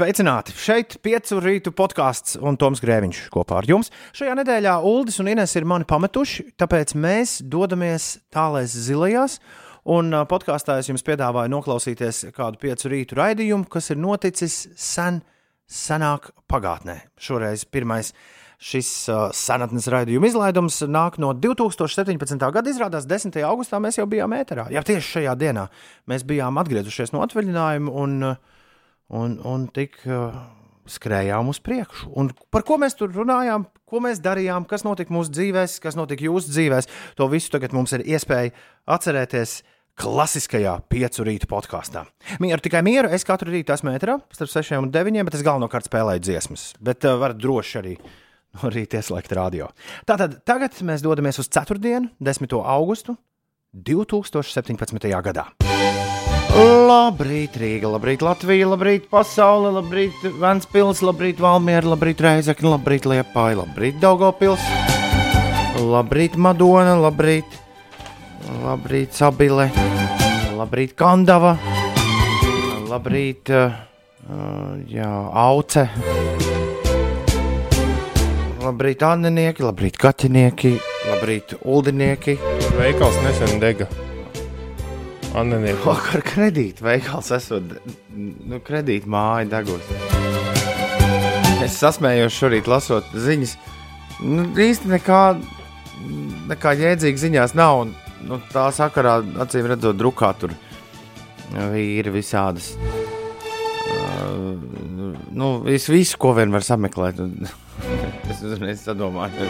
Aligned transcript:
Sveicināti! 0.00 0.54
Šeit 0.56 0.94
piecu 1.04 1.42
rītu 1.44 1.74
podkāsts 1.76 2.38
un 2.40 2.56
Toms 2.56 2.80
Grēviņš 2.80 3.18
kopā 3.34 3.58
ar 3.58 3.66
jums. 3.68 3.90
Šajā 4.16 4.32
nedēļā 4.38 4.78
Uldis 4.88 5.18
un 5.20 5.28
Ines 5.28 5.52
ir 5.60 5.66
mani 5.68 5.84
pametuši, 5.84 6.46
tāpēc 6.56 6.94
mēs 6.96 7.34
dodamies 7.44 8.06
tālēs 8.32 8.72
zilajās. 8.86 9.34
Un 9.92 10.14
podkāstā 10.30 10.78
es 10.80 10.88
jums 10.88 11.04
piedāvāju 11.04 11.52
noklausīties 11.52 12.30
kādu 12.32 12.56
piecu 12.62 12.88
rītu 12.88 13.18
raidījumu, 13.18 13.68
kas 13.68 13.90
ir 13.92 14.00
noticis 14.00 14.54
sen, 14.80 15.18
senāk 15.68 16.30
pagātnē. 16.48 16.94
Šoreiz 17.20 17.66
pirmais 17.68 18.14
šis 18.56 18.88
uh, 19.12 19.26
senatnes 19.36 19.90
raidījuma 19.92 20.30
izlaidums 20.30 20.80
nāk 20.88 21.18
no 21.20 21.34
2017. 21.36 22.40
gada. 22.40 22.72
Izrādās, 22.72 23.04
10. 23.10 23.36
augustā 23.50 23.82
mēs 23.84 24.00
jau 24.00 24.08
bijām 24.08 24.32
ēterā. 24.38 24.70
Jā, 24.72 24.80
tieši 24.80 25.18
šajā 25.18 25.36
dienā 25.44 25.66
mēs 26.08 26.24
bijām 26.24 26.56
atgriezušies 26.64 27.12
no 27.12 27.20
atvaļinājuma. 27.26 27.92
Un, 28.00 28.16
uh, 28.30 28.56
un, 29.16 29.36
un 29.46 29.66
tik 29.74 29.98
uh, 30.06 30.34
skrējām 30.90 31.50
uz 31.50 31.60
priekšu. 31.62 32.10
Un 32.18 32.30
par 32.52 32.64
ko 32.66 32.78
mēs 32.80 32.96
tur 32.98 33.12
runājām, 33.14 33.66
ko 33.88 34.02
mēs 34.04 34.22
darījām, 34.22 34.66
kas 34.70 34.86
notika 34.86 35.14
mūsu 35.14 35.32
dzīvēm, 35.34 35.74
kas 35.82 35.98
notika 35.98 36.26
jūsu 36.26 36.54
dzīvēm, 36.54 36.88
to 37.18 37.28
visu 37.32 37.52
tagad 37.54 37.74
mums 37.76 37.94
ir 37.96 38.06
iespēja 38.06 38.54
atcerēties. 38.90 39.60
Klasiskajā 40.00 40.78
piecu 40.88 41.24
rītu 41.26 41.44
podkāstā. 41.50 42.06
Mieru 42.40 42.62
tikai 42.64 42.80
mieru. 42.86 43.10
Es 43.12 43.26
katru 43.26 43.50
rītu 43.52 43.74
esmu 43.74 43.90
metrā, 43.90 44.14
starp 44.32 44.48
6 44.48 44.78
un 44.78 44.88
9, 44.94 45.26
bet 45.26 45.36
es 45.36 45.42
galvenokārt 45.44 45.90
spēlēju 45.90 46.22
dziesmas. 46.24 46.62
Bet 46.80 47.04
uh, 47.04 47.18
varat 47.20 47.36
droši 47.42 47.80
arī 47.82 47.96
no 48.56 48.70
rīta 48.72 49.02
ieslēgt 49.02 49.34
radio. 49.36 49.68
Tātad 50.08 50.38
tagad 50.48 50.78
mēs 50.86 51.04
dodamies 51.04 51.42
uz 51.42 51.50
4. 51.52 51.82
10. 52.16 52.56
augustu 52.62 53.18
2017. 53.76 55.12
gadā. 55.28 55.50
Labrīt, 56.50 57.54
Rīga, 57.60 57.86
labrīt, 57.92 58.24
Latvija, 58.26 58.66
labrīt, 58.72 59.04
pasaule, 59.12 59.70
labrīt, 59.76 60.16
Vēnspils, 60.40 61.02
labrīt, 61.06 61.38
Valmiera, 61.42 61.92
labrīt, 61.92 62.22
Reizekna, 62.24 62.72
labrīt, 62.74 63.06
Liepāja, 63.06 63.60
labrīt, 63.60 64.00
Daugopils, 64.02 64.64
labrīt, 65.78 66.34
Madona, 66.34 66.96
labrīt, 66.98 67.54
labrīt, 68.64 69.14
Sabile, 69.14 69.68
labrīt, 70.58 70.96
Kandava, 70.98 71.54
labrīt, 72.90 73.54
uh, 73.54 73.78
jā, 74.90 75.14
Auce, 75.46 75.86
labrīt, 78.66 79.06
Annenieki, 79.06 79.68
labrīt, 79.70 80.02
Kaķinieki, 80.02 80.76
labrīt, 81.14 81.60
Uldinieki. 81.62 82.40
Veikals 82.74 83.22
nesen 83.22 83.60
dega. 83.62 84.09
Vakar 85.30 86.24
kredīta 86.26 86.82
veikals 86.82 87.28
esot, 87.36 87.76
nu, 88.18 88.58
kredīta 88.66 89.06
māja 89.10 89.46
degos. 89.52 89.86
Es 91.62 91.76
sasmējos 91.78 92.34
šorīt, 92.34 92.66
lasot 92.70 93.06
ziņas. 93.14 93.54
Nu, 94.26 94.48
īsti 94.58 94.90
nekā, 94.90 95.20
nekā 96.50 96.74
jēdzīga 96.80 97.22
ziņās 97.22 97.54
nav. 97.54 97.84
Un, 97.84 97.94
nu, 98.26 98.40
tā 98.50 98.66
sakarā, 98.74 99.20
acīm 99.44 99.70
redzot, 99.70 99.98
drukā 100.00 100.32
tur 100.40 100.56
ir 101.78 102.10
visādas. 102.10 102.74
Uh, 103.86 104.58
nu, 105.30 105.54
es 105.70 105.86
visu, 105.92 106.18
ko 106.18 106.34
vien 106.40 106.50
var 106.50 106.66
sameklēt. 106.66 107.22
Un, 107.22 107.46
es 108.32 108.42
uzreiz 108.42 108.82
sadomāju, 108.82 109.46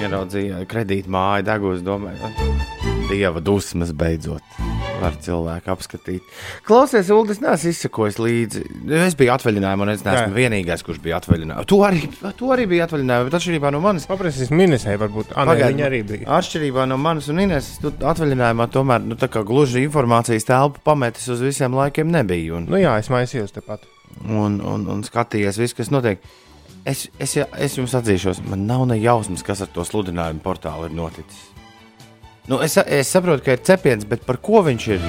ieraudzīju 0.00 0.64
kredīta 0.70 1.12
māju 1.12 1.50
degos. 1.52 1.84
Domāju, 1.84 2.95
dieva 3.10 3.40
dusmas 3.40 3.92
beidzot 3.96 4.56
var 5.00 5.16
cilvēku 5.20 5.70
apskatīt. 5.72 6.36
Klausies, 6.66 7.10
Ulu, 7.12 7.34
es 7.34 7.40
neesmu 7.42 7.72
izsekojis 7.72 8.18
līdzi. 8.20 8.62
Es 9.06 9.16
biju 9.18 9.34
atvaļinājumā, 9.34 9.86
un 9.86 9.92
es 9.92 10.04
neesmu 10.06 10.32
Jā. 10.32 10.36
vienīgais, 10.36 10.84
kurš 10.86 11.00
bija 11.04 11.18
atvaļinājumā. 11.20 11.66
Tu 11.68 11.80
arī, 11.84 12.06
tu 12.38 12.52
arī 12.54 12.66
biji 12.70 12.84
atvaļinājumā, 12.86 13.28
bet 13.28 13.36
atšķirībā 13.38 13.72
no 13.74 13.82
manis. 13.84 14.08
Paprasīs 14.10 14.52
Minesē, 14.54 14.96
varbūt 15.00 15.34
Anē, 15.38 15.58
viņa 15.62 15.86
arī 15.88 16.00
bija. 16.08 16.28
Atšķirībā 16.38 16.86
no 16.90 16.98
manis 17.00 17.28
un 17.32 17.42
Ines, 17.44 17.74
tu 17.82 17.92
atvaļinājumā 17.92 18.68
tomēr 18.74 19.04
nu, 19.04 19.18
gluži 19.50 19.84
informācijas 19.84 20.48
telpu 20.48 20.82
pametis 20.86 21.28
uz 21.32 21.44
visiem 21.44 21.76
laikiem 21.76 22.10
nebija. 22.12 22.56
Un, 22.58 22.70
nu 22.72 22.80
jā, 22.80 22.96
es 23.02 23.12
maisījos 23.12 23.54
tepat. 23.56 23.84
Un, 24.24 24.60
un, 24.64 24.88
un 24.92 25.04
skatījies 25.06 25.60
visu, 25.60 25.76
kas 25.82 25.92
notiek. 25.92 26.24
Es, 26.86 27.08
es, 27.18 27.34
es 27.36 27.74
jums 27.76 27.96
atzīšos, 27.98 28.44
man 28.46 28.62
nav 28.68 28.86
ne 28.86 29.00
jausmas, 29.02 29.42
kas 29.46 29.64
ar 29.66 29.70
to 29.74 29.84
sludinājumu 29.84 30.44
portālu 30.44 30.86
ir 30.86 30.94
noticis. 30.94 31.55
Nu, 32.46 32.60
es, 32.62 32.76
es 32.76 33.08
saprotu, 33.10 33.42
ka 33.42 33.56
ir 33.56 33.62
cepiens, 33.66 34.04
bet 34.06 34.22
par 34.22 34.36
ko 34.38 34.60
viņš 34.62 34.84
ir? 34.94 35.06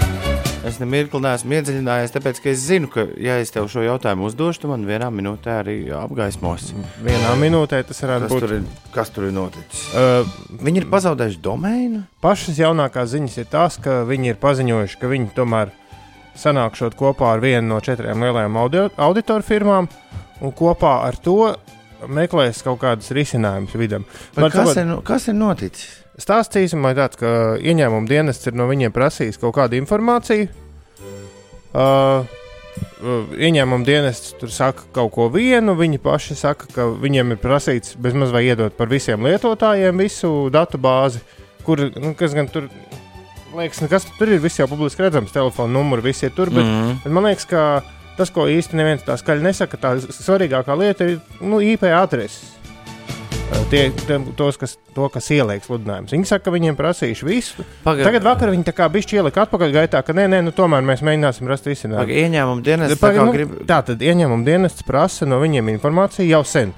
Es 0.66 0.80
nemirkli 0.81 1.20
neesmu 1.22 1.53
iedziļinājies, 1.53 2.14
tāpēc 2.16 2.40
ka 2.42 2.50
es 2.50 2.64
zinu, 2.66 2.90
ka, 2.90 3.03
ja 3.22 3.36
es 3.38 3.53
tev 3.53 3.68
šo 3.70 3.84
jautājumu 3.86 4.25
uzdošu, 4.25 4.64
tad 4.64 4.72
man 4.72 4.88
vienā 4.90 5.12
minūtē 5.14 5.59
arī 5.59 5.75
apgaismos. 5.94 6.72
Vienā 7.06 7.36
minūtē 7.38 7.84
tas 7.86 8.02
varētu 8.02 8.25
kas 8.25 8.34
būt. 8.34 8.42
Tur 8.42 8.56
ir, 8.56 8.66
kas 8.96 9.14
tur 9.14 9.28
ir 9.30 9.36
noticis? 9.38 9.84
Uh, 9.94 10.34
viņi 10.66 10.81
ir 10.81 10.90
pazaudējuši 10.90 11.40
domēnu. 11.46 12.02
Pašas 12.25 12.58
jaunākās 12.58 13.14
ziņas 13.14 13.38
ir 13.44 13.48
tās, 13.54 13.78
ka 13.86 14.00
viņi 14.09 14.34
ir 14.34 14.42
paziņojuši, 14.42 15.00
ka 15.04 15.14
viņi 15.14 15.30
tomēr 15.38 15.75
sanākšot 16.42 16.98
kopā 16.98 17.36
ar 17.36 17.46
vienu 17.46 17.69
no 17.69 17.80
četrām 17.86 18.25
lielajām 18.25 18.58
audio, 18.58 18.90
auditoru 18.98 19.46
firmām 19.46 19.92
un 20.42 20.58
kopā 20.58 20.98
ar 21.06 21.22
to 21.22 21.54
meklēs 22.09 22.66
kaut 22.66 22.81
kādus 22.81 23.14
risinājumus 23.16 23.78
vidam. 23.78 24.09
Kas, 24.36 24.75
ir, 24.78 24.98
kas 25.06 25.30
ir 25.30 25.38
noticis? 25.38 25.88
Stāsts 26.17 26.57
īsumā 26.57 26.91
ir 26.91 26.97
tāds, 26.97 27.19
ka 27.19 27.29
ieņēmuma 27.61 28.09
dienests 28.09 28.50
ir 28.50 28.55
no 28.57 28.66
viņiem 28.69 28.94
prasījis 28.94 29.38
kaut 29.38 29.53
kādu 29.59 29.78
informāciju. 29.78 30.47
Uh, 31.78 32.25
ieņēmuma 33.38 33.85
dienests 33.85 34.33
tur 34.39 34.50
saka 34.53 34.88
kaut 34.95 35.11
ko 35.13 35.27
vienu, 35.33 35.75
viņi 35.77 36.01
paši 36.01 36.38
saka, 36.39 36.69
ka 36.73 36.88
viņiem 37.03 37.35
ir 37.35 37.41
prasīts 37.41 37.94
bezmaz 38.01 38.33
vai 38.33 38.47
iedot 38.47 38.73
par 38.77 38.89
visiem 38.89 39.22
lietotājiem 39.27 40.01
visu 40.01 40.31
datu 40.53 40.81
bāzi, 40.81 41.22
kur, 41.67 41.85
nu, 41.94 42.16
kas 42.17 42.33
gan 42.38 42.50
tur, 42.50 42.66
liekas, 43.53 43.83
nekas 43.85 44.09
tur 44.17 44.33
ir, 44.33 44.41
viss 44.41 44.57
jau 44.57 44.69
publiski 44.72 45.06
redzams, 45.06 45.35
telefona 45.35 45.77
numuri, 45.77 46.09
visi 46.09 46.25
ir 46.25 46.33
tur, 46.33 46.50
bet, 46.50 46.66
mm 46.66 46.81
-hmm. 46.81 47.00
bet 47.03 47.13
man 47.13 47.29
liekas, 47.29 47.45
ka 47.45 47.63
tas, 48.17 48.33
ko 48.33 48.50
īsti 48.50 48.73
neviens 48.73 49.06
tā 49.06 49.17
skaļi 49.22 49.45
nesaka, 49.45 49.77
tā 49.77 49.97
svarīgākā 50.01 50.77
lieta 50.79 51.06
ir 51.06 51.19
nu, 51.41 51.61
IP 51.61 51.83
adreses 51.83 52.56
tie, 53.69 53.91
tie, 53.91 54.18
tos, 54.38 54.58
kas, 54.59 54.78
to, 54.96 55.08
kas 55.12 55.30
ieliek 55.34 55.66
sludinājumus. 55.66 56.13
Viņi 56.16 56.30
saka, 56.30 56.47
ka 56.47 56.56
viņiem 56.56 56.78
prasījuši 56.80 57.28
visu. 57.28 57.66
Paga... 57.85 58.08
Tagad 58.08 58.25
vakar 58.28 58.52
viņi 58.53 58.68
tā 58.68 58.74
kā 58.78 58.88
bišķi 58.91 59.19
ielika 59.19 59.46
atpakaļ 59.46 59.75
gaitā, 59.75 60.02
ka 60.06 60.16
nē, 60.18 60.28
nē, 60.34 60.41
nu 60.47 60.56
tomēr 60.56 60.85
mēs 60.88 61.03
mēģināsim 61.06 61.50
rast 61.52 61.69
risinājumu. 61.69 62.18
Ieņēmuma 62.24 62.66
dienests 62.66 63.02
Paga, 63.02 63.28
nu, 63.28 63.36
grib... 63.36 63.56
tā 63.69 63.81
tad 63.88 64.03
ieņēmuma 64.03 64.47
dienests 64.47 64.86
prasa 64.88 65.28
no 65.30 65.41
viņiem 65.44 65.74
informāciju 65.75 66.30
jau 66.31 66.44
sen. 66.47 66.75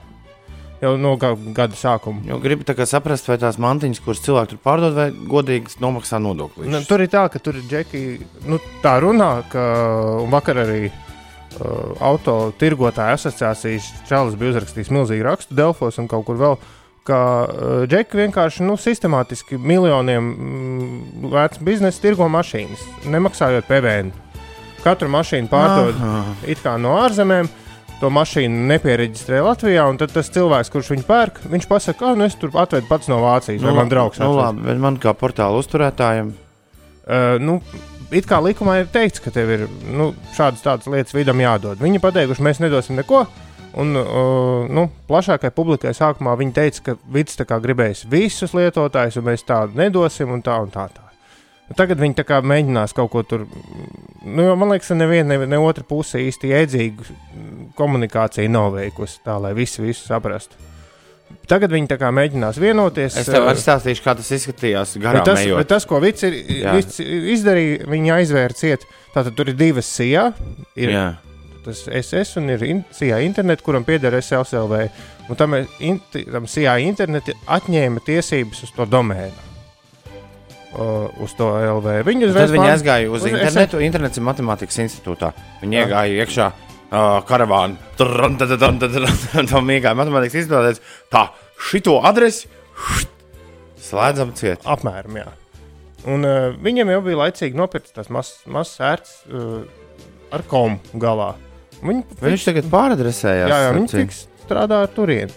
Jau 0.79 0.93
no 0.95 1.17
gada 1.19 1.75
sākuma. 1.75 2.21
Jau 2.29 2.37
gribu 2.39 2.63
saprast, 2.87 3.27
vai 3.27 3.35
tās 3.41 3.57
mantiņas, 3.59 3.99
kuras 3.99 4.21
cilvēki 4.23 4.53
tur 4.53 4.61
pārdod, 4.63 4.95
vai 4.95 5.09
godīgi 5.11 5.75
nomaksā 5.83 6.21
nodokli. 6.23 6.69
Nu, 6.71 6.79
tur 6.87 7.03
ir 7.03 7.11
tā, 7.11 7.25
ka 7.27 7.41
tur 7.43 7.59
ir 7.59 7.65
džeki, 7.67 8.03
nu, 8.47 8.61
tā 8.83 8.95
runā, 9.03 9.43
ka 9.51 9.65
vakar 10.31 10.63
arī 10.63 10.87
Uh, 11.49 11.95
auto 12.05 12.51
tirgotāju 12.61 13.17
asociācijas 13.17 13.87
čalis 14.05 14.35
bija 14.37 14.53
uzrakstījis 14.53 14.91
milzīgu 14.93 15.25
rakstu 15.25 15.55
Delfos 15.57 15.97
un 15.97 16.05
kaut 16.11 16.27
kur 16.27 16.37
vēl. 16.37 16.59
Ka 17.09 17.21
uh, 17.49 17.85
džeki 17.89 18.19
vienkārši 18.19 18.67
nu, 18.67 18.75
sistemātiski 18.77 19.57
miljoniem 19.57 20.27
mm, 20.29 21.31
vērts 21.31 21.63
biznesa 21.65 22.03
tirgo 22.03 22.27
mašīnas, 22.29 22.83
nemaksājot 23.09 23.65
PVN. 23.65 24.13
Katru 24.83 25.09
mašīnu 25.11 25.49
pārdod 25.51 25.97
it 26.47 26.61
kā 26.63 26.77
no 26.79 26.93
ārzemēm, 27.01 27.49
to 27.99 28.11
mašīnu 28.13 28.67
nepiereģistrē 28.69 29.41
Latvijā, 29.43 29.89
un 29.89 29.97
tad 29.99 30.13
tas 30.13 30.29
cilvēks, 30.31 30.71
kurš 30.71 30.93
viņu 30.93 31.07
pērk, 31.07 31.41
viņš 31.51 31.67
pasakā, 31.71 32.13
ka 32.13 32.15
nu, 32.15 32.29
es 32.29 32.37
tur 32.39 32.53
atvedu 32.61 32.87
pats 32.87 33.09
no 33.11 33.19
Vācijas, 33.25 33.59
nu, 33.59 33.71
vai 33.71 33.81
man 33.81 33.91
draugs. 33.91 34.21
Nu, 34.21 34.31
labi, 34.37 34.63
bet 34.69 34.79
man 34.85 35.01
kā 35.01 35.17
portāla 35.17 35.59
uzturētājiem. 35.59 36.31
Uh, 37.09 37.35
nu, 37.41 37.57
it 38.15 38.29
kā 38.29 38.39
likumā 38.43 38.79
ir 38.81 38.89
teikts, 38.93 39.21
ka 39.23 39.33
tev 39.33 39.51
ir 39.55 39.67
nu, 39.85 40.11
šādas 40.37 40.63
tādas 40.65 40.89
lietas 40.91 41.15
vidam 41.15 41.41
jādod. 41.41 41.81
Viņi 41.81 42.01
pateikuši, 42.03 42.45
mēs 42.45 42.63
nedosim 42.63 42.99
neko. 42.99 43.25
Un, 43.79 43.93
uh, 43.93 44.65
nu, 44.65 44.87
plašākai 45.09 45.51
publikai 45.53 45.93
sākumā 45.93 46.33
viņi 46.39 46.55
teica, 46.55 46.85
ka 46.87 46.95
Vits 47.13 47.37
gribēs 47.37 48.07
visus 48.09 48.55
lietotājus, 48.57 49.19
un 49.21 49.27
mēs 49.29 49.45
tādu 49.45 49.77
nedosim, 49.77 50.31
un 50.33 50.41
tā 50.41 50.57
un 50.63 50.73
tā. 50.73 50.87
tā. 50.89 51.05
Tagad 51.77 51.99
viņi 52.01 52.25
mēģinās 52.25 52.95
kaut 52.97 53.11
ko 53.13 53.21
tur. 53.23 53.45
Nu, 54.25 54.55
man 54.57 54.71
liekas, 54.73 54.89
ka 54.89 54.97
neviena, 54.97 55.37
ne, 55.37 55.45
ne 55.45 55.59
otra 55.61 55.83
puse 55.85 56.17
īsti 56.17 56.49
jēdzīgu 56.49 57.05
komunikāciju 57.77 58.49
nav 58.49 58.73
veikusi 58.73 59.21
tā, 59.23 59.37
lai 59.37 59.53
visi 59.53 59.83
visu 59.85 60.07
saprastu. 60.07 60.68
Tagad 61.49 61.73
viņi 61.73 61.97
mēģinās 62.13 62.59
vienoties. 62.61 63.15
Es 63.17 63.29
tev 63.29 63.47
stāstīšu, 63.57 64.03
kā 64.05 64.13
tas 64.19 64.29
izskatījās. 64.37 64.97
Bet 65.01 65.23
tas, 65.25 65.41
bet 65.41 65.71
tas, 65.71 65.87
ko 65.89 66.01
Vits, 66.03 66.25
ir, 66.27 66.37
izdarīja, 67.33 67.87
viņa 67.89 68.19
aizvēra 68.19 68.57
ciet. 68.57 68.85
Tātad 69.15 69.33
tur 69.37 69.49
ir 69.49 69.57
divas 69.57 69.89
sijā. 69.89 70.29
Ir 70.77 70.93
Jā. 70.93 71.07
tas 71.65 71.81
SS 71.89 72.37
un 72.41 72.53
ir 72.53 72.65
in, 72.67 72.83
sijā 72.93 73.17
internet, 73.25 73.65
kuram 73.65 73.87
pieder 73.87 74.19
SLV. 74.21 74.85
Un 75.29 75.39
tam, 75.41 75.57
in, 75.81 75.99
tam 76.19 76.45
sijā 76.49 76.77
internet 76.85 77.33
atņēma 77.49 78.05
tiesības 78.05 78.65
uz 78.69 78.73
to 78.77 78.85
domēnu. 78.89 79.47
Uh, 80.69 81.09
uz 81.25 81.33
to 81.33 81.47
LV. 81.49 82.03
Viņi 82.05 82.27
uzreiz 82.29 82.51
viņi 82.53 82.73
aizgāja 82.75 83.09
uz 83.09 83.23
internetu. 83.25 83.79
Es... 83.81 83.89
Internets 83.89 84.21
ir 84.21 84.25
matemātikas 84.27 84.83
institūtā. 84.85 85.33
Viņi 85.63 85.81
iegāja 85.81 86.21
iekšā 86.21 86.51
uh, 86.91 87.19
karavānu. 87.29 87.77
Tā 89.49 89.61
mīkā 89.65 89.95
matemātikas 89.97 90.43
izpildēts. 90.43 90.81
Tā, 91.13 91.27
šito 91.69 91.99
adresi 92.07 92.49
slēdzam 93.89 94.33
ciet. 94.37 94.65
Apmēram, 94.69 95.19
jā. 95.21 95.27
Un 96.09 96.23
uh, 96.27 96.49
viņiem 96.63 96.93
jau 96.93 97.01
bija 97.05 97.19
laicīgi 97.25 97.57
nopirkt 97.59 97.91
tās 97.95 98.09
mazas 98.13 98.43
maz 98.47 98.75
ērts 98.83 99.17
uh, 99.27 99.61
ar 100.35 100.45
komu 100.47 100.79
galā. 101.01 101.33
Viņi, 101.79 102.03
Viņš 102.21 102.45
tagad 102.49 102.67
pāradresējās. 102.71 103.49
jā, 103.51 103.59
jā, 103.65 103.73
citu. 103.87 104.01
fiks 104.03 104.23
strādā 104.43 104.81
ar 104.83 104.91
turieni. 104.91 105.31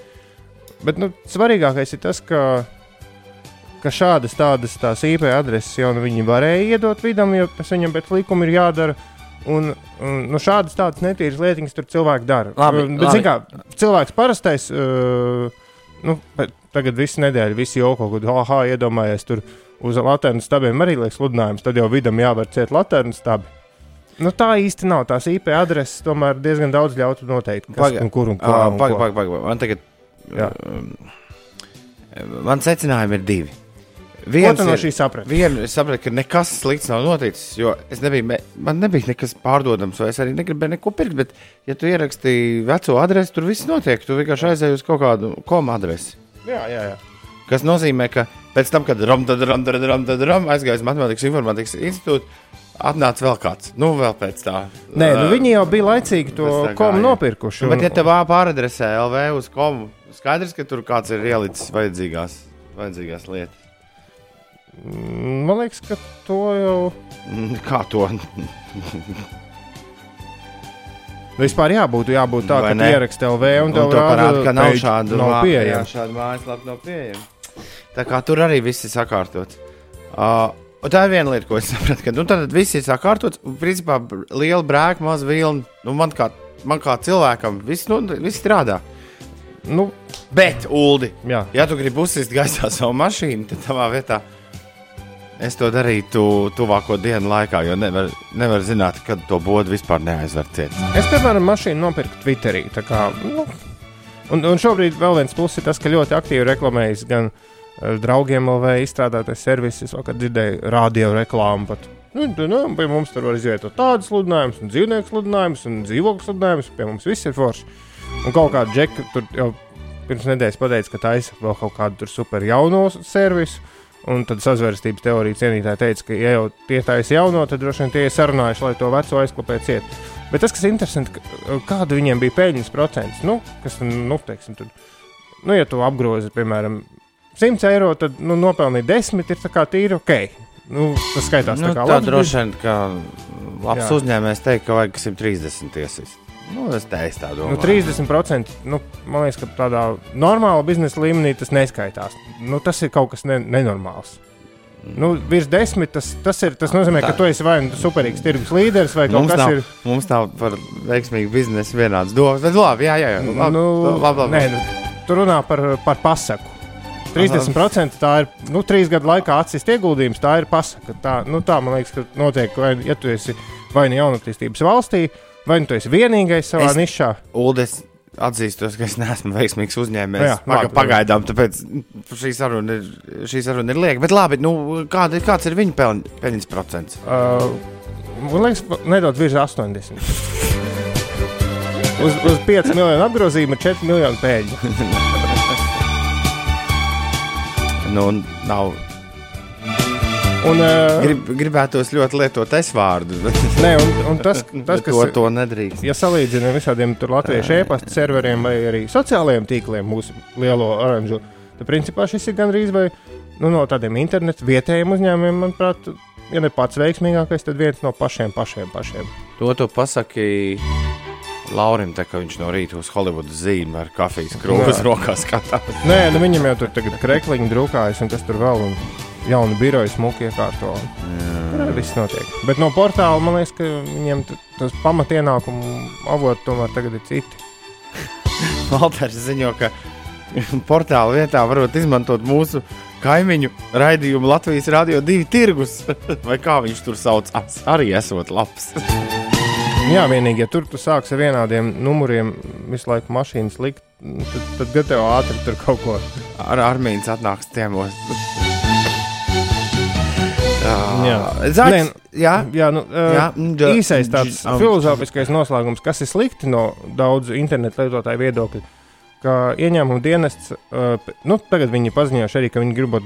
Bet 0.83 0.99
nu, 0.99 1.13
svarīgākais 1.31 1.93
ir 1.95 2.01
tas, 2.03 2.19
ka, 2.27 2.65
ka 3.83 3.93
šādas 3.95 4.35
tādas 4.39 5.05
IP 5.07 5.23
adreses 5.31 5.77
jau 5.79 5.93
nu, 5.95 6.03
viņi 6.03 6.25
varēja 6.27 6.65
iedot 6.75 7.03
vidam, 7.05 7.35
jo 7.39 7.47
tas 7.57 7.71
viņam 7.71 7.95
pēc 7.95 8.11
likuma 8.17 8.49
ir 8.49 8.57
jādara. 8.57 8.97
Un, 9.50 9.73
un 9.99 10.19
nu, 10.31 10.39
šādas 10.39 10.77
tādas 10.79 11.03
netīras 11.03 11.41
lietiņas 11.43 11.75
tur 11.75 11.87
cilvēki 11.91 12.29
dara. 12.29 12.53
Labi, 12.59 12.85
bet, 12.94 13.09
labi. 13.09 13.23
Kā, 13.27 13.65
cilvēks 13.81 14.15
parastais, 14.15 14.69
uh, 14.71 15.49
nu, 16.06 16.19
tagad 16.75 16.99
visu 16.99 17.23
nedēļu, 17.25 17.59
visi 17.59 17.81
jau 17.81 17.94
kaut 17.99 18.15
kādā 18.15 18.37
ah, 18.44 18.53
iedomājies 18.71 19.27
tur 19.27 19.43
uz 19.83 19.99
Latvijas 19.99 20.47
stabiem 20.47 20.85
arī 20.85 20.94
liekas 21.00 21.19
sludinājums, 21.19 21.65
tad 21.67 21.81
jau 21.81 21.89
vidam 21.91 22.23
jāvar 22.23 22.47
ciet 22.55 22.71
Latvijas 22.75 23.19
stabi. 23.19 23.50
Nu, 24.23 24.31
tā 24.37 24.53
īsti 24.61 24.87
nav. 24.87 25.06
Tās 25.09 25.27
IP 25.33 25.49
adreses 25.56 26.05
tomēr 26.06 26.37
diezgan 26.43 26.71
daudz 26.71 26.94
ļautu 26.99 27.27
noteikt, 27.27 27.71
kas 27.73 27.81
Paga- 27.81 28.03
un 28.05 28.12
kur 28.12 28.29
un 28.31 28.39
ko. 28.39 28.53
Ā, 28.53 28.69
un 28.71 28.79
Pagaid, 28.79 28.99
pagaid, 29.00 29.17
pagaid. 29.17 29.47
Man 29.49 29.62
tagad. 29.62 29.83
Jā. 30.37 30.50
um, 30.69 30.93
Man 32.44 32.61
secinājumi 32.61 33.17
ir 33.17 33.23
divi. 33.25 33.55
Ko 34.23 34.31
Viens 34.31 34.59
tu 34.59 34.65
no 34.65 34.75
ir- 34.77 34.79
šī 34.79 34.91
saprati? 34.95 35.29
Vienu 35.29 35.63
es 35.67 35.73
sapratu, 35.75 36.05
ka 36.05 36.11
nekas 36.15 36.51
slikts 36.61 36.89
nav 36.89 37.03
noticis, 37.03 37.57
jo 37.59 37.75
es 37.91 38.01
nebiju, 38.01 38.39
man 38.57 38.79
nebija 38.79 39.11
nekas 39.11 39.35
pārdodams, 39.35 39.99
vai 39.99 40.09
es 40.13 40.21
arī 40.23 40.35
negribēju 40.37 40.77
neko 40.77 40.93
pirkt. 40.95 41.17
Bet, 41.19 41.33
ja 41.67 41.75
tu 41.75 41.87
ierakstīji 41.91 42.65
veco 42.69 42.99
adresi, 43.03 43.33
tur 43.35 43.49
viss 43.49 43.67
notiek. 43.67 44.05
Tu 44.07 44.15
vienkārši 44.15 44.53
aizēji 44.53 44.79
uz 44.79 44.85
kaut 44.87 45.01
kādu 45.03 45.35
komu 45.45 45.75
adresi. 45.75 46.15
Jā, 46.47 46.63
jā, 46.71 46.85
jā. 46.93 46.97
Tas 47.51 47.65
nozīmē, 47.67 48.07
ka 48.11 48.27
pēc 48.55 48.71
tam, 48.71 48.85
kad 48.87 49.01
ram, 49.03 49.27
aizgāja 49.27 50.79
uz 50.79 50.85
Matemātikas 50.87 51.27
informātikas 51.29 51.75
institūtu, 51.77 52.23
atnāca 52.81 53.27
vēl 53.27 53.39
kāds. 53.43 53.73
Nu, 53.77 53.93
vēl 53.99 54.15
pēc 54.19 54.45
tā. 54.47 54.67
Nē, 54.95 55.11
nu, 55.19 55.27
viņi 55.35 55.53
jau 55.57 55.65
bija 55.67 55.89
laicīgi 55.91 56.37
to 56.39 56.53
komu 56.79 57.03
nopirkuši. 57.03 57.67
Nu, 57.67 57.75
bet, 57.75 57.83
ja 57.83 57.91
tev 57.91 58.09
pāradresē 58.31 58.95
LV 59.03 59.27
uz 59.37 59.51
komu, 59.53 59.91
skaidrs, 60.17 60.55
ka 60.57 60.65
tur 60.65 60.85
kāds 60.87 61.13
ir 61.13 61.27
ielicis 61.27 61.71
vajadzīgās, 61.75 62.39
vajadzīgās 62.79 63.29
lietas. 63.29 63.62
Man 64.73 65.59
liekas, 65.61 65.83
ka 65.85 65.99
to 66.27 66.39
jau 66.57 66.77
Mm, 67.29 67.55
Kā 67.63 67.85
to? 67.87 68.09
vispār 71.39 71.75
jābūt. 71.77 72.11
Jābūt 72.15 72.49
tā, 72.51 72.59
Vai 72.65 72.73
ka 72.75 72.89
ierakstīt 72.95 73.29
LV 73.29 73.51
un 73.63 73.71
Un 73.71 73.77
to 73.77 73.85
parāda, 73.95 74.41
ka 74.47 74.53
nav 74.57 74.73
šādu 74.81 75.19
nav 75.21 75.37
pieejama. 75.45 75.69
jā, 75.71 75.83
šādu 75.93 76.17
mājaslapu 76.17 76.67
nav 76.67 76.81
pieejama. 76.83 77.23
Tā 77.97 78.05
kā 78.09 78.23
tur 78.25 78.43
arī 78.43 78.59
viss 78.65 78.85
ir 78.89 78.91
sakārtots. 78.95 79.59
Uh, 80.13 80.51
tā 80.89 81.05
ir 81.07 81.13
viena 81.15 81.31
lieta, 81.31 81.47
ko 81.49 81.59
es 81.61 81.69
sapratu. 81.71 82.03
Ka, 82.05 82.11
nu, 82.17 82.25
tad 82.29 82.53
viss 82.53 82.75
ir 82.75 82.83
sakārtots. 82.87 83.39
Principā, 83.61 84.01
liela 84.33 84.63
brēka, 84.67 85.05
maza 85.05 85.29
vilna. 85.29 85.63
Nu, 85.85 85.95
man, 85.95 86.11
kā, 86.17 86.31
man 86.65 86.81
kā 86.83 86.97
cilvēkam 86.99 87.61
viss, 87.69 87.87
nu, 87.93 88.01
viss 88.19 88.41
strādā. 88.43 88.81
Nu, 89.69 89.91
Bet, 90.33 90.65
Uldi, 90.73 91.11
jā. 91.29 91.45
ja 91.53 91.67
tu 91.69 91.77
gribi 91.77 92.01
uzsist 92.01 92.33
gaisā 92.33 92.71
savu 92.73 92.95
mašīnu, 92.97 93.45
tad 93.51 93.59
tavā 93.67 93.91
vietā 93.93 94.23
es 95.43 95.59
to 95.59 95.71
darītu 95.75 96.25
tuvāko 96.56 96.99
dienu 97.03 97.31
laikā, 97.33 97.65
jo 97.67 97.77
nevar, 97.79 98.11
nevar 98.39 98.62
zināt, 98.67 99.00
kad 99.06 99.23
to 99.29 99.41
bodu 99.43 99.75
vispār 99.75 100.03
neaizver 100.05 100.47
ciet. 100.55 100.75
Es, 100.99 101.09
piemēram, 101.11 101.44
mašīnu 101.49 101.83
nopirku 101.83 102.21
Twitterī. 102.23 102.65
Kā, 102.77 103.09
nu, 103.27 103.47
un, 104.35 104.44
un 104.53 104.62
šobrīd 104.62 104.99
vēl 105.00 105.19
viens 105.21 105.35
pluss 105.37 105.59
ir 105.59 105.67
tas, 105.67 105.81
ka 105.83 105.93
ļoti 105.93 106.17
aktīvi 106.19 106.47
reklamējas 106.53 107.06
gan 107.11 107.33
ar 107.83 107.99
draugiem 108.03 108.50
LV 108.53 108.77
izstrādātais 108.85 109.43
servis, 109.43 109.83
es 109.85 109.97
vakar 109.97 110.17
dzirdēju 110.19 110.71
radio 110.73 111.11
reklāmu. 111.17 111.67
Pat. 111.73 111.89
Nu, 112.12 112.29
tu, 112.37 112.47
nu, 112.50 112.62
pie 112.77 112.87
mums 112.91 113.12
tur 113.15 113.27
var 113.31 113.39
izvietot 113.39 113.75
tādas 113.79 114.11
sludinājumus, 114.11 114.61
un 114.62 114.73
dzīvnieku 114.73 115.09
sludinājumus, 115.09 115.67
un 115.71 115.83
dzīvokļu 115.89 116.27
sludinājumus. 116.29 116.73
Pie 116.77 116.89
mums 116.89 117.09
viss 117.09 117.29
ir 117.29 117.37
forši. 117.37 117.69
Un 118.23 118.35
kaut 118.35 118.53
kāda 118.55 118.71
džeka 118.75 119.06
tur 119.15 119.29
jau 119.35 119.49
pirms 120.09 120.27
nedēļas 120.29 120.59
pateica, 120.61 120.93
ka 120.93 121.00
taisa 121.06 121.39
vēl 121.41 121.56
kaut 121.59 121.75
kādu 121.79 122.09
super 122.11 122.44
jauno 122.44 122.85
servisu. 122.93 123.62
Un 124.11 124.25
tad 124.27 124.41
sazvērstības 124.43 125.05
teorija 125.05 125.39
cienītāji 125.39 125.79
teica, 125.79 126.05
ka, 126.09 126.15
ja 126.19 126.31
jau 126.35 126.47
tie 126.67 126.81
taisa 126.83 127.15
jauno, 127.15 127.45
tad 127.47 127.61
droši 127.63 127.85
vien 127.85 127.93
tie 127.95 128.01
ir 128.09 128.11
sarunājuši, 128.11 128.65
lai 128.67 128.73
to 128.81 128.89
veco 128.91 129.21
aizklāpētu 129.21 129.69
ciet. 129.69 130.01
Bet 130.33 130.43
tas, 130.43 130.51
kas 130.57 130.65
ir 130.65 130.73
interesanti, 130.73 131.13
ka- 131.15 131.59
kāda 131.69 131.95
viņiem 131.95 132.19
bija 132.19 132.35
peļņas 132.35 132.73
procents, 132.75 133.21
nu, 133.23 133.37
kas, 133.63 133.77
nu, 133.85 134.19
teiksim, 134.27 134.57
tur, 134.59 134.67
nu, 135.47 135.55
ja 135.55 135.69
tu 135.71 135.85
apgrozi, 135.87 136.33
piemēram, 136.35 136.81
100 137.39 137.69
eiro, 137.71 137.93
tad, 137.95 138.19
nu, 138.19 138.35
nopelnīt 138.41 138.89
10 138.91 139.23
ir 139.31 139.39
tā 139.45 139.53
kā 139.55 139.63
tīri 139.71 139.95
ok. 140.01 140.13
Nu, 140.73 140.93
tas 141.15 141.27
skaitās 141.29 141.61
Nu, 141.61 141.71
tā 141.71 141.75
kā 141.77 141.87
tā 141.87 141.95
labs 141.95 142.07
droši 142.07 142.37
vien, 142.41 142.53
ka 142.63 142.75
labs 143.63 143.87
Jā. 143.87 143.93
uzņēmējs 144.01 144.43
teikt, 144.45 144.67
ka 144.67 144.77
vajag 144.81 144.99
130 144.99 145.73
tiesas. 145.75 146.17
Nu, 146.53 146.67
es 146.77 146.85
teicu 146.91 147.23
tā 147.23 147.31
domāju. 147.37 147.55
Nu, 147.55 147.62
30%, 147.62 148.59
nu, 148.69 148.81
man 149.06 149.25
liekas, 149.25 149.41
ka 149.41 149.49
tādā 149.65 149.87
normālā 150.12 150.61
biznesa 150.67 151.00
līmenī 151.00 151.33
tas 151.39 151.55
neskaitās. 151.55 152.17
Nu, 152.43 152.61
tas 152.65 152.83
ir 152.83 152.93
kaut 152.93 153.12
kas 153.15 153.25
ne, 153.29 153.39
nenormāls. 153.41 154.19
Nu, 154.83 155.12
virs 155.31 155.47
desmit 155.47 155.93
tas, 155.94 156.09
tas, 156.25 156.41
ir, 156.43 156.56
tas 156.59 156.73
nozīmē, 156.75 157.05
ka 157.05 157.12
Tā. 157.12 157.19
tu 157.21 157.27
esi 157.29 157.44
vai 157.47 157.61
nu 157.62 157.77
superīgs 157.79 158.23
tirgus 158.25 158.50
līderis, 158.50 158.97
vai 158.99 159.06
kaut 159.06 159.21
Mums 159.23 159.33
kas 159.33 159.53
ir. 159.55 159.61
mums 159.87 160.09
nav 160.11 160.33
par 160.41 160.56
veiksmīgu 160.89 161.31
biznesu 161.31 161.79
vienāds 161.79 162.15
domas. 162.17 162.43
Bet 162.43 162.59
labi, 162.59 162.89
jā, 162.91 162.97
jā. 162.99 163.12
jā. 163.15 163.21
Labi, 163.29 163.55
nu, 163.55 163.62
labi, 164.03 164.25
labi. 164.25 164.33
Nē, 164.35 164.43
nu, 164.50 164.97
tu 165.06 165.19
runā 165.21 165.39
par, 165.47 165.62
par 165.87 166.03
pasaku. 166.03 166.50
30% 167.15 167.99
tā 168.00 168.12
ir 168.23 168.29
nu, 168.50 168.62
trīs 168.67 168.91
gadu 168.91 169.06
laikā 169.11 169.37
atsist 169.44 169.69
ieguldījums. 169.71 170.21
Tā 170.23 170.39
ir 170.41 170.49
pasaka. 170.50 170.97
Tā, 171.05 171.17
nu, 171.29 171.43
tā 171.47 171.61
man 171.62 171.77
liekas, 171.77 171.93
ka 171.94 172.06
notiek, 172.19 172.56
vai, 172.59 172.73
ja 172.89 172.97
tu 172.99 173.12
esi 173.12 173.37
vai 173.75 173.87
nu 173.93 174.00
jaunatīstības 174.00 174.65
valstī, 174.67 175.06
vai 175.47 175.61
nu 175.62 175.67
tu 175.71 175.75
esi 175.79 175.91
vienīgais 175.93 176.53
savā 176.55 176.71
Es- 176.71 176.77
nišā. 176.79 177.09
Uldis 177.35 177.81
atzīstos, 178.23 178.75
ka 178.77 178.85
es 178.85 178.99
neesmu 179.00 179.33
veiksmīgs 179.39 179.77
Jā, 179.79 179.83
uzņēmējs. 179.87 180.29
labi, 180.29 180.44
Paga, 180.47 180.62
labi. 180.62 180.75
pagaidām, 180.77 181.25
tāpēc 181.31 181.62
šī 182.23 182.33
saruna 182.37 182.77
ir, 182.81 182.91
šī 183.31 183.43
saruna 183.47 183.73
ir 183.73 183.81
lieka. 183.81 184.03
Bet 184.05 184.12
labi, 184.15 184.37
nu, 184.43 184.53
kāda, 184.93 185.21
kāds 185.25 185.49
ir 185.49 185.56
viņa 185.59 185.75
peln, 185.79 186.03
peļņas 186.21 186.49
procents? 186.53 186.99
Uh, 187.06 187.49
man 188.29 188.44
liekas, 188.50 188.62
nedaudz 188.85 189.19
virs 189.23 189.35
80. 189.41 189.97
Uz, 192.03 192.15
uz 192.27 192.39
5 192.49 192.73
miljonu 192.75 193.05
apgrozījuma 193.09 193.56
4 193.62 193.87
miljonu 193.89 194.19
pēļņu. 194.22 194.56
Nu, 197.93 198.06
nav. 198.49 198.70
Un, 200.43 200.58
uh, 200.58 200.96
Grib, 201.05 201.29
gribētos 201.39 201.93
ļoti 201.94 202.19
lietot 202.19 202.55
es 202.58 202.72
vārdu. 202.75 203.15
Nē, 203.63 203.77
un, 203.79 203.91
un 204.11 204.20
tas, 204.22 204.41
tas 204.69 204.82
kas 204.82 204.96
to, 204.96 205.05
to 205.15 205.27
nedrīkst. 205.31 205.84
ja 205.87 205.94
salīdzinām 205.94 206.56
visādiem 206.56 206.96
tur 206.99 207.15
latviešu 207.15 207.61
e-pasta 207.61 207.93
serveriem 207.93 208.43
vai 208.43 208.56
arī 208.72 208.81
sociālajiem 208.91 209.46
tīkliem, 209.46 209.87
mūsu 209.87 210.17
lielo 210.43 210.72
oranžu, 210.81 211.20
tad 211.58 211.69
principā 211.69 212.08
šis 212.11 212.27
ir 212.32 212.39
gandrīz 212.41 212.75
vai 212.75 212.89
nu, 213.39 213.53
no 213.55 213.63
tādiem 213.70 214.01
internetu 214.03 214.49
vietējiem 214.49 214.96
uzņēmumiem, 214.96 215.39
manuprāt, 215.44 215.93
ja 216.34 216.43
ne 216.43 216.51
pats 216.51 216.81
veiksmīgākais, 216.82 217.46
tad 217.46 217.63
viens 217.63 217.79
no 217.87 217.94
pašiem, 217.94 218.34
pašiem, 218.34 218.67
pašiem. 218.75 219.06
To 219.39 219.55
tu 219.55 219.70
pasaki 219.70 220.27
Laurim, 221.53 221.93
tā, 221.94 222.06
ka 222.08 222.19
viņš 222.19 222.41
no 222.41 222.51
rīta 222.55 222.79
uz 222.81 222.91
Holivudas 222.94 223.44
zīmē 223.44 223.84
ar 223.84 223.94
kafijas 223.94 224.34
krūmus 224.43 224.79
Jā. 224.81 224.84
rokā 224.89 225.15
skatās. 225.20 225.82
Nē, 225.87 226.06
nu 226.15 226.22
viņam 226.22 226.51
jau 226.51 226.58
tur 226.65 226.75
tagad 226.75 226.99
krekliņi 227.03 227.51
drukājas 227.53 228.03
un 228.03 228.11
kas 228.11 228.25
tur 228.27 228.41
vēl. 228.43 228.67
Un... 228.70 229.11
Jaunu 229.31 229.55
biroju 229.60 229.91
smuki 229.93 230.26
iekārto. 230.26 230.72
Tur 231.52 231.72
viss 231.76 231.94
notiek. 231.94 232.26
Bet 232.48 232.58
no 232.58 232.72
portāla 232.74 233.20
man 233.22 233.38
liekas, 233.38 233.55
ka 233.55 233.69
viņiem 233.86 234.24
tas 234.58 234.74
pamatienākumu 234.82 235.74
avoti 236.10 236.46
tomēr 236.46 236.72
tagad 236.74 236.96
ir 236.98 237.05
citi. 237.06 237.43
Valters 238.72 239.19
ziņo, 239.29 239.52
ka 239.60 239.70
portāla 240.70 241.20
vietā 241.20 241.44
varot 241.48 241.76
izmantot 241.79 242.24
mūsu 242.26 242.64
kaimiņu 243.02 243.50
raidījumu 243.79 244.31
Latvijas 244.31 244.70
Rādio 244.72 245.02
2 245.05 245.29
tirgus. 245.31 245.81
Vai 246.29 246.38
kā 246.43 246.58
viņš 246.64 246.84
tur 246.86 246.98
saucās, 246.98 247.62
arī 247.70 247.93
esot 247.98 248.32
labs. 248.34 248.72
Jā, 249.93 250.06
vienīgi, 250.08 250.44
ja 250.44 250.48
tur 250.48 250.64
tu 250.70 250.79
sāksi 250.81 251.17
ar 251.17 251.20
vienādiem 251.20 251.72
numuriem 251.82 252.32
visu 252.70 252.88
laiku 252.93 253.12
mašīnas 253.12 253.58
likt, 253.60 253.82
tad, 253.98 254.46
tad 254.60 254.72
gan 254.76 254.88
tev 254.94 255.05
ātri 255.10 255.43
tur 255.44 255.58
kaut 255.67 255.84
ko. 255.84 255.98
Ar 256.43 256.64
armijas 256.70 257.10
atnāks 257.19 257.50
ciemos. 257.52 258.52
Jā. 261.02 261.17
Nē, 261.72 261.81
jā. 262.17 262.34
Jā, 262.55 262.69
nu, 262.74 262.84
Jā, 262.91 263.26
da- 263.58 263.72
īsais 263.76 264.10
tāds 264.12 264.43
filozofiskais 264.44 265.32
noslēgums, 265.32 265.82
kas 265.84 266.02
ir 266.05 266.10
slikti 266.10 266.50
no 266.50 266.72
daudzu 266.98 267.36
internetu 267.38 267.82
lietotāju 267.84 268.22
viedokļa. 268.22 268.62
Ka 269.22 269.34
ieņēmuma 269.55 270.02
dienests, 270.02 270.50
nu, 271.24 271.36
tagad 271.50 271.70
viņi 271.70 271.93
paziņojuši 271.94 272.38
arī, 272.41 272.48
ka 272.50 272.62
viņi 272.64 272.74
gribot 272.74 273.05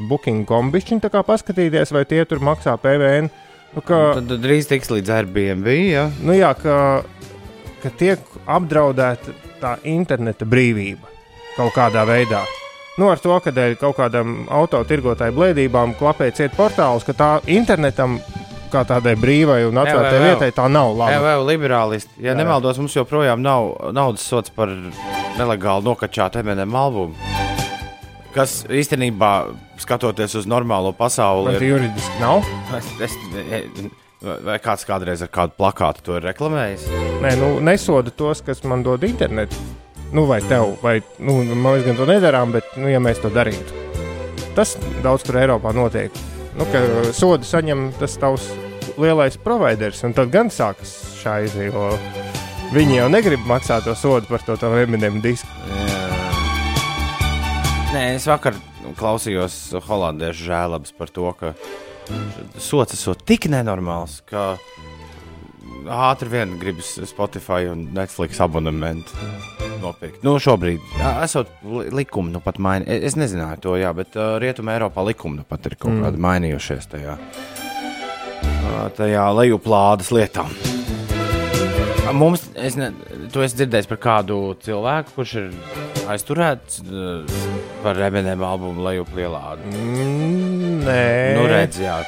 tā 1.04 1.10
kā 1.12 1.20
paskatīties, 1.26 1.92
vai 1.92 2.06
tie 2.08 2.24
tur 2.24 2.40
maksā 2.40 2.78
PVN. 2.80 3.28
Nu, 3.76 3.82
ka, 3.84 4.14
Tad, 4.16 4.30
tad 4.30 4.40
drīz 4.40 4.70
tiks 4.70 4.88
līdz 4.88 5.12
Airbnb. 5.12 5.66
Jā. 5.92 6.06
nu, 6.24 6.32
jā, 6.32 6.54
ka 6.56 7.04
ka 7.86 7.92
tiek 7.94 8.22
apdraudēta 8.50 9.34
tā 9.60 9.76
interneta 9.86 10.46
brīvība 10.48 11.06
kaut 11.56 11.74
kādā 11.76 12.02
veidā. 12.08 12.42
Nu, 12.96 13.10
ar 13.12 13.20
to, 13.20 13.34
ka 13.44 13.52
dēļ 13.52 13.74
kaut 13.76 13.98
kādam 13.98 14.46
autotirgotāju 14.48 15.34
blēdībām 15.36 15.92
klapē 15.98 16.30
ciet 16.32 16.54
portāls, 16.56 17.04
ka 17.04 17.12
tā 17.12 17.28
internetam 17.52 18.16
kā 18.72 18.82
tādai 18.88 19.12
brīvai 19.20 19.60
un 19.68 19.76
atvērtai 19.82 20.22
vietai 20.22 20.48
tā 20.56 20.64
nav 20.72 20.94
Jā, 20.94 20.96
labi. 21.02 21.18
vai 21.26 21.34
liberālisti. 21.52 22.16
Ja 22.24 22.32
Jā. 22.32 22.38
nemaldos, 22.40 22.80
mums 22.80 22.96
joprojām 22.96 23.44
nav 23.44 23.92
naudas 23.92 24.24
sots 24.24 24.50
par 24.50 24.72
nelegāli 25.36 25.84
nokačātu 25.86 26.40
MNM 26.40 26.74
albumu. 26.74 27.14
Kas 28.36 28.62
īstenībā, 28.68 29.32
skatoties 29.80 30.34
uz 30.40 30.48
normālo 30.48 30.92
pasauli, 30.96 31.54
ir. 31.56 31.68
juridiski 31.70 32.20
nav. 32.20 32.44
Es, 32.76 32.90
es, 33.06 33.14
vai 34.44 34.58
kāds 34.60 34.84
kādreiz 34.88 35.24
ar 35.24 35.32
kādu 35.32 35.56
plakātu 35.56 36.04
to 36.04 36.16
ir 36.16 36.24
reklamējis? 36.32 36.88
Nē, 37.24 37.32
nu, 37.40 37.54
nesoda 37.64 38.12
tos, 38.12 38.40
kas 38.44 38.64
man 38.64 38.84
dod 38.84 39.04
internetu. 39.08 39.56
Nu, 40.14 40.24
vai 40.24 40.38
tev, 40.46 40.76
vai 40.82 41.00
nu, 41.18 41.40
mēs 41.42 41.82
gan 41.86 41.98
to 41.98 42.06
nedarām, 42.06 42.52
bet, 42.54 42.68
nu, 42.78 42.86
ja 42.90 43.00
mēs 43.02 43.18
to 43.22 43.30
darītu, 43.32 43.74
tas 44.54 44.76
daudz 45.02 45.26
kur 45.26 45.40
Eiropā 45.40 45.72
notiek. 45.74 46.14
Nu, 46.56 46.64
ka 46.70 46.80
sodu 47.16 47.44
saņem 47.44 47.90
tas 47.98 48.14
tavs 48.20 48.46
lielais 48.96 49.36
providers, 49.42 50.04
un 50.06 50.14
tad 50.16 50.30
gan 50.32 50.48
sākas 50.52 50.94
šādi, 51.18 51.66
jo 51.68 51.90
viņi 52.72 53.00
jau 53.00 53.10
negrib 53.12 53.42
maksāt 53.50 53.84
to 53.84 53.96
sodu 53.98 54.30
par 54.30 54.46
to 54.46 54.56
tavu 54.60 54.78
eminēmu 54.84 55.20
disku. 55.24 55.50
Nē, 57.92 58.06
es 58.14 58.26
vakar 58.30 58.56
klausījos 58.96 59.58
holandiešu 59.86 60.46
žēlabas 60.48 60.94
par 60.96 61.10
to, 61.12 61.28
ka 61.36 61.52
sots 62.62 62.94
esot 62.96 63.26
tik 63.26 63.50
nenormāls, 63.52 64.20
ka 64.30 64.54
ātri 65.92 66.28
vien 66.32 66.56
gribas 66.60 66.94
Spotify 67.08 67.68
un 67.70 67.86
Netflix 67.94 68.40
abonementu 68.42 69.14
nopirkt. 69.82 70.22
Nu, 70.26 70.36
šobrīd, 70.42 70.80
esot 71.22 71.50
li- 71.62 71.90
likumi, 71.94 72.32
nu 72.34 72.40
pat 72.42 72.58
maini. 72.62 72.86
Es 73.06 73.14
nezināju 73.18 73.60
to, 73.62 73.74
jā, 73.78 73.92
bet 73.96 74.16
uh, 74.18 74.36
Rietumē 74.42 74.78
Eiropā 74.78 75.04
likumi 75.06 75.40
nu 75.42 75.44
pat 75.48 75.66
ir 75.70 75.76
kaut 75.78 76.00
kādi 76.02 76.20
mainījušies 76.26 76.88
tajā, 76.94 77.16
uh, 77.20 78.86
tajā 78.96 79.26
lejuplādes 79.36 80.10
lietā. 80.16 80.46
Mums, 82.16 82.46
es 82.54 82.76
ne, 82.78 82.92
to 83.34 83.42
esmu 83.44 83.58
dzirdējis 83.60 83.88
par 83.90 83.98
kādu 84.00 84.36
cilvēku, 84.62 85.12
kurš 85.18 85.32
ir 85.40 85.48
aizturēts 86.08 86.78
uh, 86.86 87.40
par 87.82 87.98
rebenēm 87.98 88.44
albumu 88.46 88.84
lejuplādu. 88.86 89.66
Mm, 89.74 90.78
nē, 90.86 91.02
Nu, 91.36 91.44
redz, 91.50 91.80
jā. 91.82 91.98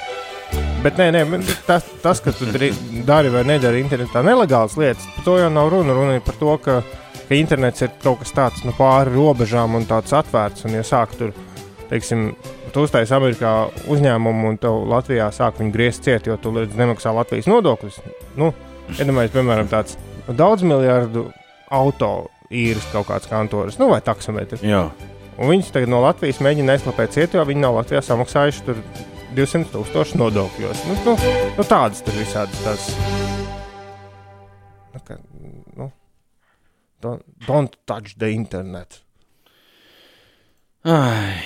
Bet 0.78 0.94
nē, 0.94 1.08
nē, 1.10 1.22
tas, 1.66 1.86
tas, 2.04 2.20
ka 2.22 2.30
tu 2.30 2.46
dari, 2.54 3.30
vai 3.34 3.42
nedari 3.46 3.80
internetā 3.82 4.22
nelegālas 4.22 4.76
lietas, 4.78 5.08
par 5.16 5.24
to 5.26 5.34
jau 5.40 5.48
nav 5.50 5.72
runa. 5.74 5.96
Runa 5.96 6.14
ir 6.14 6.22
par 6.22 6.38
to, 6.38 6.54
ka, 6.62 6.76
ka 7.26 7.34
internets 7.34 7.82
ir 7.82 7.90
kaut 8.04 8.20
kas 8.22 8.30
tāds 8.36 8.62
nu, 8.62 8.70
pāri 8.78 9.10
robežām 9.16 9.74
un 9.74 9.88
tāds 9.90 10.14
atvērts. 10.14 10.68
Un, 10.68 10.76
ja 10.78 10.84
sāk 10.86 11.16
tur, 11.18 11.34
teiksim, 11.90 12.28
tu 12.70 12.86
uztaisīji 12.86 13.18
Amerikā 13.18 13.56
uzņēmumu 13.90 14.52
un 14.52 14.60
tev 14.62 14.78
Latvijā 14.92 15.26
sāk 15.34 15.58
viņu 15.58 15.74
griezt 15.74 16.06
ciet, 16.06 16.30
jo 16.30 16.38
tu 16.38 16.54
nemaksā 16.54 17.10
Latvijas 17.16 17.50
nodokļus. 17.50 17.98
Nu, 18.38 18.52
iedomājieties, 18.94 19.34
piemēram, 19.34 19.74
tāds 19.74 19.98
daudz 20.30 20.62
miljardu 20.62 21.26
auto 21.74 22.12
īres 22.54 22.86
kaut 22.94 23.10
kāds 23.10 23.26
kantors, 23.26 23.82
nu, 23.82 23.90
vai 23.90 23.98
taksometrs. 24.06 24.62
Un 25.38 25.50
viņus 25.50 25.74
tagad 25.74 25.90
no 25.90 26.06
Latvijas 26.06 26.38
mēģina 26.42 26.78
aizklāpēt 26.78 27.18
ciet, 27.18 27.34
jo 27.34 27.42
viņi 27.50 27.66
nav 27.66 27.82
Latvijā 27.82 28.00
samaksājuši 28.06 28.68
tur 28.70 28.78
200 29.36 29.68
tūkstoši 29.72 30.18
nodokļos. 30.20 30.84
Nu, 30.88 30.96
nu, 31.04 31.14
nu, 31.58 31.66
tādas 31.68 32.00
tur 32.04 32.16
visādas 32.16 32.62
tās. 32.64 32.86
Nu, 34.94 35.02
ka, 35.04 35.18
nu, 35.76 35.90
don't, 37.04 37.26
don't 37.44 37.76
touch 37.88 38.16
the 38.16 38.30
internet. 38.32 39.02
Ai. 40.88 41.42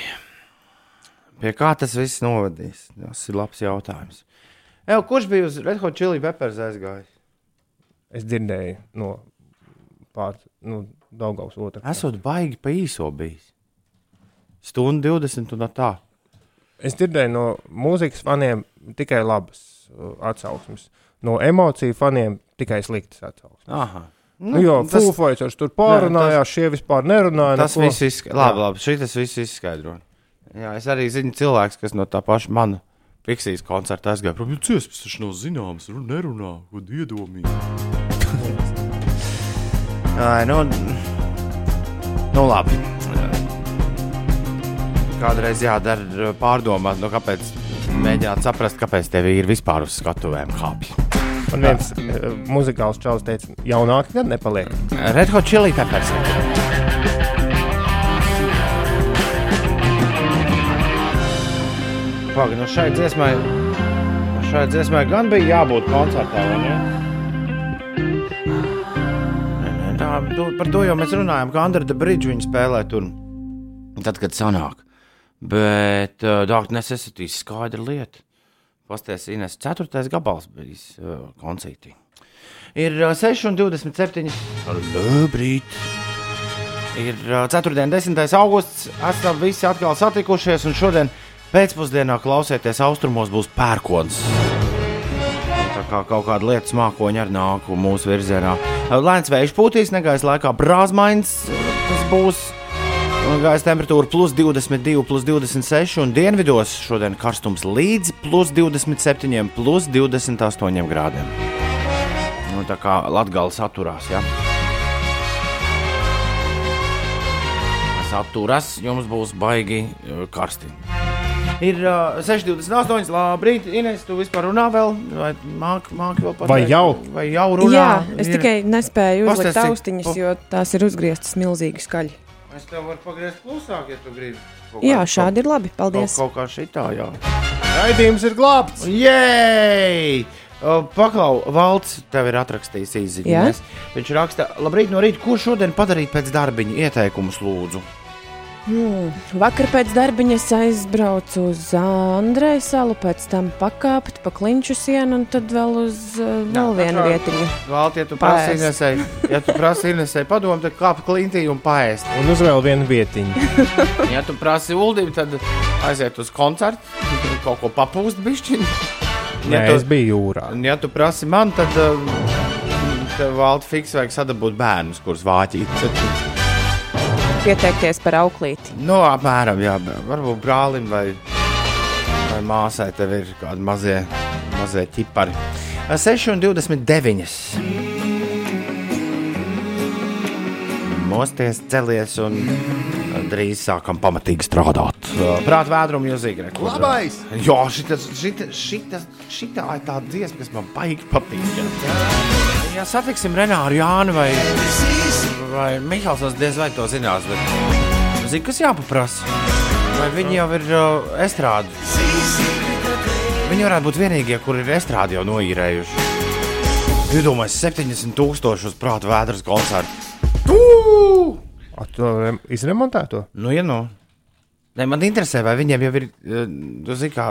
Pie 1.43 1.51
kā 1.59 1.73
tas 1.75 1.97
viss 1.99 2.23
novadīs? 2.23 2.87
Tas 2.95 3.25
ir 3.27 3.39
labs 3.41 3.65
jautājums. 3.65 4.23
Ew, 4.87 5.01
kurš 5.09 5.27
bija 5.31 5.49
uz 5.49 5.59
Red 5.63 5.83
Hot 5.83 5.99
Chili 5.99 6.23
Peppers 6.23 6.61
aizgājis? 6.63 7.11
Es 8.13 8.27
dzirdēju 8.29 8.79
no 9.01 9.17
pār, 10.15 10.37
nu, 10.69 10.85
Daugaus 11.13 11.59
otrā. 11.61 11.83
Esot 11.91 12.17
baigi 12.23 12.57
pa 12.61 12.73
īso 12.73 13.09
bijis. 13.13 13.51
Stundu 14.63 15.17
20 15.19 15.57
un 15.57 15.67
tā. 15.75 15.93
Es 16.83 16.97
dzirdēju 16.99 17.31
no 17.31 17.45
mūzikas 17.71 18.25
faniem 18.27 18.65
tikai 18.99 19.23
labas 19.23 19.89
uh, 19.93 20.17
atsauksmes. 20.33 20.89
No 21.23 21.39
emociju 21.43 21.95
faniem 21.95 22.41
tikai 22.59 22.83
sliktas 22.83 23.23
atsauksmes. 23.23 23.69
Aha. 23.71 24.07
Nu, 24.43 24.59
jo 24.59 24.81
Fighters 24.91 25.55
tur 25.55 25.71
pārunājās, 25.71 26.51
šie 26.51 26.71
vispār 26.75 27.07
nerunāja. 27.07 27.61
tas 27.61 27.77
neko. 27.79 27.93
viss 27.93 28.03
izskaidro. 28.09 28.41
Labi, 28.41 28.65
labi, 28.65 28.83
šis 28.83 29.15
viss 29.21 29.39
izskaidro. 29.45 30.01
Jā, 30.59 30.75
es 30.77 30.89
arī 30.91 31.07
zinu 31.15 31.31
cilvēks, 31.37 31.79
kas 31.81 31.95
no 31.95 32.09
tā 32.11 32.21
paša 32.27 32.51
mana 32.53 32.83
Piksijas 33.23 33.63
koncerta 33.63 34.11
aizgāja. 34.11 34.35
Prom, 34.35 34.51
jo 34.51 34.59
ciesmas 34.59 35.05
taču 35.05 35.23
nav 35.23 35.37
zināms, 35.39 35.87
un 35.95 36.03
nerunā, 36.11 36.57
ko 36.73 36.83
iedomīgi. 36.83 37.47
Ai, 40.19 40.43
nu, 40.51 40.65
nu 42.35 42.49
labi. 42.51 42.83
Kādreiz 45.23 45.61
jādara 45.63 46.33
pārdomāt, 46.35 46.99
nu, 46.99 47.07
kāpēc 47.13 47.53
mēģināt 48.03 48.43
saprast, 48.43 48.75
kāpēc 48.81 49.07
tev 49.13 49.29
ir 49.31 49.47
vispār 49.47 49.85
uz 49.87 49.95
skatuvēm 50.01 50.51
kāpj. 50.59 50.89
Un 51.55 51.63
viens 51.63 51.93
uh, 51.95 52.33
muzikāls 52.51 52.99
čels 52.99 53.23
teica, 53.23 53.53
jaunāki 53.69 54.17
gan 54.17 54.33
nepaliek. 54.33 54.73
Red 55.15 55.31
Hot 55.31 55.47
Chili 55.47 55.71
Peppers. 55.77 56.11
Pagaid, 62.35 62.59
nu 62.59 62.67
šai 62.75 62.91
dziesmai, 62.97 63.33
šai 64.51 64.67
dziesmai 64.75 65.07
gan 65.07 65.31
bija 65.31 65.53
jābūt 65.55 65.91
koncertā, 65.93 66.47
vai 66.51 66.59
ne? 66.67 66.77
Tā, 70.03 70.15
par 70.59 70.67
to 70.75 70.83
jau 70.89 70.97
mēs 70.99 71.13
runājām, 71.15 71.53
ka 71.55 71.69
Andra 71.69 71.87
de 71.87 71.95
Bridge 71.95 72.27
viņa 72.33 72.51
spēlē 72.51 72.89
tur, 72.91 73.13
tad, 74.03 74.19
kad 74.19 74.35
sanāk. 74.35 74.83
Bet 75.43 76.23
uh, 76.23 76.45
Dark 76.47 76.71
Necessity 76.71 77.27
ir 77.27 77.35
skaidra 77.35 77.83
lieta. 77.83 78.23
Pasties 78.87 79.27
Ines, 79.33 79.57
4. 79.59 79.89
gabals 80.13 80.47
bijis 80.53 80.93
uh, 81.01 81.33
koncertī. 81.41 81.97
Ir 82.79 82.95
uh, 83.03 83.11
6,27. 83.17 84.31
Labrīt! 84.95 85.77
Ir 87.01 87.19
uh, 87.27 87.49
4. 87.51 87.75
un 87.83 87.95
10. 87.97 88.23
augusts. 88.39 88.87
Esam 89.11 89.41
visi 89.43 89.67
atkal 89.67 89.97
satikušies, 89.99 90.69
un 90.69 90.79
šodien 90.79 91.13
pēcpusdienā 91.53 92.21
klausieties, 92.23 92.81
austrumos 92.85 93.33
būs 93.33 93.51
pērkons. 93.57 94.23
Tā 95.73 95.83
kā 95.91 96.05
kaut 96.09 96.29
kāda 96.29 96.53
lietas 96.53 96.73
mākoņa 96.77 97.27
arī 97.27 97.35
nāk 97.35 97.69
mūsu 97.69 98.13
virzienā. 98.13 98.55
Lēns 98.93 99.33
vējš 99.33 99.57
pūtīs, 99.57 99.93
negaisa 99.93 100.31
laikā 100.31 100.55
brāzmains. 100.57 101.41
Tas 101.51 102.11
būs 102.13 102.51
gaisa 103.41 103.65
temperatūra 103.71 104.09
plus 104.11 104.33
22, 104.37 105.03
plus 105.07 105.25
26, 105.27 105.97
un 106.03 106.13
dienvidos 106.15 106.73
šodien 106.85 107.15
karstums 107.19 107.65
līdz 107.65 108.13
plus 108.27 108.53
27, 108.55 109.49
plus 109.57 109.89
28 109.93 110.89
grādiem. 110.91 111.29
Nu, 112.53 112.65
tā 112.69 112.77
kā 112.81 113.01
Latvijas 113.11 113.61
atturās. 113.65 114.09
Ja? 114.13 114.21
Es 118.03 118.13
atturos, 118.17 118.75
jums 118.85 119.09
būs 119.11 119.33
baigi 119.39 119.87
uh, 119.87 120.27
karsti. 120.33 120.69
Ir 121.63 121.79
uh, 121.87 122.19
6,28. 122.27 123.07
Labrīt, 123.15 123.69
Ines, 123.71 124.03
tu 124.07 124.17
vispār 124.19 124.49
runā 124.51 124.67
vēl? 124.75 124.97
Vai 125.15 125.31
māki 125.63 125.95
māk 125.99 126.19
vēl 126.19 126.35
pateikt? 126.35 126.51
Vai 126.51 126.61
jau? 126.67 126.97
Vai 127.15 127.29
jau 127.31 127.49
runā? 127.63 127.77
Jā, 127.79 127.91
es 128.19 128.27
Ir- 128.29 128.37
tikai 128.37 128.57
nespēju 128.67 129.31
uzlikt 129.31 129.63
austiņas, 129.63 130.13
jo 130.19 130.35
tās 130.51 130.75
ir 130.75 130.85
uzgrieztas 130.91 131.39
milzīgi 131.39 131.87
skaļi. 131.87 132.19
Es 132.53 132.67
tev 132.69 132.85
varu 132.85 133.01
pagriezt 133.01 133.41
klusāk, 133.41 133.89
ja 133.89 133.97
tu 134.05 134.13
gribi. 134.13 134.37
Kaut 134.73 134.85
Jā, 134.85 135.01
šādi 135.09 135.41
ir 135.41 135.49
labi. 135.49 135.71
Kaut, 135.73 135.95
Paldies. 135.95 136.19
kaut 136.21 136.35
kā 136.37 136.45
šitā, 136.53 136.91
jā. 136.93 137.07
Raidījums 137.73 138.27
ir 138.29 138.37
glābts! 138.37 138.85
Jēj! 138.89 140.27
Uh, 140.63 140.85
Paklau, 140.95 141.41
Valts, 141.51 142.03
tev 142.13 142.29
ir 142.31 142.37
atrakstījis 142.39 142.93
Jā. 142.95 143.01
īsiņas. 143.09 143.63
Viņš 143.97 144.13
raksta, 144.19 144.47
labrīt 144.63 144.93
no 144.93 145.01
rīta, 145.03 145.19
ko 145.25 145.39
šodien 145.41 145.73
padarīt 145.75 146.13
pēc 146.13 146.29
darbiņa 146.35 146.77
ieteikumus 146.85 147.41
lūdzu. 147.43 147.81
Hmm. 148.63 149.09
Vakar 149.43 149.67
pēc 149.73 149.89
darbiņa 149.91 150.37
es 150.39 150.45
aizbraucu 150.55 151.49
uz 151.51 151.65
Andreju 151.75 152.61
salu, 152.63 152.95
pēc 152.95 153.25
tam 153.33 153.49
pakāpt 153.59 154.21
pa 154.23 154.31
klinšu 154.31 154.77
sienu 154.79 155.17
un 155.19 155.25
tad 155.27 155.51
vēl 155.51 155.81
uz 155.81 155.97
uh, 156.23 156.45
vēl 156.47 156.71
Jā, 156.71 156.77
vienu 156.79 157.07
vietiņu. 157.09 157.49
Valts, 157.73 157.99
ja 157.99 158.07
tu 158.07 158.19
prasi 158.21 158.53
Paēst. 158.53 158.63
Inesei, 158.63 159.27
ja 159.35 159.41
tu 159.43 159.57
prasi 159.59 159.91
Inesei 159.91 160.23
padomu, 160.31 160.61
tad 160.63 160.77
kāp 160.79 161.03
klintī 161.09 161.43
un 161.51 161.59
paēst. 161.65 162.07
Un 162.23 162.31
uz 162.37 162.45
vēl 162.47 162.63
vienu 162.69 162.87
vietiņu. 162.87 163.35
Ja 164.15 164.23
tu 164.23 164.39
prasi 164.39 164.79
Uldim, 164.79 165.11
tad 165.17 165.35
aiziet 165.89 166.23
uz 166.23 166.31
koncertu, 166.31 166.79
kaut 167.43 167.59
ko 167.65 167.73
papūst 167.83 168.23
bišķiņu. 168.23 168.69
Nē, 169.51 169.57
Ja 169.59 169.73
es 169.75 169.83
tu, 169.83 169.91
biju 169.91 170.15
jūrā. 170.15 170.53
ja 170.63 170.79
tu 170.79 170.87
prasi 170.93 171.27
man, 171.27 171.51
tad, 171.51 171.75
um, 171.83 172.07
tev 173.19 173.35
valda 173.43 173.67
fiks 173.67 173.99
vajag 173.99 174.15
sadabūt 174.23 174.55
bērnus, 174.55 175.03
kurus 175.03 175.27
vāķīt. 175.27 176.22
Pieteikties 177.43 177.99
par 177.99 178.15
auklīti. 178.21 178.77
Nu, 178.87 179.01
apmēram, 179.03 179.59
jā, 179.59 179.73
varbūt 180.07 180.37
brālim 180.45 180.85
vai, 180.87 181.09
vai 182.31 182.39
māsai 182.47 182.93
tev 182.95 183.17
ir 183.17 183.33
kādi 183.41 183.65
mazie, 183.67 183.97
mazie 184.61 184.85
ķipari. 184.95 185.35
6,29. 185.91 187.35
Mosties, 191.11 191.59
celies 191.67 192.15
un 192.23 192.39
drīz 193.33 193.67
sākam 193.67 193.99
pamatīgi 193.99 194.47
strādāt. 194.47 195.11
Prāta 195.43 195.67
vēdrumu 195.75 196.13
jūzīgi. 196.13 196.47
Labais! 196.63 197.19
Jā, 197.43 197.59
šitas, 197.75 198.07
šitas, 198.23 198.55
šitas, 198.55 199.11
šitā 199.27 199.67
ir 199.81 199.87
tā 199.91 199.99
dziesma, 200.07 200.45
kas 200.45 200.55
man 200.55 200.71
baigi 200.79 201.11
patīk. 201.11 201.43
Jā, 201.59 202.09
ja 202.79 202.87
satiksim 202.87 203.35
Renāru 203.35 203.83
Jānu 203.83 204.15
vai, 204.15 204.31
vai 205.53 205.77
Mihāls, 205.81 206.23
diez 206.39 206.57
vai 206.61 206.71
to 206.75 206.87
zinās, 206.91 207.25
bet 207.29 208.29
zinu, 208.31 208.45
kas 208.47 208.61
jāpaprasa. 208.63 209.29
Vai 209.99 210.09
viņi 210.17 210.39
jau 210.39 210.47
ir 210.57 210.65
uh, 210.73 211.11
estrādi? 211.23 211.71
Viņi 213.53 213.67
varētu 213.69 213.85
būt 213.87 213.99
vienīgie, 214.01 214.39
kur 214.45 214.57
ir 214.59 214.71
estrādi 214.79 215.19
jau 215.19 215.25
noīrējuši. 215.29 216.09
Iedomājieties, 217.13 217.59
70 217.61 218.15
tūkstoši 218.17 218.71
uz 218.71 218.77
prāta 218.81 219.11
vēdras 219.11 219.43
koncertu. 219.45 219.93
To? 220.49 220.61
Nu, 223.37 223.53
ja 223.53 223.65
nu. 223.67 223.83
Ne, 224.81 224.87
man 224.89 225.05
interesē, 225.05 225.43
vai 225.45 225.53
viņiem 225.61 225.85
jau 225.85 225.93
ir. 226.01 226.07
eh, 226.25 226.47
Tu 226.87 226.97
zini, 226.97 227.13
kā, 227.13 227.27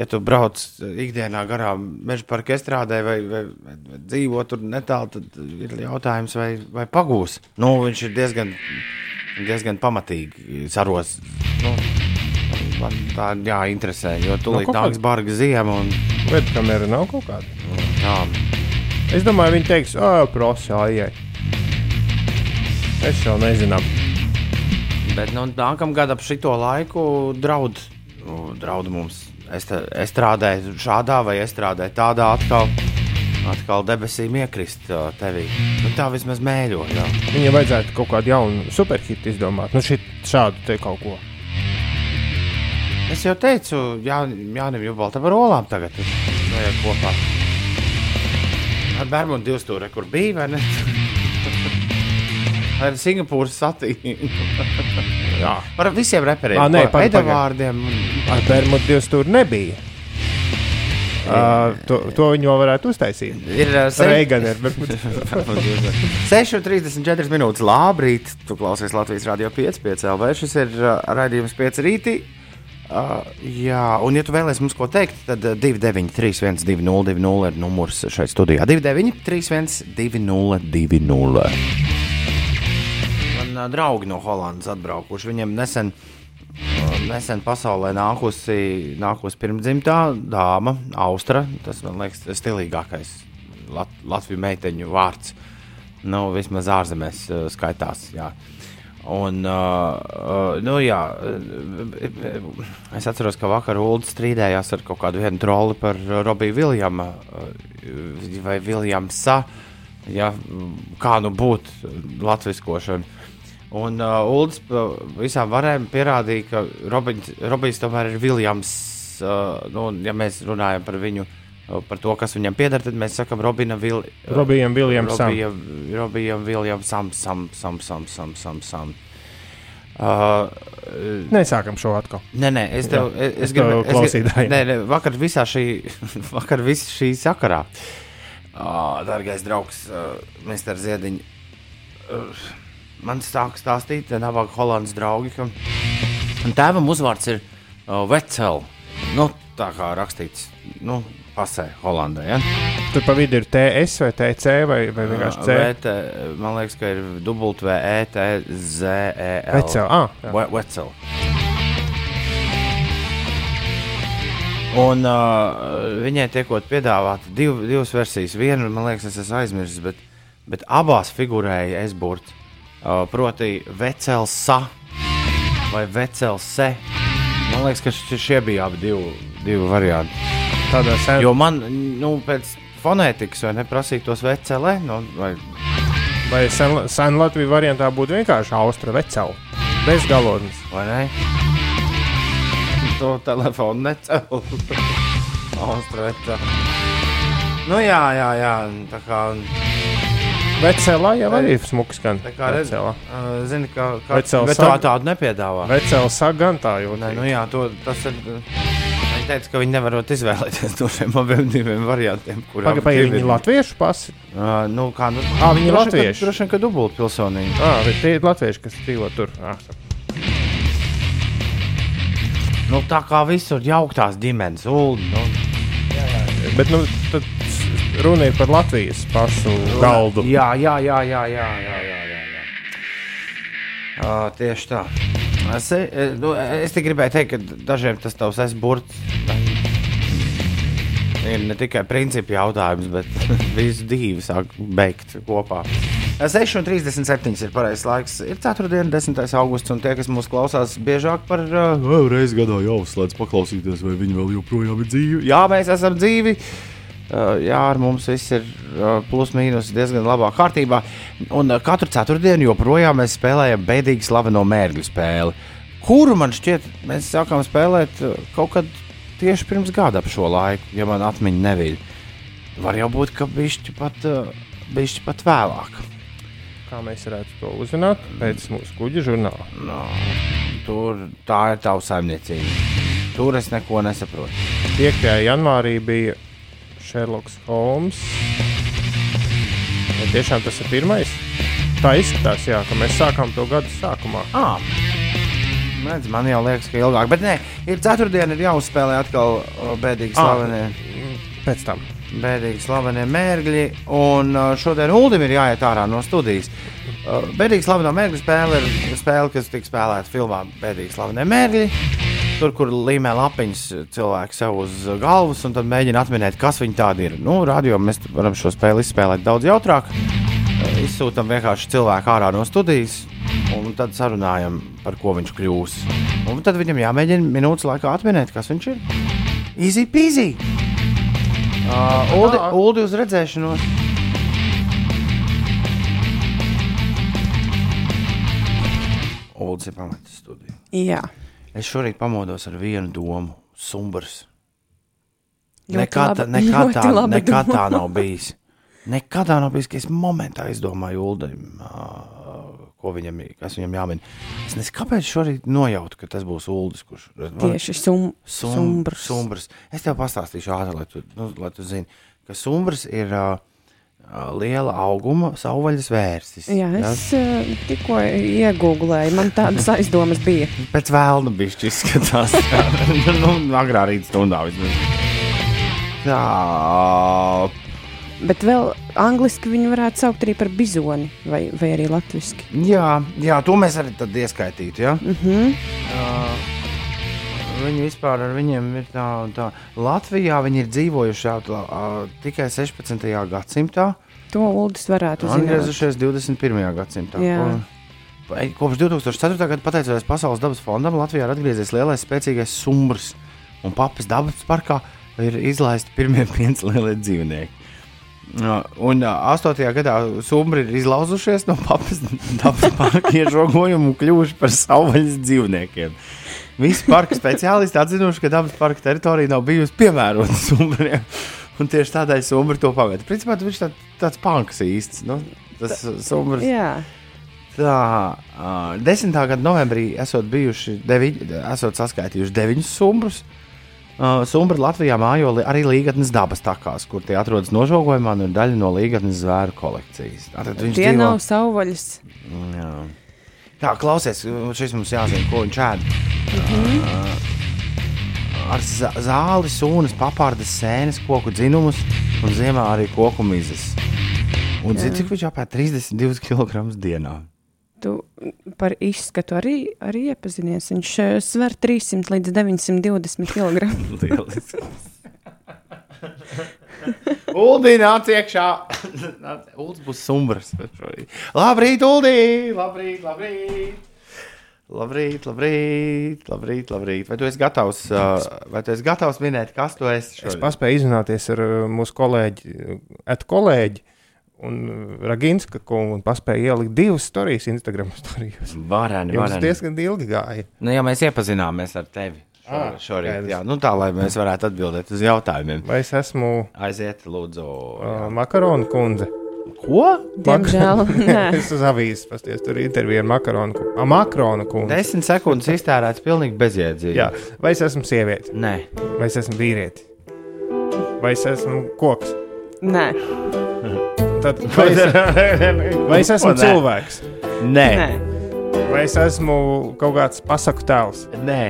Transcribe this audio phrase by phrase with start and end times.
[0.00, 3.76] ja tu brauc ikdienā garām meža parka estrādē vai, vai, vai,
[4.08, 7.38] dzīvo tur netālu, tad ir jautājums, vai, vai pagūs.
[7.60, 8.54] Nu, viņš ir diezgan,
[9.36, 11.18] diezgan pamatīgi saros.
[11.60, 11.74] Nu,
[12.80, 15.92] man tā jā, interesē, jo tūlīt kaut nāks barga ziema un
[16.30, 17.58] Webkamera nav kaut kāda.
[18.00, 18.16] tā.
[19.10, 21.10] Es domāju, viņi teiks, ah, prasa, ai.
[23.04, 23.80] Es jau nezinu.
[25.16, 27.02] Bet nu, nākamā gada ap šito laiku
[27.36, 27.80] draud,
[28.22, 29.29] nu, draud mums.
[29.56, 32.68] Es, te- es strādāju šādā vai es strādāju tādā atkal.
[33.50, 35.46] Atkal debesīm iekrist ā, tevī.
[35.80, 36.84] Nu, tā vismaz mēģo.
[36.92, 37.06] Jā.
[37.32, 39.72] Viņam vajadzētu kaut kādu jaunu superhitu izdomāt.
[39.74, 41.16] Nu, šit, šādu te kaut ko.
[43.10, 47.14] Es jau teicu, Jā, Jānis Jubaltam ar olām tagad vajag kopā.
[49.00, 50.60] Ar Bermudu divstūri, kur bija, vai ne?
[52.84, 54.30] Ar Singapūras satīnu.
[55.40, 55.54] Jā.
[55.80, 56.60] Ar visiem reperiem.
[56.72, 57.76] Nē, ko, pagaid, Edavārdiem.
[58.30, 59.74] Ar Bermudu divas tur nebija.
[61.30, 63.34] Uh, to, to viņi vēl varētu uztaisīt.
[63.54, 64.56] Ir ā, se- Reigana ir.
[66.30, 67.62] 6,34 minūtes.
[67.62, 70.22] Labrīt, tu klausies Latvijas Rādio 5, 5 LV.
[70.40, 72.14] Šis ir uh, raidījums 5 rītī.
[72.90, 78.00] Uh, jā, un, ja tu vēlēsies mums ko teikt, tad uh, 293, 202, ir numurs
[78.10, 78.66] šeit studijā.
[78.66, 81.44] 293, 202.
[83.50, 85.30] Man draugi no Holandas atbraukuši.
[85.30, 85.90] Viņiem nesen,
[87.08, 89.98] nesen pasaulē nākusi, nākusi pirmdzimtā
[90.30, 91.44] dāma, Austra.
[91.64, 93.12] Tas man liekas, stilīgākais
[93.70, 95.34] Lat Latvijas meiteņu vārds.
[96.06, 98.08] Nu, vismaz ārzemēs skaitās.
[98.14, 98.30] Jā.
[99.10, 100.98] Un, uh, nu, jā,
[102.96, 107.08] es atceros, ka vakar Ulu strīdējās ar kaut kādu troli par Robiju Viljama
[108.44, 109.42] vai Viljamsa.
[110.10, 110.30] Ja,
[111.00, 111.68] kā nu būt
[112.20, 113.19] latviskošana.
[113.70, 114.58] Un uh, Ulas
[115.14, 118.72] visām varēm pierādīja, ka Robins, tomēr ir Viljams.
[119.20, 123.20] Uh, nu, ja mēs runājam par viņu, uh, par to, kas viņam pieder, tad mēs
[123.20, 125.36] sakām Robina Vil, uh, Robijam Viljamsam.
[125.94, 128.94] Robijam, Viljamsam, sam, sam, sam, sam, sam, sam.
[130.00, 130.48] Uh,
[131.30, 132.22] Nesākam šo atkal.
[132.32, 134.50] Nē, nē, es tev, Jā, es, es gribu tev klausītājiem.
[134.50, 135.64] Nē, nē, vakar visā šī,
[136.38, 137.60] vakar visā šī sakarā.
[138.50, 140.16] Uh, Dargais draugs, uh,
[140.48, 140.80] Mr.
[140.80, 141.36] Ziediņš,
[142.16, 142.42] uh,
[143.06, 145.48] man sāk stāstīt, nabaga holandas draugi, ka
[146.56, 148.62] tēvam uzvārds ir uh, Vecel.
[149.16, 150.48] Nu, tā kā rakstīts,
[150.84, 151.00] nu,
[151.34, 152.38] pasē Holandē, ja?
[152.92, 155.48] Tur pa vidu ir TS vai TC vai, vai vienkārši C.
[155.86, 155.94] Uh,
[156.40, 158.42] man liekas, ka ir E W-E-T-Z-E-L.
[159.56, 160.08] Vecel, ah.
[160.34, 160.88] We- Wetzel.
[164.80, 165.10] Un uh,
[166.04, 168.36] viņai tiekot piedāvāta div, divas versijas.
[168.38, 169.98] Vienu, man liekas, es esmu aizmirsis, bet,
[170.50, 172.30] bet abās figurēja Esburts.
[172.82, 174.60] Proti, Vecelsa
[175.72, 176.70] vai Vecelse.
[177.52, 179.12] Man liekas, ka šie bija abi divi,
[179.44, 180.28] divi varianti.
[180.70, 181.20] Tādā senā.
[181.22, 181.60] Jo man,
[182.00, 185.34] nu, pēc fonētikas, vai neprasīt tos vecelē, nu, vai
[186.30, 189.34] Vai sen, sen Latvijas variantā būtu vienkārši Austra vecela.
[189.82, 190.60] Bez galotnes.
[190.70, 190.98] Vai ne?
[193.00, 194.38] To telefonu necēlu.
[195.66, 196.38] Austrēta.
[197.66, 198.54] Nu, jā, jā, jā.
[198.92, 199.18] Tā kā,
[200.60, 202.18] Vecela jau arī ir smuks skan.
[202.20, 202.90] tā kā redz, Vecela.
[203.08, 205.66] uh, zini, ka, ka Vecela bet tā sag- tādu nepiedāvā.
[205.70, 206.96] Vecela sagan tā jau.
[207.00, 208.12] Nē, nu jā, to, tas ir.
[208.20, 212.42] Viņi teica, ka viņi nevarot izvēlēties no šiem abiem diviem variantiem.
[212.52, 213.28] divi viņi ir.
[213.32, 214.12] latviešu pasi.
[214.36, 216.24] Uh, nu, kā, nu, Ā, viņi ir latvieši.
[216.26, 217.56] Droši vien, ka dubult pilsonīgi.
[217.64, 219.32] Ah, bet tie ir latvieši, kas dzīvo tur.
[219.40, 219.56] Ah,
[222.70, 224.62] Nu, tā kā visur jauktās ģimenes.
[224.70, 225.22] Ulu, nu,
[226.54, 227.24] bet nu, tad
[228.02, 230.24] runa ir par Latvijas pašu galdu.
[230.24, 231.48] Jā, jā, jā, jā, jā.
[231.60, 232.42] jā, jā, jā, jā.
[234.00, 234.84] Uh, tieši tā.
[235.56, 238.96] Es, e, e, nu, es tikai gribēju teikt, ka dažiem tas tavs esburts
[241.28, 243.08] ir ne tikai principu jautājums, bet
[243.58, 245.60] visu divu sāk beigt kopā.
[246.20, 248.16] 6.37 ir pareizais laiks.
[248.24, 248.68] Ir 4.
[248.80, 249.22] un 10.
[249.40, 253.96] augusts, un tie, kas mūs klausās biežāk par uh, reizi gadā, jau slēdz paklausīties, vai
[254.00, 255.24] viņi vēl joprojām ir dzīvi.
[255.30, 256.36] Jā, mēs esam dzīvi.
[256.36, 256.79] Uh,
[257.10, 260.82] jā, ar mums viss ir uh, plus mīnus diezgan labā kārtībā.
[261.36, 265.34] Un uh, katru ceturtdienu joprojām mēs spēlējam bēdīgi slaveno mērķu spēli,
[265.86, 268.02] kuru man šķiet, mēs sākām spēlēt
[268.36, 268.74] kaut kad
[269.20, 271.78] tieši pirms gada ap šo laiku, ja man atmiņa neviļ.
[272.60, 273.96] Var jau būt, ka bišķi pat,
[274.76, 275.80] bišķi pat vēlāk.
[276.70, 279.46] Kā mēs varētu to uzzināt pēc mūsu kuģa žurnāla?
[279.66, 279.82] No,
[280.66, 282.52] tur tā ir tava saimniecība.
[283.16, 284.44] Tur es neko nesaprotu.
[284.78, 285.08] 5.
[285.26, 286.14] janvārī bija
[286.90, 287.98] Sherlock Holmes.
[290.00, 291.10] Vai tiešām tas ir pirmais?
[291.80, 294.24] Tā izskatās, jā, ka mēs sākām to gada sākumā.
[294.36, 294.58] Ah.
[295.86, 297.38] Redz, man jau liekas, ka ilgāk, bet nē,
[297.72, 299.38] ir ceturtdiena, ir jāuzspēlē atkal
[299.80, 300.20] bēdīgi Ah.
[300.20, 300.74] slavenie,
[301.46, 301.80] Pēc tam.
[302.20, 303.64] bēdīgi slavenie mērgļi.
[303.96, 306.50] Un šodien Uldim ir jāiet ārā no studijas.
[307.38, 311.70] Bēdīgi slaveno mērgļu spēle ir spēle, kas tika spēlēta filmā Bēdīgi slavenie mērgļi.
[312.40, 317.04] Tur, kur līmē lapiņas cilvēki sev uz galvas, un tad mēģina atminēt, kas viņi tādi
[317.04, 317.18] ir.
[317.20, 319.90] Nu, radio mēs varam šo spēli izspēlēt daudz jautrāk.
[320.80, 323.02] Izsūtām vienkārši cilvēku ārā no studijas,
[323.58, 325.76] un tad sarunājam, par ko viņš kļūs.
[326.32, 328.80] Un tad viņam jāmēģina minūtes laikā atminēt, kas viņš ir.
[329.60, 330.30] Easy peasy!
[331.68, 332.40] Uh, Uldi.
[332.56, 333.70] Uldi uz redzēšanos!
[339.36, 340.56] Uldis ir pametis studiju.
[340.72, 341.04] Jā,
[341.54, 343.34] Es šorīt pamodos ar vienu domu-.
[345.70, 347.58] Ļoti Nekad, laba- nekad, ļoti tā, nekad doma.
[347.58, 348.34] tā nav bijis.
[348.86, 351.60] Nekad tā nav bijis, ka es momentā izdomāju Uldim,
[352.80, 353.20] ko viņam,
[353.56, 354.00] viņam jāmin.
[354.46, 358.98] Es nezinu, kāpēc šorīt nojautu, ka tas būs Uldis, kurš tieši sum, Sum, sumbrs.
[359.06, 359.48] sumbrs.
[359.72, 361.86] Es tev pastāstīšu ātri, lai tu, nu, lai tu zini,
[362.26, 363.38] ka sumbrs ir uh,
[364.40, 366.50] liela auguma savvaļas vērsis.
[366.54, 370.50] Jā, es uh, tikko iegūlēju, man tādas aizdomas bija.
[370.74, 372.34] Pēc vēlna bišķi izskatās.
[373.22, 374.78] nu, agrā rīta stundā vismaz.
[376.04, 376.20] Tā,
[378.20, 382.50] Bet vēl angliski viņu varētu saukt arī par bizoni, vai, vai arī latviešu.
[382.68, 384.98] jā, jā, to mēs arī tad ieskaitītu, ja?
[385.00, 385.54] Mm -hmm.
[385.90, 386.49] Uh,
[387.64, 389.50] viņi vispār ar viņiem ir tā, tā.
[389.78, 393.08] Latvijā viņi ir dzīvojuši jau uh, tikai 16.
[393.30, 393.92] gadsimtā.
[394.34, 395.44] To Uldis varētu zināt.
[395.48, 396.62] Atgriezušies 21.
[396.76, 397.22] gadsimtā.
[397.24, 397.42] Jā.
[397.42, 397.60] Un
[398.30, 399.34] Kopš 2004.
[399.42, 403.12] gada, pateicoties Pasaules dabas fondam, Latvijā ir atgriezies lielais spēcīgais sumbrs.
[403.66, 404.78] Un papas dabas parkā
[405.20, 407.58] ir izlaisti pirmie pieci lielie dzīvnieki.
[408.30, 409.58] Un ā, 8.
[409.74, 411.98] gadā sumbri ir izlauzušies no papas
[412.42, 415.96] dabas parka iežogojuma un kļuvuši par savvaļas dzīvniekiem.
[416.60, 421.04] Visi parka speciālisti atzinuši, ka dabas parka teritorija nav bijusi piemērota sumbriem.
[421.60, 423.04] Un tieši tādēļ sumbri to pagaida.
[423.08, 423.70] Principā viņš tā,
[424.00, 425.02] tāds panks īsts.
[425.08, 425.18] Nu,
[425.60, 426.44] tas sumbrs.
[426.46, 426.70] Jā,
[427.50, 427.72] Tā,
[428.38, 429.10] uh, 10.
[429.12, 431.16] gada novembrī esot bijuši, deviņ,
[431.50, 433.18] esot saskaitījuši deviņus sumbrus.
[434.00, 438.32] Uh, Sumbri Latvijā mājo li- arī līgatnes dabas takās, kur tie atrodas nožogojumā un ir
[438.38, 440.30] daļa no līgatnes zvēru kolekcijas.
[440.32, 441.84] Tātad viņš tie dzīvo- nav savvaļas.
[442.54, 442.70] Jā.
[443.60, 444.22] Tā, klausies,
[444.56, 445.82] šis mums jāzina, ko viņš ēd.
[446.40, 447.26] Uh,
[448.54, 451.76] ar zā- zāli, sūnas, papārdas, sēnes, koku dzinumus
[452.24, 453.74] un ziemā arī koku mizas.
[454.64, 457.18] Un zini, cik viņš apēd 32 kg dienā?
[457.80, 457.94] Tu
[458.60, 460.66] par izskatu arī, arī iepazinies.
[460.72, 463.70] Viņš eh, sver 300 līdz 920 kg.
[464.02, 464.60] Lieliski.
[467.34, 468.46] Uldī nāc iekšā.
[469.60, 470.52] Ulds būs sumbrs.
[471.36, 472.16] Labrīt, Uldī!
[472.56, 473.86] Labrīt, labrīt!
[474.70, 477.08] Labrīt, labrīt, labrīt, labrīt.
[477.10, 480.12] Vai tu esi gatavs, uh, vai tu esi gatavs minēt, kas tu esi?
[480.14, 480.42] Es šodien?
[480.44, 482.54] paspēju izrunāties ar uh, mūsu kolēģi,
[483.10, 483.82] at kolēģi
[484.46, 488.54] un uh, Raginska kungu un paspēju ielikt divas stāstījus Instagram storijos.
[488.70, 489.42] Vareni, Jums vareni.
[489.48, 490.46] diezgan ilgi gāja.
[490.62, 494.48] Nu, ja mēs iepazināmies ar tevi šo, Ah, šorīt, jā, nu tā, lai mēs varētu
[494.50, 495.62] atbildēt uz jautājumiem.
[495.68, 497.46] Vai es esmu Aiziet, lūdzu.
[497.46, 499.06] uh, makaronu kundze?
[499.60, 499.84] Ko?
[500.24, 500.82] Diemžēl.
[501.38, 504.72] Es uz avīzes pasties, tur ir intervija ar makaronu, a, makrona kundzi.
[504.74, 506.96] Desmit sekundes iztērēts pilnīgi bezjēdzīgi.
[506.98, 507.10] Jā,
[507.42, 508.54] vai es esmu sieviete, Nē.
[508.98, 509.84] vai es esmu vīrieti,
[511.02, 512.12] vai es esmu koks.
[512.62, 512.86] Nē.
[514.20, 514.80] Tad, vai, es,
[515.88, 517.00] vai es esmu cilvēks,
[517.48, 517.68] Nē.
[517.80, 517.90] Nē.
[518.72, 519.36] vai es esmu
[519.80, 521.42] kaut kāds pasaku tēls, Nē.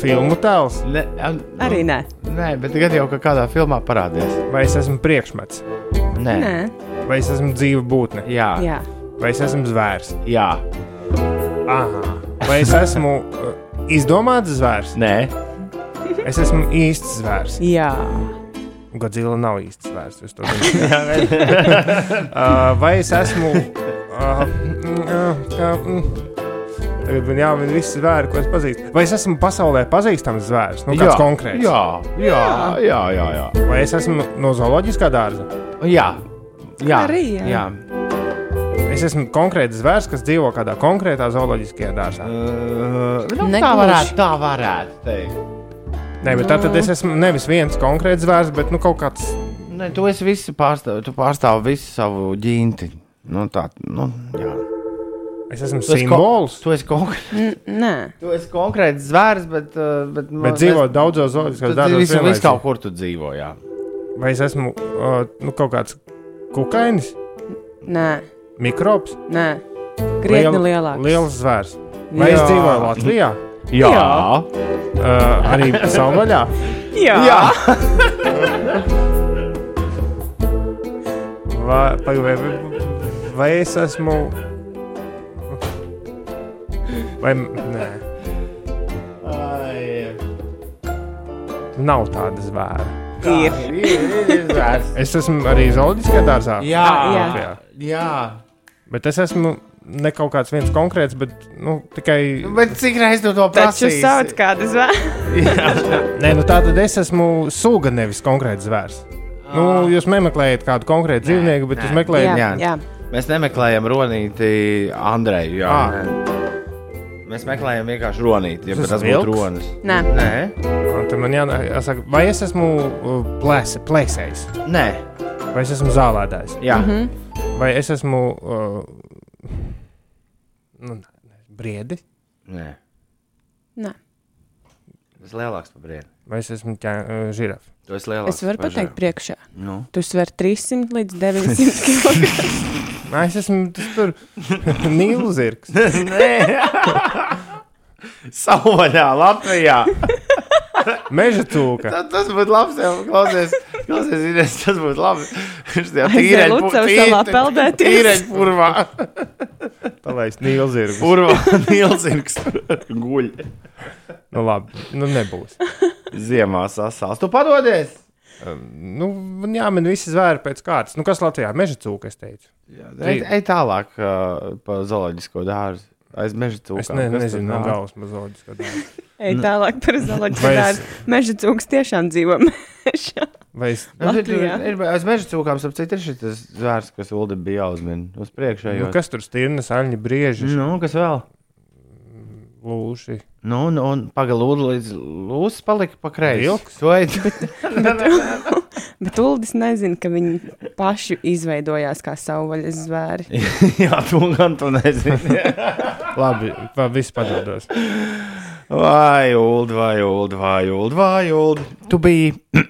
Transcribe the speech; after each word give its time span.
Filmu 0.00 0.36
tēls, 0.42 0.80
Nē. 0.90 1.04
an- 1.20 1.40
Arī 1.64 1.82
nē. 1.86 1.98
Nē, 2.34 2.50
bet 2.60 2.72
gan 2.74 2.92
jau 2.92 3.06
ka 3.10 3.18
kādā 3.18 3.46
filmā 3.48 3.80
parādījās. 3.84 4.34
vai 4.52 4.62
es 4.64 4.74
esmu 4.76 4.98
priekšmets, 4.98 5.62
Nē. 6.18 6.36
Nē. 6.42 6.54
vai 7.08 7.18
es 7.18 7.28
esmu 7.30 7.52
dzīva 7.54 7.82
būtne, 7.82 8.26
Jā. 8.28 8.56
Jā. 8.62 8.80
Vai 9.20 9.30
es 9.30 9.40
esmu 9.40 9.64
zvērs. 9.70 10.14
Jā. 10.26 10.58
Aha. 11.68 12.00
Vai 12.48 12.60
es 12.60 12.72
esmu 12.74 13.12
uh, 13.22 13.52
izdomāts 13.88 14.50
zvērs? 14.58 14.96
Nē. 14.98 15.28
Es 16.26 16.36
esmu 16.42 16.66
īsts 16.74 17.20
zvērs. 17.22 17.60
Jā. 17.62 17.92
Godzilla 18.98 19.36
nav 19.38 19.60
īsts 19.62 19.86
zvērs. 19.88 20.18
jūs 20.22 20.34
to 20.34 20.42
zināt. 20.50 21.32
uh, 22.34 22.74
vai 22.80 22.98
es 22.98 23.12
esmu. 23.12 23.52
Uh, 24.14 24.44
mm, 24.44 25.00
uh, 25.06 25.40
kā, 25.54 25.70
mm, 25.78 26.02
Tagad 27.04 27.26
man 27.28 27.38
jāmin 27.38 27.72
visi 27.74 28.00
zvēri, 28.00 28.30
ko 28.32 28.38
es 28.40 28.46
pazīstu. 28.48 28.86
Vai 28.94 29.04
es 29.04 29.12
esmu 29.12 29.36
pasaulē 29.40 29.84
pazīstams 29.92 30.46
zvērs? 30.48 30.86
Nu, 30.88 30.96
kāds 30.96 31.18
konkrēts? 31.20 31.60
Jā, 31.64 31.82
jā, 32.16 32.44
jā, 32.80 33.00
jā. 33.12 33.26
jā. 33.36 33.66
Vai 33.68 33.82
es 33.84 33.92
esmu 33.98 34.24
no 34.40 34.54
zooloģiskā 34.56 35.10
dārza? 35.12 35.44
jā. 35.84 36.08
jā. 36.80 37.02
Arī, 37.04 37.24
jā. 37.36 37.50
jā. 37.52 37.64
Es 38.94 39.02
esmu 39.04 39.26
konkrēts 39.34 39.80
zvērs, 39.82 40.08
kas 40.10 40.24
dzīvo 40.24 40.52
kādā 40.54 40.76
konkrētā 40.80 41.28
zooloģiskajā 41.34 41.92
dārzā. 41.96 42.28
Uh, 42.30 43.24
nu, 43.36 43.48
tā 43.52 43.72
varētu, 43.78 44.16
tā 44.18 44.28
varētu 44.40 45.00
teikt. 45.04 45.40
Nē, 46.24 46.36
bet 46.40 46.48
tā 46.48 46.56
tad 46.62 46.76
es 46.80 46.88
esmu 46.94 47.16
nevis 47.20 47.44
viens 47.50 47.76
konkrēts 47.80 48.24
zvērs, 48.24 48.54
bet 48.54 48.70
nu, 48.72 48.80
kaut 48.80 48.96
kāds. 49.02 49.26
Ne, 49.74 49.90
tu 49.92 50.06
esi 50.08 50.24
visu 50.24 50.54
pārstāv, 50.56 51.02
tu 51.04 51.12
pārstāv 51.16 51.66
visu 51.66 51.90
savu 51.98 52.30
ģinti. 52.40 52.94
Nu, 53.34 53.48
tā, 53.52 53.66
nu, 53.90 54.08
jā. 54.38 54.54
Es 55.54 55.60
esmu 55.62 55.80
Tu 55.84 55.92
esi 55.94 56.00
simbols. 56.04 56.56
Tu 56.64 56.72
esi, 56.74 56.86
konkr... 56.88 57.14
N 57.38 57.52
nē, 57.82 57.92
tu 58.20 58.32
esi 58.34 58.48
konkrēts 58.50 59.06
zvērs, 59.12 59.44
bet. 59.50 59.76
uh, 59.78 60.08
Bet, 60.16 60.32
Bet 60.32 60.58
dzīvo 60.58 60.86
daudzos 60.90 61.30
Tu 61.30 61.36
zooloģiskos 61.36 61.68
dzīvo 61.70 61.78
dārzos. 61.78 61.98
visu, 62.00 62.12
visu 62.12 62.18
vienlaicīgi. 62.18 62.46
kaut 62.48 62.62
kur 62.64 62.80
tu 62.82 62.90
dzīvo, 62.94 63.30
jā. 63.38 63.50
Vai 64.18 64.32
es 64.34 64.40
esmu 64.46 64.72
uh, 64.74 65.24
nu, 65.42 65.52
kaut 65.54 65.70
kāds 65.74 65.96
kukainis, 66.54 67.12
nē, 67.86 68.08
mikrobs, 68.62 69.14
nē. 69.34 69.46
Krietni 70.24 70.58
lielāks. 70.64 71.02
liels 71.06 71.34
zvērs? 71.40 71.76
Vai 72.14 72.28
es 72.32 72.40
Jā. 72.40 72.46
dzīvoju 72.50 72.80
Latvijā? 72.88 73.28
Jā. 73.74 73.90
Uh, 74.94 75.52
arī 75.54 75.70
savvaļā? 75.94 76.42
Jā. 76.98 77.16
jā. 77.26 77.40
Vai, 81.64 81.96
vai, 82.04 82.16
vai, 82.20 82.36
vai 83.36 83.50
es 83.62 83.72
esmu. 83.80 84.16
Vai 87.24 87.32
nē, 87.40 87.86
nav 91.80 92.06
tāda 92.12 92.42
zvēra. 92.44 92.86
Ir. 93.24 93.54
ir 94.28 94.42
zvērs. 94.50 94.90
Es 95.00 95.14
esmu 95.16 95.46
arī 95.48 95.70
zooloģiskajā 95.72 96.24
dārzā. 96.26 96.58
Jā, 96.68 96.82
jā. 96.84 97.22
Latvijā. 97.22 97.52
jā. 97.88 98.08
Bet 98.92 99.08
es 99.08 99.18
esmu 99.24 99.54
ne 99.84 100.12
kaut 100.16 100.32
kāds 100.34 100.52
viens 100.52 100.68
konkrēts, 100.72 101.16
bet 101.18 101.32
nu, 101.60 101.78
tikai. 101.96 102.18
Bet 102.56 102.76
cik 102.80 103.00
reizes 103.00 103.24
tu 103.24 103.32
to 103.36 103.48
Taču 103.56 103.88
prasīsi? 103.88 104.02
sauc 104.04 104.36
kādu 104.36 104.68
zvēru. 104.74 105.00
Nē, 106.22 106.34
nu 106.36 106.44
tā 106.44 106.60
tad 106.68 106.78
es 106.84 106.98
esmu 107.00 107.48
suga, 107.52 107.92
nevis 107.92 108.20
konkrēts 108.24 108.68
zvērs. 108.68 109.00
Nu, 109.54 109.86
jūs 109.92 110.08
nemeklējat 110.10 110.64
kādu 110.66 110.88
konkrētu 110.88 111.28
dzīvnieku, 111.30 111.68
bet 111.72 111.80
nē. 111.80 111.88
jūs 111.88 111.98
meklējat. 112.02 112.36
Jā, 112.36 112.52
jā. 112.60 112.76
jā. 112.76 113.08
Mēs 113.14 113.28
nemeklējam 113.30 113.88
ronīti 113.92 114.54
Andreju. 114.92 115.60
Jā, 115.62 115.74
Ā. 115.74 116.33
Mēs 117.34 117.42
meklējam 117.48 117.88
vienkārši 117.90 118.22
ronīti, 118.22 118.70
ja 118.70 118.76
Tas 118.78 119.02
būtu 119.02 119.26
ronis. 119.26 119.66
Nē, 119.82 119.96
Nē, 120.14 120.28
Tad 121.10 121.18
man 121.18 121.34
jā, 121.34 121.42
jāsaka, 121.66 122.04
vai 122.14 122.20
es 122.30 122.42
esmu 122.46 122.68
uh, 122.78 123.26
plēse, 123.42 123.80
plēsējs, 123.88 124.44
nē, 124.70 124.84
vai 125.50 125.64
es 125.64 125.72
esmu 125.74 125.90
zālētājs, 125.96 126.54
jā. 126.62 126.78
Mm 126.78 126.86
-hmm. 126.92 127.58
vai 127.58 127.72
es 127.74 127.90
esmu 127.90 128.22
uh, 128.38 129.50
nu, 130.78 131.00
briedis, 131.48 132.06
nē. 132.46 132.70
Nē. 133.82 133.92
Tas 135.18 135.34
lielāks 135.34 135.74
par 135.74 135.82
brīdi. 135.82 136.06
vai 136.30 136.38
es 136.38 136.50
esmu 136.54 136.78
ķē, 136.78 136.94
uh, 137.02 137.32
žirafa. 137.34 137.66
Tu 137.86 137.94
esi 137.94 138.10
lielāks. 138.10 138.28
Es 138.38 138.42
varu 138.46 138.58
pateikt 138.62 138.94
priekšā. 138.94 139.34
Nu. 139.56 139.84
Tu 139.92 140.02
sver 140.02 140.30
300 140.30 140.94
līdz 140.94 141.14
900 141.18 141.82
kg. 141.84 142.93
Nē, 143.14 143.26
es 143.28 143.36
esmu 143.44 143.68
tas 143.74 143.90
tur 143.94 144.10
nīlzirgs. 144.98 145.70
Nē, 146.10 146.30
savvaļā 148.34 149.06
Latvijā. 149.20 149.84
Meža 151.16 151.44
cūka. 151.48 151.92
Tā, 151.94 152.00
tas 152.12 152.28
būtu 152.34 152.50
labs. 152.52 152.78
Jau, 152.82 152.92
klausies, 153.06 153.54
klausies 153.86 154.24
Ines, 154.32 154.56
tas 154.64 154.80
būtu 154.82 155.00
labi. 155.00 155.28
Viņš 155.74 155.92
Aiziet 156.08 156.52
Lucavas 156.52 156.90
salā 156.98 157.20
peldēties. 157.30 157.86
Tīreņ 157.94 158.24
purvā. 158.32 158.70
Palaist 160.04 160.42
nīlzirgu. 160.44 160.98
Purvā 161.00 161.60
Nilsirgs 161.70 162.36
guļ. 162.90 163.30
Nu, 164.34 164.42
labi, 164.44 164.74
nu 164.98 165.08
nebūs. 165.08 165.54
Ziemā 166.12 166.66
sasāls. 166.72 167.22
Tu 167.22 167.30
padodies? 167.32 167.94
Nu, 169.00 169.08
man 169.42 169.54
jāmin 169.56 169.86
visi 169.88 170.12
zvēri 170.12 170.42
pēc 170.44 170.60
kārtas. 170.66 170.96
Nu, 170.98 171.04
kas 171.06 171.22
Latvijā? 171.24 171.52
Meža 171.56 171.76
cūka, 171.80 172.10
es 172.12 172.16
teicu. 172.20 172.48
Jā, 172.74 172.90
ej, 173.10 173.22
ej 173.38 173.42
tālāk 173.48 173.90
uh, 174.00 174.54
pa 174.64 174.82
zooloģisko 174.88 175.44
dārzu. 175.48 175.86
Aiz 176.14 176.30
meža 176.38 176.60
cūkām. 176.62 176.78
Es 176.84 176.90
ne, 176.94 177.08
Kas 177.10 177.22
nezinu, 177.24 177.48
no 177.48 177.56
nāk? 177.58 177.64
galvas 177.66 177.96
mazliet. 177.98 178.44
Ej 179.24 179.34
tālāk 179.42 179.80
par 179.82 179.96
zooloģiju 179.98 180.46
es- 180.52 180.58
dārzu. 180.60 180.84
Meža 181.10 181.34
cūks 181.42 181.66
tiešām 181.72 182.10
dzīvo 182.14 182.36
mežā. 182.44 183.26
Vai 183.54 183.72
es 183.74 183.88
Nu, 183.98 184.12
Latvijā. 184.12 184.54
ir- 184.70 184.84
Aiz 184.92 185.04
meža 185.06 185.26
cūkām, 185.32 185.58
ap 185.58 185.74
citu, 185.74 185.98
ir 185.98 186.02
šis 186.04 186.44
zvērs, 186.54 186.92
kas 186.94 187.10
Uldi 187.14 187.34
bija 187.38 187.64
jāuzmin 187.64 188.08
uz 188.18 188.30
priekšējā. 188.30 188.78
Nu, 188.84 188.92
kas 188.94 189.10
tur 189.10 189.22
stirnas, 189.26 189.70
aļņi, 189.74 189.98
brieži, 190.06 190.46
Nu, 190.54 190.76
kas 190.82 190.94
vēl? 190.94 191.22
Lūši? 192.64 193.20
Nu, 193.44 193.66
un, 193.68 193.78
un 193.80 194.04
pagalūdu 194.16 194.70
līdz 194.72 194.92
lūsis 194.96 195.64
palika 195.66 195.98
pa 196.00 196.10
kreisi. 196.14 196.46
Vilks? 196.46 196.78
To 196.80 196.92
ej. 196.96 197.10
Bet 199.04 199.18
Uldis 199.20 199.52
nezina, 199.58 199.98
ka 200.00 200.08
viņi 200.08 200.38
paši 200.78 201.18
izveidojās 201.28 202.00
kā 202.04 202.14
savvaļas 202.18 202.78
zvēri. 202.86 203.26
Jā, 203.84 203.98
tu 204.08 204.20
gan 204.32 204.56
tu 204.60 204.70
nezini. 204.72 205.36
Labi, 206.20 206.52
va, 206.76 206.88
viss 206.94 207.12
padodos. 207.14 207.68
Vai, 208.70 209.34
Uld, 209.36 209.74
vai, 209.76 209.98
Uld, 210.00 210.36
vai, 210.40 210.70
Uld, 210.72 210.96
vai, 210.96 211.26
Uld. 211.34 211.60
Tu 211.90 212.00
biji 212.00 212.32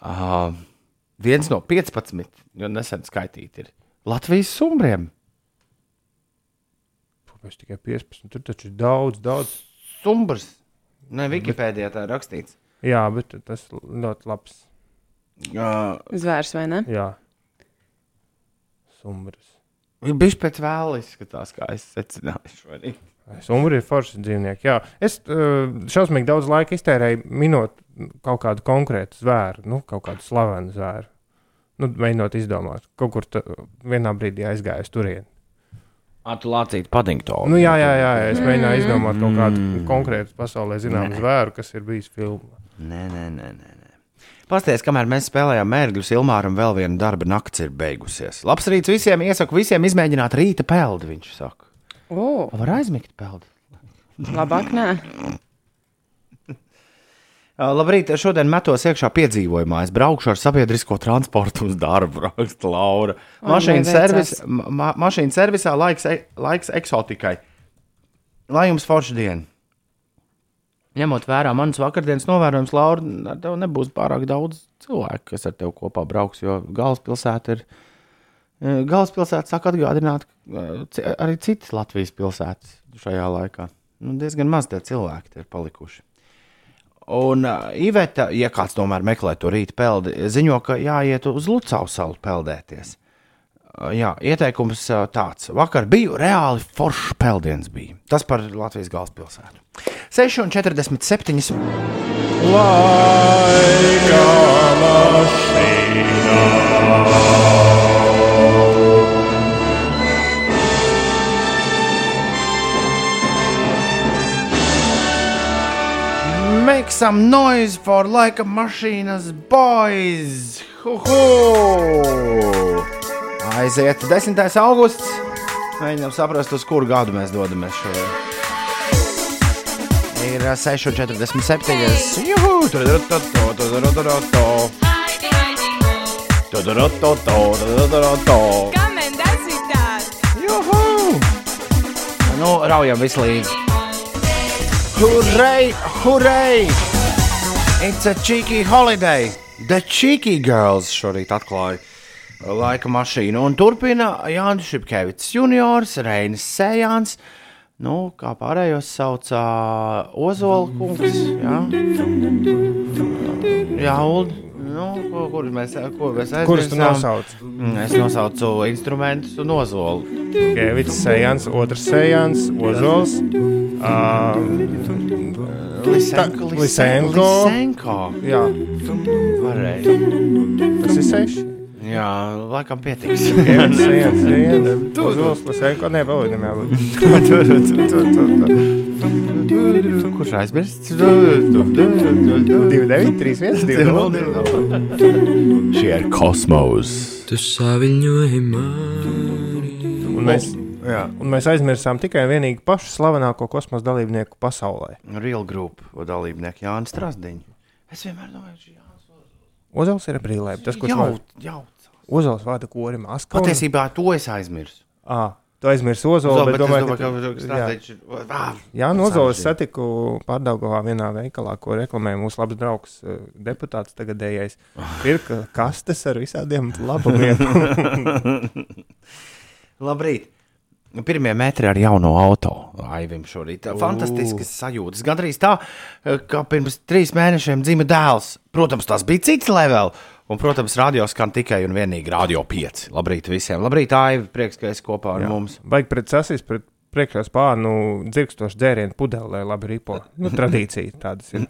uh, 0.00 0.52
viens 1.18 1.50
no 1.50 1.60
15, 1.64 2.44
jo 2.60 2.70
nesen 2.70 3.02
skaitīti 3.08 3.64
ir 3.64 3.72
Latvijas 4.08 4.52
sumbriem. 4.60 5.10
Pēc 7.40 7.60
tikai 7.62 7.78
15. 7.90 8.28
Tur 8.32 8.42
taču 8.44 8.68
ir 8.68 8.74
daudz, 8.80 9.20
daudz. 9.24 9.54
Sumbrs. 10.00 10.46
Nē, 11.10 11.26
Wikipēdijā 11.32 11.88
tā 11.94 12.04
ir 12.06 12.12
rakstīts. 12.12 12.56
Jā, 12.86 13.02
bet 13.12 13.34
tas 13.44 13.66
ļoti 13.72 14.28
labs. 14.30 14.62
Uh, 15.50 15.96
Zvērs 16.20 16.52
vai 16.56 16.66
ne? 16.68 16.82
Jā, 16.88 17.08
sumbrs. 19.00 19.56
Viņš 20.00 20.36
pēc 20.40 20.60
vēla 20.64 21.00
izskatās, 21.00 21.52
kā 21.56 21.68
es 21.74 21.84
secināju 21.94 22.52
šodien. 22.54 23.00
Sumbri 23.44 23.78
ir 23.78 23.84
forši 23.86 24.20
dzīvnieki. 24.24 24.66
Jā, 24.66 24.78
es 25.04 25.18
uh, 25.28 25.68
šausmīgi 25.92 26.28
daudz 26.28 26.48
laika 26.50 26.74
iztērēju 26.74 27.22
minot 27.28 27.76
kaut 28.24 28.40
kādu 28.42 28.64
konkrētu 28.66 29.20
zvēru, 29.20 29.66
nu, 29.68 29.82
kaut 29.86 30.06
kādu 30.08 30.24
slavenu 30.24 30.72
zvēru. 30.74 31.06
Nu, 31.80 31.88
mēģinot 32.00 32.36
izdomāt, 32.36 32.88
kaut 33.00 33.12
kur 33.14 33.28
ta, 33.28 33.44
vienā 33.88 34.12
brīdī 34.16 34.44
aizgāju 34.48 34.84
uz 34.84 34.90
turieni. 34.92 35.28
Atu 36.24 36.50
lācīt 36.52 36.88
Paddingtonu. 36.92 37.48
Nu, 37.48 37.56
jā, 37.56 37.72
jā, 37.80 37.90
jā, 37.96 38.10
es 38.30 38.40
mēģināju 38.44 38.82
izdomāt 38.82 39.20
kaut 39.22 39.36
kādu 39.38 39.60
Mm. 39.60 39.84
konkrētu 39.88 40.34
pasaulē 40.36 40.76
zināmu 40.82 41.16
zvēru, 41.16 41.54
kas 41.56 41.72
ir 41.74 41.80
bijis 41.86 42.10
filmā. 42.12 42.58
Nē, 42.78 43.06
nē, 43.08 43.24
nē. 43.38 43.48
nē. 43.56 43.70
nē. 43.80 44.26
Pastāstiet, 44.50 44.82
kamēr 44.84 45.06
mēs 45.06 45.30
spēlējām 45.30 45.68
mērķus, 45.70 46.10
Ilmāram 46.16 46.56
vēl 46.58 46.74
viena 46.76 46.98
darba 46.98 47.24
nakts 47.24 47.60
ir 47.64 47.70
beigusies. 47.70 48.42
Labs 48.44 48.66
rīts 48.68 48.90
visiem, 48.90 49.22
iesaku 49.22 49.54
visiem 49.56 49.84
izmēģināt 49.86 50.34
rīta 50.36 50.66
peldi, 50.66 51.06
viņš 51.14 51.28
saka. 51.36 51.68
O, 52.10 52.50
Var 52.52 52.68
aizmigt 52.80 53.12
peldi. 53.16 53.46
labāk 54.20 54.72
nē. 54.74 54.98
Labrīt, 57.60 58.08
šodien 58.16 58.48
metos 58.48 58.86
iekšā 58.88 59.10
piedzīvojumā. 59.12 59.82
Es 59.84 59.90
braukšu 59.92 60.30
ar 60.32 60.38
sabiedrisko 60.40 60.96
transportu 61.02 61.66
uz 61.68 61.74
darbu, 61.76 62.22
raksta 62.30 62.70
Laura. 62.72 63.16
Veicas. 63.92 63.92
servis, 63.92 64.30
ma 64.48 64.64
ma 64.80 64.88
mašīnas 64.96 65.36
servisā 65.36 65.74
laiks, 65.76 66.06
e 66.08 66.22
laiks 66.40 66.72
eksotikai. 66.80 67.34
Lai 68.50 68.64
jums 68.70 68.88
forša 68.88 69.14
diena. 69.18 69.44
Ņemot 70.98 71.28
vērā 71.28 71.52
manas 71.54 71.78
vakardienas 71.78 72.24
novērojums, 72.26 72.72
Laura, 72.74 73.04
ar 73.30 73.38
tevi 73.44 73.60
nebūs 73.62 73.92
pārāk 73.94 74.24
daudz 74.26 74.64
cilvēku, 74.82 75.28
kas 75.34 75.46
ar 75.46 75.54
tevi 75.60 75.70
kopā 75.76 76.02
brauks, 76.08 76.40
jo 76.42 76.56
galvaspilsēta 76.66 77.54
ir. 77.58 77.62
eh, 78.60 78.80
Galvaspilsēta 78.88 79.52
sāk 79.52 79.68
atgādināt 79.70 80.24
ci- 80.90 81.04
arī 81.14 81.36
citas 81.38 81.70
Latvijas 81.76 82.10
pilsētas 82.10 82.74
šajā 83.04 83.28
laikā. 83.36 83.68
Nu, 84.00 84.16
diezgan 84.18 84.48
maz 84.50 84.66
tie 84.66 84.80
cilvēki 84.80 85.30
tie 85.36 85.44
ir 85.44 85.46
palikuši. 85.52 86.02
Un 87.10 87.42
Iveta, 87.74 88.28
ja 88.30 88.50
kāds 88.54 88.76
tomēr 88.76 89.02
meklē 89.06 89.34
to 89.40 89.50
rīta 89.50 89.74
peldi, 89.74 90.14
ziņo, 90.30 90.60
ka 90.62 90.76
jāiet 90.78 91.26
uz 91.26 91.48
Lucau 91.50 91.88
salu 91.90 92.14
peldēties. 92.22 92.96
Jā, 93.96 94.12
ieteikums 94.20 94.82
tāds. 95.14 95.48
Vakar 95.56 95.86
biju 95.90 96.18
reāli 96.20 96.60
foršs 96.76 97.14
peldiens. 97.18 97.70
Bija. 97.72 97.94
Tas 98.10 98.26
par 98.28 98.42
Latvijas 98.44 98.90
galvaspilsētu. 98.92 99.58
6,47. 100.12 101.54
laika 102.50 104.24
mašīnā. 104.84 106.40
Some 117.00 117.30
noise 117.30 117.78
for 117.80 118.04
laika 118.04 118.44
mašīnas 118.44 119.30
boys! 119.48 120.58
Huhu! 120.82 121.20
Aiziet 123.56 124.04
10. 124.04 124.36
augusts. 124.60 125.08
Mēģinām 125.80 126.12
saprast, 126.12 126.52
uz 126.52 126.66
kuru 126.68 126.84
gadu 126.90 127.14
mēs 127.16 127.32
dodamies 127.32 127.72
šodien. 127.78 128.10
Ir 130.28 130.44
6,47. 130.44 132.28
Juhu! 132.34 132.68
Tudurutoto, 132.68 133.46
tudurutoto. 133.62 134.44
Tudurutoto, 136.52 137.16
tudurutoto. 137.64 138.38
Come 138.76 139.00
and 139.06 139.16
dance 139.16 139.48
with 139.48 139.72
us. 139.88 140.12
Juhu! 140.36 141.16
Nu, 142.44 142.58
raujam 142.68 143.00
visu 143.00 143.24
līdzi. 143.24 143.60
Hurray! 145.00 146.89
It's 147.82 148.04
a 148.04 148.12
cheeky 148.22 148.62
holiday! 148.62 149.32
The 149.68 149.80
cheeky 149.80 150.38
girls 150.38 150.90
šorīt 150.92 151.30
atklāja 151.32 151.78
laika 152.44 152.90
mašīnu. 152.92 153.40
Un 153.40 153.54
turpina 153.56 154.10
Jānis 154.28 154.68
Šepkevits 154.68 155.30
juniors, 155.32 155.94
Reinis 156.04 156.44
Sējāns. 156.44 157.14
Nu, 157.80 158.12
kā 158.20 158.34
pārējos 158.36 158.84
saucā 158.84 159.44
Ozola 160.12 160.68
kungs. 160.76 161.16
Jā, 161.40 161.56
jā 163.86 163.96
Uld. 164.12 164.36
Nu, 164.60 164.90
ko, 165.08 165.24
kur 165.32 165.48
mēs, 165.48 165.72
ko 165.96 166.12
mēs 166.20 166.36
Kurus 166.52 166.68
tu 166.68 166.76
aizmirsām? 166.76 166.84
nosauc? 166.84 167.32
Es 167.86 167.96
nosaucu 167.96 168.52
instrumentus 168.68 169.40
un 169.40 169.56
ozolu. 169.56 170.28
Kevits, 170.36 171.00
Sejans, 171.00 171.48
otrs 171.48 171.88
Sejans, 171.88 172.44
Ozols. 172.60 173.16
Uh, 173.80 175.69
Lisenko. 175.86 176.50
Lisenko. 176.58 177.28
Lisenko. 177.46 177.98
jā, 178.26 178.42
Varēja. 179.44 179.82
tas 180.84 180.96
ir 180.96 181.04
seši. 181.08 181.40
Jā, 181.90 182.06
laikam 182.52 182.78
pietiks. 182.84 183.22
Kevits, 183.34 183.78
Sejans, 183.80 184.20
Sejans, 184.22 184.98
Ozols, 185.00 185.40
Lisenko. 185.48 185.88
Nē, 185.90 186.00
vēl 186.06 186.18
vienam 186.28 186.42
jābūt. 186.46 186.70
Kurš 190.20 190.32
aizmirsts? 190.36 190.92
2, 190.92 191.00
9, 191.50 193.18
3, 193.18 193.34
1, 193.40 193.64
2, 193.66 193.84
0. 193.88 194.12
Šie 195.74 195.90
ir 195.96 196.04
kosmos. 196.12 196.88
Tu 197.28 197.34
saviņoji 197.40 198.40
mani. 198.44 199.72
Un 200.10 200.22
mēs, 200.28 200.44
Jā, 200.90 201.02
un 201.22 201.30
mēs 201.32 201.46
aizmirsām 201.50 202.00
tikai 202.02 202.24
un 202.26 202.32
vienīgi 202.34 202.62
pašu 202.66 202.90
slavenāko 202.94 203.48
kosmosa 203.52 203.86
dalībnieku 203.90 204.38
pasaulē. 204.42 204.96
Real 205.22 205.44
Group 205.48 205.82
dalībnieki 205.94 206.66
Jānis 206.66 206.92
Strasdiņš. 206.94 207.42
Es 207.90 208.04
vienmēr 208.06 208.30
domāju, 208.32 208.56
ka 208.56 208.70
Jānis 208.76 208.86
Ozols 209.70 210.08
ir 210.10 210.18
brīvlē. 210.22 210.56
Tas, 210.64 210.74
kurš 210.78 210.90
jau, 210.90 210.98
vada, 210.98 211.20
jau. 211.44 211.60
Ozols 212.10 212.42
vada 212.46 212.66
kori 212.70 212.98
Maskavā. 212.98 213.38
Patiesībā 213.44 213.84
to 213.94 214.08
es 214.16 214.26
aizmirsu. 214.30 214.82
Ah, 215.06 215.36
tu 215.62 215.70
aizmirsi 215.70 216.08
Ozolu, 216.10 216.42
bet 216.48 216.56
bet 216.56 216.64
domāju, 216.64 216.88
domāju, 216.90 217.30
ka... 217.36 217.44
Strasdiņš 217.44 217.90
ir. 217.92 218.00
Ah, 218.34 218.58
Jā, 218.74 218.88
no 218.96 219.06
Ozolas 219.06 219.38
sarežģīti. 219.38 219.46
satiku 219.46 219.86
Pārdagovā 220.26 220.82
vienā 220.88 221.12
veikalā, 221.14 221.54
ko 221.62 221.78
reklamēja 221.78 222.18
mūsu 222.18 222.42
labs 222.42 222.58
draugs, 222.58 222.98
deputāts 223.38 223.94
tagadējais. 223.98 224.58
Pirka 225.04 225.44
kastes 225.54 226.02
ar 226.10 226.18
visādiem 226.18 226.72
labumiem. 226.90 227.38
Labrīt! 229.90 230.28
Pirmie 230.90 231.34
metri 231.38 231.68
ar 231.70 231.78
jauno 231.78 232.16
auto. 232.18 232.52
Aivim 232.90 233.22
šorīt. 233.28 233.68
Fantastiskas 233.78 234.48
sajūtas. 234.58 235.04
Gan 235.06 235.20
arī 235.22 235.30
tā, 235.38 235.52
ka 236.26 236.42
pirms 236.50 236.80
trīs 236.82 237.12
mēnešiem 237.14 237.62
dzima 237.62 237.86
dēls. 237.86 238.32
Protams, 238.50 238.88
tas 238.90 239.06
bija 239.06 239.22
cits 239.30 239.50
level. 239.52 239.92
Un, 240.30 240.38
protams, 240.38 240.76
radio 240.78 241.06
skan 241.10 241.32
tikai 241.34 241.64
un 241.66 241.74
vienīgi 241.74 242.10
radio 242.10 242.44
5. 242.46 242.84
Labrīt 242.94 243.30
visiem. 243.30 243.62
Labrīt, 243.66 243.94
Aivi. 243.98 244.28
Prieks, 244.30 244.58
ka 244.58 244.68
esi 244.70 244.84
kopā 244.86 245.16
ar 245.16 245.24
Jā. 245.24 245.30
mums. 245.30 245.56
Baigi 245.66 245.90
pret 245.90 246.10
sasis, 246.12 246.44
pret 246.46 246.66
priekšā 246.94 247.22
spārnu 247.26 247.72
dzirkstošu 248.10 248.58
dzērienu 248.58 248.96
pudelē, 248.98 249.42
labi 249.46 249.74
ripo. 249.74 250.00
Nu, 250.20 250.30
tradīcija 250.34 250.98
tādas 251.02 251.30
ir 251.36 251.46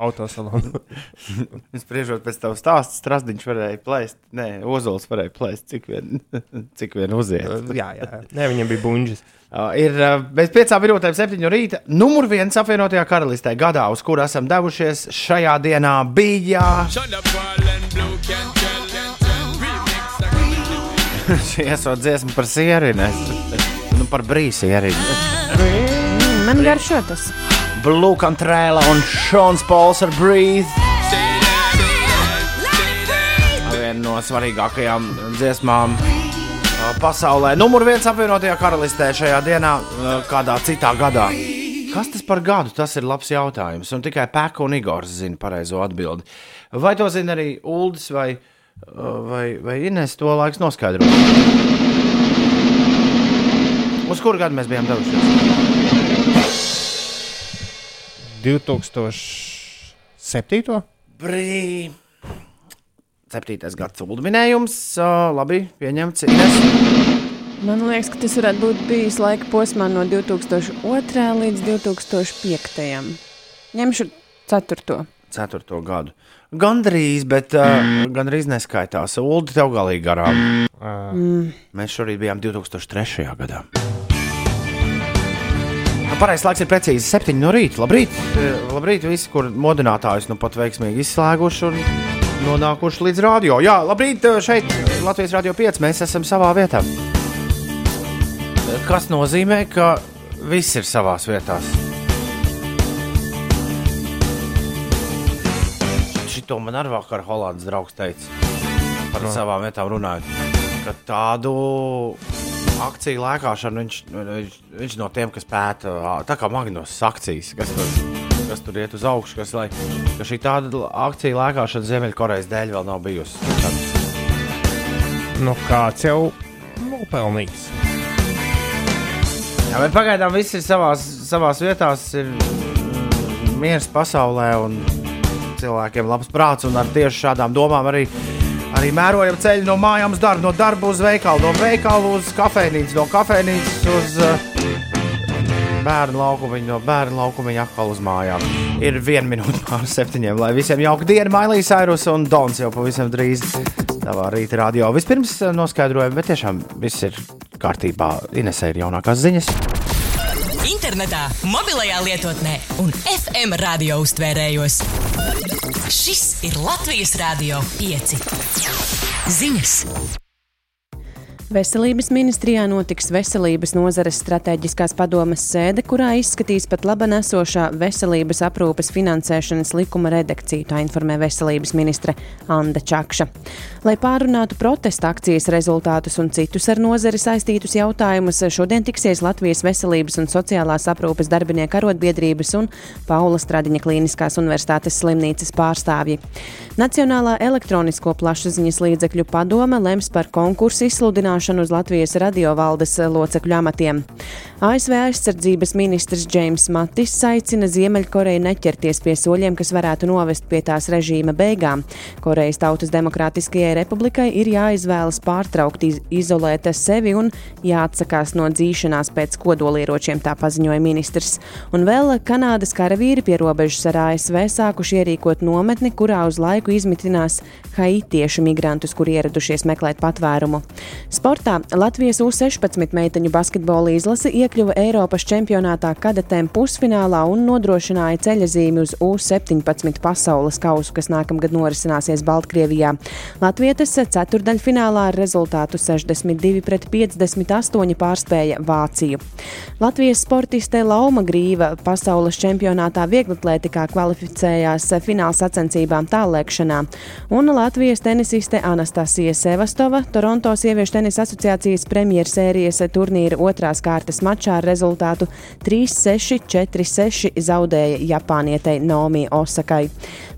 autosalonā. 0.00 0.80
Es 1.76 1.84
spriežot 1.84 2.24
pēc 2.24 2.38
tavas 2.42 2.62
stāsta, 2.62 2.96
Strasdiņš 2.98 3.44
varēja 3.46 3.80
plēst. 3.84 4.18
Nē, 4.36 4.48
Ozols 4.66 5.06
varēja 5.10 5.32
plēst, 5.36 5.68
cik 5.70 5.90
vien, 5.90 6.20
cik 6.78 6.96
vien 6.98 7.14
uziet. 7.16 7.46
jā, 7.76 7.92
jā. 8.00 8.22
Nē, 8.32 8.48
viņam 8.54 8.72
bija 8.72 8.84
buņģis. 8.86 9.22
Uh, 9.50 9.72
ir 9.74 9.96
bez 10.34 10.52
piecām 10.54 10.82
minūtēm, 10.84 11.14
septiņu 11.18 11.50
rīta. 11.50 11.80
Numur 11.90 12.28
viens 12.30 12.54
apvienotajā 12.60 13.02
karalistē 13.10 13.56
gadā, 13.58 13.88
uz 13.90 14.02
kuru 14.06 14.22
esam 14.22 14.46
devušies 14.50 15.08
šajā 15.14 15.58
dienā, 15.64 15.96
bija 16.14 16.86
šī 21.50 21.66
esot 21.74 21.98
dziesma 22.02 22.34
par 22.34 22.46
sierinu. 22.50 23.06
Par 24.10 24.24
brīsierinu. 24.26 25.02
Mm, 25.54 26.40
man 26.48 26.64
garšo 26.66 26.98
tas. 27.06 27.28
Blue 27.84 28.16
Contrēla 28.18 28.82
un 28.90 28.98
Šons 29.06 29.62
Pols 29.68 30.02
ar 30.02 30.10
Breathe. 30.18 30.66
Viena 33.70 34.00
no 34.02 34.16
svarīgākajām 34.18 35.06
dziesmām 35.38 35.94
uh, 35.94 36.90
pasaulē. 37.00 37.54
Numur 37.60 37.86
viens 37.86 38.08
apvienotajā 38.10 38.58
karalistē 38.60 39.12
šajā 39.16 39.38
dienā, 39.46 39.76
uh, 39.78 40.10
kādā 40.28 40.58
citā 40.66 40.90
gadā. 40.98 41.30
Kas 41.94 42.10
tas 42.10 42.26
par 42.26 42.42
gadu? 42.42 42.74
Tas 42.74 42.98
ir 42.98 43.06
labs 43.06 43.30
jautājums. 43.30 43.94
Un 43.94 44.02
tikai 44.02 44.26
Pēka 44.34 44.66
un 44.66 44.74
Igors 44.74 45.20
zina 45.22 45.38
pareizo 45.38 45.80
atbildi. 45.86 46.26
Vai 46.82 46.96
to 46.98 47.06
zina 47.14 47.38
arī 47.38 47.52
Uldis 47.62 48.10
vai, 48.14 48.32
uh, 48.34 49.22
vai, 49.30 49.46
vai 49.62 49.80
Ines? 49.86 50.18
To 50.18 50.34
laiks 50.34 50.58
noskaidrot. 50.58 51.99
Uz 54.10 54.18
kuru 54.18 54.42
gadu 54.42 54.58
mēs 54.58 54.66
bijām 54.66 54.90
devušies? 54.90 55.22
2007. 58.42 60.82
Brī. 61.20 61.92
Septītais 63.30 63.76
gads 63.78 64.02
ulminējums. 64.02 64.74
Uh, 64.98 65.30
labi, 65.36 65.68
pieņemts. 65.78 66.24
Ines. 66.26 66.54
Man 67.62 67.84
liekas, 67.86 68.08
ka 68.10 68.18
tas 68.24 68.34
varētu 68.40 68.60
būt 68.64 68.78
bijis 68.88 69.20
laika 69.20 69.44
posmā 69.52 69.86
no 69.92 70.02
2002. 70.08 70.80
līdz 71.44 71.60
2005. 71.68 73.14
Ņemšu 73.78 74.04
4. 74.50 75.04
Ceturto 75.30 75.78
gadu. 75.86 76.10
Gandrīz, 76.50 77.22
bet 77.30 77.54
uh, 77.54 77.62
gandrīz 78.10 78.50
neskaitās. 78.50 79.14
Ulu 79.22 79.46
tev 79.52 79.70
galīgi 79.76 80.02
garām. 80.08 80.34
Uh, 80.80 81.12
Mēs 81.76 81.92
šorīt 81.94 82.18
bijām 82.24 82.40
2003. 82.42 83.28
gadā. 83.38 83.62
Nu, 86.20 86.26
Pareizais 86.26 86.44
laiks 86.44 86.60
ir 86.60 86.68
precīzi 86.68 87.00
7 87.00 87.32
no 87.40 87.48
rīta. 87.48 87.80
Labrīt, 87.80 88.12
Eh, 88.36 88.52
labrīt 88.74 89.06
visi, 89.08 89.24
kur 89.32 89.46
modinātājus 89.48 90.28
nu 90.28 90.36
pat 90.36 90.52
veiksmīgi 90.52 91.00
izslēguši 91.00 91.64
un 91.64 91.80
nonākuši 92.44 93.00
līdz 93.06 93.22
radio. 93.24 93.56
Jā, 93.64 93.80
labrīt, 93.88 94.20
eh, 94.28 94.36
šeit 94.44 94.68
Latvijas 95.02 95.32
Rādio 95.32 95.54
5. 95.56 95.80
Mēs 95.80 96.02
esam 96.02 96.22
savā 96.22 96.52
vietā. 96.52 96.84
Eh, 96.84 98.84
Kas 98.86 99.08
nozīmē, 99.08 99.66
ka 99.70 99.98
viss 100.42 100.76
ir 100.76 100.82
savās 100.82 101.24
vietās. 101.24 101.64
Šito 106.28 106.60
man 106.60 106.74
arī 106.74 106.90
vakar 107.00 107.24
Holandas 107.24 107.64
draugs 107.64 107.94
teica 107.94 108.28
par 109.10 109.22
no. 109.22 109.30
savām 109.30 109.62
vietām 109.64 109.88
runājot. 109.88 110.22
Ka 110.84 110.92
tādu 111.06 112.14
akciju 112.80 113.22
lēkāšanu 113.22 113.82
viņš, 113.82 113.98
viņš, 114.14 114.56
viņš 114.80 114.96
no 115.00 115.08
tiem, 115.14 115.32
kas 115.34 115.46
pēta, 115.48 115.92
tā 116.28 116.36
kā 116.40 116.48
Magnus 116.52 116.94
akcijas, 117.06 117.52
kas 117.58 117.72
tur, 117.76 117.90
kas 118.48 118.62
tur 118.66 118.78
iet 118.80 118.94
uz 118.96 119.04
augšu, 119.06 119.40
kas, 119.40 119.54
lai, 119.56 119.66
ka 120.18 120.26
šī 120.26 120.40
tāda 120.42 120.84
akciju 121.08 121.38
lēkāšana 121.38 121.90
Ziemeļkorejas 121.90 122.48
dēļ 122.50 122.74
vēl 122.76 122.88
nav 122.88 123.02
bijusi. 123.04 123.36
Nu, 125.40 125.54
kāds 125.68 126.04
jau 126.04 126.30
nopelnījis. 126.90 127.68
jā, 129.70 129.76
bet 129.80 129.94
pagaidām 129.94 130.34
viss 130.34 130.56
ir 130.58 130.64
savās, 130.64 131.04
savās 131.28 131.62
vietās, 131.64 132.10
ir 132.18 132.28
mm, 132.28 133.54
miers 133.62 133.88
pasaulē 133.92 134.50
un 134.66 134.80
cilvēkiem 135.60 136.08
labs 136.08 136.28
prāts, 136.32 136.68
un 136.68 136.76
ar 136.80 136.88
tieši 136.92 137.26
šādām 137.26 137.56
domām 137.56 137.88
arī. 137.92 138.06
Arī 138.78 138.92
mērojam 138.96 139.38
ceļu 139.40 139.66
no 139.66 139.76
mājām 139.80 140.14
uz 140.14 140.22
darbu, 140.22 140.44
no 140.46 140.52
darba 140.56 140.92
uz 140.92 141.02
veikalu, 141.02 141.42
no 141.42 141.50
veikala 141.58 142.14
uz 142.16 142.30
kafejnīcu, 142.36 142.96
no 142.96 143.06
kafejnīcas 143.10 143.88
uz 143.96 144.16
uh, 144.24 144.50
bērnu 145.84 146.20
laukumu, 146.20 146.60
no 146.66 146.78
bērnu 146.84 147.18
laukumu 147.18 147.54
atkal 147.60 147.92
uz 147.92 148.00
mājām. 148.04 148.44
Ir 148.84 149.00
viena 149.04 149.28
minūte 149.28 149.62
pār 149.66 149.86
septiņiem, 149.88 150.38
lai 150.40 150.52
visiem 150.56 150.82
jauka 150.84 151.08
diena, 151.08 151.32
Mailijas 151.32 151.72
Sairus 151.72 152.06
un 152.12 152.26
Dons 152.30 152.60
jau 152.62 152.70
pavisam 152.74 153.10
drīz 153.12 153.44
tavā 154.00 154.30
rīta 154.34 154.60
radio. 154.60 154.90
Vispirms 154.96 155.36
eh, 155.42 155.54
noskaidrojam, 155.56 156.14
bet 156.16 156.30
tiešām 156.32 156.62
viss 156.82 157.06
ir 157.08 157.16
kārtībā. 157.60 158.12
Inesē 158.40 158.72
ir 158.72 158.82
jaunākās 158.84 159.24
ziņas. 159.24 159.50
Internetā, 160.70 161.26
mobilajā 161.48 162.02
lietotnē 162.06 162.58
un 162.84 162.92
FM 163.16 163.56
radio 163.60 164.00
uztvērējos. 164.04 164.80
Šis 165.90 166.36
ir 166.46 166.54
Latvijas 166.62 167.16
Rādio 167.18 167.58
5. 167.80 168.14
Ziņas! 169.40 170.29
Veselības 171.50 172.12
ministrijā 172.14 172.62
notiks 172.70 173.08
veselības 173.10 173.72
nozares 173.74 174.20
strateģiskās 174.20 174.92
padomes 174.94 175.42
sēde, 175.50 175.82
kurā 175.82 176.12
izskatīs 176.20 176.68
pat 176.70 176.84
laba 176.86 177.08
nesošā 177.10 177.64
veselības 177.74 178.44
aprūpes 178.46 178.92
finansēšanas 178.94 179.72
likuma 179.74 180.12
redakciju, 180.14 180.68
tā 180.70 180.78
informē 180.84 181.16
veselības 181.18 181.72
ministre 181.74 182.14
Anna 182.46 182.78
Čakša. 182.78 183.26
Lai 183.82 183.96
pārunātu 183.98 184.54
protesta 184.60 185.10
akcijas 185.10 185.50
rezultātus 185.50 186.20
un 186.22 186.30
citus 186.30 186.68
ar 186.70 186.78
nozari 186.78 187.18
saistītus 187.18 187.74
jautājumus, 187.80 188.44
šodien 188.54 188.86
tiksies 188.86 189.18
Latvijas 189.26 189.64
veselības 189.66 190.20
un 190.22 190.30
sociālās 190.30 190.86
aprūpes 190.94 191.32
darbinieku 191.34 191.80
arotbiedrības 191.80 192.54
un 192.60 192.70
Paula 193.10 193.42
Stradiņa 193.42 193.82
Kliniskās 193.82 194.38
universitātes 194.38 195.02
slimnīcas 195.02 195.50
pārstāvji. 195.58 196.20
Nacionālā 196.78 197.40
elektronisko 197.42 198.14
plašsaziņas 198.22 198.80
līdzekļu 198.86 199.26
padome 199.34 199.82
lems 199.82 200.14
par 200.14 200.30
konkursu 200.30 200.86
izsludināšanu 200.86 201.39
uz 201.48 201.70
Latvijas 201.72 202.16
radiovaldes 202.20 202.98
locekļu 203.00 203.54
amatiem. 203.56 204.02
ASV 204.60 204.92
aizsardzības 204.92 205.70
ministrs 205.72 206.26
Džeims 206.28 206.66
Matis 206.68 207.14
aicina 207.24 207.64
Ziemeļkoreju 207.64 208.42
neķerties 208.44 208.98
pie 209.00 209.14
soļiem, 209.16 209.54
kas 209.56 209.70
varētu 209.72 210.10
novest 210.10 210.44
pie 210.50 210.60
tās 210.60 210.90
režīma 210.92 211.32
beigām. 211.32 211.80
Korejas 212.20 212.60
Tautas 212.60 212.92
Demokrātiskajai 212.92 213.70
republikai 213.78 214.26
ir 214.36 214.50
jāizvēlas 214.52 215.22
pārtraukt 215.24 215.86
iz 215.88 216.02
izolēt 216.12 216.68
sevi 216.76 217.14
un 217.16 217.30
jāatsakās 217.64 218.34
no 218.36 218.50
dzīšanās 218.52 219.08
pēc 219.16 219.38
kodolieročiem, 219.40 220.20
tā 220.20 220.36
paziņoja 220.36 220.84
ministrs. 220.84 221.38
Un 221.72 221.88
vēl 221.88 222.18
Kanādas 222.20 222.76
karavīri 222.76 223.24
pie 223.24 223.40
robežas 223.40 223.88
ar 223.88 224.02
ASV 224.10 224.42
sākuši 224.58 225.00
ierīkot 225.00 225.40
nometni, 225.40 225.88
kurā 225.88 226.26
uz 226.28 226.36
laiku 226.36 226.76
izmitinās 226.76 227.40
haitiešu 227.78 228.44
migrantus, 228.44 228.92
kuri 228.92 229.16
ieradušies 229.16 229.64
meklēt 229.64 230.04
patvērumu. 230.04 230.60
Sportā 231.30 231.60
Latvijas 231.78 232.18
U-16 232.24 232.90
meiteņu 232.90 233.30
basketbola 233.30 233.92
izlase 233.94 234.32
iekļuva 234.34 234.74
Eiropas 234.80 235.22
čempionātā 235.30 235.92
kadetēm 236.02 236.48
pusfinālā 236.50 237.20
un 237.30 237.44
nodrošināja 237.46 238.18
ceļazīmi 238.24 238.80
uz 238.82 238.96
U-17 238.98 240.00
pasaules 240.02 240.58
kausu, 240.58 240.90
kas 240.96 241.06
nākamgad 241.12 241.54
norisināsies 241.54 242.24
Baltkrievijā. 242.26 242.96
Latvietes 243.38 243.94
ceturdaļfinālā 244.16 245.04
ar 245.12 245.18
rezultātu 245.20 245.78
62 245.78 246.64
pret 246.66 246.88
58 246.90 247.94
pārspēja 248.00 248.58
Vāciju. 248.66 249.22
Latvijas 249.78 250.24
sportiste 250.26 250.82
Lauma 250.82 251.22
Grīva 251.22 251.76
pasaules 251.78 252.40
čempionātā 252.42 253.06
vieglatlētikā 253.14 253.86
kvalificējās 253.94 254.88
fināla 255.06 255.38
sacensībām 255.44 256.10
tālēkšanā, 256.10 256.82
un 257.30 257.54
Latvijas 257.54 258.02
tenisiste 258.02 258.58
Anastasija 258.58 259.38
Sevastova 259.38 260.02
Toronto 260.10 260.58
sieviešu 260.58 260.98
tenisa 260.98 261.19
asociācijas 261.22 261.86
premjersērijas 261.90 262.82
turnīra 262.94 263.38
otrās 263.40 263.82
kārtas 263.84 264.22
mačā 264.24 264.58
ar 264.58 264.66
rezultātu 264.66 265.28
3-6, 265.66 266.40
4-6 266.50 267.40
zaudēja 267.46 268.00
Japānietei 268.14 268.80
Naomi 268.82 269.26
Osakai. 269.30 269.86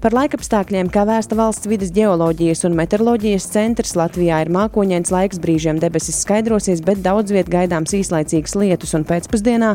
Par 0.02 0.16
laikapstākļiem, 0.16 0.88
kā 0.90 1.04
vēsta 1.06 1.36
valsts 1.38 1.68
vidas 1.70 1.92
geoloģijas 1.94 2.64
un 2.66 2.72
meteoroloģijas 2.74 3.44
centrs, 3.52 3.92
Latvijā 3.94 4.40
ir 4.42 4.48
mākoņains 4.50 5.12
laiks, 5.14 5.38
brīžiem 5.38 5.78
debesis 5.78 6.16
skaidrosies, 6.24 6.80
bet 6.82 7.04
daudz 7.04 7.30
viet 7.30 7.46
gaidāms 7.46 7.94
īslaicīgs 7.94 8.56
lietus 8.58 8.96
un 8.98 9.04
pēcpusdienā 9.06 9.68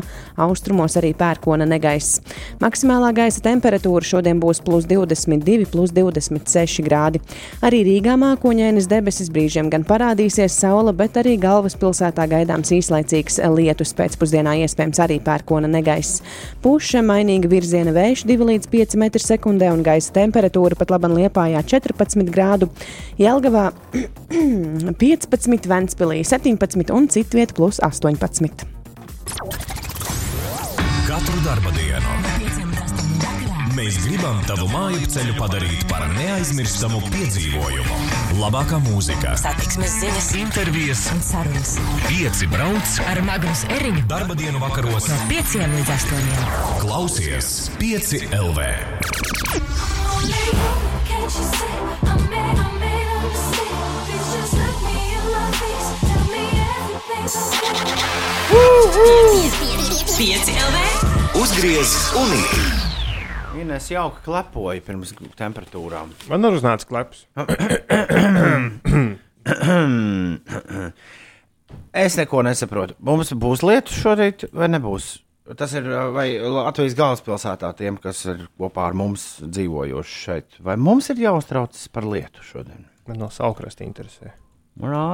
austrumos 0.44 0.98
arī 1.00 1.14
pērkona 1.16 1.64
negaiss. 1.70 2.18
Maksimālā 2.60 3.14
gaisa 3.16 3.40
temperatūra 3.46 4.04
šodien 4.04 4.36
būs 4.42 4.60
plus 4.66 4.84
22, 4.90 5.64
plus 5.72 5.94
26 5.96 6.84
grādi. 6.84 7.22
Arī 7.64 7.80
Rīgā 7.88 8.18
mākoņainas 8.20 8.90
debesis 8.92 9.32
brīžiem 9.32 9.72
gan 9.72 9.88
parādīsies 9.88 10.58
saule, 10.60 10.92
bet 10.92 11.16
arī 11.16 11.38
galvaspilsētā 11.40 12.28
gaidāms 12.34 12.74
īslaicīgs 12.76 13.40
lietus 13.56 13.96
pēcpusdienā 13.96 14.58
iespējams 14.66 15.00
arī 15.06 15.22
pērkona 15.24 15.72
negaiss. 15.72 16.20
Puša 16.60 17.00
mainīga 17.00 17.48
virziena 17.48 17.96
vējš 17.96 18.28
2 18.28 18.52
līdz 18.52 18.72
5 18.76 19.00
m2 19.08 19.72
un 19.72 19.88
gaisa 19.88 20.17
temperatūra 20.18 20.78
pat 20.78 20.92
labam 20.94 21.16
Liepājā 21.18 21.62
14 21.74 22.32
grādu, 22.34 22.70
Jelgavā 23.20 23.68
15, 24.28 25.70
Ventspilī 25.70 26.22
17 26.26 26.94
un 26.94 27.08
citvieta 27.12 27.56
plus 27.58 27.80
18. 27.84 28.66
Katru 31.08 31.40
darba 31.46 31.72
dienu 31.72 32.58
mēs 33.78 33.98
gribam 34.02 34.40
tavu 34.48 34.66
māju 34.72 35.06
ceļu 35.12 35.34
padarīt 35.38 35.84
par 35.90 36.02
neaizmirstamu 36.16 36.98
piedzīvojumu. 37.12 37.98
Labākā 38.40 38.80
mūzika, 38.82 39.36
Satiksmes 39.38 39.94
ziņas, 40.02 40.30
intervijas, 40.40 41.04
sarunas 41.28 41.76
pieci 42.08 42.50
brauc, 42.50 42.96
ar 43.06 43.22
Magnus 43.26 43.62
Eriņu 43.78 44.06
darba 44.10 44.34
dienu 44.38 44.62
vakaros. 44.62 45.06
no 45.12 45.20
5 45.30 45.58
līdz 45.76 45.94
8. 45.94 46.46
Klausies 46.82 47.52
5 47.78 48.16
LV. 48.34 48.66
Can't 50.18 51.30
you 51.30 51.44
see 51.54 51.78
I 52.02 52.16
made, 52.28 52.58
I 52.58 52.68
made 52.82 53.08
a 53.08 53.18
mistake? 53.22 53.78
Please 54.06 54.28
just 54.34 54.52
look 54.58 54.76
me 54.82 54.96
in 55.14 55.22
my 55.30 55.46
face. 55.60 55.88
Tell 56.08 56.24
me 56.32 56.44
everything's 56.58 57.36
okay. 57.62 57.98
5 60.18 60.50
LV! 60.66 60.78
Uzgriez 61.38 61.92
un 62.18 62.30
ir. 62.34 62.50
Ines 63.62 63.86
jauki 63.90 64.18
klepoja 64.26 64.82
pirms 64.86 65.14
temperatūrām. 65.38 66.10
Man 66.30 66.44
ir 66.46 66.52
uznācis 66.58 66.88
kleps. 66.90 67.18
Es 71.94 72.18
neko 72.18 72.42
nesaprotu. 72.46 72.94
Mums 72.98 73.30
būs 73.38 73.62
lietus 73.66 73.94
šorīt, 74.02 74.48
vai 74.54 74.68
nebūs? 74.70 75.22
Tas 75.56 75.72
ir 75.78 75.86
uh, 75.88 76.10
vai 76.12 76.26
Latvijas 76.36 76.96
galvaspilsētā 76.98 77.70
tiem, 77.78 77.96
kas 78.02 78.20
ir 78.28 78.42
kopā 78.60 78.90
ar 78.90 78.96
mums 78.98 79.38
dzīvojoši 79.40 80.18
šeit. 80.24 80.58
Vai 80.64 80.76
mums 80.76 81.08
ir 81.14 81.22
jāuztraucas 81.22 81.86
par 81.92 82.04
lietu 82.04 82.44
šodien? 82.44 82.84
Man 83.08 83.22
no 83.22 83.30
saukrasta 83.32 83.86
interesē. 83.86 84.34
Rā. 84.84 85.06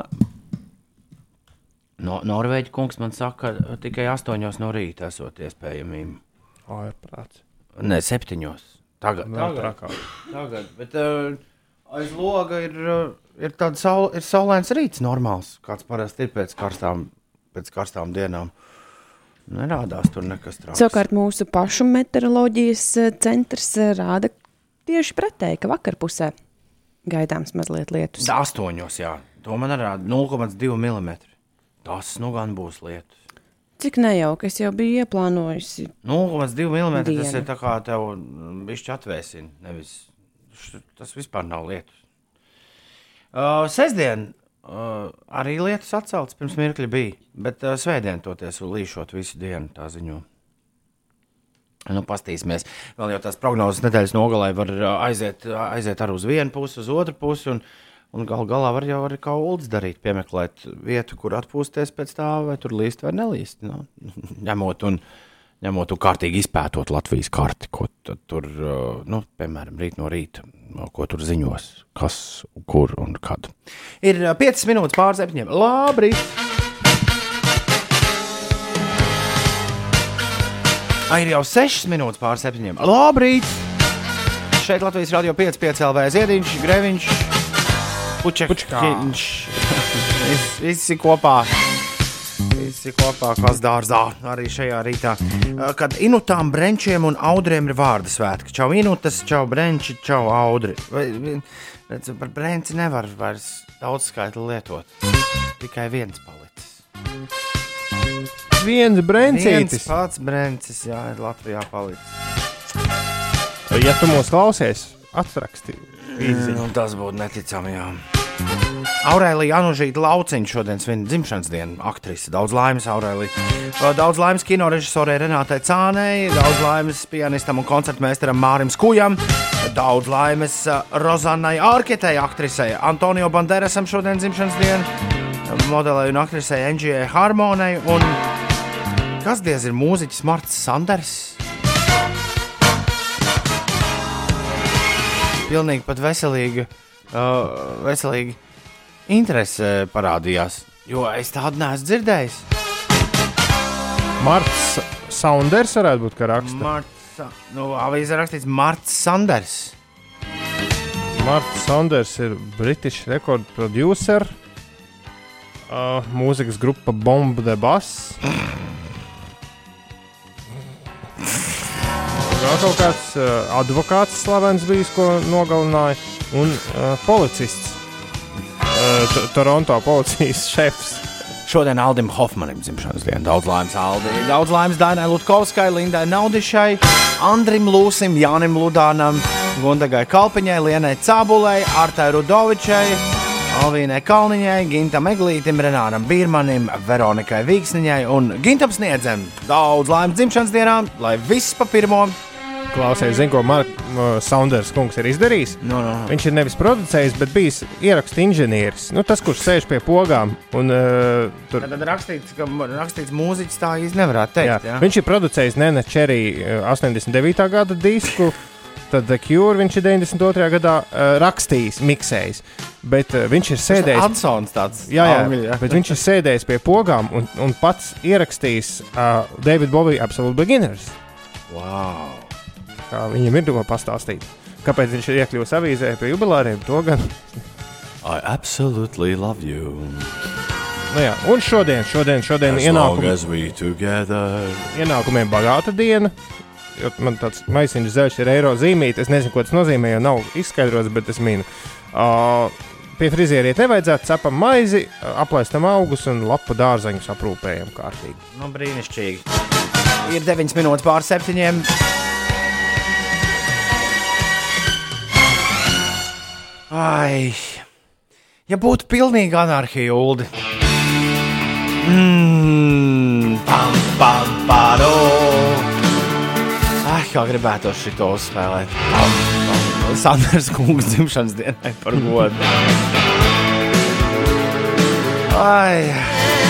No, 2.05 2.19
Norvēģis 2.27 2.75
kungs 2.75 2.99
man 2.99 3.15
saka, 3.15 3.55
ka 3.55 3.77
tikai 3.81 4.09
astoņos 4.11 4.59
no 4.59 4.73
rīta 4.75 5.09
esot 5.13 5.39
iespējamība. 5.45 6.19
Ārprāts. 6.75 7.45
Nē, 7.85 8.01
septiņos. 8.03 8.65
Tagad, 9.05 9.29
tagad, 9.31 9.59
trakāk. 9.61 9.97
tagad. 10.33 10.69
Bet 10.79 10.95
uh, 10.99 11.35
aiz 11.95 12.13
loga 12.17 12.61
ir, 12.65 12.75
uh, 12.75 13.15
ir 13.39 13.55
tāds 13.59 13.83
saul, 13.85 14.09
ir 14.17 14.25
saulains 14.25 14.73
rīts, 14.75 15.03
normāls. 15.05 15.59
Kāds 15.65 15.87
parasti 15.87 16.27
ir 16.27 16.33
pēc 16.35 16.55
karstām, 16.59 17.09
pēc 17.55 17.71
karstām 17.75 18.15
dienām. 18.17 18.51
Nerādās 19.53 20.09
tur 20.13 20.25
nekas 20.25 20.57
tāds. 20.61 20.79
Savukārt 20.81 21.13
mūsu 21.13 21.45
pašu 21.53 21.85
meteoroloģijas 21.89 22.85
eh, 23.03 23.11
centrs 23.21 23.75
eh, 23.77 23.93
rāda 23.99 24.31
tieši 24.89 25.17
pretēji, 25.19 25.61
ka 25.61 25.71
vakarpusē 25.73 26.31
gaidāms 27.13 27.53
mazliet 27.59 27.93
lietus. 27.93 28.29
Astoņos, 28.33 29.01
jā. 29.03 29.19
To 29.45 29.59
man 29.61 29.75
rāda 29.77 30.01
0,2 30.09 30.79
mm. 30.79 31.11
Tas 31.85 32.15
nu 32.23 32.31
gan 32.33 32.55
būs 32.57 32.81
lietus. 32.85 33.21
Cik 33.85 33.99
nejauki, 34.01 34.49
es 34.49 34.57
jau 34.63 34.71
biju 34.73 35.03
ieplānojusi. 35.03 35.91
0,2 36.09 36.71
mm. 36.71 37.03
Tas 37.05 37.11
Diena. 37.11 37.43
ir 37.43 37.45
tā 37.51 37.59
kā 37.61 37.75
tev 37.85 38.07
bišķi 38.65 38.95
atvēsina. 38.95 39.51
Nevis, 39.67 39.93
tas 40.97 41.13
vispār 41.13 41.45
nav 41.45 41.69
lietus. 41.69 42.01
Uh, 43.35 43.67
sestdien 43.69 44.31
uh, 44.65 45.09
arī 45.29 45.59
lietus 45.63 45.93
atcelts, 45.97 46.37
pirms 46.39 46.57
mirkļa 46.61 46.91
bija. 46.91 47.17
Bet 47.47 47.65
uh, 47.65 47.77
svētdien 47.81 48.23
toties 48.25 48.63
līšot 48.65 49.15
visu 49.17 49.41
dienu, 49.41 49.71
tā 49.77 49.89
ziņo. 49.93 50.21
Nu, 51.93 52.01
pastīsimies. 52.09 52.65
Vēl 52.97 53.13
jau 53.13 53.23
tās 53.27 53.37
prognozes 53.41 53.83
nedēļas 53.85 54.15
nogalē 54.17 54.53
var 54.57 54.71
uh, 54.73 54.87
aiziet, 55.05 55.45
uh, 55.51 55.67
aiziet 55.75 56.01
arī 56.01 56.17
uz 56.17 56.25
vienu 56.29 56.55
pusi, 56.55 56.81
uz 56.81 56.89
otru 56.93 57.17
pusi. 57.21 57.51
Un, 57.53 57.61
un 58.15 58.29
gal 58.29 58.49
galā 58.49 58.71
var 58.77 58.87
jau 58.89 59.03
arī 59.05 59.19
kā 59.21 59.35
ULDS 59.37 59.69
darīt, 59.73 60.01
piemeklēt 60.05 60.65
vietu, 60.87 61.19
kur 61.21 61.37
atpūsties 61.37 61.93
pēc 61.93 62.17
tā, 62.17 62.31
vai 62.47 62.57
tur 62.63 62.73
līst 62.77 63.05
vai 63.05 63.13
nelīst. 63.17 63.61
Nu, 63.67 63.85
ņemot 64.49 64.89
un, 64.89 65.01
ņemot 65.65 65.95
un 65.95 66.01
kārtīgi 66.01 66.43
izpētot 66.45 66.93
Latvijas 66.93 67.31
karti, 67.33 67.71
ko 67.73 67.89
tur, 68.29 68.49
nu, 69.09 69.23
piemēram, 69.41 69.79
rīt 69.81 69.97
no 70.01 70.11
rīta, 70.13 70.45
ko 70.93 71.07
tur 71.09 71.25
ziņos, 71.25 71.69
kas, 71.97 72.17
kur 72.69 72.93
un 73.01 73.17
kad. 73.23 73.49
Ir 74.05 74.21
5 74.41 74.67
minūtes 74.71 74.99
pār 74.99 75.17
septiņiem. 75.19 75.53
Labrīt! 75.55 76.19
Ai, 81.13 81.21
ir 81.23 81.35
jau 81.35 81.45
6 81.47 81.89
minūtes 81.93 82.21
pār 82.21 82.41
7. 82.41 82.81
Labrīt! 82.81 83.49
Šeit 84.65 84.85
Latvijas 84.85 85.13
radio 85.13 85.35
5,5 85.37 85.85
LV 85.91 86.07
Ziediņš, 86.15 86.57
Greviņš, 86.65 87.09
Puķekļš. 88.25 89.29
Visi 90.65 90.97
kopā. 90.97 91.43
Visi 92.65 92.95
kopā, 92.97 93.35
kas 93.37 93.59
dārzā 93.61 93.99
arī 94.33 94.47
šajā 94.49 94.79
rītā. 94.87 95.11
Kad 95.77 95.99
inutām, 96.01 96.49
brenčiem 96.55 97.05
un 97.05 97.19
audriem 97.21 97.69
ir 97.69 97.77
vārdu 97.77 98.09
svētki. 98.09 98.55
Čau, 98.57 98.71
inutas, 98.73 99.19
čau, 99.29 99.43
brenči, 99.51 99.99
čau, 100.01 100.31
audri. 100.33 100.73
Redz, 100.89 102.09
Par 102.17 102.31
brenci 102.33 102.73
nevar 102.79 103.05
vairs 103.19 103.51
daudz 103.83 104.09
skaitli 104.09 104.47
lietot. 104.49 104.89
Tikai 105.61 105.91
viens 105.93 106.17
palicis. 106.25 106.71
Viens 108.01 108.33
Viens 108.65 109.05
brencītis. 109.05 109.85
pats 109.85 110.17
brencis, 110.25 110.87
jā, 110.89 111.03
ir 111.13 111.21
Latvijā 111.21 111.61
palicis. 111.69 112.17
Ja 113.85 113.93
tu 114.01 114.09
mūs 114.09 114.33
klausies, 114.33 114.87
atraksti. 115.13 115.77
Nu, 116.57 116.71
tas 116.73 116.97
būtu 116.97 117.21
neticami. 117.21 117.77
Jā. 117.77 117.91
Aurēlija 119.05 119.59
Anužīta 119.61 120.01
Lauciņa 120.01 120.49
šodien 120.49 120.81
svin 120.81 121.03
dzimšanas 121.09 121.51
dienu. 121.53 121.77
Aktrise 121.85 122.33
daudz 122.33 122.55
laimes, 122.57 122.87
Aurēlija. 122.89 123.31
Daudz 123.99 124.21
laimes 124.23 124.47
kino 124.49 124.71
režisorei 124.73 125.19
Renātai 125.21 125.61
Cānei, 125.65 126.31
daudz 126.33 126.63
laimes 126.65 127.05
pianistam 127.13 127.61
un 127.61 127.69
koncertmeistaram 127.69 128.41
Mārim 128.41 128.73
Skujam, 128.73 129.19
daudz 129.77 130.09
laimes 130.11 130.57
Rozanai 131.05 131.59
Arketei, 131.63 132.17
aktrisei 132.21 132.73
Antonio 132.81 133.29
Banderasam 133.33 133.87
šodien 133.91 134.23
dzimšanas 134.23 134.59
dienu, 134.63 135.61
modelei 135.69 136.11
un 136.15 136.23
aktrisei 136.25 136.65
Enģijai 136.71 137.07
Harmonai 137.13 137.77
un 137.85 138.09
kas 139.27 139.45
diez 139.45 139.69
ir 139.69 139.77
mūziķis 139.77 140.25
Marts 140.25 140.59
Sanders. 140.65 141.15
pilnīgi 145.55 145.85
pat 145.87 146.01
veselīga, 146.03 146.67
uh, 147.13 147.83
veselīga 147.85 148.37
interese 149.13 149.89
parādījās. 149.93 150.63
Jo 150.89 151.07
es 151.13 151.33
tādu 151.35 151.61
neesmu 151.61 151.89
dzirdējis. 151.89 152.41
Marts 154.25 154.79
Saunders 155.13 155.75
varētu 155.77 156.07
būt 156.07 156.17
kā 156.19 156.29
raksta. 156.31 156.61
Marts, 156.61 157.19
nu, 157.57 157.73
avīzē 157.77 158.17
rakstīts 158.21 158.49
Marts 158.49 158.95
Sanders. 159.05 159.57
Marts 161.25 161.67
Saunders 161.67 162.15
ir 162.21 162.35
British 162.59 163.07
record 163.09 163.45
producer. 163.57 164.27
Uh, 165.69 166.05
mūzikas 166.13 166.59
grupa 166.61 166.93
Bomba 166.93 167.45
de 167.45 167.57
Bass. 167.57 168.15
Vēl 172.45 172.59
kaut 172.61 172.77
kāds 172.77 173.05
uh, 173.17 173.29
advokāts 173.57 174.19
slavens 174.21 174.67
bijis, 174.69 174.91
ko 174.93 175.07
nogalināja, 175.31 175.97
un 176.37 176.51
uh, 176.53 176.93
policists. 177.07 177.73
Uh, 178.61 179.17
Toronto 179.33 179.79
policijas 179.85 180.45
šefs. 180.53 180.91
Šodien 181.49 181.79
Aldim 181.79 182.11
Hofmanim 182.13 182.61
dzimšanas 182.61 183.05
diena. 183.07 183.23
Daudz 183.25 183.49
laimes 183.49 183.77
Aldi. 183.79 184.13
Daudz 184.29 184.53
laimes 184.53 184.77
Dainai 184.81 185.07
Lutkovskai, 185.09 185.71
Lindai 185.73 186.05
Naudišai, 186.09 186.77
Andrim 187.25 187.69
Lūsim, 187.71 188.17
Jānim 188.21 188.57
Ludānam, 188.61 189.21
Gundagai 189.63 190.05
Kalpiņai, 190.11 190.59
Lienai 190.65 190.95
Cābulai, 191.05 191.61
Artai 191.81 192.11
Rudovičai, 192.17 192.85
Alvīnai 193.63 194.03
Kalniņai, 194.05 194.61
Gintam 194.73 195.09
Eglītim, 195.13 195.61
Renāram 195.65 196.05
Bīrmanim, 196.11 196.69
Veronikai 196.89 197.45
Vīksniņai 197.49 198.03
un 198.11 198.33
Gintam 198.45 198.73
Sniedzem. 198.75 199.25
Daudz 199.49 199.93
laimes 199.93 200.19
dzimšanas 200.19 200.53
dienā, 200.53 200.79
lai 201.01 201.17
viss 201.31 201.55
pa 201.57 201.69
pirmo. 201.71 202.07
Klausies, 202.75 203.15
zinu, 203.15 203.31
ko 203.31 203.41
Marks 203.47 203.71
Saunders 204.27 204.73
kungs 204.75 204.97
ir 204.99 205.07
izdarījis. 205.07 205.53
No, 205.63 205.79
no. 205.79 205.93
Viņš 206.11 206.25
ir 206.27 206.33
nevis 206.35 206.57
producējis, 206.59 207.13
bet 207.21 207.31
bijis 207.31 207.61
ierakstu 207.79 208.25
inženieris. 208.25 208.89
Nu, 208.97 209.05
tas, 209.07 209.23
kurš 209.23 209.45
sēž 209.45 209.69
pie 209.71 209.79
pogām 209.85 210.33
un 210.59 210.75
uh, 210.75 211.29
tur 211.53 211.63
Tad 211.71 211.85
rakstīts, 211.87 212.35
ka 212.35 212.49
rakstīts 212.73 213.15
mūziķis 213.15 213.61
tā 213.63 213.77
īsti 213.85 214.01
nevarētu 214.01 214.43
Jā, 214.43 214.57
teikt. 214.57 214.67
Jā, 214.67 214.81
viņš 214.83 214.99
ir 214.99 215.07
producējis 215.07 215.59
Nene 215.63 215.85
Čerī 215.87 216.19
uh, 216.35 216.67
89. 216.73 217.47
gada 217.55 217.79
disku. 217.79 218.33
Tad 218.91 219.07
The 219.07 219.21
Cure 219.23 219.55
viņš 219.63 219.79
ir 219.79 219.87
92. 219.87 220.51
gadā 220.57 220.75
uh, 220.83 221.05
rakstījis, 221.23 221.79
miksējis. 221.87 222.43
Bet 222.91 223.15
uh, 223.15 223.29
viņš 223.31 223.55
ir 223.55 223.63
sēdējis. 223.69 224.03
Ansons 224.03 224.59
tāds. 224.59 224.83
Jā, 224.91 225.07
jā, 225.13 225.23
Angļu, 225.23 225.41
jā. 225.47 225.63
bet 225.63 225.79
viņš 225.79 225.95
ir 225.95 226.03
sēdējis 226.03 226.51
pie 226.51 226.59
pogām 226.59 227.15
un, 227.15 227.31
un 227.39 227.55
pats 227.63 227.95
ierakstījis 228.03 228.77
uh, 228.91 229.39
David 229.47 229.71
Bovija 229.71 230.11
Absolute 230.11 230.35
Beginners. 230.43 230.91
Wow. 231.55 232.24
Kā 232.95 233.09
viņam 233.11 233.41
ir 233.41 233.49
ko 233.51 233.63
pastāstīt. 233.67 234.23
Kāpēc 234.63 234.93
viņš 234.95 235.07
ir 235.11 235.17
iekļuvis 235.25 235.53
avīzē 235.59 235.89
pie 235.99 236.13
jubilāriem? 236.13 236.61
To 236.69 236.79
gan. 236.87 237.01
I 238.07 238.21
absolutely 238.23 239.17
love 239.19 239.43
you. 239.43 239.73
Nu, 240.95 241.01
jā. 241.03 241.15
un 241.27 241.43
šodien, 241.43 241.83
šodien, 241.91 242.23
šodien 242.23 242.55
As 242.55 242.69
long 242.69 242.71
ienākumi, 242.71 243.11
as 243.11 243.25
we 243.27 243.49
together. 243.51 244.47
ienākumiem 244.79 245.33
bagāta 245.33 245.75
diena. 245.75 246.13
Jo 246.79 246.93
man 247.03 247.19
tāds 247.19 247.43
maisiņš 247.51 247.91
zeķis 247.97 248.21
ir 248.23 248.31
eiro 248.31 248.55
zīmīte. 248.59 249.03
Es 249.03 249.11
nezinu, 249.11 249.33
ko 249.35 249.43
tas 249.43 249.55
nozīmē, 249.57 249.97
jo 249.97 250.05
nav 250.05 250.23
izskaidrots, 250.39 250.93
bet 250.95 251.11
es 251.11 251.19
minu. 251.19 251.43
Uh, 251.91 252.47
pie 253.01 253.11
frizieriet 253.11 253.59
nevajadzētu 253.59 254.07
cepam 254.07 254.39
maizi, 254.39 254.85
aplaistam 255.19 255.67
augus 255.67 256.07
un 256.11 256.23
lapu 256.31 256.55
dārzeņus 256.59 257.11
aprūpējam 257.17 257.75
kārtīgi. 257.75 258.19
Nu, 258.39 258.53
brīnišķīgi. 258.55 259.39
Ir 260.15 260.27
9 260.31 260.59
minūtes 260.61 260.87
pār 260.87 261.03
7. 261.03 262.14
Ai, 266.75 267.31
ja 268.51 268.57
būtu 268.59 268.89
pilnīga 268.91 269.45
anarhija, 269.45 269.95
Ulu. 269.95 270.25
Mmm, 271.87 273.37
pam, 273.47 273.77
pam, 274.01 274.33
paro. 274.49 274.89
Ai, 276.91 277.05
kā 277.13 277.23
gribētu 277.31 277.71
šo 277.79 278.09
uzspēlēt. 278.17 278.75
Pam, 278.91 279.15
pam. 279.47 279.95
Sanders 280.03 280.51
kungs 280.51 280.91
dzimšanas 280.91 281.39
dienai 281.39 281.75
par 281.85 281.95
godu. 281.95 282.51
Ai. 285.39 286.44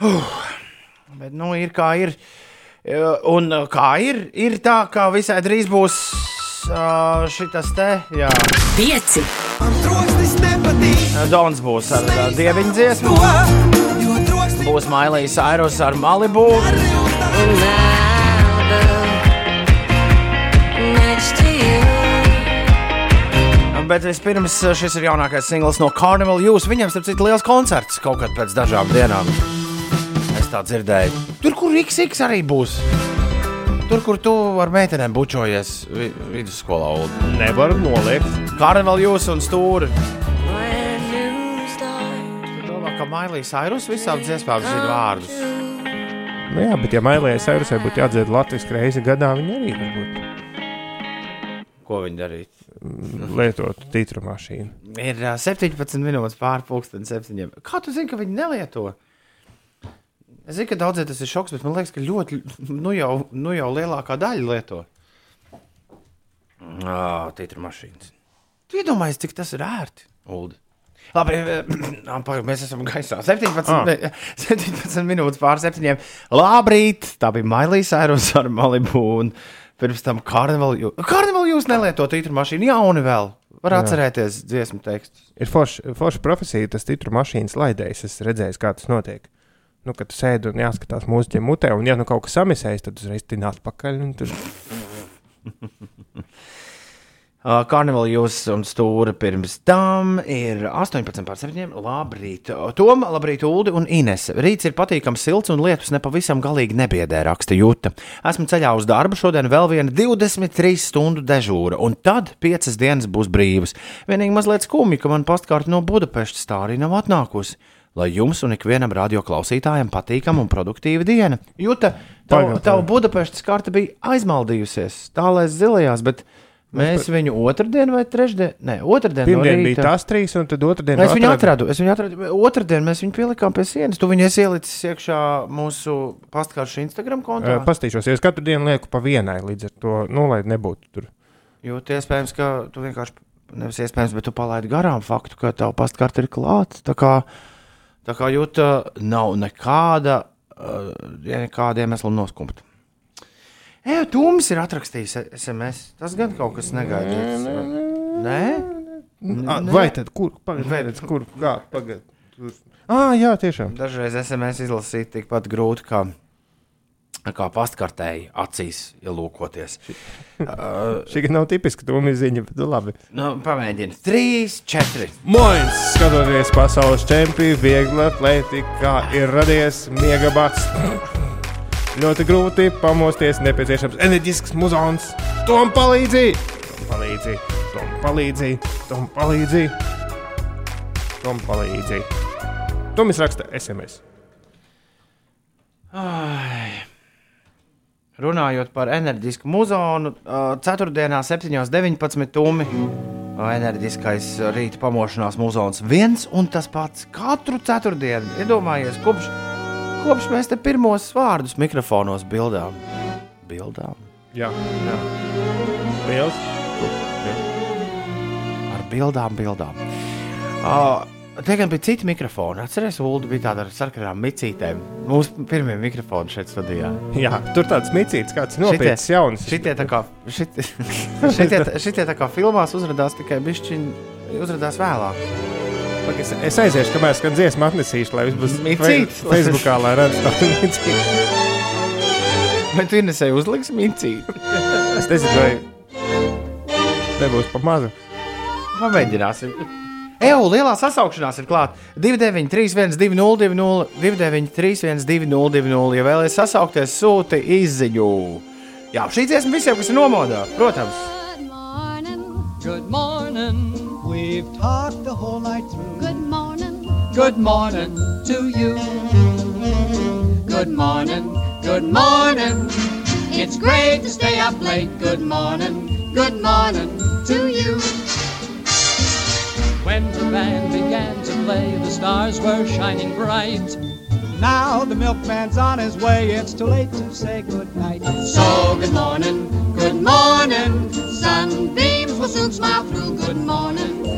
Bet, 0.00 1.32
nu, 1.32 1.52
ir 1.58 1.74
kā 1.76 1.92
ir. 2.00 2.14
Eh, 2.80 3.04
Un 3.28 3.52
eh, 3.52 3.66
kā 3.68 3.90
ir, 4.00 4.30
ir 4.32 4.56
tā, 4.64 4.86
ka 4.92 5.10
visai 5.12 5.40
drīz 5.44 5.68
būs 5.68 5.96
uh, 6.72 7.26
šis 7.28 7.74
te, 7.76 7.90
jā, 8.16 8.30
Pieci. 8.78 9.24
Dons 11.28 11.60
būs 11.60 11.92
ar 11.92 12.08
uh, 12.08 12.32
dieviņu 12.38 12.72
dziesmu. 12.78 13.14
Būs 14.64 14.88
Mailijas 14.88 15.36
Airos 15.44 15.80
ar 15.84 15.98
Malibu. 16.00 16.48
Bet 23.90 24.04
vispirms 24.06 24.54
eh, 24.62 24.76
šis 24.78 24.94
ir 25.00 25.08
jaunākais 25.08 25.48
singls 25.50 25.80
no 25.82 25.88
Carnival 25.90 26.38
Jūs. 26.38 26.68
Viņam, 26.70 26.92
starp 26.94 27.08
citu, 27.08 27.26
liels 27.26 27.42
koncerts 27.42 27.98
kaut 27.98 28.22
kad 28.22 28.36
pēc 28.38 28.54
dažām 28.54 28.92
dienām. 28.94 29.26
Es 30.50 30.54
tā 30.56 30.64
dzirdēju. 30.66 31.18
Tur, 31.44 31.54
kur 31.54 31.70
XX 31.78 32.24
arī 32.26 32.40
būs. 32.42 32.72
Tur, 33.86 34.00
kur 34.02 34.16
tu 34.18 34.32
ar 34.58 34.72
meitenēm 34.74 35.12
bučojies 35.14 35.68
vi 35.94 36.08
vidusskolā. 36.32 36.88
Ulu. 36.98 37.28
Nevaru 37.38 37.76
noliegt. 37.78 38.26
Carnival 38.58 38.98
Jūs 38.98 39.28
un 39.30 39.38
Stūri. 39.44 39.86
Domā, 42.66 42.96
ka 42.98 43.06
Mailijas 43.06 43.52
Airos 43.60 43.86
visām 43.92 44.24
dziesmām 44.26 44.64
zina 44.66 44.88
vārdus. 44.88 45.36
Nu, 46.56 46.64
jā, 46.64 46.74
bet 46.82 46.96
ja 46.98 47.02
Mailijas 47.06 47.46
Saurusai 47.46 47.78
būtu 47.84 48.02
jādzied 48.02 48.32
Latvijas 48.34 48.66
reizi 48.74 49.04
gadā, 49.06 49.30
viņa 49.38 49.54
arī 49.60 49.76
varbūt 49.76 50.18
Ko 51.86 52.00
viņi 52.08 52.18
darīja? 52.24 52.50
lietotu 53.38 53.86
titru 53.94 54.24
mašīnu. 54.26 54.98
Ir 54.98 55.22
ā, 55.30 55.36
17 55.38 56.02
minūtes 56.02 56.34
pāri 56.42 56.66
pusdienas 56.66 57.14
septiņiem. 57.14 57.54
Kā 57.62 57.78
tu 57.84 57.94
zini, 57.94 58.10
ka 58.10 58.18
viņi 58.18 58.34
nelieto? 58.34 58.88
Es 60.50 60.56
zinu, 60.58 60.66
ka 60.72 60.78
daudziem 60.80 61.06
tas 61.06 61.20
ir 61.22 61.30
šoks, 61.30 61.54
bet 61.54 61.62
man 61.66 61.76
liekas, 61.78 61.92
ka 61.94 62.02
ļoti, 62.02 62.40
nu 62.74 62.90
jau, 62.96 63.12
nu 63.30 63.52
jau 63.54 63.68
lielākā 63.76 64.16
daļa 64.18 64.48
lieto. 64.50 64.80
Ah, 66.84 67.30
titru 67.38 67.62
mašīnas. 67.64 68.10
Tu 68.70 68.80
iedomājies, 68.82 69.18
cik 69.22 69.32
tas 69.38 69.54
ir 69.56 69.62
ērti, 69.64 70.04
Uldi. 70.30 70.58
Labi, 71.16 71.38
pagaid, 72.26 72.44
mēs 72.46 72.66
esam 72.66 72.84
gaisā. 72.86 73.18
17, 73.26 73.70
Ah. 73.72 73.88
ah. 73.88 74.20
17 74.44 75.06
minūtes 75.08 75.40
pār 75.40 75.58
septiņiem. 75.62 75.98
Labrīt! 76.36 77.08
Tā 77.22 77.32
bija 77.34 77.48
Mailijas 77.50 77.90
Airos 77.96 78.28
ar 78.38 78.50
Malibu. 78.52 79.00
Un 79.24 79.32
pirms 79.80 80.04
tam 80.06 80.20
karnevālu 80.22 80.76
jūs, 80.84 81.00
karnevālu 81.08 81.54
jūs 81.54 81.66
nelietot 81.70 82.12
tītru 82.12 82.36
mašīnu. 82.36 82.68
Jauni 82.68 83.02
vēl. 83.06 83.32
Var 83.64 83.74
atcerēties 83.80 84.42
dziesmu 84.48 84.78
tekstus. 84.84 85.24
Ir 85.40 85.50
forša 85.50 85.92
forš 85.98 86.20
profesija, 86.24 86.68
tas 86.72 86.86
titru 86.88 87.12
mašīnas 87.16 87.56
laidējs. 87.60 88.04
Es 88.06 88.20
redzēju, 88.24 88.60
kā 88.62 88.70
tas 88.78 88.86
notiek. 88.92 89.26
Nu, 89.88 89.94
kad 89.96 90.12
sēdi 90.12 90.50
un 90.50 90.60
jāskatās 90.60 91.06
mūziķiem 91.08 91.46
mutē, 91.48 91.70
un 91.72 91.86
ja 91.88 91.96
nu 91.96 92.04
kaut 92.08 92.26
kas 92.26 92.36
samisējas, 92.36 92.84
tad 92.84 93.00
uzreiz 93.00 93.24
tināt 93.24 93.62
pakaļ. 93.64 94.02
un 94.04 94.10
Tur... 94.18 94.32
Uh, 97.40 97.62
Karnevāla 97.70 98.10
jūs 98.10 98.42
un 98.52 98.66
stūra 98.68 99.14
pirms 99.16 99.54
tam 99.64 100.18
ir 100.20 100.66
18 100.68 101.24
pār 101.24 101.40
7. 101.40 101.72
Labrīt, 101.80 102.52
Tom, 102.76 103.06
labrīt, 103.08 103.46
Ulu 103.48 103.72
un 103.80 103.88
Ines. 103.88 104.28
Rīts 104.36 104.68
ir 104.68 104.76
patīkams, 104.76 105.24
silts 105.24 105.54
un 105.54 105.64
lietus 105.64 105.94
nepavisam 105.96 106.44
galīgi 106.44 106.76
nebiedē, 106.76 107.24
raksta 107.30 107.56
Jūta. 107.56 107.94
Esmu 108.28 108.44
ceļā 108.52 108.74
uz 108.76 108.84
darbu, 108.90 109.16
šodien 109.16 109.48
vēl 109.48 109.72
viena 109.72 109.96
23 109.96 110.76
stundu 110.84 111.24
dežūra, 111.24 111.80
un 111.80 111.96
tad 111.96 112.34
5 112.44 112.76
dienas 112.76 113.08
būs 113.08 113.32
brīvas. 113.32 113.72
Vienīgi 114.12 114.36
mazliet 114.36 114.68
skumji, 114.68 115.00
ka 115.00 115.08
man 115.08 115.24
pastkārta 115.24 115.72
no 115.72 115.80
Budapestas 115.80 116.44
tā 116.44 116.66
arī 116.68 116.76
nav 116.76 117.00
atnākusi. 117.00 117.56
Lai 117.98 118.06
jums 118.14 118.44
un 118.46 118.54
ikvienam 118.54 118.92
radioklausītājam 118.94 119.88
patīkama 119.90 120.44
un 120.44 120.50
produktīva 120.50 121.02
diena. 121.06 121.40
Jūta, 121.58 121.96
tavu 122.30 122.52
pagaid. 122.60 122.84
Budapestas 122.86 123.42
karta 123.42 123.72
bija 123.74 123.96
aizmaldījusies, 124.12 125.08
tālēs 125.16 125.56
zilajās, 125.58 126.04
bet 126.06 126.22
mēs 126.70 127.08
viņu 127.10 127.34
otrdien 127.50 127.90
vai 127.90 128.04
trešdien, 128.06 128.54
ne, 128.62 128.76
otrdien 128.86 129.26
no 129.26 129.32
Pirmdien 129.32 129.58
rīta. 129.58 129.66
bija 129.66 129.86
tās 129.88 130.06
trīs, 130.06 130.36
un 130.38 130.46
tad 130.52 130.62
otrdien 130.62 131.02
Es 131.02 131.10
viņu 131.16 131.32
atradu-. 131.32 131.66
Es 131.66 131.82
viņu 131.82 131.92
atradu. 131.96 132.30
Otradien 132.38 132.86
mēs 132.86 133.02
viņu 133.02 133.16
pielikām 133.18 133.58
pie 133.58 133.66
sienas. 133.66 133.98
Tu 133.98 134.06
viņu 134.06 134.28
esi 134.28 134.44
ielicis 134.46 134.86
iekšā 134.92 135.18
mūsu 135.50 135.98
pastkaršu 136.30 136.84
Instagram 136.86 137.26
kontā. 137.26 137.58
Eh, 137.58 137.66
Pastīšos, 137.66 138.06
ja 138.06 138.14
es 138.14 138.22
katru 138.22 138.46
dienu 138.46 138.70
lieku 138.70 138.86
pa 138.86 139.02
vienai, 139.02 139.40
līdz 139.42 139.66
ar 139.66 139.74
to, 139.82 139.98
nu, 140.06 140.28
lai 140.30 140.44
nebūtu 140.46 140.94
tur. 140.94 141.10
Jo 141.66 141.82
iespējams, 141.82 142.38
ka 142.38 142.52
tu 142.70 142.86
vienkārši, 142.86 143.18
nevis 143.58 143.82
iespējams, 143.82 144.14
bet 144.14 144.30
tu 144.30 144.32
palaidi 144.32 144.70
garām 144.70 145.02
faktu, 145.02 145.42
ka 145.42 145.50
tava 145.52 145.74
pastkarta 145.74 146.22
ir 146.22 146.30
klāta. 146.30 146.86
Tā 148.06 148.16
kā, 148.16 148.30
jūta 148.32 148.66
nav 149.04 149.34
nekāda, 149.40 150.22
uh, 150.56 150.90
ja 151.26 151.42
nekāda 151.44 151.84
iemesla 151.84 152.10
noskumt. 152.14 152.62
Ej, 153.80 154.04
Tūmis 154.12 154.50
ir 154.52 154.60
atrakstījis 154.60 155.16
SMS. 155.36 155.94
Tas 156.00 156.16
gan 156.18 156.34
kaut 156.36 156.58
kas 156.58 156.72
negaidīts. 156.76 157.46
Nē? 158.24 158.42
Ah, 159.48 159.60
vai 159.68 159.88
tad 159.92 160.10
kur? 160.16 160.34
Pagaidiet, 160.48 161.00
kur? 161.04 161.24
Kā? 161.40 161.58
Pagaidiet. 161.72 162.04
Ah, 162.90 163.12
jā, 163.14 163.34
tiešām. 163.40 163.76
Dažreiz 163.78 164.16
SMS 164.18 164.62
izlasīt 164.64 165.12
tikpat 165.14 165.48
grūti, 165.52 165.84
kā, 165.86 166.06
kā 167.28 167.46
pastkartēji 167.52 168.30
acīs 168.40 168.78
ielūkoties. 169.04 169.76
Uh, 170.40 171.02
Šī 171.10 171.26
gan 171.26 171.36
nav 171.36 171.46
tipiska 171.50 171.84
tūmī 171.84 172.14
ziņa, 172.16 172.44
bet 172.48 172.62
labi. 172.64 172.94
nu, 173.12 173.34
pamēģini. 173.44 173.98
Trīs, 174.04 174.60
četri. 174.64 175.10
Moins, 175.28 175.82
skatoties 175.94 176.52
pasaules 176.56 177.04
čempionu, 177.08 177.58
viegla 177.60 178.08
atletikā 178.08 178.94
ir 179.18 179.28
radies 179.36 179.84
miega 180.00 180.32
bats. 180.32 180.64
Ļoti 182.00 182.24
grūti 182.24 182.68
pamosties, 182.80 183.42
nepieciešams 183.44 183.98
enerģisks 184.00 184.54
muzons. 184.56 185.10
Tom 185.48 185.72
palīdzi! 185.76 186.30
Tom 186.70 186.86
palīdzi! 186.94 187.34
Tom 187.74 187.88
palīdzi! 188.04 188.52
Tom 188.88 189.08
palīdzi! 189.16 189.64
Tom 191.20 191.40
palīdzi! 191.44 192.00
Tomis 192.96 193.20
raksta 193.20 193.44
SMS. 193.58 194.00
Ai. 195.92 196.89
Runājot 198.20 198.68
par 198.76 198.90
enerģisku 198.92 199.48
muzonu, 199.48 200.12
4. 200.60 200.90
7.19. 201.24 202.26
tūmi. 202.34 202.66
Enerģiskais 203.40 204.26
rīta 204.52 204.76
pamošanās 204.82 205.38
muzons 205.40 205.80
viens 205.88 206.26
un 206.36 206.50
tas 206.52 206.68
pats 206.68 207.06
katru 207.14 207.56
ceturtdienu. 207.64 208.28
Iedomājies, 208.42 208.98
kopš, 209.00 209.30
kopš 210.04 210.28
mēs 210.34 210.50
te 210.50 210.58
pirmos 210.60 211.06
vārdus 211.16 211.56
mikrofonos 211.56 212.26
bildām. 212.28 212.76
Bildām. 213.48 213.96
Jā, 214.36 214.50
jā. 214.84 214.98
Liels. 216.10 216.42
Ar 218.74 218.84
bildām, 218.92 219.40
bildām. 219.40 219.80
Uh, 220.60 221.19
Te 221.46 221.56
gan 221.56 221.70
bija 221.72 221.80
citi 221.86 222.06
mikrofoni. 222.08 222.60
Atcerieties, 222.64 222.98
Ulu 223.00 223.28
bija 223.30 223.46
tāda 223.48 223.64
ar 223.64 223.70
sarkanām 223.72 224.18
micītēm. 224.20 224.80
Mūsu 225.08 225.46
pirmie 225.48 225.76
mikrofoni 225.80 226.32
šeit 226.32 226.50
studijā. 226.52 226.90
Jā, 227.16 227.38
tur 227.56 227.64
tāds 227.70 227.92
micīts, 227.96 228.34
kāds 228.36 228.58
nopietns 228.60 229.06
jauns. 229.08 229.46
Šitie 229.48 229.72
tā 229.78 229.86
kā, 229.88 230.02
šitie, 230.36 230.66
šitie, 231.32 231.62
šitie 231.80 232.04
tā 232.08 232.16
kā 232.18 232.28
filmās 232.34 232.74
uzrādās 232.76 233.16
tikai 233.18 233.40
bišķiņi, 233.46 233.88
uzrādās 234.42 234.80
vēlāk. 234.80 235.24
Pag, 236.06 236.20
Es, 236.20 236.30
es 236.48 236.56
aiziešu, 236.58 236.94
kamēr 236.96 237.14
skan 237.14 237.34
dziesmu 237.36 237.66
atnesīšu, 237.68 238.16
lai 238.16 238.24
viss 238.30 238.38
būs 238.40 238.54
Micīts. 238.64 239.20
Facebookā, 239.30 239.76
lai 239.84 239.92
redzētu 240.00 240.24
tādu 240.26 240.48
micītu. 240.64 241.02
Vai 242.76 242.84
tu 242.90 243.00
nesēji 243.04 243.34
uzliks 243.36 243.70
micīti? 243.74 244.34
Es 244.98 245.08
nezinu, 245.10 245.34
vai 245.36 245.52
nebūs 247.20 247.48
pa 247.52 247.60
mazu. 247.66 247.90
Pamēģināsim. 248.80 249.79
Eju, 250.20 250.50
lielā 250.52 250.74
sasaukšanās 250.76 251.38
ir 251.40 251.46
klāta 251.48 251.78
293, 251.96 252.92
202, 253.00 253.86
293, 254.02 255.06
202, 255.08 255.94
ja 255.96 256.04
vēlaties 256.04 256.36
sasaukties, 256.36 256.96
sūti 257.00 257.38
izziņu. 257.56 258.08
Jā, 258.92 259.06
šī 259.08 259.24
dziesma 259.30 259.54
visiem, 259.56 259.78
kas 259.80 259.88
ir 259.88 259.96
nomodā, 259.96 260.42
protams. 260.58 260.98
Good 261.38 261.48
morning. 261.48 262.26
Good 262.60 262.90
morning. 262.92 263.56
We've 264.04 264.44
talked 264.60 265.04
the 265.04 265.14
whole 265.14 265.40
night 265.40 265.64
through. 265.72 265.96
Good 266.04 266.20
morning. 266.20 266.84
Good 267.14 267.38
morning 267.38 267.96
to 268.28 268.48
you. 268.52 268.76
Good 270.44 270.68
morning. 270.68 271.32
Good 271.62 271.84
morning. 271.84 272.68
It's 273.32 273.56
great 273.56 274.02
to 274.02 274.10
stay 274.10 274.38
up 274.38 274.60
late. 274.60 274.90
Good 274.98 275.22
morning. 275.22 276.12
Good 276.12 276.42
morning 276.42 276.98
to 277.24 277.48
you. 277.48 277.80
When 279.82 280.12
the 280.12 280.30
band 280.30 280.72
began 280.72 281.22
to 281.24 281.32
play, 281.44 281.74
the 281.78 281.90
stars 281.90 282.38
were 282.38 282.66
shining 282.66 283.14
bright. 283.14 283.76
Now 284.38 284.84
the 284.84 284.94
milkman's 284.94 285.56
on 285.56 285.78
his 285.78 285.96
way. 285.96 286.32
It's 286.32 286.52
too 286.52 286.66
late 286.66 286.92
to 286.92 287.14
say 287.14 287.42
good 287.42 287.74
night. 287.76 288.02
So 288.26 288.76
good 288.78 288.92
morning. 288.92 289.48
Good 289.74 289.94
morning. 289.94 290.92
Sunbeams 290.92 292.12
will 292.12 292.28
soon 292.28 292.52
smile 292.52 292.84
through. 292.84 293.16
Good 293.16 293.36
morning. 293.38 294.09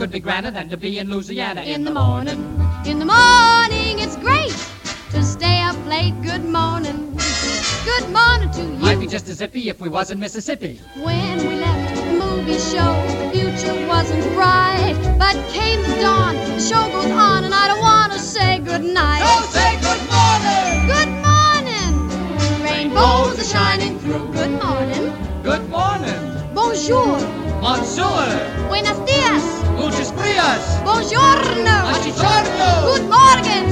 To 0.00 0.06
could 0.06 0.12
be 0.12 0.20
grander 0.20 0.50
than 0.50 0.66
to 0.70 0.78
be 0.78 0.98
in 0.98 1.10
Louisiana 1.10 1.60
in 1.60 1.84
the 1.84 1.90
morning. 1.90 2.38
In 2.86 2.98
the 2.98 3.04
morning, 3.04 3.98
it's 3.98 4.16
great 4.16 4.56
to 5.10 5.22
stay 5.22 5.60
up 5.60 5.76
late. 5.86 6.14
Good 6.22 6.42
morning. 6.42 7.18
Good 7.84 8.08
morning 8.08 8.50
to 8.52 8.62
you. 8.62 8.78
Might 8.78 8.98
be 8.98 9.06
just 9.06 9.28
as 9.28 9.42
iffy 9.42 9.66
if 9.66 9.78
we 9.78 9.90
was 9.90 10.10
in 10.10 10.18
Mississippi. 10.18 10.80
When 10.96 11.36
we 11.46 11.54
left 11.56 11.96
the 11.96 12.12
movie 12.12 12.58
show, 12.58 12.92
the 13.20 13.28
future 13.34 13.76
wasn't 13.88 14.24
bright. 14.32 14.96
But 15.18 15.36
came 15.52 15.82
the 15.82 16.00
dawn, 16.00 16.34
the 16.34 16.60
show 16.60 16.82
goes 16.92 17.12
on, 17.12 17.44
and 17.44 17.54
I 17.54 17.68
don't 17.68 17.82
want 17.82 18.14
to 18.14 18.18
say 18.18 18.58
good 18.60 18.82
night. 18.82 19.20
say 19.52 19.76
good 19.84 20.02
morning. 20.16 20.88
Good 20.96 21.12
morning. 21.28 21.92
Rainbows 22.64 23.38
are 23.38 23.44
shining 23.44 23.98
through. 23.98 24.32
Good 24.32 24.52
morning. 24.64 25.12
Good 25.42 25.68
morning. 25.68 26.54
Bonjour. 26.54 27.20
Monsieur. 27.60 28.66
Buenos 28.70 28.98
dias. 29.04 29.59
Lucis 29.90 30.12
Prias. 30.12 30.82
Buongiorno. 30.84 31.74
Buongiorno. 31.90 32.68
Good 32.86 33.06
morning. 33.10 33.66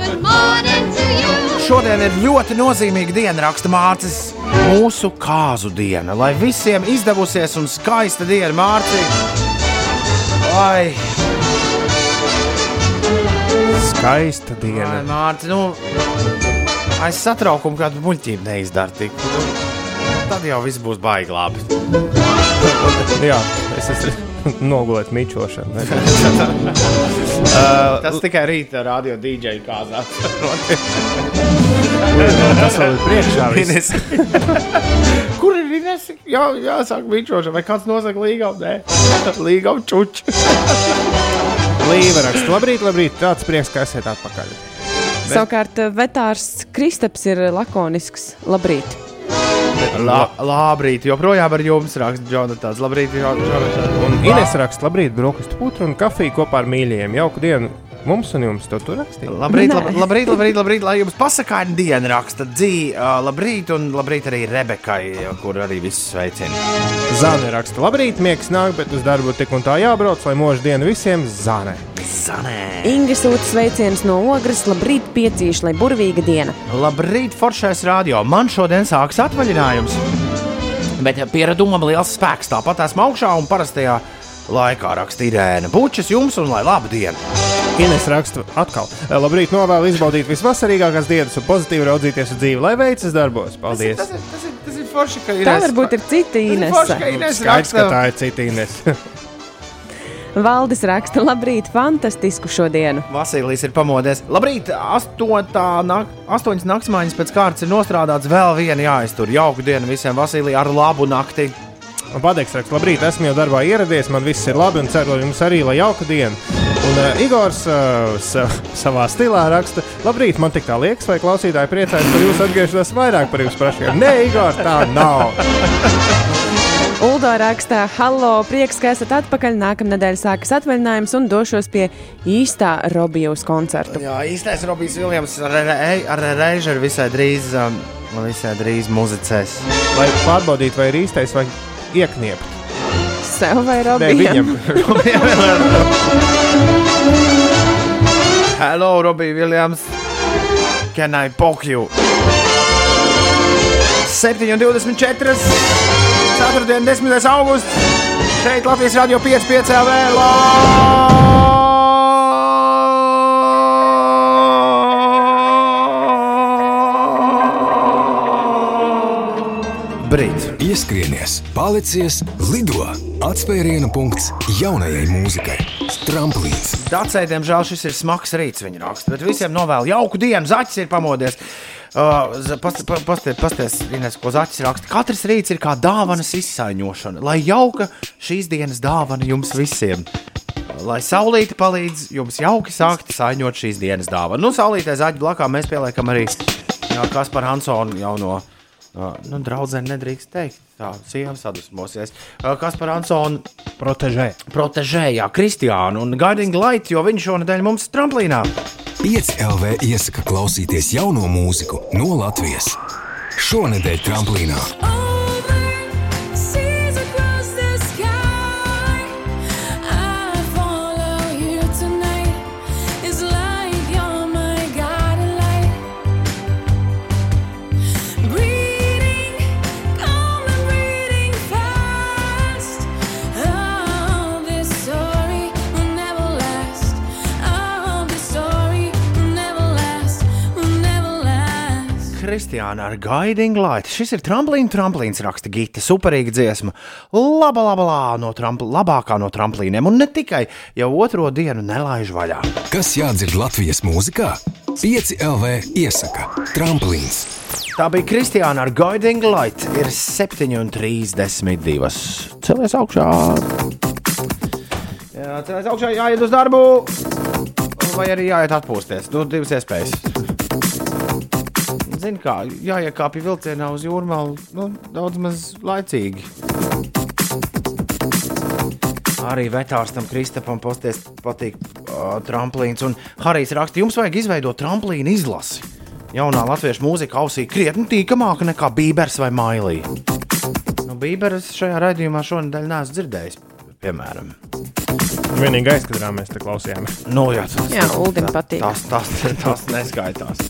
Good 0.00 0.22
morning 0.22 0.84
to 0.96 1.04
you. 1.20 1.60
Šodien 1.60 2.00
ir 2.00 2.16
ļoti 2.22 2.56
nozīmīga 2.56 3.12
diena, 3.12 3.44
raksta 3.44 3.68
Mārcis. 3.68 4.32
Mūsu 4.70 5.12
kāzu 5.20 5.68
diena. 5.76 6.16
Lai 6.16 6.32
visiem 6.40 6.88
izdevusies 6.88 7.56
un 7.60 7.68
skaista 7.68 8.24
diena, 8.24 8.54
Mārcis. 8.56 9.12
Ai, 10.56 10.94
Skaista 13.92 14.56
ai 14.56 14.60
diena. 14.64 15.02
Mārcis, 15.04 15.52
nu, 15.52 15.74
aiz 17.04 17.20
satraukumu 17.20 17.76
kādu 17.76 18.00
muļķību 18.04 18.48
neizdara 18.48 18.94
tik. 18.96 19.12
Nu, 19.20 19.48
tad 20.32 20.48
jau 20.48 20.64
viss 20.64 20.80
būs 20.80 20.96
baigi 21.02 21.34
labi. 21.34 21.60
Jā, 23.28 23.40
es 23.76 23.92
esmu. 23.98 24.33
nogulēt 24.72 25.08
mičošanu. 25.14 25.72
Tas 28.04 28.16
tikai 28.22 28.44
rīta 28.50 28.78
radio 28.86 29.14
DJ 29.20 29.46
kāzā. 29.64 30.00
Tas 32.14 32.76
vēl 32.78 32.92
ir 32.94 33.00
priekšā. 33.04 33.46
viss. 33.58 33.88
Kur 35.40 35.52
ir 35.58 35.66
Ines? 35.80 36.04
Jā, 36.30 36.44
jāsāk 36.58 37.02
mičošana. 37.10 37.54
Vai 37.56 37.64
kāds 37.66 37.84
nosaka 37.90 38.18
līgavu? 38.22 38.54
Nē, 38.62 38.74
līgavu 39.42 39.80
čuču. 39.88 40.22
Līva 41.84 42.20
raksta, 42.24 42.48
labrīt, 42.48 42.80
labrīt, 42.84 43.12
tāds 43.20 43.44
prieks, 43.44 43.68
ka 43.74 43.82
esat 43.84 44.06
atpakaļ. 44.14 44.48
Savukārt 45.28 45.78
eh, 45.80 45.90
vetārs 45.92 46.46
Kristaps 46.74 47.22
ir 47.32 47.38
lakonisks. 47.52 48.22
Labrīt! 48.48 48.88
La, 50.04 50.18
labrīt, 50.38 51.06
joprojām 51.08 51.54
ar 51.56 51.62
jums 51.64 51.96
raksta 52.00 52.30
Jonatāns. 52.30 52.82
Labrīt, 52.82 53.14
Jonatāns. 53.16 53.78
Un 54.04 54.18
Ines 54.26 54.54
raksta, 54.58 54.88
labrīt, 54.88 55.14
brokastu 55.16 55.58
putru 55.60 55.88
un 55.88 55.96
kafiju 55.98 56.34
kopā 56.38 56.62
ar 56.62 56.70
mīļajiem. 56.70 57.16
Jauku 57.20 57.42
dienu 57.44 57.70
mums 58.08 58.32
un 58.36 58.44
jums 58.46 58.68
to 58.70 58.78
tur 58.84 58.98
rakstīt. 59.00 59.30
Labrīt, 59.30 59.72
lab, 59.74 59.88
labrīt, 59.96 60.28
labrīt, 60.30 60.58
labrīt, 60.58 60.84
lai 60.86 60.98
jums 61.00 61.16
pasakāņa 61.18 61.76
diena 61.78 62.10
raksta 62.14 62.46
dzīve. 62.50 63.08
Labrīt, 63.24 63.72
un 63.74 63.88
labrīt 63.94 64.28
arī 64.30 64.44
Rebekai, 64.50 65.02
kur 65.42 65.58
arī 65.64 65.80
visus 65.84 66.12
sveicina. 66.12 66.64
Zāne 67.20 67.52
raksta, 67.54 67.82
labrīt, 67.84 68.20
miegs 68.24 68.50
nāk, 68.54 68.76
bet 68.78 68.92
uz 68.94 69.04
darbu 69.06 69.34
tik 69.38 69.52
un 69.54 69.64
tā 69.64 69.78
jābrauc, 69.82 70.22
lai 70.28 70.36
mūža 70.38 70.64
diena 70.64 70.88
visiem 70.88 71.26
zānē. 71.28 71.76
Zanē! 72.04 72.84
Inga 72.88 73.16
sūta 73.16 73.42
sveicienus 73.48 74.04
no 74.08 74.18
ogres. 74.34 74.66
Labrīt, 74.68 75.06
piecīši, 75.16 75.64
lai 75.68 75.72
burvīga 75.78 76.24
diena! 76.24 76.54
Labrīt, 76.76 77.36
Foršais 77.36 77.84
radio. 77.88 78.20
Man 78.28 78.50
šodien 78.52 78.84
sāks 78.88 79.22
atvaļinājums. 79.24 79.96
Bet 81.04 81.18
pieredumam 81.32 81.82
liels 81.88 82.14
spēks. 82.16 82.52
Tāpat 82.52 82.84
esmu 82.86 83.08
augšā 83.08 83.32
un 83.40 83.48
parastajā 83.48 83.98
laikā 84.52 84.94
rakstīja 84.98 85.32
Irēna. 85.32 85.70
Bučas 85.72 86.10
jums 86.12 86.38
un 86.40 86.50
lai 86.52 86.62
laba 86.66 86.90
diena! 86.92 87.18
Ines 87.80 88.04
raksta 88.06 88.44
atkal, 88.60 88.86
labrīt, 89.10 89.50
novēlu 89.50 89.88
izbaudīt 89.90 90.28
visvasarīgākās 90.30 91.08
dienas 91.10 91.34
un 91.40 91.46
pozitīvi 91.48 91.88
raudzīties 91.88 92.36
uz 92.36 92.38
dzīvi, 92.38 92.60
lai 92.62 92.76
veicas 92.78 93.16
darbos. 93.16 93.56
Paldies! 93.58 93.98
Tas 93.98 94.14
ir, 94.14 94.22
tas 94.30 94.46
ir, 94.46 94.54
tas 94.66 94.78
ir 94.78 94.86
forši, 94.92 95.24
ka 95.26 95.34
ir 95.34 95.50
Tā 95.50 95.56
varbūt 95.66 95.98
ir 95.98 96.06
cita. 96.06 96.44
Ines 96.54 96.76
Skaidrs, 96.92 97.42
ka 97.42 97.50
raksta. 97.50 97.86
tā 97.90 98.06
ir 98.12 98.18
cita 98.22 98.46
Ines. 98.46 98.78
Valdis 100.34 100.80
raksta, 100.86 101.22
labrīt, 101.22 101.68
fantastisku 101.70 102.50
šodienu! 102.50 103.04
Vasilijs 103.14 103.62
ir 103.66 103.74
pamodies. 103.74 104.24
Labrīt, 104.26 104.70
nak 104.70 106.10
astoņas 106.26 106.66
naktsmaiņas 106.66 107.14
pēc 107.18 107.30
kārtas 107.34 107.66
ir 107.66 107.70
nostrādāts. 107.70 108.30
Vēl 108.30 108.56
viena 108.58 108.82
jāiztur. 108.82 109.30
Jauku 109.30 109.62
dienu 109.62 109.86
visiem, 109.90 110.14
Vasilija, 110.18 110.58
ar 110.62 110.70
labu 110.74 111.06
nakti. 111.06 111.52
Un 112.14 112.22
Padeks 112.22 112.52
raksta, 112.54 112.76
labrīt, 112.76 113.02
esmu 113.02 113.26
jau 113.26 113.34
darbā 113.34 113.64
ieradies, 113.66 114.06
man 114.14 114.22
viss 114.22 114.46
ir 114.46 114.54
labi 114.58 114.78
un 114.78 114.86
ceru, 114.90 115.16
ka 115.16 115.24
jums 115.24 115.40
arī 115.42 115.64
lai 115.66 115.80
jauka 115.80 116.06
diena. 116.06 116.60
Un 116.84 117.00
uh, 117.00 117.22
Igors 117.24 117.64
uh, 117.66 118.14
sa 118.22 118.44
savā 118.84 119.08
stilā 119.10 119.48
raksta, 119.50 119.82
labrīt, 120.06 120.38
man 120.38 120.54
tik 120.54 120.68
tā 120.68 120.76
liekas, 120.78 121.08
vai 121.10 121.18
klausītāji 121.22 121.72
priecājas 121.72 122.12
par 122.12 122.22
jūsu 122.22 122.46
atgriešanos 122.46 122.94
vairāk 123.00 123.32
par 123.32 123.42
jūsu 123.42 123.58
prašiem. 123.58 123.98
Nē, 123.98 124.12
Igors, 124.28 124.60
tā 124.62 124.76
nav. 124.94 125.34
Uldo 127.04 127.34
rakstā, 127.42 127.82
hallo, 127.98 128.36
prieks, 128.46 128.78
ka 128.80 128.94
esat 128.94 129.10
atpakaļ. 129.18 129.58
Nākamā 129.58 129.96
nedēļa 129.96 130.20
sākas 130.22 130.54
atvaļinājums 130.60 131.12
un 131.18 131.26
došos 131.28 131.66
pie 131.68 131.88
īstā 132.30 132.76
Robijas 132.94 133.42
koncerta. 133.44 133.98
Jā, 134.00 134.20
īstais 134.30 134.62
Robijs 134.70 134.96
Viljams 135.02 135.34
ar, 135.42 135.58
re- 135.66 136.06
ar 136.14 136.22
Reižeru 136.38 136.80
visai 136.86 137.10
drīz, 137.12 137.50
um, 137.58 137.76
visai 138.22 138.54
drīz 138.62 138.88
muzicēs. 138.94 139.58
Lai 139.98 140.08
pārbaudītu, 140.22 140.78
vai 140.80 140.92
ir 140.94 141.02
īstais 141.02 141.34
vai 141.36 141.44
iekniept. 141.94 142.42
Sev 143.38 143.64
vai 143.66 143.80
Nē, 143.82 143.88
Robijam? 143.88 144.18
viņam. 144.18 144.48
Hello, 148.60 149.02
Robija 149.02 149.34
Viljams. 149.34 149.80
Can 150.94 151.14
I 151.14 151.28
poke 151.30 151.66
you? 151.66 151.88
7,24. 154.14 155.34
4. 156.38 156.80
10. 156.80 157.26
augusts. 157.28 157.68
Šeit 158.42 158.66
Latvijas 158.66 158.94
radio 158.94 159.18
5,5 159.18 159.82
LV. 159.82 161.53
Brīdis. 170.14 170.44
Ieskrienies, 170.62 171.32
palicies, 171.56 172.20
lido! 172.52 172.84
Atspērienu 173.26 173.88
punkts 173.90 174.28
jaunajai 174.60 175.08
mūzikai. 175.10 175.56
Tramplīns. 176.04 176.84
Dacei, 176.86 177.24
diemžēl, 177.26 177.64
šis 177.66 177.82
ir 177.88 177.96
smags 177.98 178.36
rīts, 178.38 178.62
viņa 178.62 178.78
raksta. 178.84 179.10
Bet 179.10 179.24
visiem 179.26 179.50
novēlu 179.50 179.90
jauku 179.90 180.20
dienu. 180.22 180.46
Zaķis 180.46 180.84
ir 180.84 180.92
pamodies. 180.92 181.34
Uh, 181.98 182.30
Pasties, 182.62 183.34
pasties, 183.40 183.80
Ines, 183.90 184.20
ko 184.22 184.30
Zaķis 184.30 184.62
raksta. 184.68 184.92
Katrs 184.92 185.24
rīts 185.26 185.50
ir 185.50 185.58
kā 185.58 185.74
dāvanas 185.74 186.30
izsaiņošana. 186.38 187.18
Lai 187.18 187.40
jauka 187.42 187.90
šīs 188.22 188.46
dienas 188.54 188.78
dāvana 188.84 189.26
jums 189.26 189.50
visiem. 189.58 190.06
Lai 190.86 191.02
saulīte 191.02 191.58
palīdz 191.58 192.12
jums 192.14 192.38
jauki 192.38 192.70
sākt 192.70 193.10
saiņot 193.18 193.64
šīs 193.66 193.82
dienas 193.82 194.14
dāvanu. 194.14 194.46
Nu, 194.46 194.54
saulītē 194.54 194.94
zaķi 194.94 195.18
blakā 195.26 195.50
mēs 195.50 195.66
pieliekam 195.66 196.14
arī 196.14 196.28
jā, 196.30 197.02
Kaspar 197.10 197.50
Hansonu 197.50 197.98
jauno. 197.98 198.44
Uh, 198.94 199.16
nu, 199.26 199.40
draudzene 199.42 199.90
nedrīkst 199.90 200.28
teikt, 200.30 200.60
tā 200.78 200.92
sieva 201.10 201.34
sadusmosies. 201.34 202.12
Uh, 202.38 202.52
Kaspar 202.60 202.92
Hansonu 202.94 203.42
Protežē. 203.80 204.28
protežējā 204.54 205.26
Kristiānu 205.34 206.04
un 206.06 206.14
Guiding 206.14 206.54
Light, 206.54 206.92
jo 206.94 207.02
viņš 207.02 207.26
šonadēļ 207.26 207.64
mums 207.66 207.90
tramplīnā. 207.90 208.44
5 209.02 209.34
LV 209.42 209.74
iesaka 209.82 210.22
klausīties 210.22 210.94
jauno 210.94 211.26
mūziku 211.26 211.82
no 211.98 212.14
Latvijas. 212.22 212.70
Šonadēļ 213.34 214.06
tramplīnā 214.06 215.03
Kristiāna 242.24 242.86
ar 242.88 242.94
Guiding 242.96 243.58
Light. 243.60 243.84
Šis 243.90 244.14
ir 244.16 244.22
tramplīna, 244.24 244.70
tramplīns 244.72 245.20
raksta 245.20 245.50
Gita. 245.52 245.82
Superīga 245.84 246.32
dziesma. 246.32 246.72
Laba, 247.12 247.60
laba, 247.66 247.84
laba 247.84 248.14
no 248.22 248.30
trampl 248.32 248.70
labākā 248.72 249.18
no 249.20 249.28
tramplīniem. 249.28 249.84
Un 249.90 250.00
ne 250.00 250.06
tikai 250.08 250.46
jau 250.78 250.88
otro 251.04 251.28
dienu 251.28 251.60
nelaiž 251.60 252.14
vaļā. 252.16 252.38
Kas 252.72 252.94
jādzird 252.96 253.36
Latvijas 253.36 253.82
mūzikā? 253.84 254.30
5 254.72 255.20
LV 255.20 255.76
iesaka 255.76 256.30
Tramplīns. 256.54 257.20
Tā 257.76 257.90
bija 257.92 258.08
Kristiāna 258.14 258.64
ar 258.64 258.72
Guiding 258.72 259.20
Light. 259.28 259.68
Ir 259.76 259.92
7,32. 259.92 261.92
Celies 262.40 262.78
augšā. 262.80 263.08
Jā, 265.12 265.44
celies 265.44 265.68
augšā, 265.68 265.92
jāiet 265.92 266.24
uz 266.24 266.32
darbu. 266.32 266.88
Vai 267.94 268.08
arī 268.16 268.32
jāiet 268.32 268.56
atpūsties. 268.56 269.12
Nu, 269.12 269.28
divas 269.28 269.52
iespējas. 269.60 269.92
Zini, 272.00 272.18
kā 272.20 272.42
jāiekāpj 272.44 273.22
vilcienā 273.24 273.70
uz 273.74 273.84
jūrmālu 273.86 274.36
nu, 274.56 274.68
daudz 274.94 275.20
maz 275.20 275.44
laicīgi. 275.64 276.24
Arī 279.24 279.46
vetārstam 279.52 280.04
Kristapam 280.08 280.60
posties 280.60 281.00
patīk 281.24 281.56
uh, 281.56 282.18
tramplīns. 282.26 282.84
Un 282.84 282.96
Harijs 283.24 283.54
raksta, 283.56 283.80
jums 283.80 283.96
vajag 283.96 284.20
izveidot 284.20 284.58
tramplīnu 284.60 285.14
izlasi. 285.14 285.64
Jaunā 286.14 286.44
latviešu 286.46 286.84
mūzika 286.84 287.18
ausī 287.24 287.46
krietni 287.50 287.88
tīkamāka 287.90 288.46
nekā 288.46 288.68
Bībers 288.76 289.16
vai 289.22 289.32
Mailī. 289.34 289.80
Nu, 290.84 290.94
Bīberes 291.00 291.48
šajā 291.56 291.80
raidījumā 291.82 292.22
šonadēļ 292.22 292.68
neesmu 292.70 292.98
dzirdējis, 292.98 293.40
piemēram. 293.84 294.32
Vienīgais, 295.34 295.84
kad 295.88 296.02
mēs 296.14 296.30
te 296.32 296.40
klausījāmies. 296.42 297.02
Nu, 297.12 297.28
jā, 297.34 297.44
tas, 297.50 297.72
Jā, 297.74 297.86
Uldim 298.00 298.28
patīk. 298.32 298.62
Tas, 298.62 298.84
tas, 298.90 299.10
tas, 299.20 299.40
tas 299.42 299.64
neskaitās. 299.72 300.44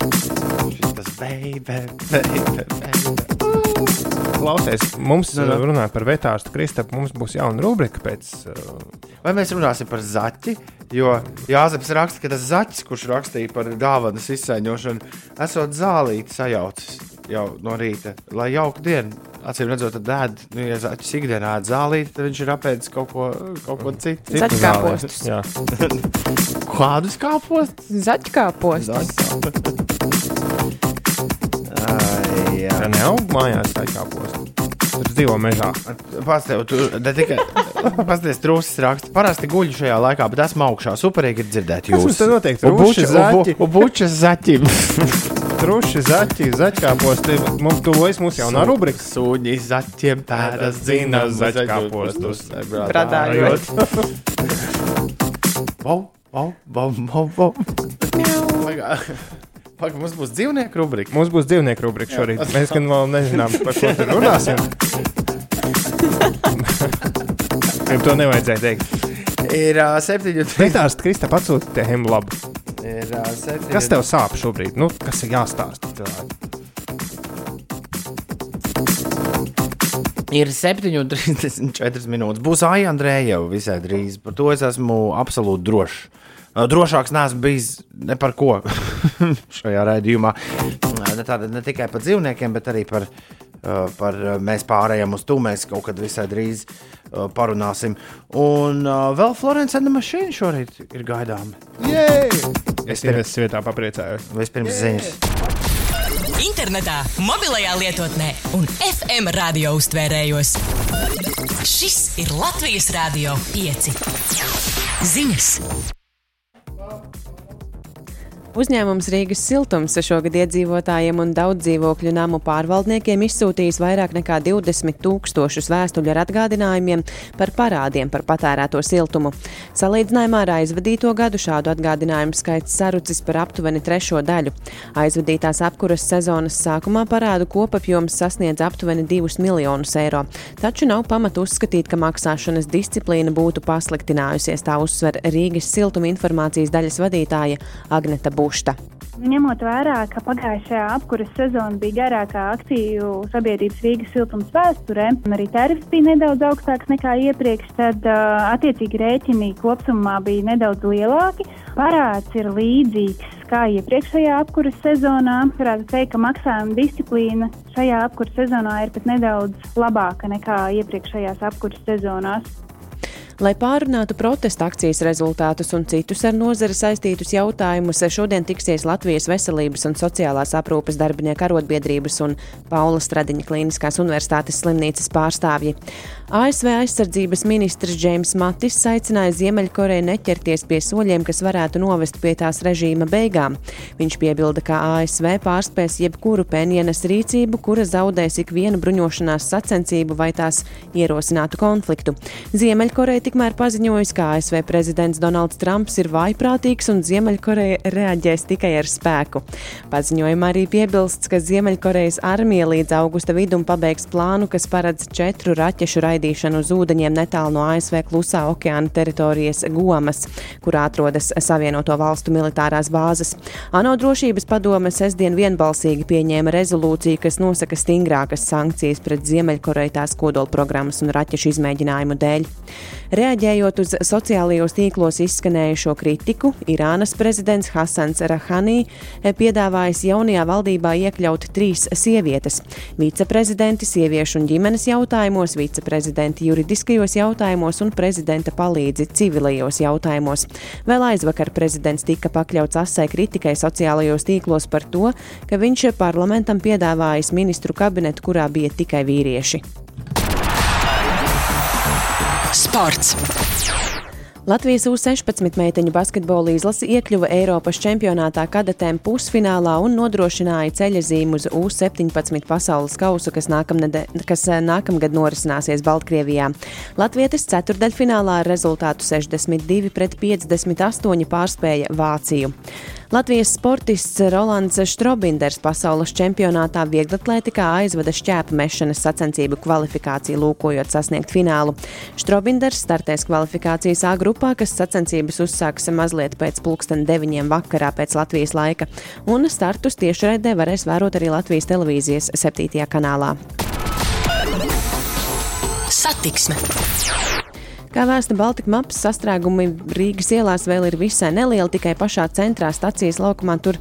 Tas 0.94 1.08
baby, 1.18 1.58
baby, 1.64 2.44
baby. 2.52 3.24
Klausies, 4.44 4.82
mums 5.00 5.30
Nu, 5.38 5.46
nu. 5.48 5.56
runājot 5.70 5.92
par 5.94 6.04
vetārstu 6.04 6.52
Kristapu, 6.52 6.98
mums 6.98 7.14
būs 7.16 7.38
jauna 7.38 7.64
rubrika 7.64 8.02
pēc. 8.04 8.30
Uh, 8.52 9.06
Vai 9.24 9.32
mēs 9.38 9.54
runāsim 9.56 9.88
par 9.88 10.02
zaķi? 10.04 10.56
Jo 10.94 11.14
Jāzeps 11.48 11.88
raksta, 11.96 12.20
ka 12.20 12.28
tas 12.34 12.44
zaķis, 12.50 12.84
kurš 12.84 13.06
rakstīja 13.08 13.52
par 13.56 13.70
dāvanas 13.80 14.28
izsaiņošanu, 14.36 15.14
esot 15.46 15.72
zālīti 15.74 16.36
sajaucis 16.36 17.00
jau 17.32 17.46
no 17.64 17.78
rīta, 17.80 18.12
lai 18.36 18.50
jauka 18.52 18.84
diena 18.84 19.32
acīm 19.50 19.68
redzot, 19.72 19.94
tad 19.98 20.10
ēd, 20.16 20.42
nu, 20.56 20.64
ja 20.70 20.78
zaķis 20.82 21.12
ikdienā 21.20 21.54
ēd 21.60 21.68
zālīti, 21.68 22.12
tad 22.16 22.28
viņš 22.28 22.40
ir 22.44 22.52
apēdis 22.54 22.92
kaut 22.94 23.12
ko, 23.12 23.28
kaut 23.66 23.82
ko 23.84 23.92
citu. 24.04 24.38
Zaķu 24.40 24.60
kāpostus. 24.62 25.20
Jā, 25.28 25.40
Kādus 26.74 27.14
kāpostus? 27.22 27.90
Zaķkāpostus. 28.08 29.14
Ai, 31.84 32.64
jā. 32.64 32.72
tā 32.80 32.88
neaug 32.94 33.22
mājās, 33.34 33.72
tā 33.76 33.84
kā 33.90 34.04
posta. 34.10 34.42
Tur 34.94 35.08
dzīvo 35.10 35.36
mežā. 35.42 35.70
Pastāv, 36.26 36.62
tu 36.70 36.78
ne 37.02 37.12
tikai 37.16 37.38
pastāv 38.08 38.36
trūcis 38.42 38.78
raksta. 38.84 39.10
Parasti 39.14 39.50
guļu 39.50 39.74
šajā 39.80 39.96
laikā, 40.08 40.28
bet 40.34 40.44
esmu 40.48 40.66
augšā. 40.70 40.94
Superīgi 41.00 41.44
ir 41.44 41.50
dzirdēt 41.50 41.90
jūs. 41.92 42.06
mums 42.06 42.20
te 42.22 42.30
notiek? 42.30 42.62
Un 42.62 42.78
Truši, 42.78 43.06
buča- 43.06 43.16
zaķi? 43.18 43.58
bučas 43.78 44.20
zaķim. 44.22 44.70
Truši, 45.64 46.02
zaķi, 46.04 46.50
zaķā 46.58 46.90
posta. 47.00 47.38
Mums 47.64 47.78
tuvojas 47.86 48.18
mūsu 48.20 48.42
jaunā 48.42 48.66
rubrika. 48.68 49.00
Suņi 49.00 49.54
zaķiem 49.64 50.20
pēdas 50.28 50.76
zina 50.84 51.22
zaķkāpostus. 51.32 52.42
Bradājot. 52.68 53.62
Vau, 55.84 55.98
vau, 56.32 56.48
vau, 56.68 56.90
vau, 56.96 57.28
vau. 57.36 57.52
Pagā, 59.80 59.96
mums 60.00 60.12
būs 60.16 60.30
dzīvnieku 60.36 60.78
rubrika. 60.80 61.12
Mums 61.16 61.28
būs 61.32 61.46
dzīvnieku 61.48 61.82
rubrika 61.84 62.12
šorīt. 62.16 62.40
Mēs 62.52 62.68
gan 62.72 62.84
vēl 62.88 63.04
nezinām, 63.12 63.50
par 63.64 63.74
ko 63.76 63.88
tur 63.96 64.06
runāsim. 64.12 64.56
Viņam 67.88 68.02
to 68.04 68.12
nevajadzēja 68.20 68.60
teikt. 68.64 68.84
Ir 69.52 69.74
uh, 69.80 69.96
septiņi. 70.04 70.42
Pētārs 70.56 70.96
Kristap 71.00 71.32
atsūta 71.40 71.66
tēmu 71.80 72.06
labu. 72.12 72.32
Ir 72.84 73.08
uh. 73.16 73.68
Kas 73.72 73.88
tev 73.88 74.02
sāp 74.04 74.34
šobrīd? 74.36 74.76
Nu, 74.76 74.90
kas 75.00 75.22
ir 75.24 75.32
jāstāsta? 75.32 75.88
cilvēki? 75.96 76.52
Ir 80.34 80.50
7,34 80.50 82.10
minūtes. 82.10 82.42
Būs 82.44 82.64
Aija 82.66 82.90
Andrejeva 82.90 83.46
visai 83.48 83.78
drīz. 83.80 84.18
Par 84.20 84.34
to 84.36 84.50
es 84.52 84.64
esmu 84.66 85.14
absolūti 85.16 85.64
drošs. 85.64 86.00
Drošāks 86.54 87.14
neesmu 87.14 87.40
bijis 87.42 87.68
ne 87.94 88.14
par 88.20 88.34
ko 88.38 88.60
šajā 89.58 89.86
raidījumā. 89.88 90.34
Uh, 90.34 90.94
Ne, 91.14 91.22
tāda, 91.22 91.46
ne 91.50 91.62
tikai 91.62 91.86
par 91.90 92.02
dzīvniekiem, 92.02 92.54
bet 92.56 92.68
arī 92.72 92.82
par, 92.88 93.06
par 93.98 94.18
mēs 94.42 94.64
pārējām 94.66 95.14
uz 95.14 95.24
to. 95.26 95.38
Mēs 95.42 95.66
kaut 95.70 95.84
kad 95.86 96.00
visai 96.00 96.26
drīz 96.30 96.64
uh, 96.66 96.74
parunāsim. 97.34 97.96
Un 98.34 98.84
uh, 98.86 99.12
vēl 99.16 99.36
Florence 99.38 99.78
and 99.78 99.88
the 99.88 99.94
Machine 99.94 100.34
šorīt 100.34 100.84
ir 100.86 101.06
gaidāma. 101.06 101.54
Es 102.86 103.04
Ines 103.06 103.32
vietā 103.40 103.62
papriecājos. 103.64 104.28
Vispirms 104.36 104.80
ziņas. 104.82 105.12
Internetā, 106.44 107.00
mobilajā 107.24 107.74
lietotnē 107.80 108.30
un 108.58 108.68
FM 108.84 109.32
radio 109.36 109.74
uztvērējos. 109.78 110.54
Šis 111.64 111.98
ir 112.22 112.32
Latvijas 112.36 112.90
Rādio 112.94 113.36
5. 113.56 113.92
Ziņas! 115.14 116.03
Uzņēmums 118.54 119.08
Rīgas 119.10 119.40
siltums 119.48 119.96
šogad 120.06 120.36
iedzīvotājiem 120.38 121.18
un 121.18 121.32
daudz 121.34 121.64
dzīvokļu 121.64 122.12
namu 122.14 122.38
pārvaldniekiem 122.38 123.24
izsūtījis 123.26 123.80
vairāk 123.82 124.12
nekā 124.14 124.36
20 124.46 125.00
tūkstošus 125.02 125.66
vēstuļu 125.72 126.12
ar 126.12 126.20
atgādinājumiem 126.22 127.02
par 127.34 127.50
parādiem 127.56 128.12
par 128.12 128.22
patērēto 128.28 128.78
siltumu. 128.86 129.32
Salīdzinājumā 129.74 130.42
ar 130.44 130.52
aizvadīto 130.60 131.10
gadu 131.18 131.40
šādu 131.42 131.72
atgādinājumu 131.72 132.38
skaits 132.38 132.76
sarucis 132.78 133.18
par 133.26 133.40
aptuveni 133.42 133.82
trešo 133.82 134.22
daļu. 134.22 134.54
Aizvadītās 135.02 135.58
apkuras 135.66 136.06
sezonas 136.06 136.60
sākumā 136.62 137.02
parādu 137.10 137.50
kopapjoms 137.50 138.20
sasniedz 138.22 138.62
aptuveni 138.62 139.02
2 139.10 139.42
miljonus 139.42 139.96
eiro, 139.98 140.22
taču 140.62 140.86
nav 140.86 141.02
pamata 141.10 141.42
uzskatīt, 141.42 141.90
ka 141.90 141.98
maksāšanas 141.98 142.70
disciplīna 142.70 143.34
būtu 143.34 143.66
pasliktinājusies, 143.66 144.62
tā 144.62 144.78
uzsver 144.78 145.18
Rīgas 145.26 145.74
siltuma 145.74 146.12
informācijas 146.14 146.70
daļas 146.70 147.02
vadītāja 147.02 147.58
Agneta 147.90 148.30
Būšta. 148.44 148.76
Ņemot 149.14 149.60
vērā, 149.62 150.00
ka 150.10 150.20
pagājušajā 150.26 150.86
apkuras 150.96 151.28
sezona 151.36 151.78
bija 151.78 151.94
garākā 152.00 152.48
akciju 152.56 153.12
sabiedrības 153.30 153.84
Rīgas 153.84 154.10
siltums 154.10 154.48
vēsturē, 154.52 155.06
un 155.24 155.36
arī 155.36 155.46
tarifs 155.54 155.86
bija 155.92 156.08
nedaudz 156.08 156.42
augstāks 156.48 156.90
nekā 156.90 157.14
iepriekš, 157.28 157.70
tad 157.78 158.08
uh, 158.10 158.50
attiecīgi 158.50 158.98
rēķini 159.04 159.52
kopumā 159.60 160.16
bija 160.26 160.48
nedaudz 160.50 160.82
lielāki. 160.90 161.46
Parāds 161.78 162.34
ir 162.34 162.50
līdzīgs 162.58 163.38
kā 163.52 163.62
iepriekšējā 163.78 164.42
apkuras 164.42 164.76
sezonā. 164.82 165.38
Varētu 165.60 165.88
teikt, 165.94 166.12
ka 166.16 166.22
maksājuma 166.26 166.76
disciplīna 166.80 167.52
šajā 167.78 168.02
apkuras 168.08 168.34
sezonā 168.42 168.80
ir 168.82 168.92
pat 168.98 169.08
nedaudz 169.14 169.78
labāka 169.78 170.28
nekā 170.34 170.58
iepriekšējās 170.82 171.46
apkuras 171.52 171.86
sezonās. 171.86 172.50
Lai 173.42 173.50
pārunātu 173.58 174.14
protesta 174.14 174.68
akcijas 174.70 175.00
rezultātus 175.02 175.72
un 175.74 175.82
citus 175.90 176.20
ar 176.28 176.36
nozari 176.38 176.76
saistītus 176.78 177.32
jautājumus, 177.34 178.04
šodien 178.14 178.46
tiksies 178.46 178.84
Latvijas 178.86 179.26
Veselības 179.26 179.88
un 179.88 179.96
sociālās 179.98 180.54
aprūpes 180.54 180.94
darbinieku 181.00 181.48
arotbiedrības 181.48 182.20
un 182.28 182.36
Paula 182.70 183.00
Stradiņa 183.02 183.46
Kliniskās 183.48 183.98
universitātes 183.98 184.62
slimnīcas 184.62 185.10
pārstāvji. 185.10 185.74
ASV 186.32 186.70
aizsardzības 186.72 187.42
ministrs 187.44 187.98
Džeims 188.00 188.30
Matis 188.40 188.78
aicināja 188.88 189.34
Ziemeļkoreju 189.36 190.06
neķerties 190.06 190.62
pie 190.64 190.78
soļiem, 190.80 191.20
kas 191.20 191.42
varētu 191.44 191.82
novest 191.82 192.16
pie 192.22 192.30
tās 192.40 192.62
režīma 192.64 193.04
beigām. 193.10 193.58
Viņš 193.98 194.16
piebilda, 194.22 194.62
ka 194.64 194.78
ASV 195.02 195.34
pārspēs 195.44 195.98
jebkuru 196.00 196.46
Penjenas 196.48 197.04
rīcību, 197.10 197.60
kura 197.66 197.84
zaudēs 197.84 198.38
ikvienu 198.40 198.80
bruņošanās 198.80 199.50
sacensību 199.52 200.16
vai 200.16 200.30
tās 200.32 200.62
ierosinātu 200.96 201.60
konfliktu. 201.60 202.16
Ziemeļkoreja 202.56 203.26
tikmēr 203.28 203.58
paziņojusi, 203.60 204.16
ka 204.16 204.30
ASV 204.38 204.62
prezidents 204.64 205.20
Donalds 205.20 205.60
Trumps 205.60 206.00
ir 206.00 206.08
vājprātīgs 206.08 206.88
un 206.94 207.04
Ziemeļkoreja 207.04 207.92
reaģēs 207.92 208.48
tikai 208.54 208.72
ar 208.80 208.88
spēku. 208.88 209.44
Paziņojumā 209.92 210.54
arī 210.54 210.64
piebilsts, 210.72 211.28
ka 211.28 211.42
Ziemeļkorejas 211.44 212.22
armija 212.24 212.72
līdz 212.72 212.96
augusta 213.02 213.36
vidum 213.36 213.68
pabeigs 213.68 214.08
plānu, 214.08 214.48
kas 214.48 214.64
paredz 214.72 215.12
četru 215.12 215.52
raķešu 215.60 216.06
raidīšanu 216.14 216.62
uz 216.62 216.70
ūdeņiem 216.74 217.14
netālu 217.14 217.54
no 217.56 217.64
ASV 217.72 218.02
klusā 218.08 218.44
okeāna 218.50 218.92
teritorijas 218.94 219.64
Gomas, 219.74 220.24
kur 220.64 220.78
atrodas 220.78 221.32
Savienoto 221.42 221.96
valstu 221.98 222.34
militārās 222.34 222.90
bāzes. 222.94 223.34
ANO 223.72 223.96
drošības 224.00 224.46
padome 224.48 224.92
sestdien 224.94 225.36
vienbalsīgi 225.38 226.06
pieņēma 226.08 226.54
rezolūciju, 226.54 227.20
kas 227.22 227.40
nosaka 227.42 227.78
stingrākas 227.78 228.46
sankcijas 228.50 229.02
pret 229.04 229.24
Ziemeļkoreju 229.26 229.94
tās 229.98 230.16
kodolprogrammas 230.18 231.02
un 231.04 231.14
raķešu 231.14 231.54
izmēģinājumu 231.54 232.18
dēļ. 232.20 232.48
Reaģējot 233.12 233.80
uz 233.82 233.90
sociālajos 234.00 234.72
tīklos 234.78 235.18
izskanējušo 235.20 235.92
kritiku, 236.00 236.54
Irānas 236.72 237.12
prezidents 237.18 237.68
Hasans 237.74 238.22
Rahani 238.24 238.86
piedāvājis 239.20 240.00
jaunajā 240.08 240.46
valdībā 240.48 240.94
iekļaut 241.02 241.44
trīs 241.52 241.84
sievietes- 241.92 242.62
viceprezidenti 243.02 243.84
sieviešu 243.84 244.40
un 244.40 244.48
ģimenes 244.48 244.88
jautājumos, 244.88 245.56
viceprezidenti 245.60 246.48
juridiskajos 246.48 247.16
jautājumos 247.20 247.82
un 247.84 247.90
prezidenta 247.92 248.50
palīdzi 248.50 249.06
civilajos 249.12 249.80
jautājumos. 249.84 250.46
Vēl 250.86 251.04
aizvakar 251.12 251.50
prezidents 251.50 252.04
tika 252.04 252.30
pakļauts 252.30 252.80
asai 252.80 253.08
kritikai 253.08 253.52
sociālajos 253.52 254.24
tīklos 254.24 254.66
par 254.66 254.80
to, 254.80 255.12
ka 255.46 255.56
viņš 255.56 255.92
parlamentam 255.98 256.58
piedāvājis 256.58 257.32
ministru 257.32 257.74
kabinetu, 257.74 258.22
kurā 258.22 258.48
bija 258.50 258.70
tikai 258.70 259.04
vīrieši. 259.04 259.62
Sports. 262.54 263.16
Latvijas 264.46 264.84
U-16 264.86 265.56
meiteņu 265.58 265.90
basketbola 265.90 266.52
izlase 266.54 266.86
iekļuva 266.86 267.26
Eiropas 267.34 267.80
čempionātā 267.82 268.44
kadetēm 268.52 269.00
pusfinālā 269.02 269.72
un 269.82 269.96
nodrošināja 269.98 270.76
ceļa 270.78 271.02
zīmu 271.02 271.40
uz 271.40 271.48
U-17 271.50 272.46
pasaules 272.46 272.94
kausu, 273.00 273.32
kas, 273.34 273.50
nākamnede, 273.50 274.04
kas 274.28 274.46
eh, 274.46 274.60
nākamgad 274.62 275.16
norisināsies 275.16 275.82
Baltkrievijā. 275.82 276.52
Latvietis 277.00 277.48
ceturdaļfinālā 277.50 278.42
ar 278.44 278.50
rezultātu 278.52 279.02
62 279.08 279.90
pret 279.96 280.14
58 280.22 281.26
pārspēja 281.34 281.90
Vāciju. 281.90 282.52
Latvijas 283.14 283.52
sportists 283.54 284.20
Rolands 284.20 284.80
Štrobinders 284.90 285.60
pasaules 285.62 286.10
čempionātā 286.18 286.82
vieglatlētikā 286.90 287.62
aizvada 287.84 288.10
šķēpa 288.10 288.56
mešanas 288.58 289.04
sacensību 289.04 289.60
kvalifikāciju, 289.62 290.40
lūkojot 290.42 290.90
sasniegt 290.90 291.30
finālu. 291.30 291.76
Štrobinders 292.18 292.80
startēs 292.82 293.22
kvalifikācijas 293.28 294.02
A 294.10 294.16
grupā, 294.18 294.56
kas 294.58 294.74
sacensības 294.74 295.38
uzsāks 295.46 295.86
mazliet 295.94 296.34
pēc 296.40 296.58
pulksten 296.66 297.06
deviņiem 297.06 297.54
vakarā 297.54 297.92
pēc 297.94 298.18
Latvijas 298.18 298.56
laika, 298.58 298.90
un 299.30 299.46
startus 299.46 299.94
tiešraidē 300.02 300.56
varēs 300.58 300.82
vērot 300.90 301.14
arī 301.14 301.30
Latvijas 301.36 301.70
televīzijas 301.70 302.32
7. 302.34 302.82
kanālā. 302.90 303.36
Satiksme. 306.02 306.58
Kā 307.94 308.02
vēsta 308.10 308.34
Baltika 308.34 308.72
maps, 308.74 308.96
sastrēgumi 309.04 309.68
Rīgas 309.94 310.32
ielās 310.34 310.64
vēl 310.66 310.88
ir 310.88 310.96
visai 310.98 311.28
nelieli, 311.36 311.68
tikai 311.76 311.92
pašā 311.94 312.24
centrā 312.34 312.72
stacijas 312.74 313.20
laukumā 313.22 313.54
tur 313.62 313.78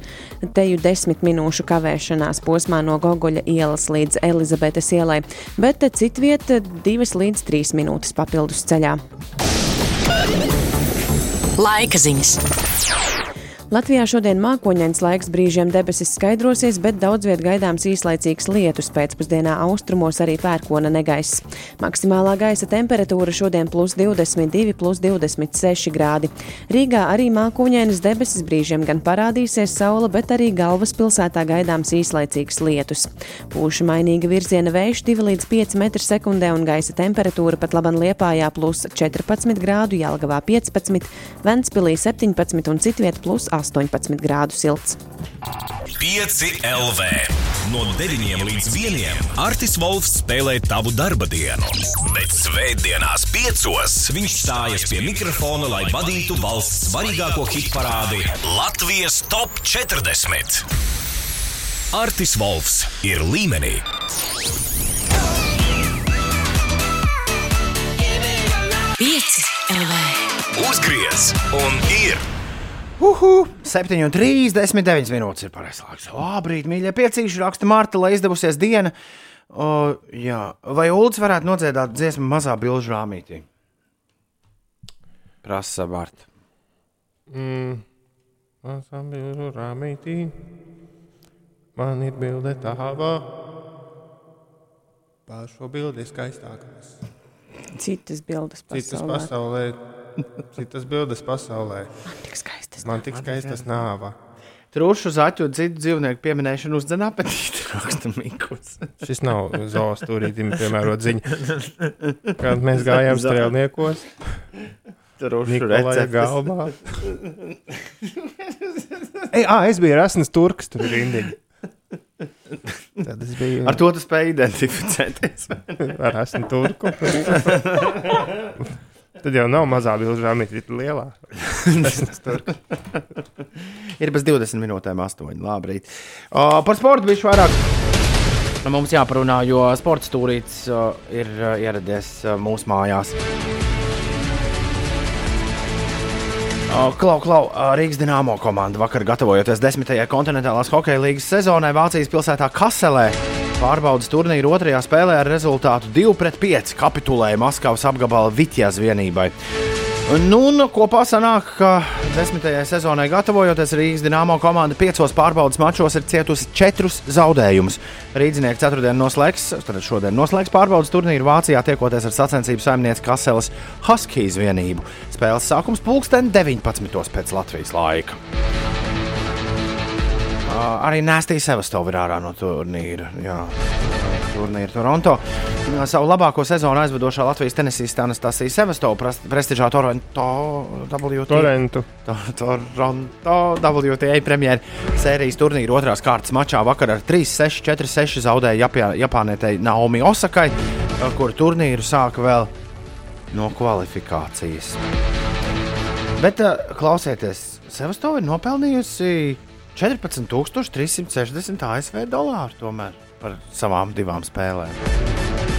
teju 0.54 0.78
desmit 0.84 1.24
minūšu 1.26 1.66
kavēšanās 1.66 2.38
posmā 2.46 2.78
no 2.86 2.94
Gogoļa 3.02 3.42
ielas 3.50 3.88
līdz 3.90 4.20
Elizabetes 4.22 4.92
ielai, 4.94 5.18
bet 5.58 5.82
citvieta 5.98 6.60
divas 6.86 7.16
līdz 7.18 7.42
trīs 7.48 7.74
minūtes 7.74 8.14
papildus 8.14 8.62
ceļā. 8.70 8.94
Laika 11.58 11.98
ziņas. 12.06 12.63
Latvijā 13.72 14.02
šodien 14.04 14.36
mākoņains 14.44 14.98
laiks 15.00 15.30
brīžiem 15.32 15.70
debesis 15.72 16.10
skaidrosies, 16.18 16.76
bet 16.84 16.98
daudz 17.00 17.24
viet 17.24 17.40
gaidāms 17.40 17.86
īslaicīgs 17.88 18.50
lietus 18.52 18.90
pēcpusdienā 18.92 19.54
austrumos 19.64 20.18
arī 20.20 20.34
pērkona 20.36 20.90
negaiss. 20.92 21.40
Maksimālā 21.80 22.34
gaisa 22.42 22.68
temperatūra 22.68 23.32
šodien 23.32 23.70
plus 23.72 23.96
22, 23.96 24.74
plus 24.76 25.00
26 25.00 25.88
grādi. 25.94 26.28
Rīgā 26.68 27.06
arī 27.14 27.30
mākoņainas 27.32 28.02
debesis 28.04 28.44
brīžiem 28.44 28.84
gan 28.84 29.00
parādīsies 29.00 29.78
saule, 29.80 30.12
bet 30.12 30.34
arī 30.36 30.50
galvaspilsētā 30.52 31.46
gaidāms 31.48 31.94
īslaicīgs 31.96 32.60
lietus. 32.60 33.06
Pūša 33.54 33.88
mainīga 33.88 34.28
virziena 34.28 34.74
vējš 34.76 35.04
2 35.08 35.28
līdz 35.30 35.48
5 35.54 35.78
m2 35.80 36.52
un 36.52 36.68
gaisa 36.68 36.92
temperatūra 37.00 37.56
pat 37.64 37.72
laban 37.72 37.96
liepājā 37.96 38.52
plus 38.52 38.84
14 38.92 39.56
grādu, 39.64 39.96
Jelgavā 40.04 40.42
15, 40.52 41.10
Ventspilī 41.48 41.96
17 41.96 42.68
un 42.68 42.84
citviet 42.84 43.24
plus 43.24 43.48
8. 43.48 43.53
18 43.60 44.18
grādu 44.22 44.56
silts. 44.56 44.98
5 46.00 46.64
LV. 46.68 47.00
No 47.72 47.84
9 47.96 48.42
līdz 48.44 48.66
1. 48.76 49.22
Artis 49.40 49.78
Volfs 49.80 50.18
spēlē 50.20 50.58
tavu 50.60 50.92
darba 50.92 51.24
dienu. 51.30 51.64
Bet 52.12 52.34
svētdienās 52.34 53.24
5. 53.32 53.64
viņš 54.16 54.34
stājas 54.42 54.84
pie 54.90 55.00
mikrofona, 55.06 55.70
lai 55.72 55.84
vadītu 55.94 56.36
valsts 56.42 56.90
svarīgāko 56.90 57.46
hit 57.48 57.70
parādi 57.72 58.20
Latvijas 58.58 59.22
top 59.32 59.62
40. 59.64 60.60
Artis 61.96 62.36
Volfs 62.40 62.84
ir 63.06 63.24
līmenī. 63.24 63.78
Pieci 69.00 69.42
LV. 69.72 69.98
Uzgriez 70.68 71.32
un 71.64 71.82
ir! 72.02 72.33
Uhu, 73.02 73.46
7,39 73.66 75.10
minūtes 75.10 75.46
ir 75.46 75.50
pareizais 75.54 75.82
laiks. 75.82 76.10
Labrīt, 76.14 76.68
mīļie 76.70 76.92
piecīši, 76.94 77.40
raksta 77.42 77.66
Marta, 77.66 77.98
lai 77.98 78.12
izdevusies 78.14 78.58
diena. 78.60 78.92
O, 79.50 79.96
jā. 80.14 80.42
Vai 80.78 80.86
Ulds 80.94 81.18
varētu 81.22 81.48
nodziedāt 81.48 81.94
dziesmu 81.94 82.26
mazā 82.30 82.54
bilžu 82.60 82.94
rāmītī? 82.94 83.40
Prasa 85.44 85.88
Marta. 85.90 86.28
Mm. 87.34 87.82
Mazā 88.64 89.02
bilžu 89.10 89.50
rāmītī. 89.56 90.18
Man 91.74 92.04
ir 92.06 92.14
bilde 92.14 92.54
tava. 92.62 93.10
Pār 95.26 95.50
šo 95.50 95.66
bildi 95.72 96.06
skaistākās. 96.06 96.94
Citas 97.80 98.22
bildes 98.22 98.62
Citas 98.70 99.02
pasaulē. 99.02 99.93
Citas 100.54 100.84
bildes 100.88 101.22
pasaulē. 101.26 101.80
Man 101.88 102.20
tik 102.26 102.36
skaistas. 102.38 102.84
Man 102.88 103.02
tik 103.04 103.16
skaistas 103.18 103.64
nāva. 103.68 104.12
Trūšu 104.74 105.12
zaķu 105.14 105.46
citu 105.54 105.78
dzīvnieku 105.78 106.18
pieminēšanu 106.24 106.80
uzdzen 106.80 107.04
apetīti, 107.06 107.62
raksta 107.74 108.10
Mikls. 108.16 108.68
Šis 109.06 109.20
nav 109.22 109.52
zoos 109.70 110.02
turītim 110.02 110.50
piemērot 110.58 111.04
ziņa. 111.04 111.22
Kad 112.40 112.64
mēs 112.66 112.82
gājām 112.86 113.20
strēlniekos, 113.22 114.02
Trūšu 115.22 115.68
galvā. 116.10 116.66
Ei, 119.30 119.44
ā, 119.46 119.60
es 119.70 119.78
biju 119.82 119.94
Rasnas 120.00 120.30
Turks, 120.34 120.66
tur 120.72 120.82
ir 120.88 120.96
rindiņa. 120.98 121.34
Tad 123.04 123.22
es 123.22 123.32
biju 123.38 123.62
Ar 123.70 123.74
to 123.78 123.86
tu 123.94 124.00
spēj 124.02 124.32
identificēties. 124.32 125.46
ar 125.54 126.10
Rasnu 126.18 126.44
Turku. 126.50 126.90
Tad 129.24 129.36
jau 129.38 129.46
nav 129.48 129.64
mazā 129.64 129.94
bilžā, 129.96 130.34
bet 130.36 130.50
ir 130.52 130.66
lielā. 130.68 131.06
Ir 134.02 134.12
bez 134.12 134.26
20 134.26 134.60
minūtēm, 134.60 135.00
8. 135.00 135.30
Labrīt. 135.40 135.88
Uh, 136.28 136.60
par 136.66 136.76
sportu 136.76 137.08
bija 137.08 137.30
vairāk. 137.30 137.56
Mums 138.68 138.92
jāparunā, 138.92 139.42
jo 139.48 139.64
sports 139.80 140.08
stūrītis 140.08 140.58
uh, 140.72 140.92
ir 141.12 141.28
ieradies 141.60 142.10
mūsu 142.40 142.68
mājās. 142.68 143.12
Klau, 146.98 147.20
klau, 147.22 147.44
Rīgas 147.78 148.00
dīnāmo 148.00 148.34
komanda 148.42 148.80
vakar 148.82 149.04
gatavojoties 149.06 149.62
desmitajai 149.62 150.08
kontinentālās 150.10 150.72
hokeja 150.74 150.98
līnijas 150.98 151.30
sezonai 151.36 151.70
Vācijas 151.76 152.10
pilsētā 152.10 152.50
Kaselē. 152.50 153.43
Pārbaudas 153.60 154.10
turnīru 154.12 154.50
otrajā 154.56 154.80
spēlē 154.84 155.20
ar 155.22 155.30
rezultātu 155.30 155.88
2-5 155.94 156.74
kapitulēja 156.78 157.40
Maskavas 157.40 157.86
apgabala 157.88 158.32
Vitjas 158.34 158.80
vienībai. 158.82 159.30
Nu, 160.04 160.36
un 160.50 160.60
kopā 160.68 161.00
sanāk, 161.08 161.54
ka 161.56 161.68
desmitajai 162.12 162.66
sezonai 162.68 163.06
gatavojoties 163.08 163.72
Rīgas 163.78 164.02
dīnāmo 164.04 164.36
komanda 164.42 164.76
piecos 164.76 165.14
pārbaudas 165.16 165.56
mačos 165.62 165.96
ir 165.96 166.04
cietusi 166.10 166.50
četrus 166.52 166.98
zaudējumus. 167.08 167.78
Rīdzinieki 168.20 168.60
ceturtdien 168.60 169.00
noslēgs, 169.00 169.46
tad 169.64 169.80
šodien 169.86 170.12
noslēgs 170.18 170.52
pārbaudas 170.52 170.92
turnīru 170.92 171.24
Vācijā, 171.30 171.64
tiekoties 171.64 172.04
ar 172.10 172.16
sacensību 172.18 172.60
saimnieci 172.66 173.06
Kaseles 173.06 173.48
Huskies 173.88 174.36
vienību. 174.36 174.84
Spēles 175.16 175.48
sākums 175.48 175.80
pulksten 175.84 176.28
19. 176.36 177.08
pēc 177.16 177.32
Latvijas 177.32 177.72
laika. 177.72 178.20
Uh, 180.54 180.60
arī 180.86 181.00
Nēstī 181.02 181.40
Sevastova 181.42 181.90
ir 181.90 181.96
ārā 181.98 182.20
no 182.22 182.30
turnīra. 182.38 183.08
Jā. 183.24 183.40
Turnīra 184.34 184.70
Toronto. 184.70 185.16
Savu 185.88 186.06
labāko 186.10 186.42
sezonu 186.46 186.78
aizvedošā 186.82 187.24
Latvijas 187.26 187.54
tenisista 187.56 188.04
Anastasija 188.04 188.50
Sevastova 188.50 188.94
pres- 188.98 189.20
prestižā 189.30 189.66
Toronto 189.70 190.26
WTA. 190.90 191.26
Torentu. 191.30 191.82
To- 192.06 192.16
Toronto 192.38 193.36
WTA 193.62 194.18
premjeras 194.26 195.00
sērijas 195.02 195.38
turnīra 195.40 195.74
otrās 195.78 196.02
kārtas 196.04 196.34
mačā 196.34 196.62
vakar 196.66 196.96
ar 196.96 197.02
3-6, 197.08 197.62
4-6 197.66 198.22
zaudēja 198.26 198.66
Japā, 198.66 198.92
Japānietei 198.98 199.58
Naomi 199.62 200.02
Osakai, 200.06 200.50
kur 201.18 201.32
turnīru 201.34 201.82
sāka 201.86 202.22
vēl 202.22 202.46
no 203.34 203.50
kvalifikācijas. 203.58 204.74
Bet 206.22 206.38
uh, 206.42 206.54
klausieties, 206.78 207.42
Sevastova 207.74 208.20
ir 208.22 208.26
nopelnījusi 208.28 209.10
14,360 209.74 211.64
ASV 211.66 212.04
dolāru 212.06 212.54
tomēr 212.60 212.94
par 213.18 213.38
savām 213.54 213.94
divām 213.96 214.22
spēlēm. 214.22 214.70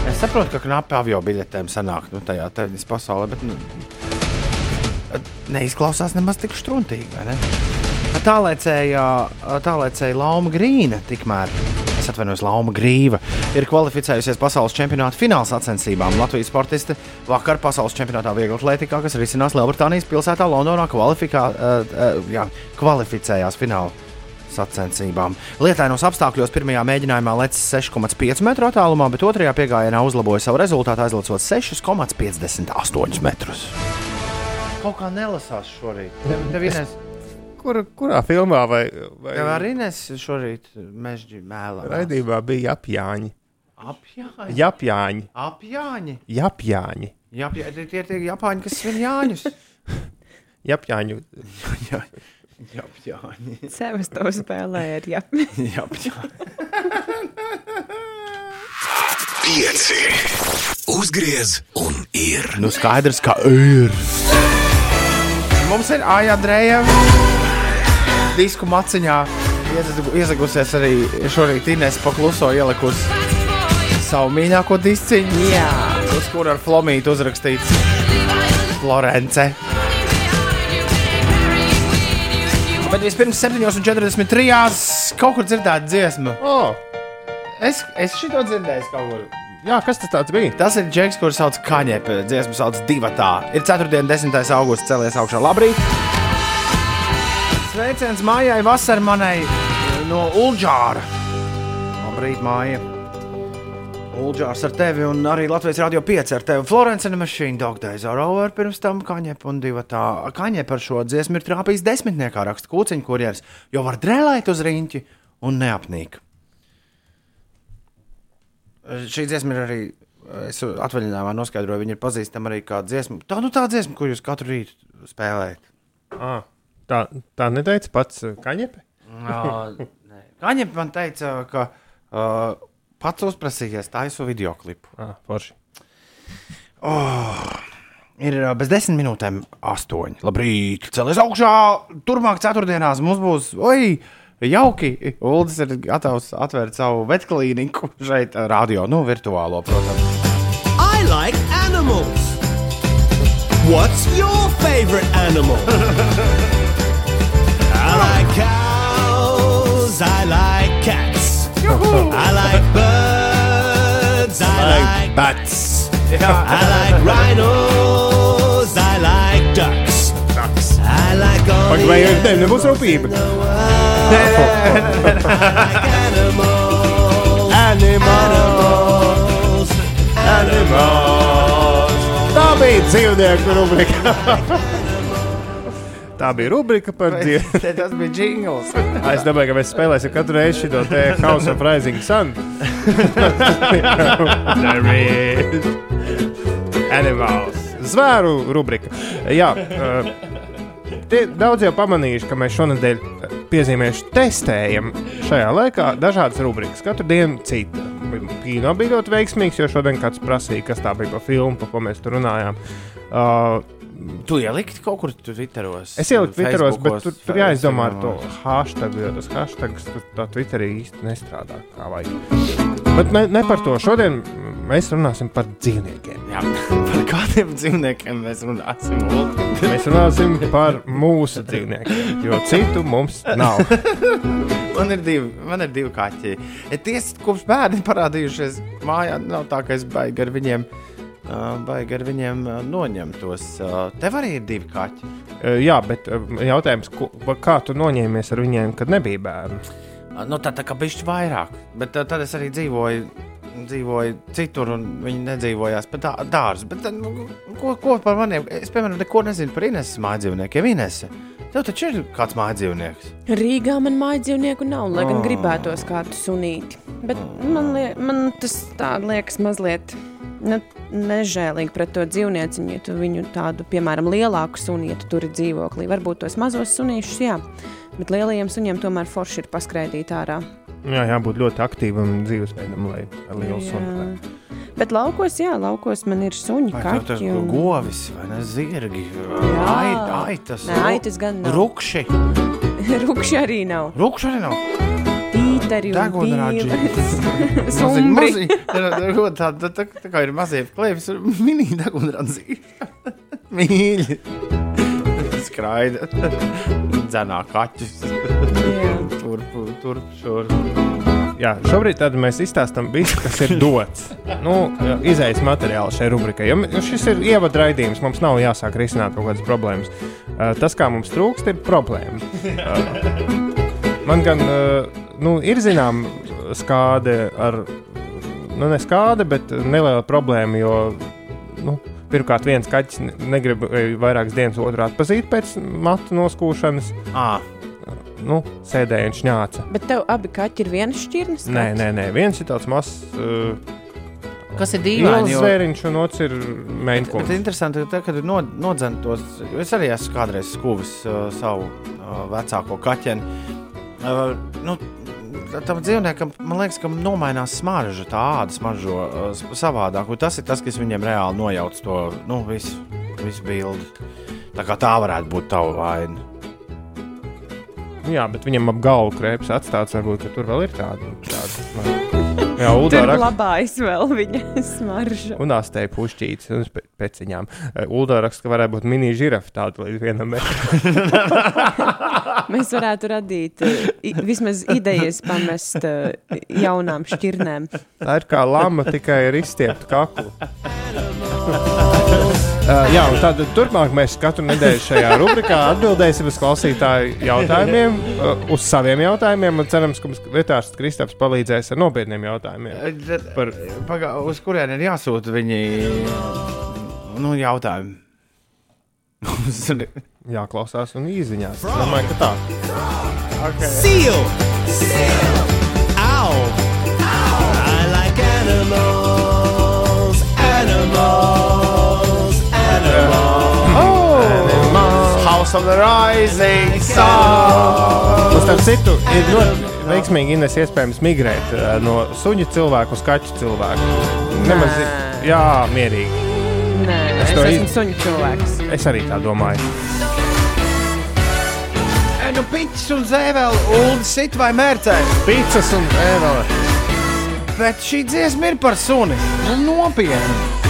Es 0.07 0.21
saprotu, 0.21 0.53
ka 0.53 0.61
knapi 0.63 0.95
avio 0.95 1.19
biļetēm 1.25 1.67
sanāk 1.71 2.11
nu, 2.13 2.21
tajā 2.23 2.45
tenisa 2.55 2.87
pasaulē, 2.87 3.27
bet 3.33 3.43
nu, 3.43 3.57
neizklausās 5.51 6.15
nemaz 6.15 6.39
tik 6.39 6.55
struntīgi. 6.55 7.09
ne? 7.25 7.35
Tālēcēja, 8.25 9.01
tālēcēja 9.65 10.15
Lauma 10.17 10.49
Grīna, 10.53 11.01
tikmēr, 11.09 11.51
es 11.99 12.07
atvainojos, 12.09 12.45
Lauma 12.45 12.71
Grīva, 12.73 13.19
ir 13.57 13.67
kvalificējusies 13.69 14.39
pasaules 14.41 14.77
čempionāta 14.77 15.19
fināla 15.19 15.45
sacensībām. 15.49 16.15
Latvijas 16.21 16.49
sportisti 16.53 16.95
vakar 17.27 17.59
pasaules 17.61 17.97
čempionātā 17.97 18.31
viegla 18.37 18.61
atletikā, 18.61 19.01
kas 19.03 19.19
risinās 19.19 19.57
Lielbritānijas 19.57 20.07
pilsētā 20.09 20.47
Londonā, 20.49 20.87
kvalifikā, 20.89 21.45
uh, 21.51 21.77
uh, 21.85 22.33
jā, 22.33 22.47
kvalificējās 22.79 23.59
fināla 23.59 24.04
sacensībām. 24.53 25.35
Lietainos 25.63 26.03
apstākļos 26.07 26.53
pirmajā 26.53 26.83
mēģinājumā 26.87 27.33
lecis 27.41 27.63
6,5 27.73 28.43
metru 28.45 28.69
attālumā, 28.69 29.09
bet 29.13 29.25
otrajā 29.25 29.53
piegājienā 29.57 30.03
uzlaboja 30.05 30.43
savu 30.47 30.61
rezultātu, 30.61 31.05
aizlicot 31.05 31.41
6,58 31.41 33.23
metrus. 33.25 33.65
Kaut 34.83 34.99
kā 34.99 35.09
nelasās 35.09 35.71
šorīt. 35.79 36.13
Tev, 36.27 36.45
tev 36.53 36.69
Ines, 36.69 36.93
Kur, 37.65 37.79
kurā 37.97 38.19
filmā 38.21 38.59
vai, 38.69 38.83
vai 39.25 39.31
tev 39.39 39.47
arī 39.49 39.71
nes 39.73 39.97
šorīt 40.21 40.67
mežģi 40.77 41.39
mēlā? 41.41 41.87
raidījumā 41.89 42.37
bija 42.45 42.75
apjāņi? 42.77 43.31
Apjāņi. 43.75 44.53
Japjāņi. 44.59 45.23
Apjāņi. 45.33 46.13
Japjāņi. 46.37 47.09
Jā, 47.35 47.49
tie 47.51 47.71
tie 47.89 48.03
ir 48.03 48.05
tie 48.07 48.19
Japāņi, 48.27 48.63
kas 48.67 48.77
svin 48.79 49.01
Jāņus. 49.01 49.47
Japjāņu. 50.71 51.17
Jā, 52.73 52.83
Japāņi. 53.09 53.57
Sevas 53.71 54.07
to 54.13 54.23
spēlēja 54.31 54.99
ar 55.01 55.09
jā. 55.11 55.21
Japāņi. 55.75 56.11
Pieci. 59.45 59.99
Uzgriez 60.95 61.59
un 61.77 61.93
ir. 62.17 62.47
Nu, 62.61 62.71
skaidrs, 62.73 63.19
ka 63.23 63.35
ir. 63.49 63.91
Mums 65.69 65.89
ir 65.93 66.03
Aija 66.05 66.37
Dreja. 66.41 66.79
Disku 68.37 68.67
maciņā 68.69 69.19
iezag- 69.75 70.11
iezagusies 70.17 70.73
arī 70.79 70.91
šorīt 71.31 71.69
Inês 71.75 71.99
pakluso 72.03 72.49
ielikusi 72.55 73.23
savu 74.05 74.31
mīļāko 74.35 74.77
disciņu. 74.83 75.45
Jā. 75.51 75.69
Uz 76.17 76.27
kura 76.33 76.55
ar 76.55 76.59
flomītu 76.61 77.13
uzrakstīts. 77.15 77.71
Florence. 78.81 79.49
Bet 82.91 83.01
vispirms 83.01 83.39
7,43. 83.41 85.15
kaut 85.19 85.35
kur 85.37 85.47
dzirdēta 85.47 85.87
dziesma. 85.87 86.35
Oh. 86.45 86.75
Es, 87.63 87.81
es 87.97 88.13
šito 88.19 88.43
dzirdēju 88.45 88.87
kaut 88.91 89.09
kur. 89.09 89.25
Jā, 89.65 89.79
kas 89.81 89.97
tas 89.97 90.29
bija? 90.29 90.53
Tas 90.59 90.75
ir 90.77 90.91
Džeks, 90.93 91.17
kurš 91.17 91.39
sauc 91.39 91.57
Kaņepē. 91.65 92.19
Dziesmu 92.29 92.53
sauc 92.53 92.77
Divatā. 92.85 93.31
Ir 93.57 93.65
4. 93.65 93.89
un 94.03 94.11
10. 94.11 94.37
augusts 94.53 94.85
cēlies 94.85 95.17
augšā. 95.17 95.41
Labrīt! 95.41 95.79
Sveiciens 97.73 98.21
mājai 98.23 98.61
Vasarmanai 98.63 99.39
no 100.07 100.27
Ulģāra. 100.45 101.01
Labrīt, 102.05 102.45
māja! 102.45 102.94
Ulģārs 104.15 104.61
ar 104.63 104.71
tevi 104.71 105.03
un 105.03 105.25
arī 105.27 105.49
Latvijas 105.51 105.81
Rādio 105.83 105.99
5 106.07 106.31
ar 106.37 106.43
tevi. 106.47 106.63
Florence 106.69 107.07
and 107.07 107.17
Machine 107.19 107.57
Dog 107.59 107.81
Days 107.83 108.05
are 108.07 108.21
over. 108.23 108.51
Pirms 108.55 108.79
tam 108.79 109.01
Kaņepē 109.03 109.47
un 109.51 109.57
Divatā. 109.59 110.03
Kaņepē 110.35 110.63
par 110.69 110.83
šo 110.83 111.01
dziesmu 111.03 111.41
ir 111.41 111.43
trāpījis 111.43 111.83
desmitniekā 111.83 112.45
raksta 112.47 112.69
kūciņu 112.71 113.03
kurjeris, 113.03 113.43
jo 113.75 113.83
var 113.83 113.97
drēlēt 113.99 114.47
uz 114.51 114.61
riņķi 114.63 115.01
un 115.49 115.59
neapnīk. 115.59 116.15
Šī 119.11 119.25
dziesma 119.31 119.57
ir 119.57 119.63
arī. 119.65 119.79
Es 120.47 120.61
atvaļinājumā 120.63 121.33
noskaidroju, 121.37 121.83
viņa 121.83 121.93
ir 121.97 122.01
pazīstama 122.01 122.49
arī 122.49 122.61
kā 122.65 122.79
dziesma. 122.87 123.19
Tā 123.29 123.41
nu 123.43 123.51
tā 123.53 123.65
dziesma, 123.69 123.97
ko 123.99 124.07
jūs 124.09 124.23
katru 124.25 124.53
rītu 124.53 125.09
spēlējat. 125.11 125.73
Ah, 126.15 126.47
tā, 126.89 127.03
tā 127.37 127.49
neteica 127.53 127.91
pats 127.93 128.23
Kaņepe? 128.41 128.81
Kaņepē 130.41 130.79
man 130.79 130.93
teica, 130.95 131.35
ka 131.51 131.67
uh, 131.69 132.71
pats 133.05 133.27
uzprasījies 133.27 133.91
taisu 133.93 134.25
video 134.25 134.55
klipu. 134.57 134.89
Ah, 134.97 135.15
forši. 135.29 135.53
Oh, 136.85 137.41
ir 138.21 138.37
bez 138.57 138.69
desmit 138.71 138.97
minūtēm 138.99 139.43
astoņi. 139.73 140.21
Labrīt, 140.25 140.89
celies 140.95 141.21
augšā! 141.21 141.53
Turmāk 142.07 142.41
ceturtdienās 142.43 143.01
mums 143.05 143.21
būs. 143.21 143.53
Oi! 143.57 143.97
Jauki! 144.45 144.91
Uldis 145.23 145.61
ir 145.63 145.77
gatavs 145.85 146.33
atvērt 146.35 146.75
savu 146.77 147.05
vetklīniku 147.09 147.93
šeit, 148.03 148.35
radio, 148.51 148.83
nu, 148.89 149.05
virtuālo, 149.07 149.61
protams. 149.65 150.03
I 150.81 151.05
like 151.07 151.37
animals. 151.63 152.33
What's 153.69 154.05
your 154.17 154.49
favorite 154.61 155.07
animal? 155.15 155.57
I 157.73 157.91
like 158.03 158.29
cows. 158.35 160.01
I 160.01 160.25
like 160.29 160.83
cats. 160.83 161.14
I 161.67 162.31
like 162.31 162.65
birds. 162.73 164.41
I 164.41 164.45
like 164.73 165.15
bats. 165.15 165.89
I 166.11 166.61
like 166.75 166.97
rhinos. 167.03 168.71
I 168.77 168.97
like 168.99 169.55
ducks. 169.55 170.11
Ducks. 170.35 170.77
I 170.79 171.15
like 171.15 171.49
all 171.49 171.69
Pagaid, 171.71 171.87
vai 171.89 172.03
ar 172.05 172.17
tevi 172.23 172.37
nebūs 172.43 172.63
rūpība? 172.69 173.07
Animals. 178.35 179.69
Animals. 180.37 182.01
Tā 182.35 182.47
bija 182.59 182.81
dzīvnieku 182.91 183.49
rubrika. 183.57 184.11
Tā 186.15 186.29
bija 186.35 186.49
rubrika 186.53 186.93
par 186.95 187.17
dzīvnieku. 187.19 187.59
Tas 187.75 187.91
bija 187.97 188.11
jingls. 188.15 188.71
Es 189.15 189.23
domāju, 189.25 189.51
ka 189.51 189.55
mēs 189.59 189.71
spēlēsim 189.73 190.11
katru 190.13 190.35
reizi 190.39 190.65
šo 190.65 190.83
te 190.89 191.01
House 191.21 191.51
of 191.51 191.61
Rising 191.63 191.99
Sun. 192.03 192.27
Animals. 196.95 197.59
Zvēru 197.85 198.33
rubrika. 198.55 198.89
Jā, 199.29 199.51
uh, 199.53 200.07
tie 201.11 201.25
daudz 201.29 201.61
jau 201.67 201.73
pamanījuši, 201.75 202.29
ka 202.29 202.35
mēs 202.39 202.55
šonadēļ 202.55 202.97
uh, 203.03 203.35
piezīmējuši 203.51 204.09
testējam 204.15 204.85
šajā 205.27 205.49
laikā 205.59 205.85
dažādas 206.01 206.39
rubrikas. 206.45 206.83
Katru 206.85 207.05
dienu 207.09 207.43
cita. 207.45 207.83
Kino 208.45 208.71
bija 208.77 208.95
ļoti 208.95 209.11
veiksmīgs, 209.11 209.59
jo 209.59 209.67
šodien 209.69 209.99
kāds 209.99 210.21
prasīja, 210.23 210.63
kas 210.69 210.79
tā 210.81 210.91
bija 210.97 211.11
pa 211.11 211.19
filmu, 211.23 211.57
pa 211.59 211.67
ko 211.69 211.83
mēs 211.83 211.99
tur 212.01 212.15
runājām. 212.15 212.55
Uh, 213.11 213.59
Tu 214.25 214.39
ieliki 214.41 214.79
kaut 214.83 214.99
kur 215.01 215.13
Twitteros. 215.13 215.95
Es 216.01 216.09
ieliku 216.11 216.35
Twitteros, 216.35 216.79
bet 216.83 217.03
tur, 217.05 217.15
tur 217.27 217.39
jāizdomā 217.39 217.89
ar 217.91 217.97
to 218.01 218.13
hashtag, 218.43 218.97
jo 218.99 219.11
tas 219.17 219.29
hashtags 219.31 219.87
tā 220.17 220.25
Twitterī 220.33 220.71
īsti 220.81 221.05
nestrādā 221.05 221.61
kā 221.75 221.89
vajag. 221.93 222.15
Bet 222.95 223.13
ne, 223.15 223.25
ne 223.31 223.43
par 223.47 223.61
to. 223.63 223.77
Šodien 223.81 224.19
mēs 224.69 224.89
runāsim 224.93 225.29
par 225.31 225.47
dzīvniekiem. 225.53 226.25
Jā, 226.33 226.41
par 226.89 227.05
kādiem 227.11 227.53
dzīvniekiem 227.55 228.23
mēs 228.25 228.43
runāsim? 228.47 229.05
Mēs 229.65 229.87
runāsim 229.89 230.35
par 230.53 230.81
mūsu 230.89 231.45
dzīvniekiem, 231.47 232.25
jo 232.25 232.41
citu 232.49 232.83
mums 232.87 233.21
nav. 233.39 233.61
Man 234.75 234.91
ir 234.91 234.99
divi, 234.99 235.29
man 235.47 235.63
ir 235.63 235.69
divi 235.71 235.87
kaķi. 235.95 236.33
Tiesa, 236.83 237.15
kopš 237.23 237.45
bērni 237.47 237.77
parādījušies 237.87 238.57
mājā, 238.83 239.21
nav 239.23 239.45
tā, 239.47 239.61
ka 239.63 239.71
es 239.71 239.85
baigi 239.87 240.25
ar 240.25 240.33
viņiem, 240.35 240.65
uh, 240.67 240.94
baigi 241.65 241.95
ar 241.97 242.03
viņiem 242.07 242.43
noņemtos. 242.69 243.45
Tev 244.01 244.17
arī 244.19 244.35
ir 244.39 244.45
divi 244.47 244.69
kaķi. 244.71 245.11
Jā, 245.65 245.79
bet 245.85 246.07
jautājums, 246.45 246.89
kā 247.43 247.59
tu 247.65 247.75
noņēmies 247.77 248.31
ar 248.33 248.41
viņiem, 248.45 248.73
kad 248.77 248.89
nebija 248.93 249.21
bērnu? 249.25 249.59
Nu, 250.31 250.37
tā, 250.39 250.53
tā 250.55 250.63
kā 250.63 250.77
bišķi 250.79 251.03
vairāk. 251.07 251.49
Bet 251.75 251.91
tad 251.97 252.21
es 252.23 252.31
arī 252.37 252.47
dzīvoju, 252.55 253.01
dzīvoju 253.67 254.15
citur, 254.35 254.71
un 254.77 254.85
viņi 255.03 255.25
nedzīvojās 255.27 255.89
pie 255.91 255.99
dā- 256.05 256.17
dārza. 256.31 256.67
Bet, 256.71 256.87
nu, 256.95 257.27
ko, 257.59 257.75
ko 257.81 257.97
par 258.03 258.15
maniem? 258.21 258.45
Es, 258.51 258.71
piemēram, 258.71 258.97
neko 259.01 259.25
nezinu 259.27 259.51
par 259.55 259.67
Ineses 259.67 259.99
mājdzīvniekiem. 260.03 260.69
Inese, 260.71 261.09
tev 261.51 261.65
taču 261.67 261.89
ir 261.91 262.01
kāds 262.15 262.35
mājdzīvnieks. 262.39 263.11
Rīgā 263.39 263.75
man 263.83 263.99
mājas 263.99 264.23
dzīvnieku 264.29 264.67
nav, 264.71 264.87
lai 264.95 265.03
gan 265.09 265.19
Oh. 265.19 265.25
gribētos 265.27 265.83
kādu 265.87 266.15
sunīti. 266.15 266.79
Bet 267.03 267.19
man, 267.43 267.73
lie, 267.75 267.89
man 267.99 268.31
tas 268.39 268.55
tā 268.79 268.95
liekas 269.03 269.37
mazliet 269.43 269.95
ne, 270.41 270.61
nežēlīgi 270.93 271.73
pret 271.75 271.93
to 271.95 272.05
dzīvnieciņu. 272.05 272.69
Ja 272.75 272.83
tu 272.85 272.93
viņu 272.99 273.25
tādu, 273.35 273.65
piemēram, 273.71 274.09
lielāku 274.11 274.59
sunu, 274.61 274.89
ja 274.91 274.95
tu 274.99 275.07
tur 275.15 275.25
ir 275.27 275.33
dzīvoklī, 275.35 275.87
varbūt 275.91 276.23
tos 276.25 276.37
mazos 276.41 276.75
sunīšus, 276.77 277.19
jā. 277.23 277.39
Bet 277.97 278.11
lielajiem 278.11 278.49
suņiem 278.51 278.81
tomēr 278.83 279.07
forši 279.07 279.43
ir 279.43 279.51
paskraidīt 279.53 280.11
ārā. 280.15 280.41
Jā, 280.85 281.05
jābūt 281.09 281.39
ļoti 281.41 281.63
aktīvam 281.65 282.19
dzīvesveidam, 282.27 282.89
lai 282.91 283.05
ar 283.29 283.39
lielu 283.41 283.61
sunu. 283.65 284.17
Bet 284.75 284.91
laukos, 284.91 285.37
jā, 285.39 285.53
laukos 285.57 286.03
man 286.05 286.21
ir 286.27 286.35
suņi, 286.35 286.73
tev 286.75 287.05
tas 287.07 287.15
kaķi. 287.21 287.29
un- 287.31 287.47
govis 287.47 288.09
vai 288.13 288.27
ne 288.27 288.41
zirgi? 288.43 289.05
Jā. 289.15 289.63
Ait, 289.71 290.11
aitas, 290.35 290.67
Nē, 290.67 290.81
aitas 290.91 291.17
gan 291.17 291.41
nav. 291.41 291.55
Rukši. 291.55 292.05
Rukši 293.07 293.39
arī 293.39 293.63
nav. 293.65 293.93
Rukši 293.97 294.27
arī 294.33 294.41
nav. 294.43 294.94
Tīteri 295.55 295.91
un 295.93 295.99
Degunraģi. 295.99 296.65
pīles. 296.69 297.13
Mazi- 297.65 297.71
Sumbri. 297.79 298.31
mazi- 298.31 298.47
tā- 298.67 299.53
tā- 299.55 299.71
tā- 299.71 299.85
tā- 299.87 300.11
kā 300.11 300.23
ir 300.27 300.31
mazie 300.35 300.65
klēpjas, 300.75 301.07
ir 301.13 301.21
mini 301.43 301.67
degunradzi. 301.79 302.59
Mīļi. 303.55 304.17
Skraida. 305.45 306.09
Dzenā 307.07 307.43
kaķus. 307.51 307.93
Turp, 309.21 309.55
turp, 309.83 310.03
šurp. 310.19 310.51
Jā, 311.39 311.51
šobrīd 311.67 311.97
tad 311.99 312.13
mēs 312.19 312.37
izstāstām 312.43 312.87
visu, 312.93 313.17
kas 313.19 313.41
ir 313.43 313.55
dots. 313.59 314.05
Nu, 314.43 314.69
izējas 315.03 315.41
materiāli 315.43 315.91
šai 315.95 316.07
rubrikai. 316.13 316.47
Jo, 316.47 316.55
šis 316.83 317.07
ir 317.11 317.23
ievadраidījums, 317.33 317.99
mums 318.03 318.21
nav 318.23 318.39
jāsāk 318.39 318.77
risināt 318.79 319.17
kaut 319.17 319.27
kādas 319.29 319.43
problēmas. 319.47 319.91
Tas, 320.61 320.75
kā 320.79 320.87
mums 320.91 321.11
trūkst, 321.11 321.51
ir 321.51 321.59
problēma. 321.63 322.23
Man 324.05 324.21
gan 324.25 324.41
nu, 325.23 325.37
ir 325.41 325.57
zināma 325.63 326.09
skāde 326.57 327.15
ar, 327.41 327.61
nu, 328.55 328.67
ne 328.69 328.77
skāde, 328.81 329.25
bet 329.27 329.49
neliela 329.49 330.03
problēma, 330.05 330.59
jo 330.61 330.73
nu, 331.65 331.77
pirmkārt 332.13 332.45
viens 332.45 332.69
kaķis 332.69 333.01
ne- 333.01 333.15
negrib 333.33 333.65
vairākas 334.01 334.35
dienas 334.37 334.59
otru 334.61 334.85
atpazīt 334.85 335.25
pēc 335.31 335.55
matu 335.61 336.13
noskūšanas. 336.19 336.91
À. 337.17 337.39
Nu, 338.25 338.39
sēdēja 338.65 339.09
un 339.09 339.17
šņāca. 339.17 339.65
Bet 339.73 339.83
tev 339.89 340.05
abi 340.09 340.29
kaķi 340.33 340.63
ir 340.65 340.69
viens 340.73 341.01
šķirnes? 341.07 341.47
Nē, 341.53 341.65
nē, 341.77 341.89
nē, 341.97 342.05
viens 342.15 342.39
ir 342.41 342.47
tāds 342.49 342.69
mazs. 342.71 343.01
Uh, 343.17 343.57
Kas 344.55 344.71
ir 344.77 344.85
dīvaini, 344.85 345.33
jo- 345.33 345.41
Zvēriņš, 345.43 345.81
un 345.89 345.97
otrs 345.99 346.21
ir 346.23 346.31
mēnesis. 346.87 347.33
interesanti, 347.35 347.81
ka, 347.83 347.89
tad, 347.97 348.05
kad 348.05 348.15
ir 348.21 348.23
no, 348.23 348.37
nodzentos, 348.41 349.19
es 349.59 349.73
arī 349.75 349.89
esmu 349.91 350.13
kādreiz 350.15 350.53
skūvis 350.55 350.93
uh, 351.09 351.27
savu 351.41 351.67
uh, 351.67 352.23
vecāko 352.31 352.77
kaķeni. 352.79 353.64
Uh, 354.05 354.35
nu, 354.61 354.75
tam 355.65 355.79
dzīvniekam, 355.81 356.35
man 356.45 356.61
liekas, 356.61 356.77
ka 356.81 356.91
nomainās 356.91 357.55
smarža, 357.57 358.05
tā 358.09 358.21
āda 358.43 358.53
smaržo 358.53 358.99
uh, 359.01 359.43
savādāk. 359.57 360.11
Tas 360.21 360.37
ir 360.37 360.45
tas, 360.45 360.61
kas 360.61 360.77
viņam 360.81 361.07
reāli 361.07 361.39
nojauc 361.39 361.81
to 361.81 361.97
nu, 362.29 362.43
visu, 362.45 362.77
visu 363.23 363.45
bildi. 363.47 364.13
Tā 364.55 364.63
kā 364.67 364.77
tā 364.79 364.93
varētu 365.01 365.31
būt 365.33 365.49
tava 365.51 365.73
vaina. 365.79 366.31
Jā, 368.05 368.27
bet 368.29 368.45
viņam 368.45 368.69
ap 368.75 368.81
galvu 368.85 369.15
krēpes 369.17 369.49
atstāts, 369.57 369.97
varbūt 369.97 370.29
tur 370.37 370.45
vēl 370.51 370.67
ir 370.67 370.77
tāda. 370.77 371.15
tāda 371.25 372.44
Jā, 372.59 372.69
raksta- 372.71 373.17
glabājas 373.19 373.73
vēl 373.83 374.05
viņa 374.19 374.41
smarža. 374.75 375.37
Un 375.43 375.51
astēja 375.55 375.89
pušķītes 375.95 376.51
un 376.55 376.63
pe- 376.73 376.85
peciņām. 377.01 377.47
Ulda 377.89 378.21
raksta, 378.25 378.45
ka 378.45 378.53
varētu 378.53 378.75
būt 378.77 378.87
mini 378.93 379.09
žirafa 379.17 379.51
tāda 379.59 379.85
līdz 379.87 379.99
vienam 380.03 380.31
metram. 380.35 380.67
Mēs 382.53 382.71
varētu 382.75 383.09
radīt 383.11 383.65
vismaz 384.23 384.63
idejas 384.71 385.19
pamest 385.25 385.81
jaunām 386.61 387.07
šķirnēm. 387.09 387.67
Tā 388.03 388.19
ir 388.21 388.27
kā 388.29 388.45
lama, 388.47 388.85
tikai 388.87 389.21
ar 389.31 389.39
izstieptu 389.41 389.89
kaklu. 389.91 390.29
Uh, 392.65 392.87
jā, 392.89 393.03
un 393.13 393.19
tad 393.21 393.37
turpmāk 393.53 393.91
mēs 393.93 394.15
katru 394.17 394.41
nedēļu 394.47 394.79
šajā 394.81 395.09
rubrikā 395.21 395.57
atbildēsim 395.75 396.25
uz 396.31 396.39
klausītāju 396.41 397.19
jautājumiem, 397.27 397.99
uh, 398.15 398.39
uz 398.55 398.65
saviem 398.65 399.03
jautājumiem. 399.03 399.61
Un 399.61 399.69
cerams, 399.69 400.01
ka 400.01 400.09
mums 400.09 400.23
vietārs 400.33 400.71
Kristaps 400.73 401.13
palīdzēs 401.19 401.69
ar 401.75 401.81
nopietniem 401.83 402.25
jautājumiem. 402.25 403.03
Par... 403.37 403.53
Paga, 403.85 404.15
uz 404.25 404.41
kurien 404.41 404.73
ir 404.73 404.81
jāsūta 404.87 405.35
viņi 405.35 405.59
nu, 407.21 407.35
jautājumi? 407.37 408.01
Jāklausās 410.39 410.97
un 410.97 411.05
izziņās. 411.13 411.61
Es 411.61 411.79
domāju, 411.83 412.09
ka 412.15 412.19
tā. 412.25 412.33
Okay. 413.51 413.69
Seal! 413.77 414.21
Seal! 414.81 415.37
Ow! 416.01 416.33
I 416.97 417.93
like 417.93 418.27
animals! 418.41 420.25
Animals! 420.49 421.34
Oh! 423.75 424.21
House 425.25 425.53
of 425.57 425.65
the 425.65 425.77
Rising 425.79 426.79
Sun! 426.81 428.35
Un 428.35 428.41
starp 428.45 428.61
citu, 428.65 428.95
ir 429.15 429.27
ļoti 429.33 429.73
veiksmīgi 429.89 430.35
Ines 430.37 430.55
iespējams 430.61 431.01
migrēt 431.05 431.53
uh, 431.55 431.75
no 431.83 432.05
suņu 432.21 432.47
cilvēku 432.55 432.95
uz 432.97 433.03
kaķu 433.05 433.35
cilvēku. 433.39 433.89
Nemaz, 434.49 434.79
jā, 435.25 435.41
mierīgi. 435.73 436.23
Nē, 436.85 436.99
Es 437.23 437.29
es, 437.29 437.35
to 437.37 437.43
es 437.45 437.53
iz- 437.53 437.59
esmu 437.61 437.69
suņu 437.75 437.95
cilvēks. 438.03 438.55
Es 438.75 438.87
arī 438.91 439.05
tā 439.09 439.17
domāju. 439.23 439.71
E, 442.25 442.31
nu, 442.35 442.43
piķis 442.51 442.85
un 442.97 443.05
zēvēl, 443.09 443.57
ulu 443.79 444.03
sit 444.05 444.35
vai 444.39 444.51
mērcē. 444.57 444.97
Pīcis 445.27 445.71
un 445.77 445.85
zēvēl. 445.93 446.43
Bet 447.55 447.79
šī 447.85 448.01
dziesma 448.09 448.51
ir 448.51 448.57
par 448.61 448.75
suni. 448.77 449.15
Nu, 449.47 449.77
nopietni. 449.77 450.64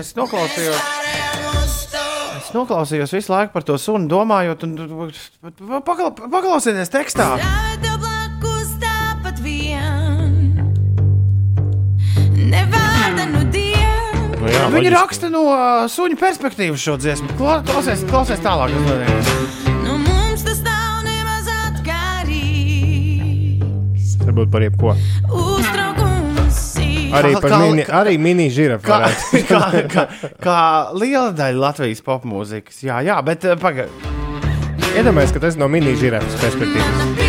Es 0.00 0.14
noklausījos. 0.16 0.80
Es 2.40 2.50
noklausījos 2.56 3.12
visu 3.14 3.32
laiku 3.34 3.52
par 3.54 3.66
to 3.68 3.76
sunu, 3.78 4.08
domājot, 4.10 4.64
un 4.66 5.82
pakla, 5.86 6.10
paklausieties 6.16 6.90
tekstā. 6.92 7.28
Nu, 14.40 14.48
jā, 14.48 14.62
Viņi 14.72 14.88
loģiski. 14.88 14.92
raksta 14.94 15.28
no 15.32 15.40
uh, 15.50 15.84
suņu 15.92 16.16
perspektīvas 16.20 16.80
šo 16.80 16.94
dziesmu. 17.00 17.28
Kla- 17.36 17.60
Klausies, 17.68 18.00
klausies 18.08 18.40
tālāk. 18.44 18.70
Nu, 19.84 19.98
mums 20.00 20.42
tas 20.46 20.60
nav 20.64 21.02
nemaz 21.04 21.44
atkarīgs. 21.68 22.88
Varbūt 24.24 24.48
par 24.54 24.60
jebko. 24.64 24.94
Uztraukums 24.96 25.49
Arī 27.10 27.32
Kā- 27.34 27.40
par 27.42 27.50
kā- 27.50 27.60
mini, 27.64 27.84
arī 28.00 28.14
mini 28.18 28.46
žirafu. 28.54 28.86
Kā, 28.86 28.98
kā, 29.50 29.60
kā, 29.90 30.04
kā 30.42 30.58
liela 30.94 31.32
daļa 31.36 31.58
Latvijas 31.66 32.02
popmūzikas. 32.06 32.82
Jā, 32.86 33.00
jā, 33.06 33.16
bet 33.26 33.44
uh, 33.48 33.56
pagaidi. 33.60 33.90
Iedomājieties, 34.90 35.34
ka 35.36 35.42
tas 35.46 35.58
no 35.60 35.68
mini 35.70 35.94
žirafas 35.98 36.34
perspektīvas. 36.42 36.96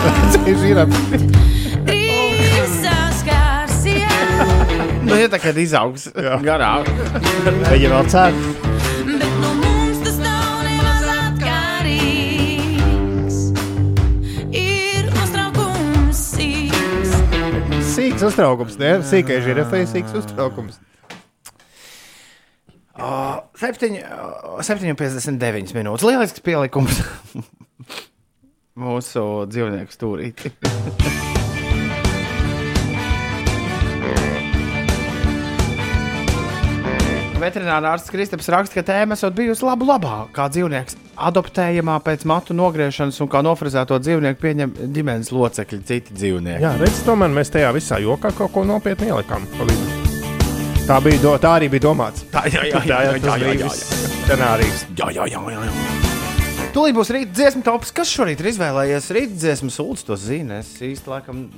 Tas 0.00 0.36
ir 0.48 0.56
žirafs. 0.56 0.96
Nu, 5.04 5.16
ja 5.18 5.28
tā 5.32 5.40
kā 5.42 5.52
izaugs 5.58 6.08
garāk. 6.44 6.88
Viņa 7.68 7.94
vēl 7.96 8.10
cēl. 8.14 8.69
Sīks 18.20 18.34
uztraukums? 18.34 18.74
Sīkais 19.08 19.40
žirafai 19.46 19.78
sīks 19.88 20.12
uztraukums. 20.18 20.74
Uh, 23.00 23.40
7,59 23.56 25.72
minūtes. 25.72 26.04
Lielisks 26.04 26.44
pielikums 26.44 27.00
mūsu 28.84 29.48
dzīvnieku 29.48 29.88
stūrīti. 29.96 30.52
Veterinārā 37.40 37.88
ārsts 37.94 38.12
Kristaps 38.12 38.52
raksta, 38.52 38.82
ka 38.82 38.84
tēma 38.92 39.16
esot 39.16 39.32
bijusi 39.32 39.64
labu 39.64 39.88
labā, 39.88 40.28
kā 40.36 40.52
dzīvnieks 40.52 41.08
adoptējamā 41.28 41.98
pēc 42.04 42.24
matu 42.28 42.56
nogriešanas 42.56 43.20
un 43.22 43.30
kā 43.30 43.42
nofrizēto 43.44 43.98
dzīvnieku 44.02 44.40
pieņem 44.40 44.74
ģimenes 44.94 45.32
locekļi, 45.34 45.80
citi 45.88 46.16
dzīvnieki. 46.16 46.64
Jā, 46.64 46.74
redziet, 46.80 47.04
tomēr 47.06 47.32
mēs 47.34 47.52
tajā 47.54 47.72
visā 47.76 48.00
jokā 48.02 48.32
kaut 48.36 48.54
ko 48.54 48.64
nopietni 48.68 49.10
ielikām. 49.10 49.46
Tā, 50.88 50.98
bija, 51.04 51.20
do, 51.22 51.36
tā 51.38 51.54
arī 51.60 51.70
bija 51.70 51.86
domāts. 51.90 52.26
Tā 52.32 52.46
jā, 52.50 52.66
jā, 52.66 52.82
jā, 52.88 53.00
jā, 53.06 53.16
jā, 53.20 53.36
jā, 53.38 53.54
jā, 53.54 53.56
jā. 53.62 53.72
scenārijs. 54.26 54.84
Jā, 54.98 55.10
jā, 55.14 55.30
jā, 55.30 55.42
jā, 55.54 55.64
jā. 55.68 56.68
Tūlīt 56.74 56.94
būs 56.98 57.10
rīta 57.14 57.34
dziesmu 57.34 57.64
tops. 57.66 57.94
Kas 57.94 58.10
šorīt 58.10 58.42
ir 58.42 58.52
izvēlējies? 58.52 59.10
Rīta 59.14 59.38
dziesmas 59.38 59.78
sūdzes, 59.78 60.06
to 60.06 60.18
zina. 60.18 60.62
Es 60.64 60.76
īsti 60.82 61.10
laikam 61.10 61.48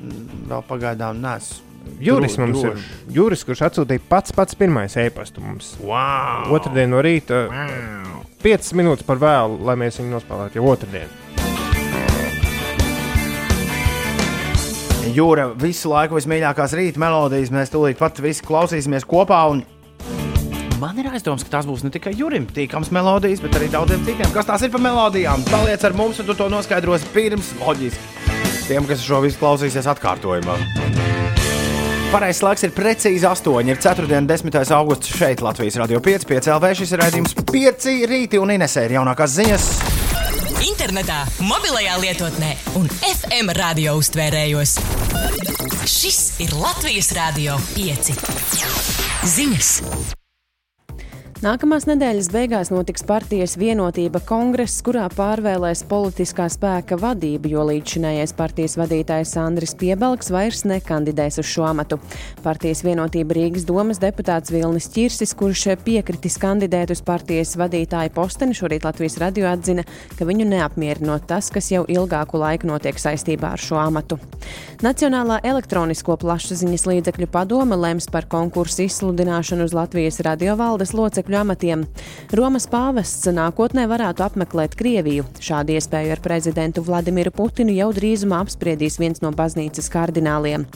vēl 0.48 0.64
pagaidām 0.68 1.20
nesu 1.20 1.71
Juris 2.02 2.36
dro- 2.36 2.46
mums 2.46 2.62
ir. 2.62 2.70
drošs. 2.72 2.86
Juris, 3.16 3.44
kurš 3.46 3.64
atsūtīja 3.68 4.04
pats 4.08 4.34
pats 4.36 4.58
pirmais 4.58 4.96
e-pastu 5.00 5.44
mums. 5.44 5.74
Wow! 5.82 6.52
Otradien 6.56 6.90
no 6.90 7.02
rīta. 7.04 7.46
Wow. 7.50 8.22
5 8.42 8.72
minūtes 8.78 9.06
par 9.06 9.20
vēlu, 9.22 9.60
lai 9.62 9.76
mēs 9.78 10.00
viņu 10.00 10.16
nospēlētu 10.16 10.58
jau 10.58 10.70
otrdien. 10.72 11.10
Jūra 15.12 15.50
visu 15.58 15.90
laiku 15.92 16.16
vismīļākās 16.16 16.72
rīta 16.78 17.00
melodijas. 17.02 17.50
Mēs 17.52 17.72
tūlīt 17.74 17.98
pat 18.00 18.20
visi 18.22 18.44
klausīsimies 18.46 19.04
kopā. 19.08 19.42
Un... 19.52 19.64
Man 20.82 20.98
ir 20.98 21.10
aizdoms, 21.12 21.44
ka 21.46 21.58
tās 21.58 21.68
būs 21.68 21.84
ne 21.86 21.92
tikai 21.94 22.14
Jurim 22.18 22.46
tīkams 22.50 22.90
melodijas, 22.94 23.42
bet 23.44 23.58
arī 23.58 23.68
daudziem 23.70 24.02
citiem. 24.06 24.32
Kas 24.34 24.48
tās 24.48 24.64
ir 24.66 24.72
par 24.74 24.82
melodijām? 24.82 25.44
Paliec 25.50 25.84
ar 25.86 25.94
mums, 25.98 26.18
un 26.22 26.30
tu 26.30 26.34
to 26.38 26.48
noskaidrosi 26.50 27.10
pirms 27.14 27.52
loģiski. 27.60 28.30
Tiem, 28.66 28.86
kas 28.88 29.04
šo 29.04 29.20
visu 29.22 29.38
klausīsies 29.42 29.90
atkārtojumā. 29.92 30.56
Pareizais 32.12 32.42
laiks 32.44 32.64
ir 32.66 32.72
precīzi 32.76 33.24
8. 33.24 33.70
Ir 33.72 33.78
4. 33.80 34.04
un 34.18 34.26
10. 34.28 34.58
augusts 34.76 35.14
šeit, 35.16 35.40
Latvijas 35.40 35.78
Rādio 35.80 36.02
5, 36.04 36.26
5 36.28 36.50
LV. 36.58 36.72
Šis 36.82 36.92
ir 36.92 37.00
raidījums 37.00 37.32
5 37.48 37.88
rīti 38.10 38.40
un 38.42 38.52
Inesē 38.52 38.84
ir 38.84 38.98
jaunākās 38.98 39.32
ziņas. 39.38 39.70
Internetā, 40.68 41.22
mobilajā 41.40 41.96
lietotnē 42.04 42.52
un 42.76 42.92
FM 43.00 43.56
radio 43.56 43.96
uztvērējos. 44.02 44.76
Šis 45.88 46.24
ir 46.44 46.52
Latvijas 46.60 47.14
Rādio 47.16 47.56
5. 47.78 48.12
Ziņas! 49.32 50.21
Nākamās 51.42 51.88
nedēļas 51.88 52.28
beigās 52.30 52.68
notiks 52.70 53.02
partijas 53.02 53.56
vienotība 53.58 54.20
kongress, 54.22 54.78
kurā 54.86 55.08
pārvēlēs 55.10 55.80
politiskā 55.90 56.44
spēka 56.46 56.94
vadību, 57.02 57.50
jo 57.50 57.64
līdzšinējais 57.66 58.32
partijas 58.38 58.76
vadītājs 58.78 59.32
Andris 59.42 59.74
Piebalgs 59.80 60.30
vairs 60.30 60.62
nekandidēs 60.70 61.40
uz 61.42 61.48
šo 61.50 61.64
amatu. 61.66 61.98
Partijas 62.44 62.84
vienotība 62.86 63.34
Rīgas 63.34 63.66
domas 63.66 63.98
deputāts 63.98 64.54
Vilnis 64.54 64.86
Čirsis, 64.94 65.32
kurš 65.34 65.64
piekritis 65.82 66.38
kandidēt 66.38 66.94
uz 66.94 67.02
partijas 67.02 67.56
vadītāja 67.58 68.14
posteni, 68.14 68.54
šorīt 68.54 68.86
Latvijas 68.86 69.18
radio 69.18 69.50
atzina, 69.50 69.82
ka 70.14 70.28
viņu 70.30 70.46
neapmierinot 70.46 71.26
tas, 71.26 71.50
kas 71.50 71.72
jau 71.74 71.82
ilgāku 71.90 72.38
laiku 72.38 72.70
notiek 72.70 73.02
saistībā 73.02 73.56
ar 73.56 73.66
šo 73.66 73.82
amatu. 73.82 74.20
Nacionālā 74.86 75.40
elektronisko 75.42 76.20
plašsaziņas 76.22 76.86
līdzekļu 76.86 77.30
padome 77.34 77.82
lems 77.82 78.06
par 78.14 78.30
konkursu 78.30 78.86
izsludināšanu 78.86 79.66
uz 79.66 79.74
Latvijas 79.74 80.22
radiovaldes 80.22 80.94
locekļu 80.94 81.31
amatiem. 81.38 81.86
Romas 82.36 82.68
pāvests 82.70 83.28
nākotnē 83.32 83.86
varētu 83.90 84.24
apmeklēt 84.26 84.76
Krieviju. 84.78 85.24
Šādu 85.42 85.76
iespēju 85.76 86.14
ar 86.14 86.22
prezidentu 86.24 86.84
Vladimiru 86.86 87.32
Putinu 87.34 87.74
jau 87.76 87.90
drīzumā 87.96 88.42
apspriedīs 88.44 88.98
viens 89.00 89.22
no 89.24 89.32
baznīcas 89.36 89.90
kardināliem. 89.92 90.66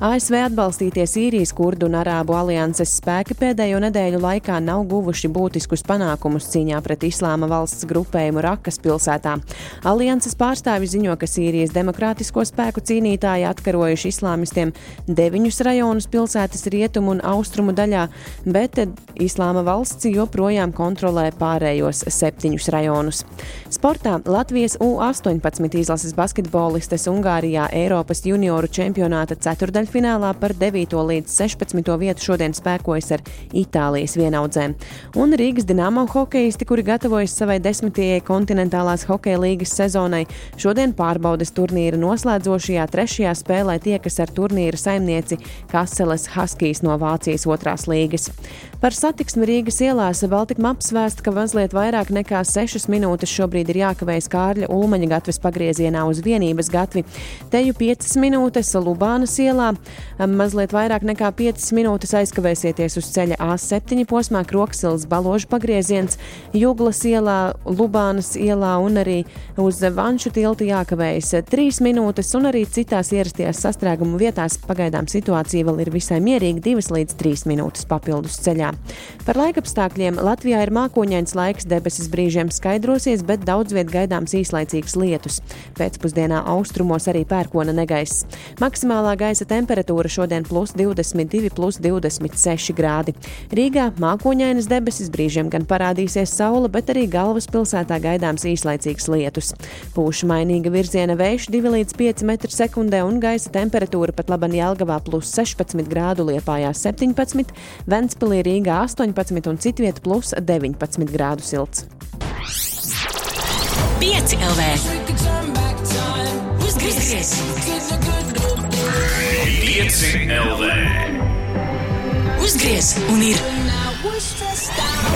ASV 0.00 0.36
atbalstītie 0.46 1.04
Sīrijas 1.04 1.52
kurdu 1.56 1.90
un 1.90 1.98
Arābu 2.00 2.32
alianses 2.38 2.94
spēki 3.00 3.34
pēdējo 3.36 3.82
nedēļu 3.84 4.20
laikā 4.22 4.56
nav 4.64 4.86
guvuši 4.88 5.28
būtiskus 5.28 5.84
panākumus 5.84 6.48
cīņā 6.54 6.80
pret 6.86 7.04
islāma 7.08 7.48
valsts 7.50 7.84
grupējumu 7.90 8.40
Rakas 8.46 8.80
pilsētā. 8.80 9.36
Alianses 9.84 10.38
pārstāvi 10.40 10.88
ziņo, 10.88 11.18
ka 11.20 11.28
Sīrijas 11.28 11.74
demokrātisko 11.76 12.46
spēku 12.48 12.80
cīnītāji 12.80 13.44
atkarojuši 13.50 14.14
islāmistiem 14.14 14.72
deviņus 15.08 15.60
rajonus 15.68 16.08
pilsētas 16.10 16.64
rietumu 16.72 17.16
un 17.16 17.20
austrumu 17.26 17.74
daļā, 17.76 18.06
bet 18.48 18.80
islāma 19.20 19.64
valsts 19.66 19.99
valsts 20.00 20.16
joprojām 20.16 20.72
kontrolē 20.72 21.30
pārējos 21.36 22.04
septiņus 22.08 22.68
rajonus. 22.72 23.24
Sportā 23.70 24.20
Latvijas 24.24 24.76
U-18 24.80 25.76
izlases 25.78 26.14
basketbolistes 26.14 27.06
Ungārijā 27.06 27.68
Eiropas 27.72 28.24
junioru 28.24 28.66
čempionāta 28.68 29.36
ceturdaļfinālā 29.36 30.32
par 30.40 30.54
9. 30.54 30.96
līdz 30.96 31.28
16. 31.28 31.98
vietu 31.98 32.24
šodien 32.24 32.52
spēkojas 32.52 33.12
ar 33.12 33.20
Itālijas 33.52 34.16
vienaudzēm. 34.16 34.74
Un 35.16 35.34
Rīgas 35.34 35.66
Dienāmo 35.68 36.06
hokeisti, 36.08 36.64
kuri 36.64 36.82
gatavojas 36.82 37.36
savai 37.36 37.60
desmitajai 37.60 38.22
kontinentālās 38.24 39.06
hokeja 39.08 39.40
līgas 39.40 39.74
sezonai, 39.76 40.26
šodien 40.56 40.94
pārbaudes 40.96 41.52
turnīra 41.52 42.00
noslēdzošajā 42.00 42.88
trešajā 42.90 43.36
spēlē 43.36 43.78
tiekas 43.82 44.20
ar 44.20 44.32
turnīra 44.32 44.80
saimnieci 44.80 45.40
Kaseles 45.70 46.30
Haskijas 46.34 46.82
no 46.82 46.96
Vācijas 47.00 47.46
otrās 47.46 47.86
līgas. 47.90 48.30
Par 48.80 48.96
satiksmi 48.96 49.44
Rīgas 49.44 49.82
ielās 49.90 50.20
Baltika 50.30 50.62
maps 50.62 50.92
vēsta, 50.94 51.24
ka 51.24 51.32
mazliet 51.34 51.72
vairāk 51.74 52.10
nekā 52.14 52.40
6 52.46 52.86
minūtes 52.92 53.30
šobrīd 53.32 53.70
ir 53.72 53.80
jākavējas 53.80 54.28
Kārļa 54.30 54.68
Ulmaņa 54.70 55.08
gatves 55.10 55.40
pagriezienā 55.42 56.04
uz 56.06 56.20
vienības 56.22 56.68
gatvi. 56.70 57.02
Teju 57.50 57.74
5 57.78 58.14
minūtes 58.22 58.70
Lubānas 58.78 59.34
ielā, 59.42 59.72
mazliet 60.30 60.74
vairāk 60.76 61.06
nekā 61.08 61.30
5 61.38 61.70
minūtes 61.74 62.14
aizkavēsieties 62.20 62.98
uz 63.00 63.08
ceļa 63.16 63.40
A7 63.42 64.04
posmā 64.10 64.44
Kroksils 64.46 65.08
Baložu 65.10 65.50
pagrieziens, 65.50 66.20
Juglas 66.54 67.02
ielā, 67.08 67.38
Lubānas 67.66 68.36
ielā 68.38 68.76
un 68.84 69.00
arī 69.02 69.18
uz 69.58 69.82
Vanšu 69.82 70.34
tiltu 70.36 70.68
jākavējas 70.70 71.34
3 71.50 71.82
minūtes 71.88 72.30
un 72.38 72.50
arī 72.52 72.62
citās 72.68 73.10
ierastajās 73.16 73.64
sastrēgumu 73.66 74.20
vietās 74.22 74.60
pagaidām 74.68 75.10
situācija 75.10 75.66
vēl 75.66 75.82
ir 75.86 75.92
visai 75.94 76.20
mierīga 76.22 76.62
2 76.70 76.94
līdz 77.00 77.18
3 77.24 77.48
minūtes 77.50 77.90
papildus 77.90 78.38
ceļā. 78.44 78.70
Par 79.26 79.40
laikapstākļiem 79.70 80.18
Latvijā 80.18 80.64
ir 80.64 80.70
mākoņains 80.74 81.34
laiks, 81.38 81.66
debesis 81.68 82.08
brīžiem 82.10 82.50
skaidrosies, 82.50 83.22
bet 83.22 83.44
daudz 83.46 83.72
viet 83.72 83.90
gaidāms 83.90 84.34
īslaicīgs 84.34 84.96
lietus. 84.98 85.38
Pēcpusdienā 85.78 86.42
austrumos 86.50 87.06
arī 87.06 87.22
pērkona 87.24 87.72
negaiss. 87.72 88.24
Maksimālā 88.60 89.14
gaisa 89.20 89.46
temperatūra 89.46 90.10
šodien 90.10 90.42
plus 90.48 90.72
22, 90.74 91.52
plus 91.54 91.78
26 91.78 92.74
grādi. 92.74 93.14
Rīgā 93.54 93.92
mākoņainas 94.00 94.66
debesis 94.70 95.10
brīžiem 95.10 95.50
gan 95.52 95.66
parādīsies 95.70 96.34
saule, 96.34 96.68
bet 96.68 96.90
arī 96.90 97.06
galvaspilsētā 97.10 98.00
gaidāms 98.02 98.46
īslaicīgs 98.50 99.06
lietus. 99.12 99.52
Pūša 99.94 100.26
mainīga 100.30 100.74
virziena 100.74 101.14
vējš 101.20 101.50
2 101.54 101.74
līdz 101.76 101.96
5 102.00 102.26
m2 102.26 103.04
un 103.06 103.22
gaisa 103.22 103.54
temperatūra 103.54 104.16
pat 104.16 104.34
laban 104.34 104.56
Jelgavā 104.56 104.98
plus 105.06 105.30
16 105.38 105.86
grādu 105.90 106.26
liepājā 106.32 106.74
17, 106.74 107.54
Ventspilī 107.86 108.42
Rīgā 108.50 108.82
18 108.88 109.50
un 109.50 109.59
citvieta 109.60 110.00
plus 110.04 110.34
19 110.36 111.06
grādu 111.12 111.44
silts. 111.44 111.86
5 114.00 114.36
LV. 114.40 114.62
Uzgriez! 116.64 117.34
5 119.60 120.36
LV. 120.40 120.64
Uzgriez! 122.40 122.94
Un 123.12 123.22
ir 123.28 123.38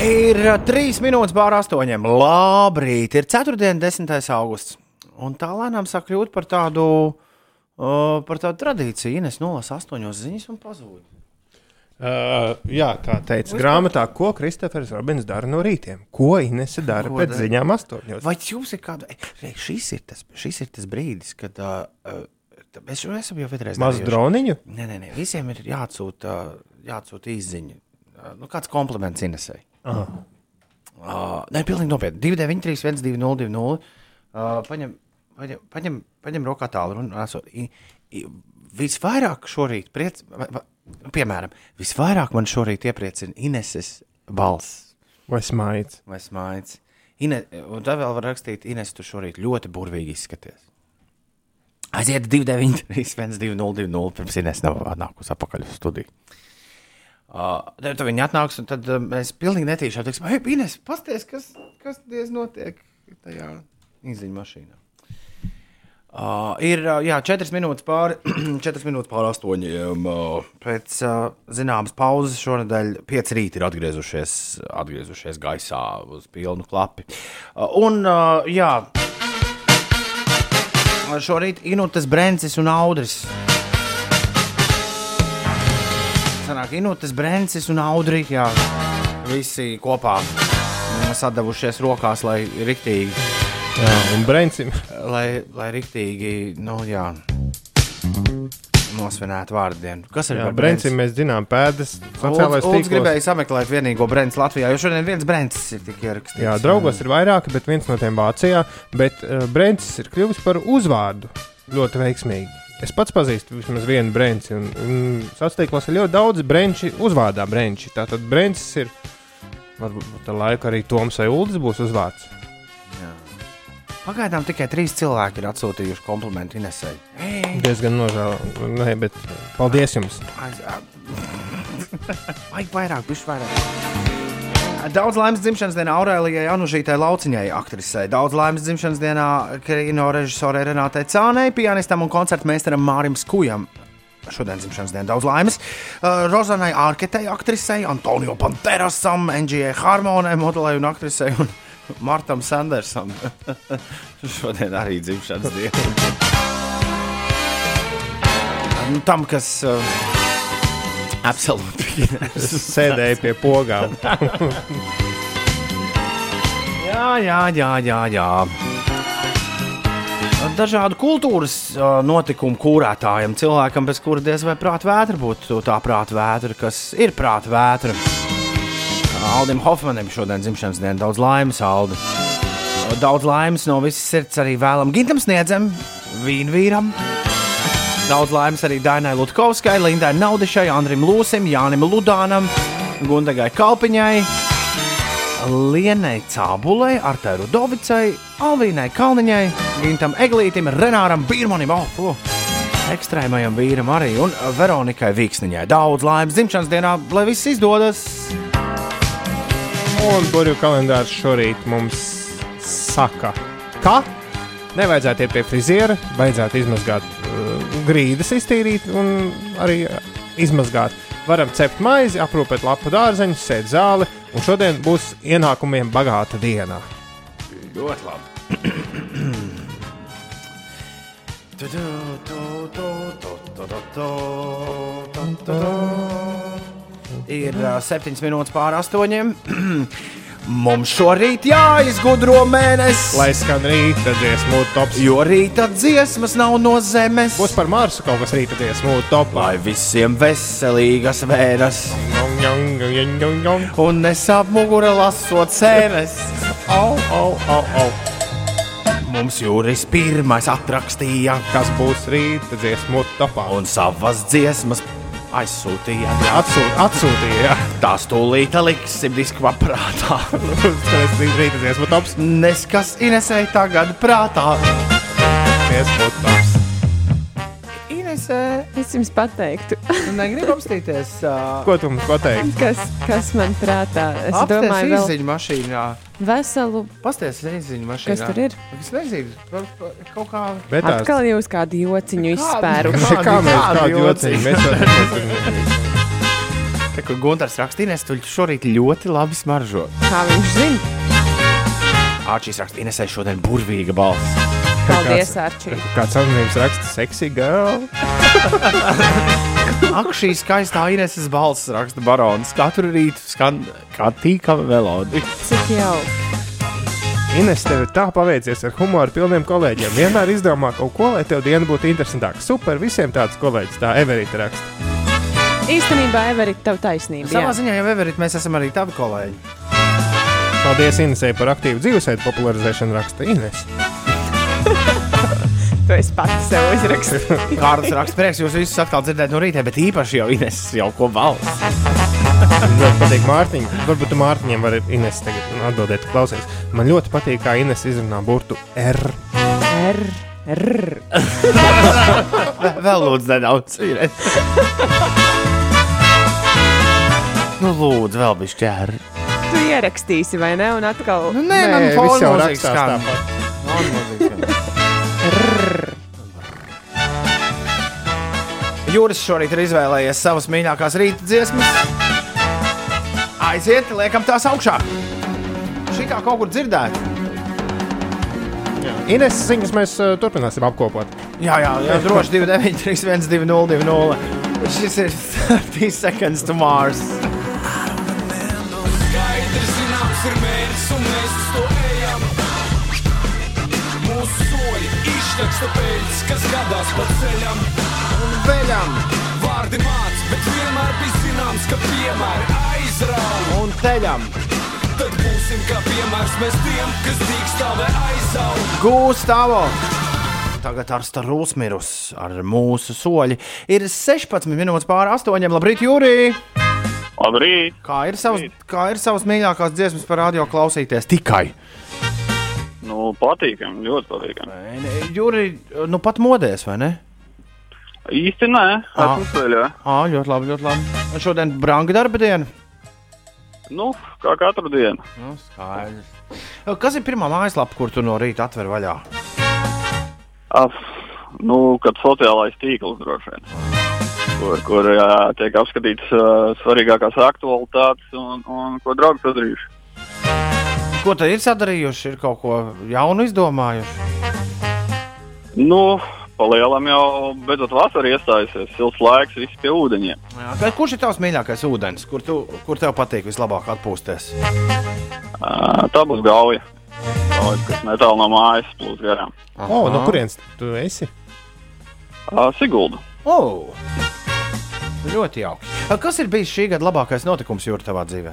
Ir 0.05 0.37
ā, 0.51 0.59
trīs 0.61 0.99
minūtes 1.01 1.33
pār 1.33 1.55
astoņiem. 1.57 2.05
Labrīt, 2.21 3.15
ir 3.17 3.29
4. 3.31 3.57
un 3.71 3.81
10. 3.81 4.13
augusts. 4.37 4.77
Un 5.17 5.37
tā 5.39 5.49
lēnām 5.55 5.89
sāk 5.89 6.11
kļūt 6.11 6.33
par 6.35 6.45
tādu, 6.51 6.85
uh, 7.15 8.21
par 8.29 8.43
tādu 8.43 8.61
tradīciju. 8.61 9.23
Ines 9.23 9.41
nolasa 9.41 9.79
astoņos 9.79 10.25
ziņas 10.27 10.51
un 10.53 10.59
pazūd. 10.61 11.14
Uh, 11.95 12.57
jā, 12.75 12.89
tā 13.07 13.21
teica 13.23 13.55
grāmatā, 13.55 14.03
ko 14.11 14.33
Kristofers 14.35 14.91
Robins 14.91 15.23
dara 15.29 15.47
no 15.47 15.61
rītiem. 15.63 16.01
Ko 16.15 16.33
Inese 16.43 16.83
dara 16.83 17.07
Ko 17.07 17.21
pēc 17.21 17.37
ziņām 17.39 17.71
astoņos? 17.71 18.25
Vai 18.25 18.35
jums 18.35 18.75
ir 18.75 18.81
kāda? 18.83 19.07
Ei, 19.15 19.53
šis, 19.55 19.93
ir 19.95 20.03
tas, 20.11 20.25
šis 20.35 20.59
ir 20.65 20.73
tas 20.75 20.89
brīdis, 20.91 21.37
kad 21.39 21.61
uh, 21.63 21.85
uh, 22.11 22.83
mēs 22.83 23.05
jau 23.07 23.15
esam 23.15 23.39
jau 23.39 23.47
vienreiz. 23.53 23.79
Mazu 23.79 24.03
droniņu? 24.09 24.59
Nē, 24.75 24.89
nē, 24.91 24.99
nē, 25.05 25.13
visiem 25.15 25.55
ir 25.55 25.63
jāatsūta, 25.71 26.35
jāatsūta 26.91 27.31
īziņa. 27.37 27.79
Uh, 27.79 28.35
nu, 28.43 28.51
kāds 28.51 28.75
kompliments 28.75 29.23
Inesai. 29.29 29.61
Aha. 29.87 30.05
Uh, 30.99 31.41
nē, 31.55 31.63
pilnīgi 31.63 31.95
nopietni. 31.95 32.25
293, 32.27 32.83
120, 32.91 33.47
200. 33.47 33.65
Uh, 34.35 34.61
paņem, 34.67 34.99
paņem, 35.39 35.65
paņem, 35.71 36.05
paņem 36.27 36.51
rokā 36.51 36.73
tālu 36.75 36.99
un 37.07 37.15
esot. 37.23 37.47
Visvairāk 38.75 39.47
šorīt, 39.47 39.95
priec, 39.95 40.25
vai, 40.27 40.51
vai, 40.51 40.59
nu, 40.59 40.69
piemēram, 41.15 41.55
visvairāk 41.81 42.35
man 42.37 42.49
šorīt 42.49 42.87
iepriecina 42.89 43.37
Ineses 43.37 44.03
balss. 44.29 44.95
Vai 45.31 45.41
smaids? 45.45 46.03
Vai 46.09 46.21
smaids. 46.21 46.79
Ine, 47.25 47.45
un 47.71 47.85
tā 47.87 47.95
vēl 47.97 48.15
var 48.17 48.27
rakstīt, 48.33 48.67
Ines, 48.69 48.93
tu 48.93 49.07
šorīt 49.07 49.39
ļoti 49.41 49.71
burvīgi 49.73 50.17
izskaties. 50.17 50.71
Aiziet 51.95 52.27
293, 52.27 53.05
120, 53.15 54.17
pirms 54.19 54.39
Ines 54.41 54.65
nav 54.65 54.81
nākusi 54.99 55.33
atpakaļ 55.35 55.65
uz 55.65 55.77
studiju. 55.79 56.11
Uh, 57.35 57.63
tad 57.83 58.03
viņi 58.07 58.23
atnāks, 58.23 58.61
un 58.63 58.67
tad 58.71 58.87
uh, 58.87 59.01
mēs 59.03 59.33
pilnīgi 59.39 59.67
netīšām 59.67 60.07
teiksim, 60.07 60.27
hei, 60.31 60.43
Ines, 60.55 60.77
pasties, 60.87 61.27
kas, 61.27 61.49
kas 61.83 62.03
diez 62.11 62.31
notiek 62.35 62.79
tajā 63.25 63.49
izziņu 64.07 64.37
mašīnā. 64.37 64.84
Uh, 66.15 66.53
ir 66.63 66.79
uh, 66.87 67.01
jā, 67.03 67.17
4 67.27 67.51
minūtes 67.51 67.83
pāri, 67.83 68.15
4 68.63 68.87
minūtes 68.87 69.11
pāri 69.11 69.33
8. 69.33 69.65
Uh, 69.99 70.45
pēc 70.63 71.01
uh, 71.03 71.33
zināmas 71.51 71.91
pauzes 71.99 72.39
šonadēļ 72.39 73.01
5 73.11 73.33
rīti 73.35 73.59
ir 73.59 73.65
atgriezušies, 73.67 74.35
atgriezušies 74.71 75.41
gaisā 75.43 75.81
uz 76.07 76.29
pilnu 76.31 76.63
klapi. 76.71 77.03
Uh, 77.57 77.67
un, 77.83 77.99
uh, 78.07 78.47
jā, 78.47 78.87
šorīt 81.19 81.65
Inūtas 81.67 82.07
Brencis 82.07 82.55
un 82.63 82.71
Audris. 82.71 83.25
Sanāk, 86.47 86.77
Inūtas 86.79 87.11
Brencis 87.17 87.67
un 87.75 87.83
Audri, 87.83 88.23
jā, 88.31 88.47
visi 89.33 89.73
kopā 89.83 90.21
sadavušies 91.11 91.83
rokās, 91.83 92.23
lai 92.23 92.45
riktīgi. 92.71 93.44
Jā, 93.75 93.95
un 94.15 94.23
Brencim. 94.29 94.71
Lai, 95.11 95.43
lai 95.57 95.69
riktīgi, 95.75 96.55
nu 96.63 96.77
jā, 96.87 97.09
nosvinētu 98.95 99.57
vārdienu. 99.57 100.07
Kas 100.15 100.31
ir 100.31 100.39
Jā, 100.39 100.51
Brencim 100.55 100.95
mēs 100.99 101.15
zinām 101.17 101.47
pēdas 101.51 101.97
sociālais 102.21 102.63
Ulds 102.63 102.85
tīklos. 102.85 102.91
gribēja 102.93 103.25
sameklēt 103.25 103.71
vienīgo 103.73 104.07
Brenci 104.11 104.39
Latvijā, 104.39 104.71
jo 104.71 104.79
šodien 104.81 105.07
viens 105.07 105.27
Brencis 105.27 105.73
ir 105.75 105.83
tik 105.87 106.05
ierakstīts. 106.07 106.45
Jā, 106.45 106.55
draugos 106.63 107.01
ir 107.03 107.11
vairāki, 107.11 107.51
bet 107.55 107.67
viens 107.71 107.89
no 107.91 107.97
tiem 108.01 108.15
Vācijā. 108.19 108.63
Bet 108.95 109.25
uh, 109.27 109.43
Brents 109.51 109.89
ir 110.03 110.11
kļuvis 110.15 110.39
par 110.45 110.61
uzvārdu 110.63 111.31
ļoti 111.75 112.03
veiksmīgi. 112.05 112.61
Es 112.85 112.93
pats 112.95 113.15
pazīstu 113.15 113.59
vismaz 113.59 113.87
vienu 113.89 114.13
brenci, 114.15 114.55
un, 114.55 114.71
un 114.85 115.27
sastāvdaļos 115.39 115.89
ir 115.89 115.99
ļoti 115.99 116.15
daudz 116.15 116.47
brenči 116.47 116.93
uzvārdā. 117.03 117.47
Brenči. 117.51 117.91
Tātad 117.95 118.23
Brencis 118.31 118.85
ir. 118.85 118.95
Varbūt 119.81 120.29
ar 120.31 120.37
laiku 120.39 120.71
arī 120.71 120.85
Toms 120.87 121.19
vai 121.19 121.27
Uldis 121.33 121.59
būs 121.59 121.81
uzvārds. 121.83 122.29
Pagaidām 124.05 124.45
tikai 124.45 124.67
trīs 124.69 124.93
cilvēki 124.99 125.41
ir 125.41 125.47
atsūtījuši 125.49 126.03
komplimentu 126.05 126.59
Inesai. 126.61 126.93
Diezgan 127.65 127.95
nožēlojami. 127.97 128.75
Nē, 128.77 128.97
bet 129.01 129.17
paldies 129.57 129.97
jums. 129.97 130.19
Vajag 132.53 132.69
vairāk, 132.75 133.07
bišķi 133.09 133.31
vairāk. 133.31 134.03
Daudz 134.93 135.17
laimes 135.17 135.41
dzimšanas 135.41 135.79
dienā 135.79 135.95
Aurēlijai 135.97 136.45
Anužītai 136.53 136.99
Lauciņai, 137.01 137.47
aktrisei. 137.57 138.05
Daudz 138.13 138.37
laimes 138.37 138.67
dzimšanas 138.67 139.01
dienā 139.01 139.29
kino 139.65 140.11
režisorai 140.13 140.67
Renātei 140.69 141.07
Cānei, 141.09 141.55
pianistam 141.57 142.05
un 142.05 142.13
koncertu 142.13 142.51
meistaram 142.53 142.85
Mārim 142.85 143.17
Skujam. 143.17 143.65
Šodien 144.29 144.61
dzimšanas 144.61 144.93
dienā 144.93 145.09
daudz 145.09 145.25
laimes. 145.25 145.57
Uh, 146.03 146.27
Rozanai 146.29 146.75
Arketei, 146.77 147.25
aktrisei, 147.33 147.87
Antonio 147.89 148.37
Panterasam, 148.37 149.33
NGA 149.33 149.73
Harmonai, 149.81 150.37
modelei 150.37 150.77
un 150.77 150.93
aktrisei 150.93 151.33
un 151.41 151.49
Martam 152.01 152.43
Sandersam. 152.43 153.13
Šodien 154.39 154.75
arī 154.77 155.01
dzimšanas 155.05 155.53
diena. 155.55 156.33
Nu, 158.93 159.01
Tam, 159.05 159.25
kas 159.25 159.47
uh, 159.65 159.81
absolūti 161.25 162.09
Sēdēja 162.75 163.21
pie 163.23 163.35
pogām. 163.41 163.97
Jā, 166.95 167.19
jā, 167.19 167.39
jā, 167.51 167.71
jā. 167.83 168.01
jā. 168.13 168.27
Dažādu 170.55 170.95
kultūras 171.01 171.55
uh, 171.75 171.99
notikumu 172.07 172.55
kūrētājiem, 172.61 173.35
cilvēkam, 173.41 173.89
bez 173.89 173.99
kura 174.05 174.23
diez 174.23 174.45
vai 174.47 174.55
prāta 174.61 174.87
vētra 174.87 175.19
būtu 175.19 175.59
tā 175.67 175.81
prāta 175.83 176.15
vētra, 176.15 176.55
kas 176.59 176.85
ir 176.95 177.17
prāta 177.17 177.51
vētra. 177.51 178.14
Aldim 179.25 179.61
Hofmanim 179.65 180.11
šodien 180.13 180.43
dzimšanas 180.45 180.81
diena 180.83 180.99
daudz 181.01 181.19
laimes, 181.19 181.61
Aldi. 181.65 181.97
Daudz 183.01 183.25
laimes 183.27 183.67
no 183.67 183.81
visas 183.83 184.05
sirds 184.13 184.39
arī 184.39 184.55
vēlam 184.61 184.93
Gintam 184.95 185.19
Sniedzam, 185.23 185.71
Vīnvīram. 186.25 186.93
Daudz 188.09 188.35
laimes 188.35 188.63
arī 188.69 188.79
Dainai 188.85 189.15
Lutkovskai, 189.17 189.79
Lindai 189.81 190.13
Naudišai, 190.19 190.69
Andrim 190.73 191.07
Lūsim, 191.09 191.49
Jānim 191.49 191.87
Ludānam, 191.89 192.49
Gundagai 193.09 193.49
Kalpiņai. 193.57 194.25
Lienai 195.45 196.23
Cābulai, 196.31 196.95
Artai 197.05 197.37
Rudovicai, 197.41 198.15
Alvīnai 198.45 198.89
Kalniņai, 198.95 199.43
Gintam 199.83 200.17
Eglītim, 200.17 200.71
Renāram 200.73 201.27
Birmanim, 201.29 201.75
oh, 201.75 202.01
oh, 202.01 202.25
ekstrēmajam 202.95 203.59
vīram 203.59 203.93
arī 203.93 204.15
un 204.25 204.33
Veronikai 204.57 205.13
Vīksniņai. 205.17 205.69
Daudz 205.69 206.07
laimes 206.07 206.37
dzimšanas 206.39 206.73
dienā, 206.73 206.97
lai 207.13 207.29
viss 207.29 207.53
izdodas! 207.53 208.05
Un 210.05 210.27
burbuļu 210.29 210.53
kalendārs 210.61 211.09
šorīt 211.09 211.63
mums 211.71 212.01
saka, 212.61 213.31
ka 213.81 213.95
nevajadzētu 214.77 215.25
iet 215.25 215.33
pie 215.33 215.43
friziera, 215.49 215.97
vajadzētu 216.19 216.61
izmazgāt 216.61 217.07
uh, 217.07 217.79
grīdas, 217.89 218.35
iztīrīt 218.37 218.85
un 218.93 219.31
arī 219.65 219.79
uh, 219.89 220.11
izmazgāt. 220.37 220.93
Varam 221.25 221.49
cept 221.57 221.81
maizi, 221.81 222.21
aprūpēt 222.21 222.67
lapu 222.67 222.93
dārzeņu, 222.93 223.39
sēt 223.41 223.71
zāli, 223.73 224.05
un 224.37 224.45
šodien 224.45 224.83
būs 224.85 225.15
ienākumiem 225.25 225.89
bagāta 225.95 226.37
diena. 226.43 226.83
Ļoti 227.73 228.11
labi. 228.11 228.25
Tu, 231.57 231.71
tu, 231.73 231.87
tu, 232.29 232.43
tu, 232.77 232.91
tu, 233.25 233.33
tu, 233.57 233.65
tu, 233.65 233.81
tu, 233.97 234.11
tu, 235.17 235.25
tu. 235.49 236.14
Ir 237.33 237.57
uh, 237.57 237.79
septiņas 237.81 238.21
minūtes 238.25 238.53
pāri 238.55 238.77
astoņiem. 238.81 239.33
Mums 240.45 240.91
šorīt 240.93 241.47
jāizgudro 241.49 242.43
mēnesis, 242.45 243.15
Lai 243.17 243.31
skan 243.33 243.65
rīta 243.65 244.13
dziesmu 244.19 244.59
tops. 244.75 244.99
jo 245.01 245.23
rīta 245.25 245.71
dziesmas 245.73 246.35
nav 246.37 246.59
no 246.61 246.75
zemes. 246.85 247.39
Būs 247.41 247.55
par 247.57 247.71
Marsu 247.73 248.05
kaut 248.05 248.21
kas 248.21 248.35
rīta 248.37 248.59
dziesmu 248.61 248.99
topā. 249.09 249.47
Lai 249.55 249.57
visiem 249.65 250.19
veselīgas 250.21 251.23
vēras 251.31 251.79
un 253.81 254.03
nesāp 254.05 254.51
mugura 254.53 254.93
lasot 254.93 255.49
sēnes. 255.49 256.19
Au, 256.69 256.93
au, 257.17 257.31
au, 257.49 257.63
au. 257.81 257.89
Mums 259.15 259.39
jūris 259.41 259.87
pirmais 259.89 260.45
atrakstīja, 260.51 261.39
Kas 261.55 261.73
būs 261.79 262.05
rīta 262.13 262.61
dziesmu 262.61 263.07
topā? 263.17 263.49
un 263.57 263.65
savas 263.65 264.27
dziesmas 264.29 264.85
aizsūtīja. 265.41 266.13
Atsūt, 266.39 266.77
atsūtīja, 266.85 267.39
jā. 267.49 267.55
Tās 267.83 268.07
tūlīt 268.11 268.55
liksim 268.65 269.15
diskva 269.17 269.53
prātā. 269.61 270.21
Tas 270.31 271.21
ir 271.25 271.33
rīta 271.39 271.61
dziesmu 271.63 271.89
tops. 271.91 272.17
Neskas 272.21 272.95
Inesai 273.05 273.45
tagad 273.53 273.95
prātā. 274.03 274.55
Dziesmu 275.69 276.11
tops. 276.23 276.53
Inesē, 277.95 278.41
Es 278.79 278.93
jums 278.95 279.11
pateiktu, 279.15 279.77
negribu 280.19 280.55
apstīties. 280.57 281.17
Uh, 281.27 281.63
Ko 281.67 281.77
tu 281.81 281.91
mums 281.93 282.05
pateiksi? 282.09 282.55
kas, 282.59 282.81
kas 283.07 283.31
man 283.39 283.55
prātā. 283.61 284.11
Es 284.29 284.35
Apsties 284.35 284.61
domāju, 284.65 284.91
vēl 284.91 284.99
izziņu 285.03 285.27
mašīnā. 285.31 285.85
Veselu. 286.21 286.85
Pasties 287.03 287.41
izziņu 287.43 287.87
mašīnā. 287.89 288.15
Kas 288.15 288.23
tur 288.29 288.39
ir? 288.45 288.55
Es 288.79 288.91
nezinu, 288.95 289.31
kaut 290.15 290.29
kā. 290.31 290.43
Bet 290.71 290.85
tās 290.87 291.03
Atkal 291.03 291.27
jūs 291.29 291.49
kādu 291.51 291.81
jociņu 291.81 292.35
Kādu? 292.35 292.39
izspēruši. 292.39 293.15
kā 293.29 293.37
mēs 293.45 293.61
Kādu 293.65 293.89
jociņu. 293.99 294.55
Te, 296.95 297.03
kur 297.03 297.17
Gunārs 297.19 297.59
rakstīja, 297.59 297.97
es 297.99 298.07
tur 298.07 298.21
šorīt 298.23 298.63
ļoti 298.71 299.11
labi 299.11 299.35
smaržo. 299.35 299.89
Kā 300.05 300.21
viņš 300.31 300.49
zina? 300.55 300.79
Āčīs 302.35 302.63
rakstīja, 302.63 302.87
Inesai 302.87 303.09
šodien 303.11 303.43
burvīga 303.43 303.93
balss. 303.97 304.39
Paldies, 304.85 305.33
Arčī. 305.41 305.75
Kāds 305.97 306.15
anonīms 306.21 306.57
raksta, 306.61 306.87
sexy 306.93 307.33
girl. 307.33 307.89
Ak, 309.95 310.09
šī 310.11 310.33
skaistā 310.35 310.89
Ineses 310.91 311.29
balss 311.31 311.69
raksta 311.71 312.03
barons. 312.03 312.51
Katru 312.59 312.89
rītu 312.91 313.21
skan 313.31 313.61
kā 313.95 314.09
tīkama 314.19 314.67
melodija. 314.67 315.23
Cik 315.47 315.71
jauki. 315.71 316.25
Ines, 317.39 317.63
tev 317.67 317.85
tā 317.95 318.09
paveicies 318.15 318.61
ar 318.67 318.75
humoru 318.79 319.15
pilniem 319.15 319.47
kolēģiem. 319.47 319.95
Vienmēr 319.95 320.31
izdomā 320.35 320.73
kaut 320.75 320.93
ko, 320.95 321.13
lai 321.15 321.23
tev 321.27 321.43
diena 321.47 321.67
būtu 321.67 321.91
interesantāka. 321.91 322.43
Super, 322.43 322.79
visiem 322.83 323.15
tāds 323.15 323.39
kolēģis, 323.43 323.79
tā 323.83 323.95
Everita 324.03 324.43
raksta. 324.43 324.91
Īstenībā, 325.71 326.27
Everita, 326.35 326.63
tev 326.73 326.83
taisnība. 326.83 327.31
Savā 327.31 327.51
jā. 327.51 327.57
ziņā 327.61 327.79
jau 327.79 327.87
Everit, 327.95 328.19
mēs 328.23 328.39
esam 328.39 328.59
arī 328.59 328.71
tavi 328.75 328.95
kolēģi. 328.99 329.39
Paldies 330.65 331.03
Inesai 331.07 331.35
par 331.39 331.55
aktīvu 331.55 331.83
dzīvesveidu 331.83 332.27
popularizēšanu, 332.27 332.99
raksta 332.99 333.31
Ines. 333.31 333.67
Tu 335.85 335.93
esi 335.93 336.15
pats 336.17 336.47
sev 336.49 336.65
uzrakstījis. 336.73 337.25
Kārlis 337.61 337.93
raksta, 337.93 338.17
prieks 338.17 338.39
jūs 338.41 338.55
visus 338.57 338.79
atkal 338.81 339.03
dzirdēt 339.05 339.33
no 339.35 339.41
rīta, 339.43 339.61
bet 339.67 339.77
īpaši 339.83 340.21
jau 340.23 340.29
Ineses 340.33 340.71
jau 340.79 340.87
ko 340.97 341.11
valsts. 341.13 341.61
Man 342.65 342.73
ļoti 342.81 342.97
patīk 343.03 343.27
Mārtiņa. 343.29 343.81
Varbūt 343.91 344.13
tu 344.15 344.17
Mārtiņam 344.21 344.65
vari 344.65 344.81
Ines 344.97 345.21
tagad 345.27 345.67
atbildēt, 345.69 346.07
klausies. 346.15 346.47
Man 346.73 346.89
ļoti 346.89 347.13
patīk, 347.13 347.43
kā 347.45 347.59
Ines 347.61 347.85
izrunā 347.91 348.23
burtu 348.25 348.57
R. 348.81 349.03
R. 349.93 350.01
R. 350.57 350.65
Vēl- 352.85 353.05
lūdzu 353.05 353.29
nedaudz. 353.35 353.77
Ines. 353.85 354.25
Nu, 357.61 357.71
lūdzu, 357.77 358.19
vēl 358.25 358.35
bija 358.41 358.55
šķēri. 358.57 358.99
Tu 359.53 359.63
ierakstīsi, 359.71 360.41
vai 360.41 360.55
ne? 360.61 360.73
Un 360.81 360.85
atkal. 360.89 361.31
Nu, 361.37 361.45
nē, 361.45 361.61
man 361.73 361.87
viss 361.91 362.01
fonu 362.01 362.21
jau 362.25 362.35
rakstās 362.41 362.77
tāpat. 362.77 363.33
Jūras 368.95 369.19
šorīt 369.27 369.51
ir 369.51 369.65
izvēlējies 369.65 370.19
savas 370.23 370.45
mīļākās 370.55 370.95
rīta 371.01 371.27
dziesmas. 371.27 371.67
Aiziet, 373.43 373.91
liekam 373.91 374.23
tās 374.23 374.47
augšā. 374.47 374.77
Šī 375.97 376.07
kā 376.13 376.21
kaut 376.23 376.39
kur 376.45 376.53
dzirdēt. 376.53 376.95
Ines 379.11 379.41
ziņas 379.49 379.75
mēs 379.75 379.97
uh, 379.99 380.15
turpināsim 380.23 380.63
apkopot. 380.69 381.11
Jā, 381.43 381.59
jā, 381.65 381.75
jā 381.89 381.99
droši 382.07 382.37
29, 382.39 382.79
31, 382.85 383.27
2, 383.35 383.51
0, 383.51 383.67
2, 383.75 383.83
0. 383.91 384.71
Šis 384.79 385.03
ir 385.03 385.11
30 385.75 385.99
seconds 385.99 386.47
to 386.47 386.55
Mars. 386.55 387.03
Skaidrs 388.95 389.79
zināms 389.81 390.29
ir 390.31 390.43
mērķis 390.47 390.91
un 390.95 391.09
mēs 391.11 391.41
to 391.57 391.74
izteksta 395.35 395.67
pēc, 395.75 396.19
kas 396.29 396.43
gadās 396.47 396.91
pa 396.95 397.05
ceļam. 397.19 397.63
Un 398.23 398.35
veļam 398.45 398.93
Vārdi 399.43 399.81
māc, 399.83 400.21
bet 400.31 400.45
vienmēr 400.47 400.93
bija 401.01 401.23
zināms, 401.25 401.65
ka 401.73 401.79
piemēri 401.83 402.59
aizrauj. 402.69 403.49
un 403.59 403.73
teļam. 403.81 404.29
Tad 404.95 405.17
būsim 405.19 405.65
kā 405.67 405.81
piemērs 405.89 406.39
mēs 406.39 406.55
tiem, 406.69 406.95
kas 407.03 407.19
dīkstāvē 407.25 407.89
aizaug. 408.05 408.63
Gūstāvo! 408.85 409.61
Tagad 410.63 410.95
ar 411.01 411.09
Starūs 411.11 411.57
mirus 411.59 411.91
ar 412.15 412.39
mūsu 412.47 412.95
soļi. 412.95 413.41
Ir 413.75 413.89
16 413.91 414.47
minūtes 414.55 414.87
pāri 414.87 415.17
astoņiem. 415.19 415.59
Labrīt, 415.59 415.83
Jūrī! 415.83 416.31
Labrīt! 417.19 417.83
Kā 417.83 418.05
ir 418.07 418.23
savas, 418.23 418.47
kā 418.71 418.93
ir 418.95 419.03
savas 419.03 419.27
mīļākās 419.27 419.75
dziesmas 419.75 420.07
par 420.07 420.29
radio 420.29 420.47
klausīties? 420.47 421.11
Tikai. 421.11 421.49
Nu, 422.85 423.13
patīkami, 423.17 423.85
ļoti 423.87 424.09
patīkami. 424.11 425.13
Jūrī, 425.17 425.45
nu 425.89 425.99
pat 426.05 426.19
modēs, 426.23 426.67
vai 426.69 426.77
ne? 426.83 426.91
Īsti 428.13 428.49
nē, 428.53 428.65
Ah. 429.01 429.15
esmu 429.17 429.25
ceļā. 429.33 429.63
Ā, 429.89 429.95
ļoti 430.13 430.29
labi, 430.29 430.51
ļoti 430.53 430.67
labi. 430.67 430.83
Un 431.15 431.21
šodien 431.25 431.55
branga 431.61 431.95
darba 431.97 432.19
diena. 432.21 432.47
Nu, 433.73 433.95
kā 434.21 434.35
katru 434.37 434.69
dienu. 434.69 435.01
Nu, 435.17 435.37
skaidrs. 435.41 436.11
Kas 436.79 436.97
ir 436.99 437.03
pirmā 437.07 437.31
mājaslapa, 437.33 437.75
kur 437.79 437.89
tu 437.91 438.03
no 438.05 438.19
rīta 438.21 438.45
atver 438.45 438.69
vaļā? 438.69 438.99
Af, 440.55 440.75
nu, 441.41 441.79
kad 441.81 441.97
sociālais 442.05 442.53
tīkls 442.61 443.01
droši 443.01 443.33
vien. 443.33 443.49
Kur, 444.43 444.61
kur 444.67 444.91
jā, 444.93 445.09
tiek 445.39 445.57
apskatīts 445.57 446.13
uh, 446.13 446.53
svarīgākās 446.61 447.17
aktualitātes 447.17 448.13
un, 448.13 448.45
un 448.51 448.77
ko 448.85 448.93
draugi 448.99 449.23
sadarījuši. 449.25 449.71
Ko 451.05 451.13
tad 451.13 451.29
ir 451.29 451.41
sadarījuši? 451.45 452.15
Ir 452.15 452.21
kaut 452.21 452.39
ko 452.41 452.59
jaunu 452.89 453.27
izdomājuši. 453.29 453.93
Nu, 455.61 455.99
palielam 456.39 456.87
jau 456.89 457.03
beidzot 457.45 457.75
vasara 457.77 458.09
iestājusies, 458.15 458.71
silts 458.79 459.03
laiks, 459.05 459.37
viss 459.37 459.59
pie 459.61 459.69
ūdeņiem. 459.69 460.23
Jā, 460.41 460.71
kurš 460.79 460.97
ir 460.97 461.03
tavs 461.03 461.21
mīļākais 461.21 461.67
ūdens? 461.69 462.07
Kur, 462.09 462.25
tu, 462.25 462.39
kur 462.65 462.81
tev 462.81 462.95
patīk 462.97 463.29
vislabāk 463.29 463.69
atpūsties? 463.75 464.31
Tā 465.93 466.07
būs 466.09 466.25
gauja. 466.25 466.65
Gauja, 467.35 467.61
kas 467.69 467.85
netālu 467.85 468.17
no 468.23 468.31
mājas 468.33 468.73
plūs 468.81 469.05
garām. 469.05 469.37
O, 469.61 469.85
no 469.93 470.01
kurienes 470.09 470.39
tu 470.57 470.73
esi? 470.81 471.11
Sigulda. 472.57 472.97
Oh! 473.29 473.77
Ļoti 475.13 475.45
jauki. 475.45 475.69
Kas 476.01 476.17
ir 476.25 476.33
bijis 476.33 476.49
šī 476.49 476.71
gada 476.73 476.89
labākais 476.89 477.29
notikums 477.29 477.69
jūrā 477.69 477.85
tavā 477.85 478.09
dzīvē? 478.09 478.33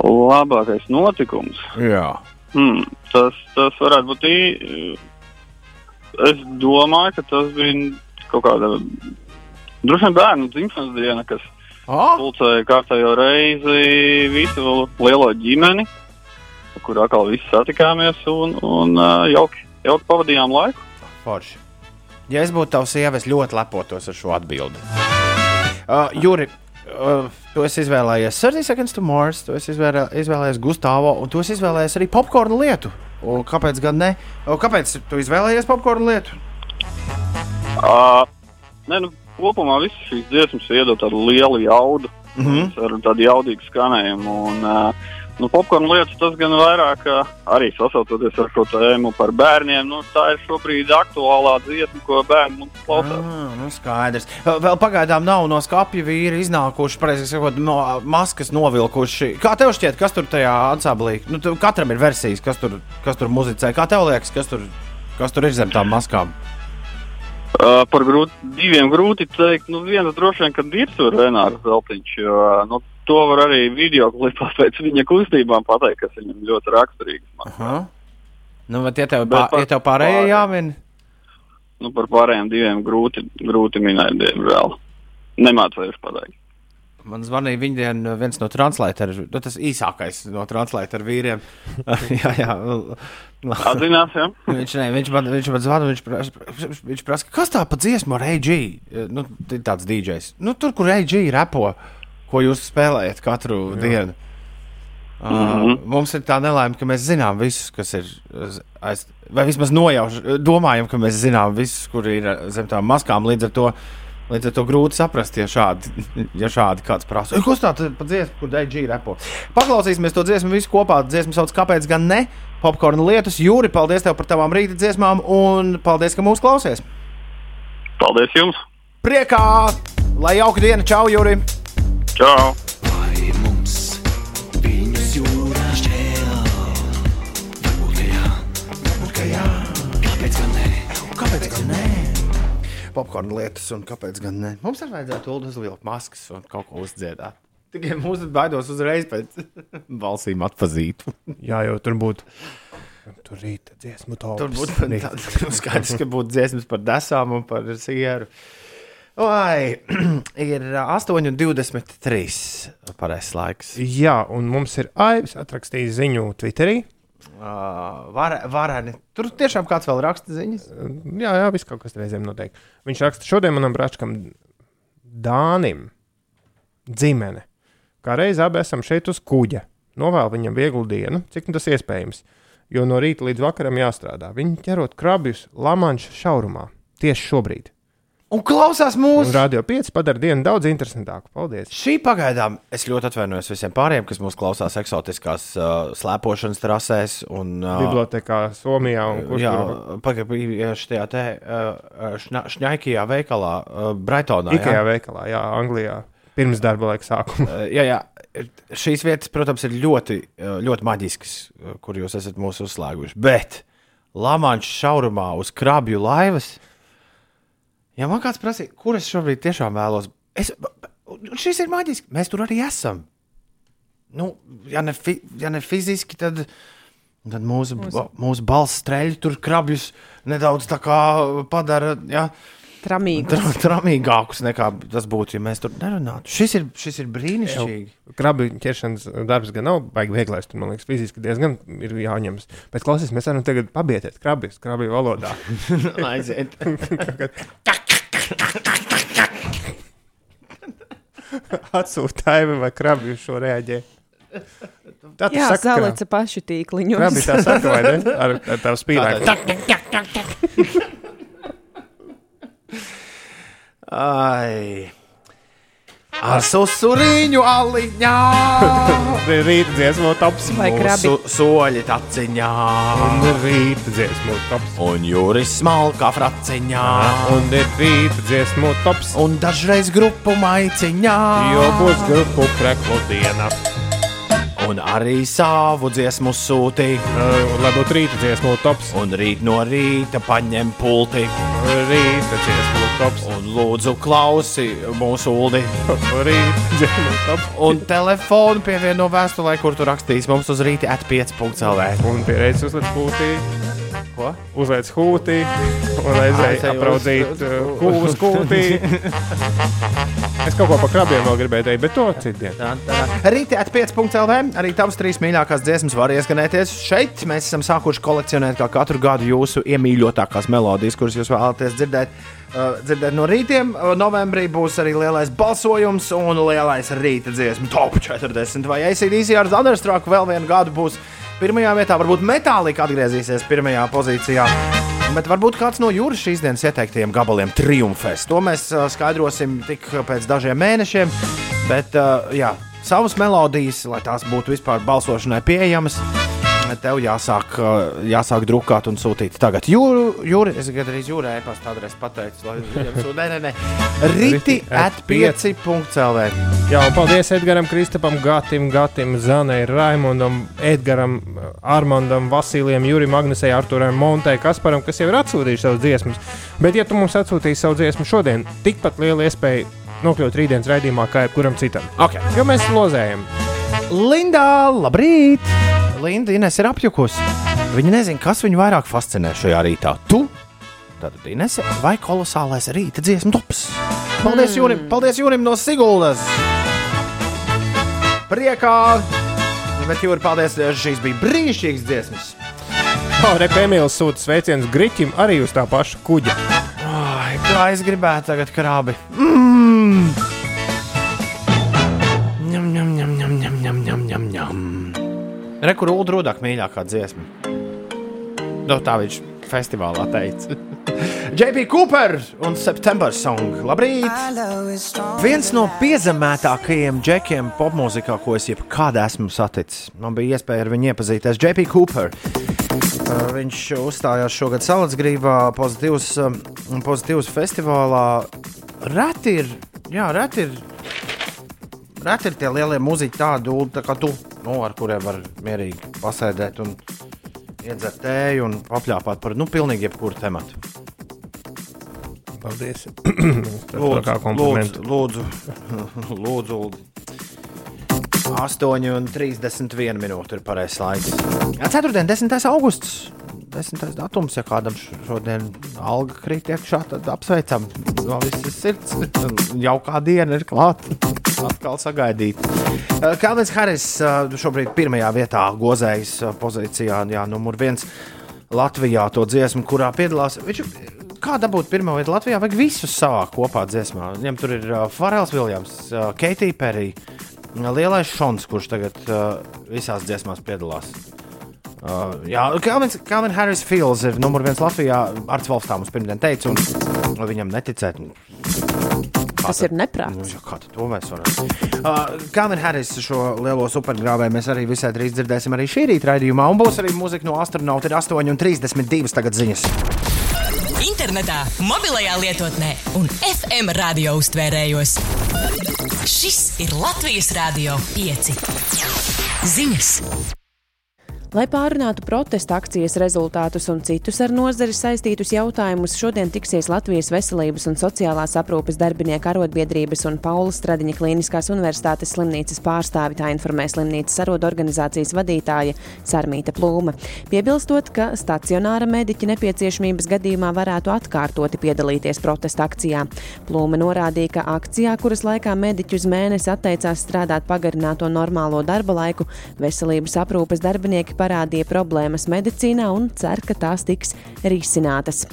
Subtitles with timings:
[0.00, 1.58] Labākais notikums.
[1.80, 2.14] Jā.
[2.52, 4.28] Hmm, tas, tas varētu būt.
[4.28, 4.94] Ī...
[6.28, 7.92] Es domāju, ka tas bija
[8.32, 8.74] kaut kāda
[9.82, 11.44] droši vien bērnu dzimšanas diena, kas,
[11.90, 12.14] Oh.
[12.14, 15.82] Pulcēju kārtējo reizi visu lielo ģimeni,
[16.86, 18.94] kur atkal visi satikāmies un, un
[19.32, 20.86] jauki, jauki pavadījām laiku.
[21.24, 21.58] Forši.
[22.30, 24.78] Ja es būtu tavs sieva, es ļoti lepotos ar šo atbildi.
[25.82, 26.46] Uh, Juri,
[26.90, 31.42] uh, tu esi izvēlējies 30 Seconds to Mars, tu esi izvēlē, izvēlējies Gustavo, un tu
[31.42, 32.92] esi izvēlējies arī popkornu lietu.
[33.22, 34.14] Un kāpēc gan ne?
[34.46, 36.38] O, kāpēc tu izvēlējies popkornu lietu?
[37.82, 38.24] Uh,
[38.90, 42.84] ne, nu, kopumā visas šīs dziesmas iedod tādu lielu jaudu, mm -hmm.
[42.84, 44.36] ar tādu jaudīgu skanējumu.
[44.50, 47.04] Un, uh, nu, popkorn lietas tas gan vairāk
[47.52, 49.88] arī sasaucoties ar šo tēmu par bērniem.
[49.88, 53.18] Nu, tā ir šobrīd aktuālā dziesma, ko bērni mums klausās.
[53.20, 54.28] Ah, nu skaidrs.
[54.44, 59.34] Vēl pagaidām nav no skāpja vīri iznākuši, pareizi sakot, no maskas novilkuši.
[59.42, 61.20] Kā tev šķiet, kas tur tajā ansamblī?
[61.32, 63.74] Nu, katram ir versijas, kas tur, kas tur muzicē.
[63.76, 64.66] Kā tev liekas, kas tur,
[65.20, 66.32] kas tur ir zem tām maskām?
[67.52, 69.68] Uh, par grūt, diviem grūti teikt.
[69.70, 72.14] Nu, viens droši vien, ka ir tur Renārs Zeltiņš.
[72.18, 72.38] Jo,
[72.70, 77.58] nu, to var arī video klipā pēc viņa kustībām pateikt, kas viņam ļoti raksturīgs.
[78.72, 80.72] Nu, bet ja tev, Bet pā, par ja tev pārējie jāmin,
[81.82, 84.78] Nu, par pārējiem diviem grūti, grūti minēt, diemžēl.
[85.42, 86.38] Nemācījuši pateikt.
[87.02, 91.40] man zvanīja viņa dien viens no translētājiem, nu, tas īsākais no translētāju vīriem.
[92.22, 92.54] jā, jā.
[93.56, 94.28] Atzinās, jā?
[94.60, 96.44] viņš, ne, viņš man, viņš man zvana, viņš prasa,
[96.92, 98.52] viņš prasa, kas tā pa dziesmu ar AG?
[99.10, 99.26] Nu,
[99.56, 100.36] tāds DJs.
[100.38, 101.72] Nu, tur, kur AG repo,
[102.32, 103.80] ko jūs spēlējat katru jā.
[103.84, 104.14] dienu.
[105.22, 105.74] Uh, Mhm.
[105.86, 108.08] mums ir tā nelaime, ka mēs zinām visus, kas ir
[108.82, 113.22] aiz, vai vismaz nojauš, domājam, ka mēs zinām visus, kur ir zem tām maskām.
[113.30, 113.68] Līdz ar to,
[114.32, 115.92] līdz ar to grūti saprast, ja šādi,
[116.34, 117.36] ja šādi kāds prasa.
[117.36, 119.16] "Ei, Kas tā ir pa dziesmu, kur DG repo?
[119.54, 121.06] Paklausīsimies to dziesmu visu kopā.
[121.06, 122.26] Dziesmu sauc, kāpēc gan ne?
[122.60, 123.38] Popkorna lietus.
[123.38, 126.82] Jūri, paldies tev par tavām rīta dziesmām un paldies, ka mūs klausies.
[128.00, 128.56] Paldies jums!
[129.04, 129.70] Priekā!
[130.18, 130.82] Lai jauka diena!
[130.82, 131.61] Čau, Jūri!
[132.12, 132.50] Čau!
[132.84, 133.74] Vai mums
[134.60, 136.42] viņus jūrā šķēl?
[137.64, 138.24] Varbūt, ka jā,
[138.68, 139.44] varbūt, ka jā.
[140.04, 140.66] Kāpēc gan ne?
[141.16, 141.80] Kāpēc gan ne?
[142.92, 144.52] Popkorna lietas, un kāpēc gan ne?
[144.60, 147.40] Mums arī vajadzētu uzvilkt maskas un kaut ko uzdziedāt.
[147.72, 149.40] Tikai mūsu baidos uzreiz pēc
[150.04, 151.06] balsīm atpazīt.
[151.40, 152.28] Jā, jau tur būtu.
[153.24, 154.44] Tur rīta dziesmu tops.
[154.44, 158.28] Tur būtu skaidrs, ka būtu dziesmas par desām un par sieru.
[159.16, 159.76] Vai
[160.40, 163.74] ir 8,23 pareizais laiks?
[163.76, 166.82] Jā, un mums ir Aivs atrakstījis ziņu Twitterī.
[167.42, 168.94] Uh, var, vareni.
[169.16, 170.68] Tur tiešām kāds vēl raksta ziņas.
[171.20, 172.54] Jā, jā, viss kaut kas reizēm notiek.
[172.88, 174.14] Viņš raksta, šodien manam brāčkam
[175.02, 175.90] Dānim
[176.88, 177.44] dzimene.
[178.02, 179.66] Kā reiz abi esam šeit uz kuģa.
[180.00, 182.24] Novēlu viņam vieglu dienu, cik nu tas iespējams.
[182.72, 184.32] Jo no rīta līdz vakaram jāstrādā.
[184.34, 186.70] Viņi ķerot krabjus Lamanša šaurumā.
[187.02, 187.72] Tieši šobrīd.
[188.32, 189.28] Un klausās mūsu.
[189.34, 191.28] Radio 5 padara dienu daudz interesantāku.
[191.36, 191.68] Paldies!
[191.68, 197.16] Šī pagaidām es ļoti atvainojos visiem pārējiem, kas mūs klausās eksotiskās uh, slēpošanas trasēs.
[197.28, 199.52] Un, uh, Bibliotēkā Somijā un kur Jā,
[200.06, 204.56] pagaidām, šajā te uh, šņa, šņaikajā veikalā, uh, Brightonā.
[204.56, 204.86] Ikea jā?
[204.88, 206.00] veikalā, jā, Anglijā.
[206.32, 207.50] Pirms darba laika sākuma.
[207.50, 208.00] Uh, jā, jā.
[208.72, 213.20] Šīs vietas, protams, ir ļoti, uh, ļoti maģiskas, uh, kur jūs esat mūs uzslēguši.
[213.28, 213.60] Bet
[214.16, 216.54] Lamāņu šaurumā uz krabju laivas.
[218.00, 220.08] Ja man kāds prasīja, kur es šobrīd tiešām vēlos,
[220.38, 220.52] es,
[221.40, 222.08] šis ir maģiski.
[222.14, 223.02] Mēs tur arī esam.
[224.16, 224.34] Nu,
[224.68, 226.42] ja, ne fi, ja ne fiziski, tad,
[227.24, 228.06] tad mūsu, mūsu.
[228.20, 229.90] mūsu balss streļi tur krabjus
[230.28, 230.98] nedaudz tā kā
[231.52, 231.94] padara.
[232.12, 232.26] Ja,
[232.82, 233.30] Tramīgus.
[233.38, 236.26] Tra, tramīgākus nekā tas būtu, ja mēs tur nerunātu.
[236.34, 237.86] Šis ir, šis ir brīnišķīgi.
[238.18, 240.48] Krabi ķeršanas darbs gan nav baigi vieglais.
[240.50, 242.48] Tur, man liekas, fiziski diezgan ir jāņemas.
[242.74, 245.30] Bet klausies, mēs varam tagad pabietēt krabis, krabi valodā.
[246.10, 246.58] Aiziet.
[251.72, 253.78] Atsūtāji vai krabi uz šo reaģē.
[254.32, 256.96] Tā tu Jā, saki, ka- zālēca pašu tīkliņu.
[257.00, 257.94] Krabi tā saka, vai ne?
[258.12, 259.20] Ar, ar tavu spīdāju.
[263.92, 264.88] Ai.
[266.22, 268.16] Ar susurīņu aliņā.
[269.46, 270.50] Rīta dziesmu tops.
[270.56, 271.08] Vai krabi?
[271.08, 272.50] Mūsu soļi taciņā.
[273.08, 274.76] Un rīta dziesmu tops.
[274.86, 276.88] Un jūris smalkā fraciņā.
[277.36, 279.16] Un ir rīta dziesmu tops.
[279.20, 281.18] Un dažreiz grupu maiciņā.
[281.56, 283.50] Jo būs grupu kreklu diena.
[284.68, 286.94] Un arī savu dziesmu sūti.
[286.96, 288.92] Uh, lai būtu rīta dziesmu tops.
[289.00, 291.24] Un rīt no rīta paņem pulti.
[291.90, 293.24] Rīta dziesmu tops.
[293.34, 294.68] Un lūdzu klausi
[295.00, 295.62] mūsu uldi.
[296.28, 297.48] Rīta dziesmu tops.
[297.68, 301.88] Un telefonu pievieno vēstulē, kur tu rakstīsi mums uz rīta at 5.lv.
[302.12, 303.32] Un pieredzi uzliek hūtī.
[304.16, 304.30] Ko?
[304.60, 305.40] Uzliek hūtī.
[306.02, 308.62] Un aizēj Aizej uz- apraudzīt uz- uh, kūlas kūtī.
[310.42, 312.56] Es kaut ko par krabiem vēl gribēju teikt, bet to citdien.
[313.30, 317.22] Rītā at 5.CLV arī tavas trīs mīļākās dziesmas var ieskanēties šeit.
[317.30, 322.16] Mēs esam sākuši kolekcionēt kā katru gadu jūsu iemīļotākās melodijas, kuras jūs vēlaties dzirdēt.
[322.52, 323.70] Uh, dzirdēt no rītiem.
[323.78, 328.66] Uh, Novembrī būs arī lielais balsojums un lielais rīta dziesmu top 40.
[328.68, 330.98] Vai ACDC ar Thunderstruck vēl vienu gadu būs
[331.38, 332.02] pirmajā vietā.
[332.02, 334.50] Varbūt Metālika atgriezīsies pirmajā pozīcijā.
[335.12, 338.24] Bet varbūt kāds no jūras šīs dienas ieteiktajiem gabaliem triumfēs.
[338.30, 341.12] To mēs skaidrosim tik pēc dažiem mēnešiem.
[341.68, 341.92] Bet,
[342.32, 346.00] jā, savas melodijas, lai tās būtu vispār balsošanai pieejamas,
[346.80, 347.56] tev jāsāk,
[348.08, 349.36] jāsāk drukāt un sūtīt.
[349.42, 352.46] Tagad jūra, jūra es gandrīz jūrā e-pasta adresi pateicu.
[352.48, 353.52] Lai, jums- nē, nē, nē.
[354.14, 356.20] Riti at 5.cl.
[356.72, 361.20] Jā, un paldies Edgars, Kristapam, Gatim, Gatim, Zanai, Raimondam, Edgars,
[361.62, 366.16] Armandam, Vasilijam, Jurim, Agnesei, Arturam, Montai, Kasparam, kas jau ir atsūtījuši savus dziesmas.
[366.62, 369.66] Bet, ja tu mums atsūtīsi savu dziesmu šodien, tikpat liela iespēja
[370.02, 371.84] nokļūt rītdienas raidījumā kā jebkuram citam.
[371.98, 372.22] Okay.
[372.36, 373.22] Jo mēs lozējam.
[373.92, 375.44] Linda, labrīt!
[376.02, 377.22] Linda Ines ir apjukusi.
[377.76, 379.94] Viņa nezina, kas viņu vairāk fascinē šajā rītā.
[380.10, 380.24] Tu,
[380.98, 383.68] tātad Ines, vai kolosālais rīta dziesmu tops?
[384.22, 384.58] Paldies, mm.
[384.58, 386.22] Jūrim, paldies Jūrim no Siguldas!
[388.32, 388.76] Priekā!
[389.86, 392.32] Bet, Jūri, paldies, šīs bija brīnišķīgas dziesmas.
[393.22, 396.34] Oh, Repēmīls sūta sveicienus Griķim arī uz tā paša kuģa.
[396.86, 398.98] Ai, kā es gribētu tagad krābi.
[399.14, 400.21] Mm.
[405.62, 407.22] Rekur Ulu Rudak mīļākā dziesma.
[408.66, 410.56] No, tā viņš festivālā teica.
[411.38, 413.60] JP Cooper un September Song.
[413.62, 414.08] Labrīt!
[415.22, 419.92] Viens no piezemētākajiem džekiem popmūzikā, ko es jebkad esmu saticis.
[420.02, 421.38] Man bija iespēja ar viņu iepazīties.
[421.38, 422.10] JP Cooper.
[422.10, 426.40] Uh, Viņš uzstājās šogad Salacgrībā, pozitīvs, um,
[426.82, 428.04] pozitīvs festivālā.
[428.90, 429.54] Reti ir,
[429.94, 430.58] jā, reti ir,
[432.06, 434.10] reti ir tie lielie mūziķi tādi, tā kā tu,
[434.46, 436.74] nu, ar kuriem var mierīgi pasēdēt un
[437.62, 440.58] iedzert tēju un papļāpāt par, nu, pilnīgi jebkuru tematu.
[442.42, 442.88] Paldies!
[443.82, 444.82] Lūdzu, komplimentu.
[444.82, 445.26] lūdzu,
[446.10, 446.62] lūdzu, lūdzu.
[448.32, 451.10] 8,31 minūte ir pareizais laiks.
[451.70, 452.32] Ceturtdien, 10.
[452.50, 453.10] augusts.
[453.52, 453.82] 10.
[453.98, 454.72] datums, ja kādam
[455.06, 457.66] šodien alga krīt iekšā, tad apsveicam
[458.06, 458.96] no visas sirds.
[459.60, 460.96] Jaukā diena ir klāta.
[461.46, 462.38] Atkal sagaidīt.
[463.22, 467.86] Kalvins Haris uh, šobrīd pirmajā vietā gozējas uh, pozīcijā, jā, numur viens
[468.52, 470.38] Latvijā to dziesmu, kurā piedalās.
[470.44, 470.62] Viņš,
[471.22, 474.12] kā dabūt pirmo vietu Latvijā, vajag visus savā kopā dziesmā.
[474.20, 477.18] Viņam tur ir uh, Farels Viljams, uh, Keitija Perija,
[477.58, 480.92] Lielais Šons, kurš tagad uh, visās dziesmās piedalās.
[481.82, 485.00] Uh, jā, Kalvins Harris Fields ir numur viens Latvijā.
[485.26, 487.98] Arts Valstā mums pirmdien teica, un viņam neticēt.
[489.42, 490.14] Tas ir neprāts.
[490.14, 491.48] Nu, jā, kā to mēs varam?
[491.82, 496.46] Uh, Kalvins Harris šo lielo supergrāvēju mēs arī visai drīz dzirdēsim arī šī rīta raidījumā.
[496.52, 497.90] Un būs arī mūzika no astronauta.
[497.90, 499.66] Ir 8,32 tagad ziņas.
[500.82, 504.94] Internetā, mobilajā lietotnē un FM radio uztvērējos.
[506.10, 508.30] Šis ir Latvijas Rādio 5.
[509.56, 510.41] Ziņas!
[511.32, 517.64] Lai pārunātu protesta akcijas rezultātus un citus ar nozari saistītus jautājumus, šodien tiksies Latvijas Veselības
[517.70, 524.20] un sociālās aprūpes darbinieku arotbiedrības un Paula Stradiņa Kliniskās universitātes slimnīcas pārstāvi, tā informē slimnīcas
[524.26, 525.72] arodu organizācijas vadītāja
[526.04, 526.92] Sarmīta Plūma.
[527.32, 533.06] Piebilstot, ka stacionāra mediķa nepieciešamības gadījumā varētu atkārtoti piedalīties protesta akcijā.
[533.48, 539.30] Plūma norādīja, ka akcijā, kuras laikā mediķi uz mēnesi atteicās strādāt pagarināto normālo darba laiku,
[539.64, 545.24] veselības aprūpes darbinieki parādīja problēmas medicīnā un cer, ka tās tiks risinātas.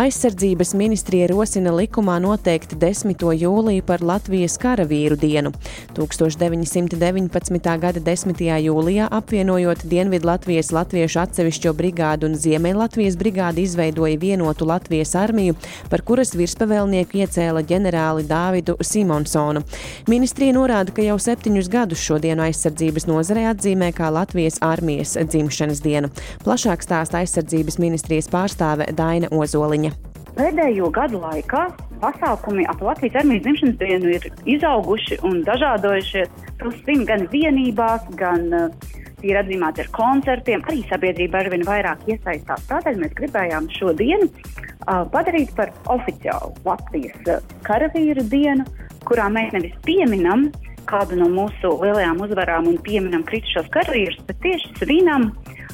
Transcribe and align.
Aizsardzības 0.00 0.72
ministrija 0.76 1.28
rosina 1.30 1.72
likumā 1.76 2.16
noteikt 2.24 2.74
10. 2.80 3.24
jūliju 3.36 3.84
par 3.86 4.02
Latvijas 4.04 4.56
karavīru 4.60 5.18
dienu. 5.20 5.52
1919. 5.96 7.70
gada 7.82 8.00
10. 8.00 8.42
jūlijā 8.66 9.08
apvienojot 9.18 9.84
Dienvidu 9.88 10.30
Latvijas 10.30 10.72
latviešu 10.76 11.20
atsevišķo 11.24 11.72
brigādu 11.76 12.30
un 12.30 12.36
Ziemeļlatvijas 12.40 13.18
brigādi 13.20 13.66
izveidoja 13.66 14.18
vienotu 14.20 14.68
Latvijas 14.68 15.14
armiju, 15.18 15.56
par 15.90 16.04
kuras 16.06 16.34
virspavēlnieku 16.36 17.20
iecēla 17.22 17.64
ģenerāli 17.66 18.26
Dāvidu 18.28 18.76
Simonsonu. 18.84 19.64
Ministrija 20.08 20.56
norāda, 20.56 20.94
ka 20.96 21.04
jau 21.04 21.18
septiņus 21.20 21.70
gadus 21.72 22.04
šodienu 22.04 22.46
aizsardzības 22.46 23.08
nozarē 23.10 23.48
atzīmē 23.52 23.92
kā 23.96 24.10
Latvijas 24.12 24.60
armijas 24.64 25.16
dzimšanas 25.30 25.82
dienu. 25.84 26.10
Plašāk 26.44 26.84
stāsta 26.84 27.22
aizsardzības 27.22 27.80
ministrijas 27.82 28.30
pārstāve 28.32 28.88
Daina 28.96 29.30
Ozoliņa. 29.34 29.94
Pēdējo 30.36 30.90
gadu 30.92 31.22
laikā 31.22 31.62
pasākumi 32.02 32.66
ap 32.68 32.82
Latvijas 32.84 33.22
armijas 33.22 33.46
dzimšanas 33.46 33.78
dienu 33.80 34.12
ir 34.18 34.26
izauguši 34.56 35.20
un 35.24 35.40
dažādojušies. 35.46 36.44
Tos 36.60 36.76
svin 36.82 37.06
gan 37.08 37.24
vienībās, 37.32 38.04
gan 38.20 38.44
uh, 38.52 38.92
ir 39.24 39.38
atzīmēti 39.40 39.84
ar 39.84 39.90
koncertiem. 39.96 40.64
Arī 40.68 40.82
sabiedrība 40.90 41.40
arvien 41.40 41.64
vairāk 41.66 42.04
iesaistās. 42.10 42.66
Tādēļ 42.68 43.00
mēs 43.02 43.16
gribējām 43.16 43.70
šo 43.78 43.94
dienu 43.96 44.28
uh, 44.28 45.04
padarīt 45.12 45.54
par 45.56 45.72
oficiālu 45.92 46.52
Latvijas 46.68 47.32
uh, 47.32 47.56
karavīru 47.66 48.26
dienu, 48.32 48.66
kurā 49.08 49.30
mēs 49.32 49.54
nevis 49.56 49.76
pieminam 49.86 50.50
kādu 50.88 51.18
no 51.20 51.28
mūsu 51.32 51.72
lielajām 51.82 52.20
uzvarām 52.24 52.68
un 52.70 52.80
pieminam 52.86 53.24
kritušos 53.26 53.70
karavīrus, 53.74 54.22
bet 54.28 54.42
tieši 54.44 54.74
svinam 54.80 55.30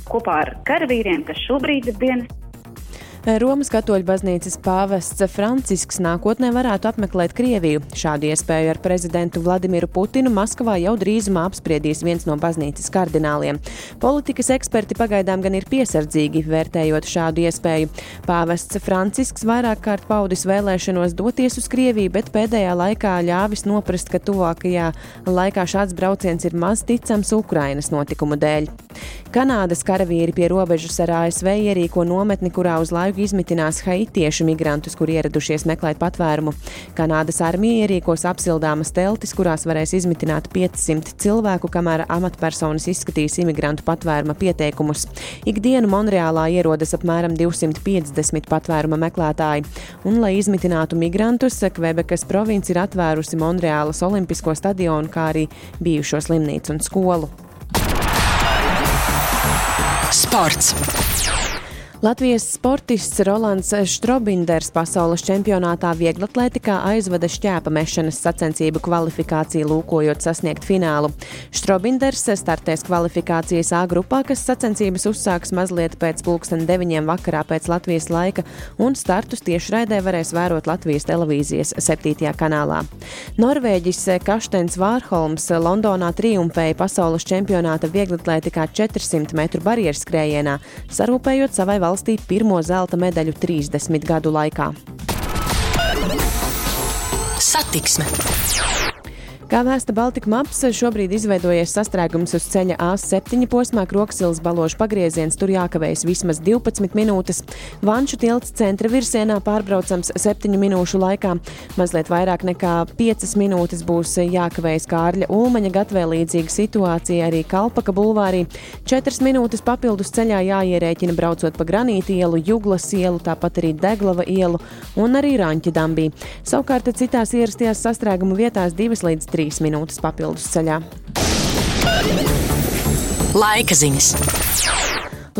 kopā 0.08 0.38
ar 0.44 0.54
karavīriem, 0.68 1.26
kas 1.28 1.40
šobrīd 1.46 1.92
ir 1.92 1.98
dienas 2.00 2.41
Romas 3.22 3.68
katoļu 3.70 4.02
baznīcas 4.02 4.56
pāvests 4.58 5.22
Francisks 5.30 6.00
nākotnē 6.02 6.48
varētu 6.50 6.88
apmeklēt 6.90 7.30
Krieviju. 7.38 7.78
Šādu 7.94 8.26
iespēju 8.32 8.72
ar 8.72 8.80
prezidentu 8.82 9.38
Vladimiru 9.44 9.86
Putinu 9.86 10.32
Maskavā 10.34 10.74
jau 10.82 10.96
drīzumā 10.98 11.44
apspriedīs 11.46 12.02
viens 12.02 12.26
no 12.26 12.34
baznīcas 12.34 12.90
kardināliem. 12.90 13.60
Politikas 14.02 14.50
eksperti 14.56 14.98
pagaidām 14.98 15.44
gan 15.44 15.54
ir 15.54 15.68
piesardzīgi 15.70 16.42
vērtējot 16.50 17.06
šādu 17.12 17.44
iespēju. 17.46 17.92
Pāvests 18.26 18.82
Francisks 18.82 19.46
vairāk 19.46 19.84
kārt 19.86 20.10
paudis 20.10 20.42
vēlēšanos 20.50 21.14
doties 21.14 21.60
uz 21.62 21.70
Krieviju, 21.70 22.10
bet 22.18 22.34
pēdējā 22.34 22.74
laikā 22.74 23.20
ļāvis 23.30 23.68
noprast, 23.70 24.10
ka 24.10 24.18
tuvākajā 24.18 24.90
laikā 25.30 25.68
šāds 25.76 25.94
brauciens 25.94 26.42
ir 26.50 26.58
maz 26.58 26.82
ticams 26.90 27.30
Ukrainas 27.38 27.94
notikumu 27.94 28.34
dēļ. 28.34 28.66
Kanādas 29.32 29.80
karavīri 29.86 30.34
pie 30.36 30.50
robežas 30.52 30.98
ar 31.00 31.14
ASV 31.22 31.54
ierīko 31.70 32.02
nometni, 32.04 32.50
kurā 32.52 32.74
uz 32.82 32.90
laiku 32.92 33.11
izmitinās 33.20 33.82
haitiešu 33.86 34.46
migrantus, 34.48 34.94
kuri 34.96 35.18
ieradušies 35.18 35.66
meklēt 35.68 35.98
patvērumu. 36.00 36.54
Kanādas 36.96 37.40
armija 37.44 37.84
ierīkos 37.84 38.24
apsildāmas 38.30 38.94
teltis, 38.96 39.34
kurās 39.36 39.66
varēs 39.68 39.92
izmitināt 39.98 40.48
500 40.54 41.16
cilvēku, 41.22 41.68
kamēr 41.72 42.06
amatpersonas 42.08 42.88
izskatīs 42.92 43.36
imigrantu 43.42 43.84
patvēruma 43.86 44.36
pieteikumus. 44.38 45.04
Ikdienu 45.48 45.90
Monreālā 45.92 46.48
ierodas 46.56 46.96
apmēram 46.96 47.36
250 47.38 48.48
patvēruma 48.48 49.00
meklētāji, 49.04 49.66
un, 50.08 50.20
lai 50.24 50.34
izmitinātu 50.40 50.96
migrantus, 51.00 51.60
Kvebekas 51.72 52.26
province 52.28 52.72
ir 52.72 52.82
atvērusi 52.82 53.38
Monreālas 53.40 54.02
Olimpisko 54.06 54.56
stadionu, 54.58 55.10
kā 55.12 55.30
arī 55.32 55.48
bijušo 55.82 56.20
slimnīcu 56.28 56.76
un 56.76 56.84
skolu. 56.84 57.32
Sports. 60.12 61.41
Latvijas 62.02 62.42
sportists 62.50 63.20
Rolands 63.20 63.68
Strobinders 63.86 64.72
pasaules 64.74 65.22
čempionātā 65.22 65.92
vieglatlētikā 65.94 66.80
aizvada 66.90 67.28
šķēpa 67.30 67.70
mešanas 67.70 68.16
sacensību 68.24 68.80
kvalifikāciju, 68.82 69.68
lūkojot 69.70 70.24
sasniegt 70.26 70.66
finālu. 70.66 71.12
Strobinders 71.54 72.24
startēs 72.40 72.82
kvalifikācijas 72.88 73.70
A 73.78 73.84
grupā, 73.86 74.24
kas 74.26 74.42
sacensības 74.42 75.06
uzsāks 75.12 75.54
mazliet 75.54 75.94
pēc 76.02 76.24
pulksten 76.26 76.64
deviņiem 76.66 77.06
vakarā 77.06 77.44
pēc 77.46 77.68
Latvijas 77.70 78.10
laika, 78.10 78.42
un 78.82 78.98
startus 78.98 79.46
tiešraidē 79.46 80.02
varēs 80.02 80.34
vērot 80.34 80.66
Latvijas 80.66 81.06
televīzijas 81.06 81.76
7. 81.78 82.34
kanālā. 82.34 82.82
Norvēģis 83.38 84.02
Kaštens 84.26 84.74
Vārholms 84.74 85.46
Londonā 85.54 86.10
triumfēja 86.18 86.74
pasaules 86.82 87.30
čempionāta 87.30 87.86
vieglatlētikā 87.94 88.66
400 88.74 89.38
metru 89.38 89.62
barjeras 89.62 90.02
skrējienā, 90.02 90.58
sarūpējot 90.90 91.54
savai 91.54 91.78
valsts 91.78 91.91
valstī 91.92 92.16
pirmo 92.28 92.60
zelta 92.64 92.96
medaļu 92.96 93.36
30 93.36 94.08
gadu 94.08 94.32
laikā. 94.32 94.72
Satiksme. 97.52 98.91
Kā 99.52 99.58
vēsta 99.66 99.92
Baltika 99.92 100.30
maps, 100.32 100.62
šobrīd 100.72 101.12
izveidojies 101.12 101.74
sastrēgums 101.76 102.32
uz 102.38 102.46
ceļa 102.54 102.78
A7 102.80 103.42
posmā 103.52 103.82
Kroksilas 103.84 104.38
baložu 104.40 104.78
pagrieziens, 104.80 105.36
tur 105.36 105.50
jākavējas 105.52 106.06
vismaz 106.08 106.38
12 106.40 106.96
minūtes. 106.96 107.42
Vanšu 107.84 108.16
tilts 108.22 108.54
centra 108.56 108.88
virzienā 108.88 109.36
pārbraucams 109.44 110.14
7 110.16 110.56
minūšu 110.56 110.96
laikā. 111.02 111.34
Mazliet 111.76 112.08
vairāk 112.08 112.46
nekā 112.48 112.70
5 112.96 113.34
minūtes 113.42 113.82
būs 113.84 114.14
jākavējas 114.22 114.88
Kārļa 114.88 115.28
Ulmaņa 115.28 115.74
gatavē 115.76 116.06
līdzīga 116.14 116.56
situācija 116.56 117.28
arī 117.28 117.44
Kalpaka 117.44 117.92
bulvārī. 117.92 118.46
4 118.88 119.20
minūtes 119.28 119.60
papildus 119.68 120.14
ceļā 120.16 120.40
jāierēķina 120.48 121.12
braucot 121.20 121.60
pa 121.60 121.68
Granīti 121.68 122.16
ielu, 122.22 122.40
Juglas 122.40 122.88
ielu, 122.96 123.20
tāpat 123.20 123.60
arī 123.60 123.76
Deglava 123.84 124.24
ielu 124.24 124.64
un 124.96 125.20
arī 125.20 125.36
Raņķa 125.44 125.76
dambī. 125.76 126.08
Savukārt 126.40 126.88
citās 126.96 127.36
ierastajās 127.36 127.84
sastrēgumu 127.84 128.40
vietās 128.40 128.72
2 128.80 129.02
līdz 129.12 129.28
3 129.28 129.41
minūtes 129.64 129.98
papildus 130.04 130.46
ceļā. 130.54 130.78
Laika 133.32 133.74
ziņas. 133.74 134.91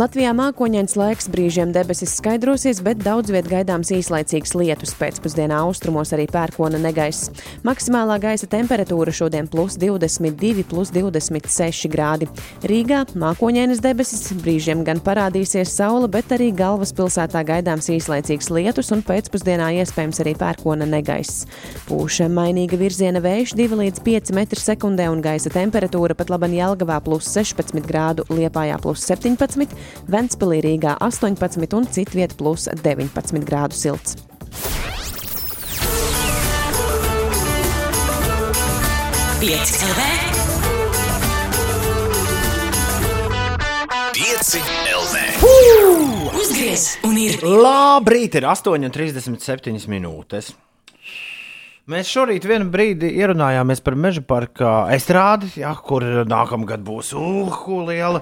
Latvijā 0.02 0.32
mākoņains 0.34 0.96
laiks 0.98 1.28
brīžiem 1.30 1.70
debesis 1.70 2.16
skaidrosies, 2.18 2.80
bet 2.82 2.98
daudz 3.04 3.30
viet 3.30 3.46
gaidāms 3.46 3.92
īslaicīgs 3.94 4.56
lietus. 4.58 4.96
Pēcpusdienā 4.98 5.60
austrumos 5.62 6.10
arī 6.16 6.24
pērkona 6.32 6.80
negaiss. 6.82 7.28
Maksimālā 7.62 8.16
gaisa 8.24 8.48
temperatūra 8.50 9.14
šodien 9.14 9.46
plus 9.52 9.76
22, 9.78 10.64
plus 10.66 10.90
26 10.90 11.86
grādi. 11.92 12.26
Rīgā 12.66 13.04
mākoņainas 13.14 13.82
debesis 13.84 14.32
brīžiem 14.40 14.82
gan 14.88 14.98
parādīsies 15.04 15.76
saule, 15.76 16.08
bet 16.10 16.34
arī 16.34 16.50
galvaspilsētā 16.58 17.44
gaidāms 17.52 17.92
īslaicīgs 17.94 18.50
lietus 18.50 18.90
un 18.96 19.04
pēcpusdienā 19.06 19.70
iespējams 19.84 20.22
arī 20.24 20.34
pērkona 20.40 20.88
negaiss. 20.96 21.44
Pūša 21.86 22.26
mainīga 22.32 22.80
virziena 22.80 23.22
vējš 23.22 23.54
2 23.60 23.80
līdz 23.84 24.02
5 24.10 24.34
m2 24.34 25.08
un 25.12 25.22
gaisa 25.22 25.54
temperatūra 25.54 26.18
pat 26.18 26.34
laban 26.34 26.58
Jelgavā 26.58 26.98
plus 27.06 27.30
16 27.36 27.86
grādu, 27.86 28.26
Liepājā 28.32 28.82
plus 28.82 29.06
17. 29.06 29.91
Ventspīlī 30.10 30.60
Rīgā 30.64 30.96
18 31.00 31.78
un 31.78 31.88
citviet 31.88 32.36
plus 32.38 32.68
19 32.82 33.46
grādu 33.46 33.78
silts. 33.78 34.16
Pieci 39.42 39.82
LV. 39.88 40.32
5 44.12 44.58
LV. 44.92 45.16
Uzgriez 46.38 46.82
un 47.08 47.16
ir 47.18 47.40
Labrīt, 47.42 48.36
ir 48.38 48.44
8,37 48.46 49.88
minūtes. 49.90 50.52
Mēs 51.90 52.10
šorīt 52.12 52.46
vienu 52.46 52.68
brīdi 52.70 53.10
ierunājāmies 53.18 53.82
par 53.82 53.96
meža 53.98 54.22
parka 54.22 54.72
estrādi, 54.94 55.48
ja, 55.58 55.72
kur 55.74 56.06
nākamgad 56.28 56.84
būs 56.86 57.10
uhu 57.18 57.80
liela. 57.88 58.20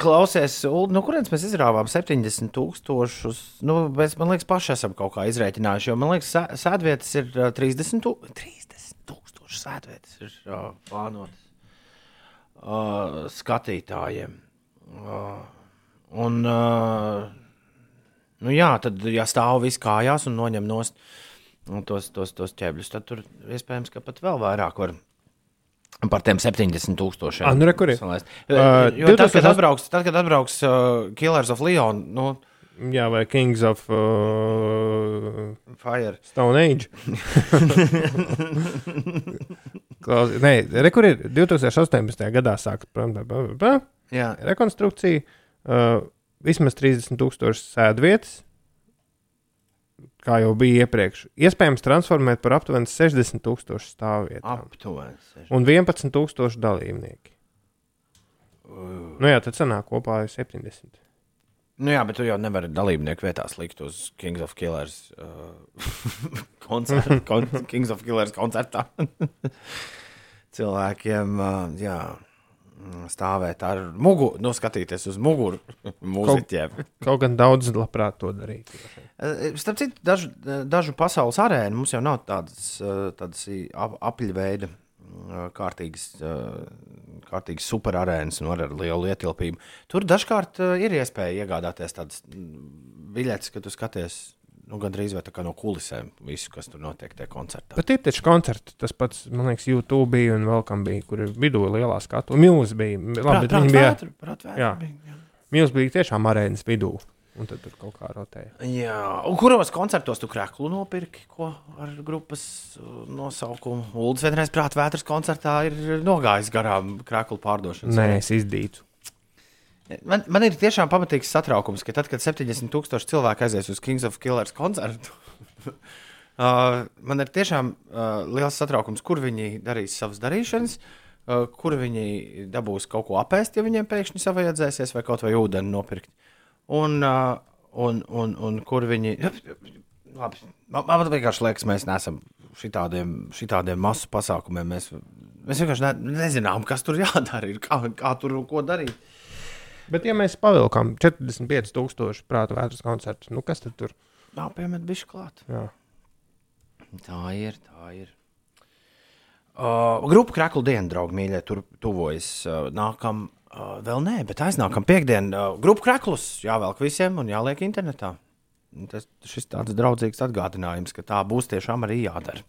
Klausies, 0.00 0.54
no 0.64 1.02
kurienes 1.04 1.28
mēs 1.32 1.42
izrāvām 1.50 1.88
70 1.90 2.52
tūkstošus? 2.56 3.40
Nu, 3.68 3.82
mēs, 3.92 4.14
man 4.20 4.30
liekas, 4.32 4.46
paši 4.48 4.72
esam 4.76 4.94
kaut 4.96 5.12
kā 5.18 5.26
izrēķinājuši, 5.28 5.90
jo 5.90 5.96
man 6.00 6.14
liekas, 6.14 6.30
sē- 6.32 6.56
sēdvietas 6.62 7.10
ir 7.20 7.28
ā, 7.36 7.50
30 7.56 8.00
tūkstoši. 8.06 8.36
30 8.40 8.94
tūkstoši 9.10 9.60
sēdvietas 9.60 10.16
ir 10.24 10.36
ā, 10.56 10.60
plānotas 10.88 11.46
ā, 12.64 12.82
skatītājiem. 13.36 14.36
Ā, 15.04 15.22
Un, 16.10 16.40
ā, 16.42 17.30
nu 18.42 18.50
jā, 18.50 18.70
tad, 18.82 18.96
ja 19.14 19.22
stāv 19.30 19.60
viss 19.62 19.78
kājās 19.78 20.24
un 20.26 20.34
noņem 20.40 20.64
nost 20.66 20.96
nu, 21.70 21.84
tos, 21.86 22.08
tos, 22.10 22.32
tos 22.34 22.50
ķēbļus, 22.58 22.88
tad 22.90 23.04
tur 23.06 23.20
iespējams, 23.46 23.92
ka 23.94 24.02
pat 24.02 24.18
vēl 24.24 24.40
vairāk 24.42 24.80
var 24.82 24.96
par 26.10 26.22
tiem 26.26 26.38
70 26.40 26.96
tūkstošiem. 26.98 27.46
Ah, 27.48 27.56
nu 27.58 27.66
re, 27.68 27.74
kur 27.76 27.88
ir? 27.92 27.98
Uh, 28.00 28.16
Jo 28.96 29.06
tad, 29.16 29.32
kad 29.34 29.42
2008 29.42 29.50
atbrauks, 29.54 29.82
tad, 29.92 30.06
kad 30.06 30.14
atbrauks 30.22 30.54
uh, 30.64 30.70
Killers 31.18 31.50
of 31.52 31.60
Leon, 31.64 31.96
nu, 32.16 32.24
Jā, 32.80 33.10
vai 33.12 33.26
Kings 33.28 33.60
of 33.66 33.82
uh, 33.92 35.50
Fire. 35.76 36.14
Stone 36.24 36.56
Age. 36.56 36.88
Klaus, 40.04 40.32
nē, 40.40 40.54
re, 40.80 40.88
kur 40.94 41.04
ir 41.04 41.20
2018. 41.28 42.24
gadā 42.32 42.54
sākta 42.56 42.88
Jā. 44.16 44.32
rekonstrukcija. 44.48 45.20
Uh, 45.60 46.08
vismaz 46.40 46.72
30,000 46.78 47.60
sēdvietas, 47.60 48.38
kā 50.24 50.40
jau 50.44 50.54
bija 50.58 50.86
iepriekš. 50.86 51.26
Iespējams, 51.40 51.84
transformēt 51.84 52.42
par 52.44 52.58
aptuveni 52.58 52.88
60,000 52.90 53.82
stāvvietām. 53.84 54.64
Aptuveni 54.70 55.16
60. 55.34 55.52
Un 55.56 55.68
11,000 55.68 56.60
dalībnieki. 56.62 57.36
Nu 59.20 59.30
jā, 59.30 59.40
tad 59.42 59.56
sanāk 59.58 59.88
kopā 59.90 60.22
ir 60.24 60.30
70. 60.32 61.00
Nu 61.80 61.94
jā, 61.94 62.00
bet 62.04 62.18
tu 62.20 62.26
jau 62.26 62.36
nevari 62.36 62.68
dalībnieku 62.76 63.24
vietās 63.24 63.56
likt 63.56 63.80
uz 63.84 64.10
Kings 64.20 64.42
of 64.44 64.52
Killers 64.58 64.98
uh, 65.16 65.54
koncertu. 66.68 67.22
kon, 67.28 67.48
Kings 67.70 67.92
of 67.92 68.04
Killers 68.04 68.34
koncertā. 68.36 68.84
Cilvēkiem, 70.56 71.38
uh, 71.40 71.78
jā, 71.80 71.96
stāvēt 73.12 73.62
ar 73.66 73.80
muguru, 73.92 74.38
nu, 74.42 74.52
skatīties 74.56 75.06
uz 75.12 75.18
muguru 75.20 75.58
mūziķiem. 76.16 76.74
Kaut, 76.76 76.92
kaut 77.06 77.20
gan 77.24 77.36
daudz 77.40 77.70
labprāt 77.76 78.18
to 78.22 78.32
darīt. 78.36 78.70
Eh, 79.20 79.50
Starp 79.60 79.80
citu, 79.82 79.98
dažu, 80.06 80.30
dažu 80.70 80.94
pasaules 80.96 81.38
arēnu 81.42 81.80
mums 81.82 81.92
jau 81.96 82.00
nav 82.04 82.22
tādas, 82.28 82.76
eh, 82.80 83.10
tādas 83.18 83.44
ap- 83.74 83.98
apļveida 84.12 84.68
eh, 84.70 85.46
kārtīgas, 85.56 86.08
eh, 86.24 87.20
kārtīgas 87.30 87.66
superarēnas 87.70 88.40
nu, 88.42 88.50
ar 88.54 88.66
lielu 88.72 89.10
ietilpību. 89.12 89.58
Tur 89.92 90.06
dažkārt 90.08 90.60
eh, 90.64 90.76
ir 90.86 90.96
iespēja 91.00 91.44
iegādāties 91.44 91.94
tādas 91.98 92.22
mm, 92.30 92.68
biļetes, 93.16 93.50
ka 93.54 93.60
tu 93.64 93.70
skaties 93.74 94.20
nu, 94.70 94.78
gandrīz 94.82 95.12
vai 95.16 95.22
tā 95.26 95.32
kā 95.34 95.42
no 95.46 95.52
kulisēm 95.58 96.12
visu, 96.28 96.50
kas 96.54 96.70
tur 96.70 96.80
notiek 96.82 97.12
tajā 97.18 97.28
koncertā. 97.32 97.76
Bet 97.76 97.90
ir 97.90 97.98
taču 98.06 98.22
koncerti, 98.26 98.76
tas 98.78 98.94
pats, 98.94 99.24
man 99.34 99.50
liekas, 99.50 99.66
YouTube 99.70 100.06
bija 100.14 100.36
un 100.38 100.46
vēl 100.48 100.62
kam 100.68 100.84
bija, 100.86 101.02
kur 101.10 101.24
ir 101.26 101.32
vidū 101.34 101.64
lielā 101.74 102.00
skatu. 102.04 102.38
Milz 102.38 102.72
bija. 102.78 102.98
Labi, 103.00 103.20
Prāt- 103.22 103.40
bet 103.48 103.56
viņi 103.58 103.72
bija. 103.74 103.94
Prātvētru- 103.94 104.12
Prātvētru 104.24 104.58
Jā. 104.62 104.74
bija, 104.78 104.98
jā. 105.10 105.16
Milz 105.50 105.72
bija 105.74 105.96
tiešām 105.98 106.30
arēnas 106.30 106.62
vidū. 106.68 106.94
Un 107.40 107.46
tad 107.46 107.60
tur 107.62 107.72
kaut 107.78 107.94
kā 107.96 108.08
rotēja. 108.12 108.50
Jā, 108.66 108.96
un 109.24 109.36
kuros 109.38 109.70
koncertos 109.72 110.18
tu 110.20 110.26
krāklu 110.28 110.68
nopirki? 110.68 111.22
Ko 111.30 111.54
ar 111.78 111.92
grupas 112.04 112.76
uh, 112.76 113.06
nosaukumu? 113.08 113.84
Uldis 113.94 114.24
vienreiz 114.26 114.50
prātā 114.52 114.76
vētras 114.76 115.04
koncertā 115.06 115.54
ir 115.70 116.02
nogājis 116.04 116.50
garām 116.52 116.98
krāklu 117.06 117.38
pārdošanas. 117.40 117.94
Nē, 117.96 118.16
es 118.18 118.28
izdītu. 118.34 118.82
Man, 120.06 120.22
man 120.30 120.44
ir 120.46 120.54
tiešām 120.58 120.90
pamatīgs 120.92 121.30
satraukums, 121.34 121.82
ka 121.86 121.94
tad, 121.96 122.08
kad 122.10 122.22
70,000 122.22 123.10
cilvēku 123.10 123.46
aizies 123.46 123.70
uz 123.72 123.80
Kings 123.82 124.06
of 124.06 124.20
Killers 124.22 124.54
koncertu, 124.54 125.14
uh, 125.72 126.86
man 127.02 127.24
ir 127.24 127.32
tiešām 127.34 127.72
uh, 127.74 128.22
liels 128.30 128.58
satraukums, 128.60 129.02
kur 129.06 129.22
viņi 129.22 129.58
darīs 129.66 129.96
savas 129.98 130.22
darīšanas, 130.22 130.78
uh, 130.78 131.46
kur 131.50 131.74
viņi 131.80 132.46
dabūs 132.52 132.86
kaut 132.90 133.08
ko 133.10 133.18
apēst, 133.22 133.58
ja 133.58 133.66
viņiem 133.66 133.88
pēkšņi 133.90 134.22
savajadzēsies, 134.22 134.94
vai 134.94 135.04
kaut 135.06 135.26
vai 135.26 135.34
ūdeni 135.38 135.74
nopirkt. 135.74 136.10
Un, 136.70 137.00
uh, 137.02 137.40
un, 137.72 138.04
un, 138.06 138.36
un 138.38 138.60
kur 138.66 138.86
viņi. 138.90 139.16
Labi, 140.20 140.42
man, 140.70 140.86
man 140.86 141.10
vienkārši 141.10 141.46
liekas, 141.46 141.66
mēs 141.70 141.86
neesam 141.88 142.22
šitādiem, 142.58 143.30
šitādiem 143.34 143.80
masu 143.80 144.10
pasākumiem. 144.12 144.70
Mēs, 144.74 144.90
mēs 145.46 145.62
vienkārši 145.62 145.86
ne, 145.86 146.18
nezinām, 146.18 146.66
kas 146.68 146.86
tur 146.86 146.98
jādara, 147.00 147.48
ir, 147.50 147.60
kā, 147.62 147.82
kā 147.98 148.14
tur 148.22 148.38
ko 148.50 148.62
darīt. 148.66 148.94
Bet, 149.90 150.06
ja 150.06 150.14
mēs 150.14 150.38
pavilkām 150.38 150.94
45,000 151.02 152.22
prāta 152.30 152.54
vētras 152.54 152.84
koncertus, 152.86 153.32
nu 153.34 153.42
kas 153.42 153.64
tad 153.64 153.74
tur? 153.80 153.94
Nav 154.36 154.54
piemet 154.54 154.84
bišķi 154.86 155.10
klāt. 155.10 155.42
Jā. 155.50 155.66
Tā 157.06 157.20
ir, 157.34 157.58
tā 157.66 157.90
ir. 157.94 158.08
Uh, 159.60 160.00
grupa 160.08 160.34
Krakla 160.36 160.62
diena, 160.64 160.88
draugi, 160.88 161.16
mīļie, 161.18 161.42
tur 161.46 161.64
tuvojas. 161.82 162.28
Uh, 162.46 162.70
nākam, 162.74 163.26
uh, 163.50 163.76
vēl 163.84 164.02
nē, 164.06 164.16
bet 164.28 164.42
aiznākam 164.46 164.86
piekdien. 164.86 165.32
Uh, 165.34 165.58
grupa 165.60 165.88
Kraklus 165.88 166.38
jāvelk 166.46 166.80
visiem 166.82 167.18
un 167.20 167.30
jāliek 167.30 167.60
internetā. 167.66 168.14
Tas 168.90 169.08
šis 169.26 169.48
tāds 169.50 169.74
draudzīgs 169.74 170.22
atgādinājums, 170.22 170.94
ka 170.94 171.02
tā 171.02 171.18
būs 171.26 171.50
tiešām 171.50 171.88
arī 171.88 172.04
jādara. 172.04 172.44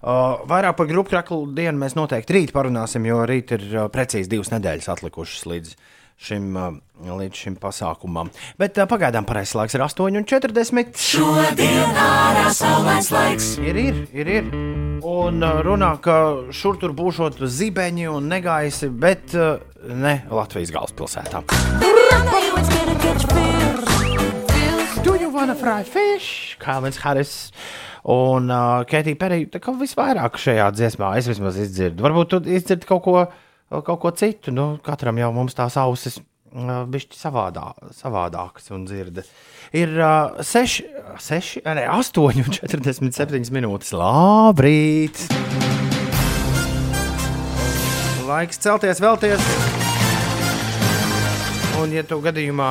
Uh, 0.00 0.38
vairāk 0.48 0.78
par 0.78 0.88
grupu 0.88 1.12
Krakla 1.12 1.42
dienu 1.58 1.82
mēs 1.82 1.98
noteikti 1.98 2.38
rīt 2.38 2.54
parunāsim, 2.54 3.10
jo 3.10 3.24
rīt 3.28 3.56
ir 3.58 3.66
uh, 3.74 3.88
precīzi 3.92 4.30
divas 4.30 4.54
nedēļas 4.54 4.88
atlikušas 4.94 5.48
līdz 5.50 5.74
šim, 6.20 6.50
uh, 6.56 6.76
līdz 7.20 7.44
šim 7.44 7.56
pasākumam. 7.60 8.30
Bet 8.60 8.78
uh, 8.78 8.88
pagaidām 8.90 9.26
pareizais 9.28 9.56
laiks 9.58 9.76
ir 9.78 9.84
8,40. 9.86 11.00
Šodien 11.00 11.96
ārā 11.96 12.50
saulains 12.54 13.10
laiks. 13.14 13.54
Ir, 13.62 13.80
ir, 13.80 14.04
ir. 14.12 14.32
ir. 14.40 14.54
Un 15.00 15.40
uh, 15.40 15.62
runā, 15.64 15.94
ka 16.04 16.14
šur 16.52 16.76
tur 16.80 16.92
būšot 16.96 17.40
zibeņi 17.40 18.10
un 18.12 18.28
negaisi, 18.28 18.90
bet 18.92 19.32
uh, 19.32 19.56
ne 19.88 20.18
Latvijas 20.28 20.72
galvaspilsētā. 20.74 21.40
Do 25.00 25.16
you 25.16 25.30
wanna 25.32 25.56
fry 25.56 25.82
fish? 25.88 26.58
Kalvins 26.60 27.00
Harris 27.00 27.50
un 28.04 28.52
uh, 28.52 28.84
Ketija 28.84 29.16
Perija. 29.16 29.48
Tā 29.56 29.60
kā 29.64 29.72
visvairāk 29.80 30.36
šajā 30.40 30.68
dziesmā 30.76 31.14
es 31.16 31.30
vismaz 31.32 31.56
izdzirdu. 31.64 32.04
Varbūt 32.04 32.34
tu 32.34 32.42
izdzirdi 32.44 32.88
kaut 32.88 33.04
ko, 33.06 33.24
kaut 33.70 34.00
ko 34.02 34.10
citu. 34.10 34.50
Nu, 34.54 34.74
katram 34.82 35.18
jau 35.20 35.30
mums 35.34 35.54
tās 35.54 35.76
ausis 35.78 36.18
uh, 36.18 36.82
bišķi 36.90 37.18
savādā, 37.18 37.70
savādākas 37.94 38.70
un 38.74 38.86
dzirda. 38.88 39.22
Ir 39.76 39.94
uh, 39.94 40.40
6, 40.42 40.82
6, 41.22 41.62
ne, 41.78 41.86
8, 41.86 42.42
47 42.58 43.54
minūtes. 43.54 43.94
Labrīt! 43.94 45.22
Laiks 48.26 48.60
celties, 48.62 49.00
vēlties. 49.02 49.42
Un, 51.80 51.94
ja 51.94 52.02
tu 52.06 52.20
gadījumā 52.22 52.70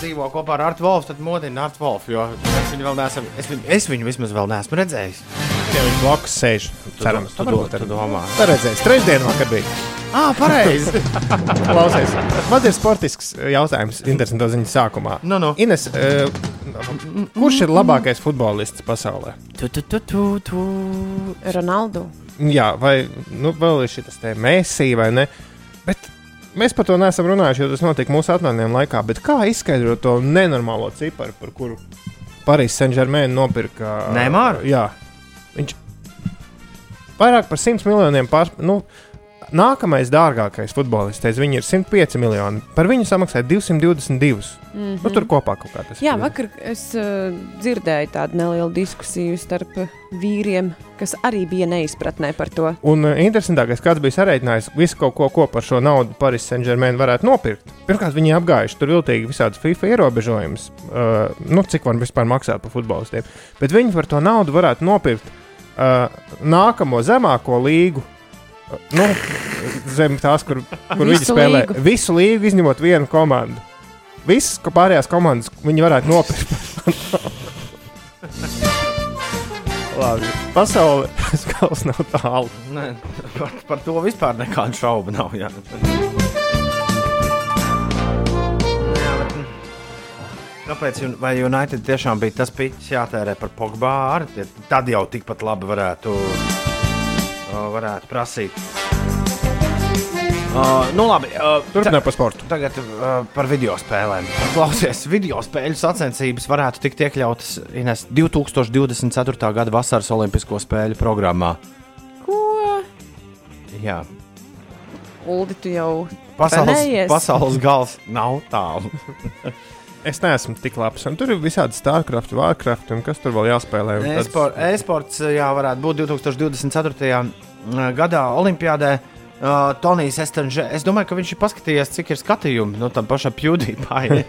dzīvo 0.00 0.26
kopā 0.32 0.56
ar 0.56 0.64
Artu 0.72 0.86
Wolfu, 0.86 1.12
tad 1.12 1.22
modini 1.22 1.60
Artu 1.62 1.84
Wolfu, 1.84 2.14
jo 2.16 2.24
es 2.32 2.72
viņu 2.72 2.88
vēl 2.88 2.98
neesmu, 2.98 3.24
es 3.38 3.50
viņu, 3.50 3.64
es 3.76 3.88
viņu 3.92 4.08
vismaz 4.08 4.34
vēl 4.34 4.50
neesmu 4.50 4.82
redzējis. 4.82 5.24
Ja 5.72 5.86
viņš 5.86 6.02
blakus 6.02 6.38
sēž, 6.42 6.70
cerams, 6.98 7.36
tu, 7.36 7.44
varbūt 7.44 7.68
tu, 7.68 7.78
arī. 7.78 7.86
tu 7.86 7.92
domā. 7.94 8.26
Tā 8.38 8.50
redzēs, 8.50 8.82
trešdien 8.82 9.28
vakar 9.28 9.52
bija. 9.52 10.01
Ah, 10.20 10.34
pareizi! 10.36 11.00
Klausies, 11.64 12.10
man 12.50 12.66
ir 12.68 12.74
sportisks 12.76 13.30
jautājums, 13.48 14.02
interesants 14.04 14.52
ziņas 14.52 14.74
sākumā. 14.76 15.14
Nu, 15.24 15.38
nu. 15.40 15.52
Ines, 15.62 15.86
uh, 15.88 16.28
kurš 17.32 17.62
ir 17.64 17.72
labākais 17.72 18.20
futbolists 18.20 18.84
pasaulē? 18.84 19.32
Tu, 19.56 19.70
tu, 19.72 19.80
tu, 19.88 20.02
tu, 20.04 20.24
tu. 20.44 20.64
Ronaldu. 21.56 22.04
Jā, 22.52 22.72
vai 22.80 23.06
nu, 23.32 23.54
vēl 23.56 23.86
ir 23.86 23.92
šis 23.92 24.20
te 24.20 24.34
mēsī 24.36 24.90
vai 25.00 25.08
ne? 25.16 25.24
Bet 25.86 26.10
mēs 26.60 26.76
par 26.76 26.88
to 26.88 26.98
neesam 27.00 27.30
runājuši, 27.32 27.64
jo 27.64 27.70
tas 27.72 27.84
notika 27.84 28.12
mūsu 28.12 28.34
atnāktajā 28.34 28.72
laikā. 28.76 29.04
Bet 29.08 29.22
kā 29.24 29.38
izskaidrot 29.48 30.02
to 30.04 30.18
nenormālo 30.24 30.90
ciparu, 30.98 31.32
par 31.40 31.54
kuru 31.56 31.78
Parīzes 32.44 32.82
Saint-Germain 32.82 33.32
nopirka? 33.32 34.10
Neymaru? 34.12 34.64
Jā, 34.68 34.90
viņš 35.56 35.76
vairāk 37.16 37.48
par 37.48 37.60
100 37.64 37.88
miljoniem 37.88 38.28
pār. 38.28 38.52
Nu, 38.60 38.82
Nākamais 39.52 40.08
dārgākais 40.08 40.72
futbolists, 40.72 41.36
viņi 41.36 41.58
ir 41.60 41.64
105 41.66 42.16
miljoni. 42.20 42.62
Par 42.72 42.88
viņu 42.88 43.04
samaksāja 43.04 43.44
222. 43.44 44.62
Mm 44.72 44.80
-hmm. 44.80 45.00
nu, 45.04 45.10
tur 45.12 45.26
kopā 45.28 45.56
kaut 45.60 45.72
kā 45.74 45.82
tas 45.88 46.00
Jā, 46.00 46.14
ir. 46.14 46.20
vakar 46.20 46.48
es 46.64 46.94
uh, 46.94 47.34
dzirdēju 47.60 48.08
tādu 48.14 48.36
nelielu 48.40 48.72
diskusiju 48.72 49.36
starp 49.36 49.74
vīriem, 50.12 50.70
kas 50.98 51.14
arī 51.22 51.44
bija 51.48 51.66
neizpratnē 51.66 52.32
par 52.32 52.48
to. 52.48 52.74
Un 52.82 53.04
uh, 53.04 53.18
interesantākais, 53.20 53.82
kāds 53.84 54.00
bija 54.00 54.16
sarēķinājis 54.16 54.70
visu 54.76 54.96
kaut 54.96 55.14
ko, 55.14 55.28
ko 55.28 55.46
par 55.46 55.62
šo 55.62 55.80
naudu 55.80 56.14
Paris 56.18 56.48
Saint-Germain 56.48 56.96
varētu 56.96 57.26
nopirkt. 57.26 57.68
Pirmkārt, 57.86 58.14
viņi 58.14 58.34
apgājuši 58.36 58.78
tur 58.78 58.88
viltīgi 58.88 59.28
visādus 59.28 59.60
FIFA 59.60 59.86
ierobežojumus, 59.86 60.70
uh, 60.70 61.28
nu, 61.46 61.62
cik 61.62 61.84
var 61.84 61.96
vispār 61.96 62.24
maksāt 62.24 62.62
par 62.62 62.70
futbolistiem. 62.70 63.22
Bet 63.60 63.72
viņi 63.72 63.92
par 63.92 64.06
to 64.06 64.20
naudu 64.20 64.52
varētu 64.52 64.84
nopirkt 64.84 65.24
uh, 65.76 66.08
nākamo 66.40 67.02
zemāko 67.02 67.60
līgu. 67.60 68.02
Nu, 68.96 69.06
zem 69.96 70.16
tās, 70.22 70.42
kur, 70.46 70.56
kur 70.88 71.04
viņi 71.06 71.18
Visu 71.18 71.32
spēlē 71.34 71.60
līgu. 71.66 71.72
visu 71.84 72.14
līgu, 72.16 72.42
izņemot 72.50 72.78
vienu 72.82 73.06
komandu. 73.10 73.58
Visas 74.26 74.58
ko 74.62 74.70
pārējās 74.74 75.08
komandas 75.10 75.50
viņi 75.66 75.82
varētu 75.82 76.08
nopirkt. 76.12 76.50
Labi, 80.02 80.26
pasaule 80.54 81.08
skals 81.42 81.82
nav 81.86 82.00
tālu. 82.14 82.48
Nē, 82.74 82.86
par, 83.36 83.50
par 83.68 83.78
to 83.84 83.98
vispār 84.04 84.34
nekādu 84.40 84.74
šaubu 84.78 85.10
nav. 85.14 85.34
Jā. 85.36 85.50
Mm, 89.32 89.46
Kāpēc? 90.66 91.02
un- 91.06 91.16
Vai 91.20 91.34
United 91.44 91.82
tiešām 91.86 92.20
bija 92.22 92.36
tas 92.42 92.50
pits 92.54 92.90
jātērē 92.92 93.34
par 93.38 93.50
Pogba? 93.56 93.94
Tad 94.70 94.88
jau 94.88 95.04
tikpat 95.10 95.42
labi 95.44 95.66
varētu, 95.68 96.14
varētu 97.52 98.08
prasīt. 98.10 98.64
Uh, 100.52 100.84
nu 100.92 101.06
labi, 101.08 101.30
uh, 101.32 101.62
Turpinām 101.72 102.02
par 102.04 102.12
sportu. 102.12 102.44
Tagad 102.48 102.76
uh, 102.76 103.22
par 103.32 103.46
video 103.48 103.72
spēlēm. 103.80 104.26
Klausies, 104.52 105.06
video 105.08 105.40
spēļu 105.44 105.78
sacensības 105.80 106.48
varētu 106.50 106.82
tikt 106.84 107.00
iekļautas 107.06 107.54
Ines 107.80 108.04
2024. 108.12 109.52
gada 109.56 109.72
vasaras 109.72 110.12
Olimpisko 110.12 110.60
spēļu 110.60 111.00
programmā. 111.00 111.54
Ko? 112.26 112.36
Jā, 113.80 114.02
Uldi, 115.24 115.54
tu 115.62 115.70
jau 115.72 115.90
pasaules, 116.36 116.74
trenējies? 116.74 117.08
pasaules 117.08 117.56
gals 117.62 117.96
nav 118.10 118.42
tālu. 118.52 118.92
Es 120.04 120.18
neesmu 120.22 120.56
tik 120.58 120.76
labs. 120.80 121.04
Un 121.06 121.14
tur 121.18 121.30
ir 121.30 121.38
visādi 121.42 121.76
StarCraft, 121.78 122.32
Warcraft 122.34 122.90
un 122.96 123.02
kas 123.06 123.20
tur 123.22 123.34
vēl 123.36 123.52
jāspēlē. 123.52 124.00
un 124.00 124.06
tāds- 124.08 124.26
E-sports 124.72 125.20
jā, 125.22 125.46
varētu 125.54 125.80
būt 125.84 126.02
2024. 126.02 127.32
gadā 127.94 128.24
Olimpijādē. 128.34 128.98
Uh, 129.42 129.72
Tonijs 129.82 130.20
Estenže, 130.22 130.68
es 130.70 130.84
domāju, 130.86 131.08
ka 131.10 131.16
viņš 131.18 131.30
ir 131.34 131.38
paskatījies, 131.40 131.88
cik 131.96 132.10
ir 132.14 132.18
skatījumu 132.20 132.78
no 132.78 132.88
tam 132.94 133.08
pašam 133.10 133.32
PewDiePie. 133.34 134.20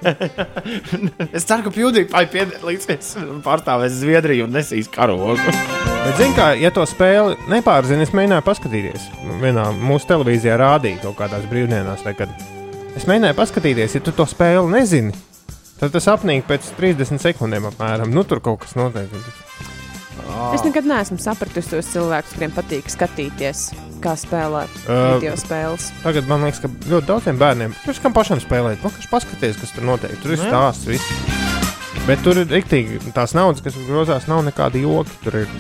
es 1.38 1.46
ceru, 1.46 1.62
ka 1.68 1.70
PewDiePie 1.70 2.24
piedalīsies 2.34 3.12
un 3.22 3.44
pārstāvēs 3.46 3.94
Zviedriju 4.00 4.48
un 4.48 4.56
nesīs 4.58 4.90
karogu. 4.90 5.36
Bet, 5.38 6.16
zini, 6.18 6.34
kā, 6.34 6.48
ja 6.58 6.72
to 6.74 6.82
spēli 6.90 7.38
nepārzini, 7.46 8.08
es 8.08 8.14
mēģināju 8.16 8.46
paskatīties. 8.48 9.06
Vienā 9.44 9.68
mūsu 9.86 10.10
televīzijā 10.10 10.58
rādīja 10.58 11.04
kaut 11.06 11.20
kādās 11.22 11.46
brīvdienās, 11.52 12.02
vai 12.08 12.16
kad 12.18 12.34
es 12.98 13.06
mēģināju 13.06 13.38
paskatīties, 13.38 14.00
ja 14.00 14.02
tu 14.02 14.16
to 14.18 14.26
spēli 14.26 14.66
nezini. 14.80 15.14
Tad 15.84 15.92
tas 15.92 16.06
apnīk 16.08 16.46
pēc 16.48 16.70
30 16.78 17.20
sekundēm 17.20 17.66
apmēram. 17.68 18.08
Nu, 18.16 18.22
tur 18.24 18.40
kaut 18.40 18.62
kas 18.62 18.78
notiek. 18.80 19.12
Es 20.56 20.62
nekad 20.64 20.86
neesmu 20.88 21.18
sapratusi 21.20 21.74
tos 21.74 21.90
cilvēkus, 21.92 22.38
kuriem 22.38 22.54
patīk 22.56 22.88
skatīties, 22.88 23.66
kā 24.00 24.14
spēlē 24.16 24.62
Uh, 24.88 25.18
video 25.18 25.34
spēles. 25.36 25.90
Tagad 26.06 26.30
man 26.32 26.48
liekas, 26.48 26.62
ka 26.64 26.72
ļoti 26.88 27.10
daudziem 27.10 27.42
bērniem 27.42 27.76
ir 27.76 28.00
kam 28.00 28.16
pašam 28.16 28.40
spēlēt. 28.40 28.80
Vienkārši 28.80 29.12
paskaties, 29.12 29.60
kas 29.60 29.76
tur 29.76 29.84
notiek. 29.92 30.16
Tur 30.24 30.38
ir 30.38 30.40
Nu 30.40 30.48
stāsts, 30.48 30.88
viss. 30.88 31.44
Bet 32.08 32.24
tur 32.24 32.40
ir 32.40 32.48
rīktīgi 32.48 33.12
tās 33.16 33.36
naudas, 33.36 33.60
kas 33.68 33.76
grozās, 33.84 34.32
nav 34.32 34.46
nekādi 34.48 34.86
joki. 34.88 35.20
Tur 35.28 35.42
ir 35.44 35.52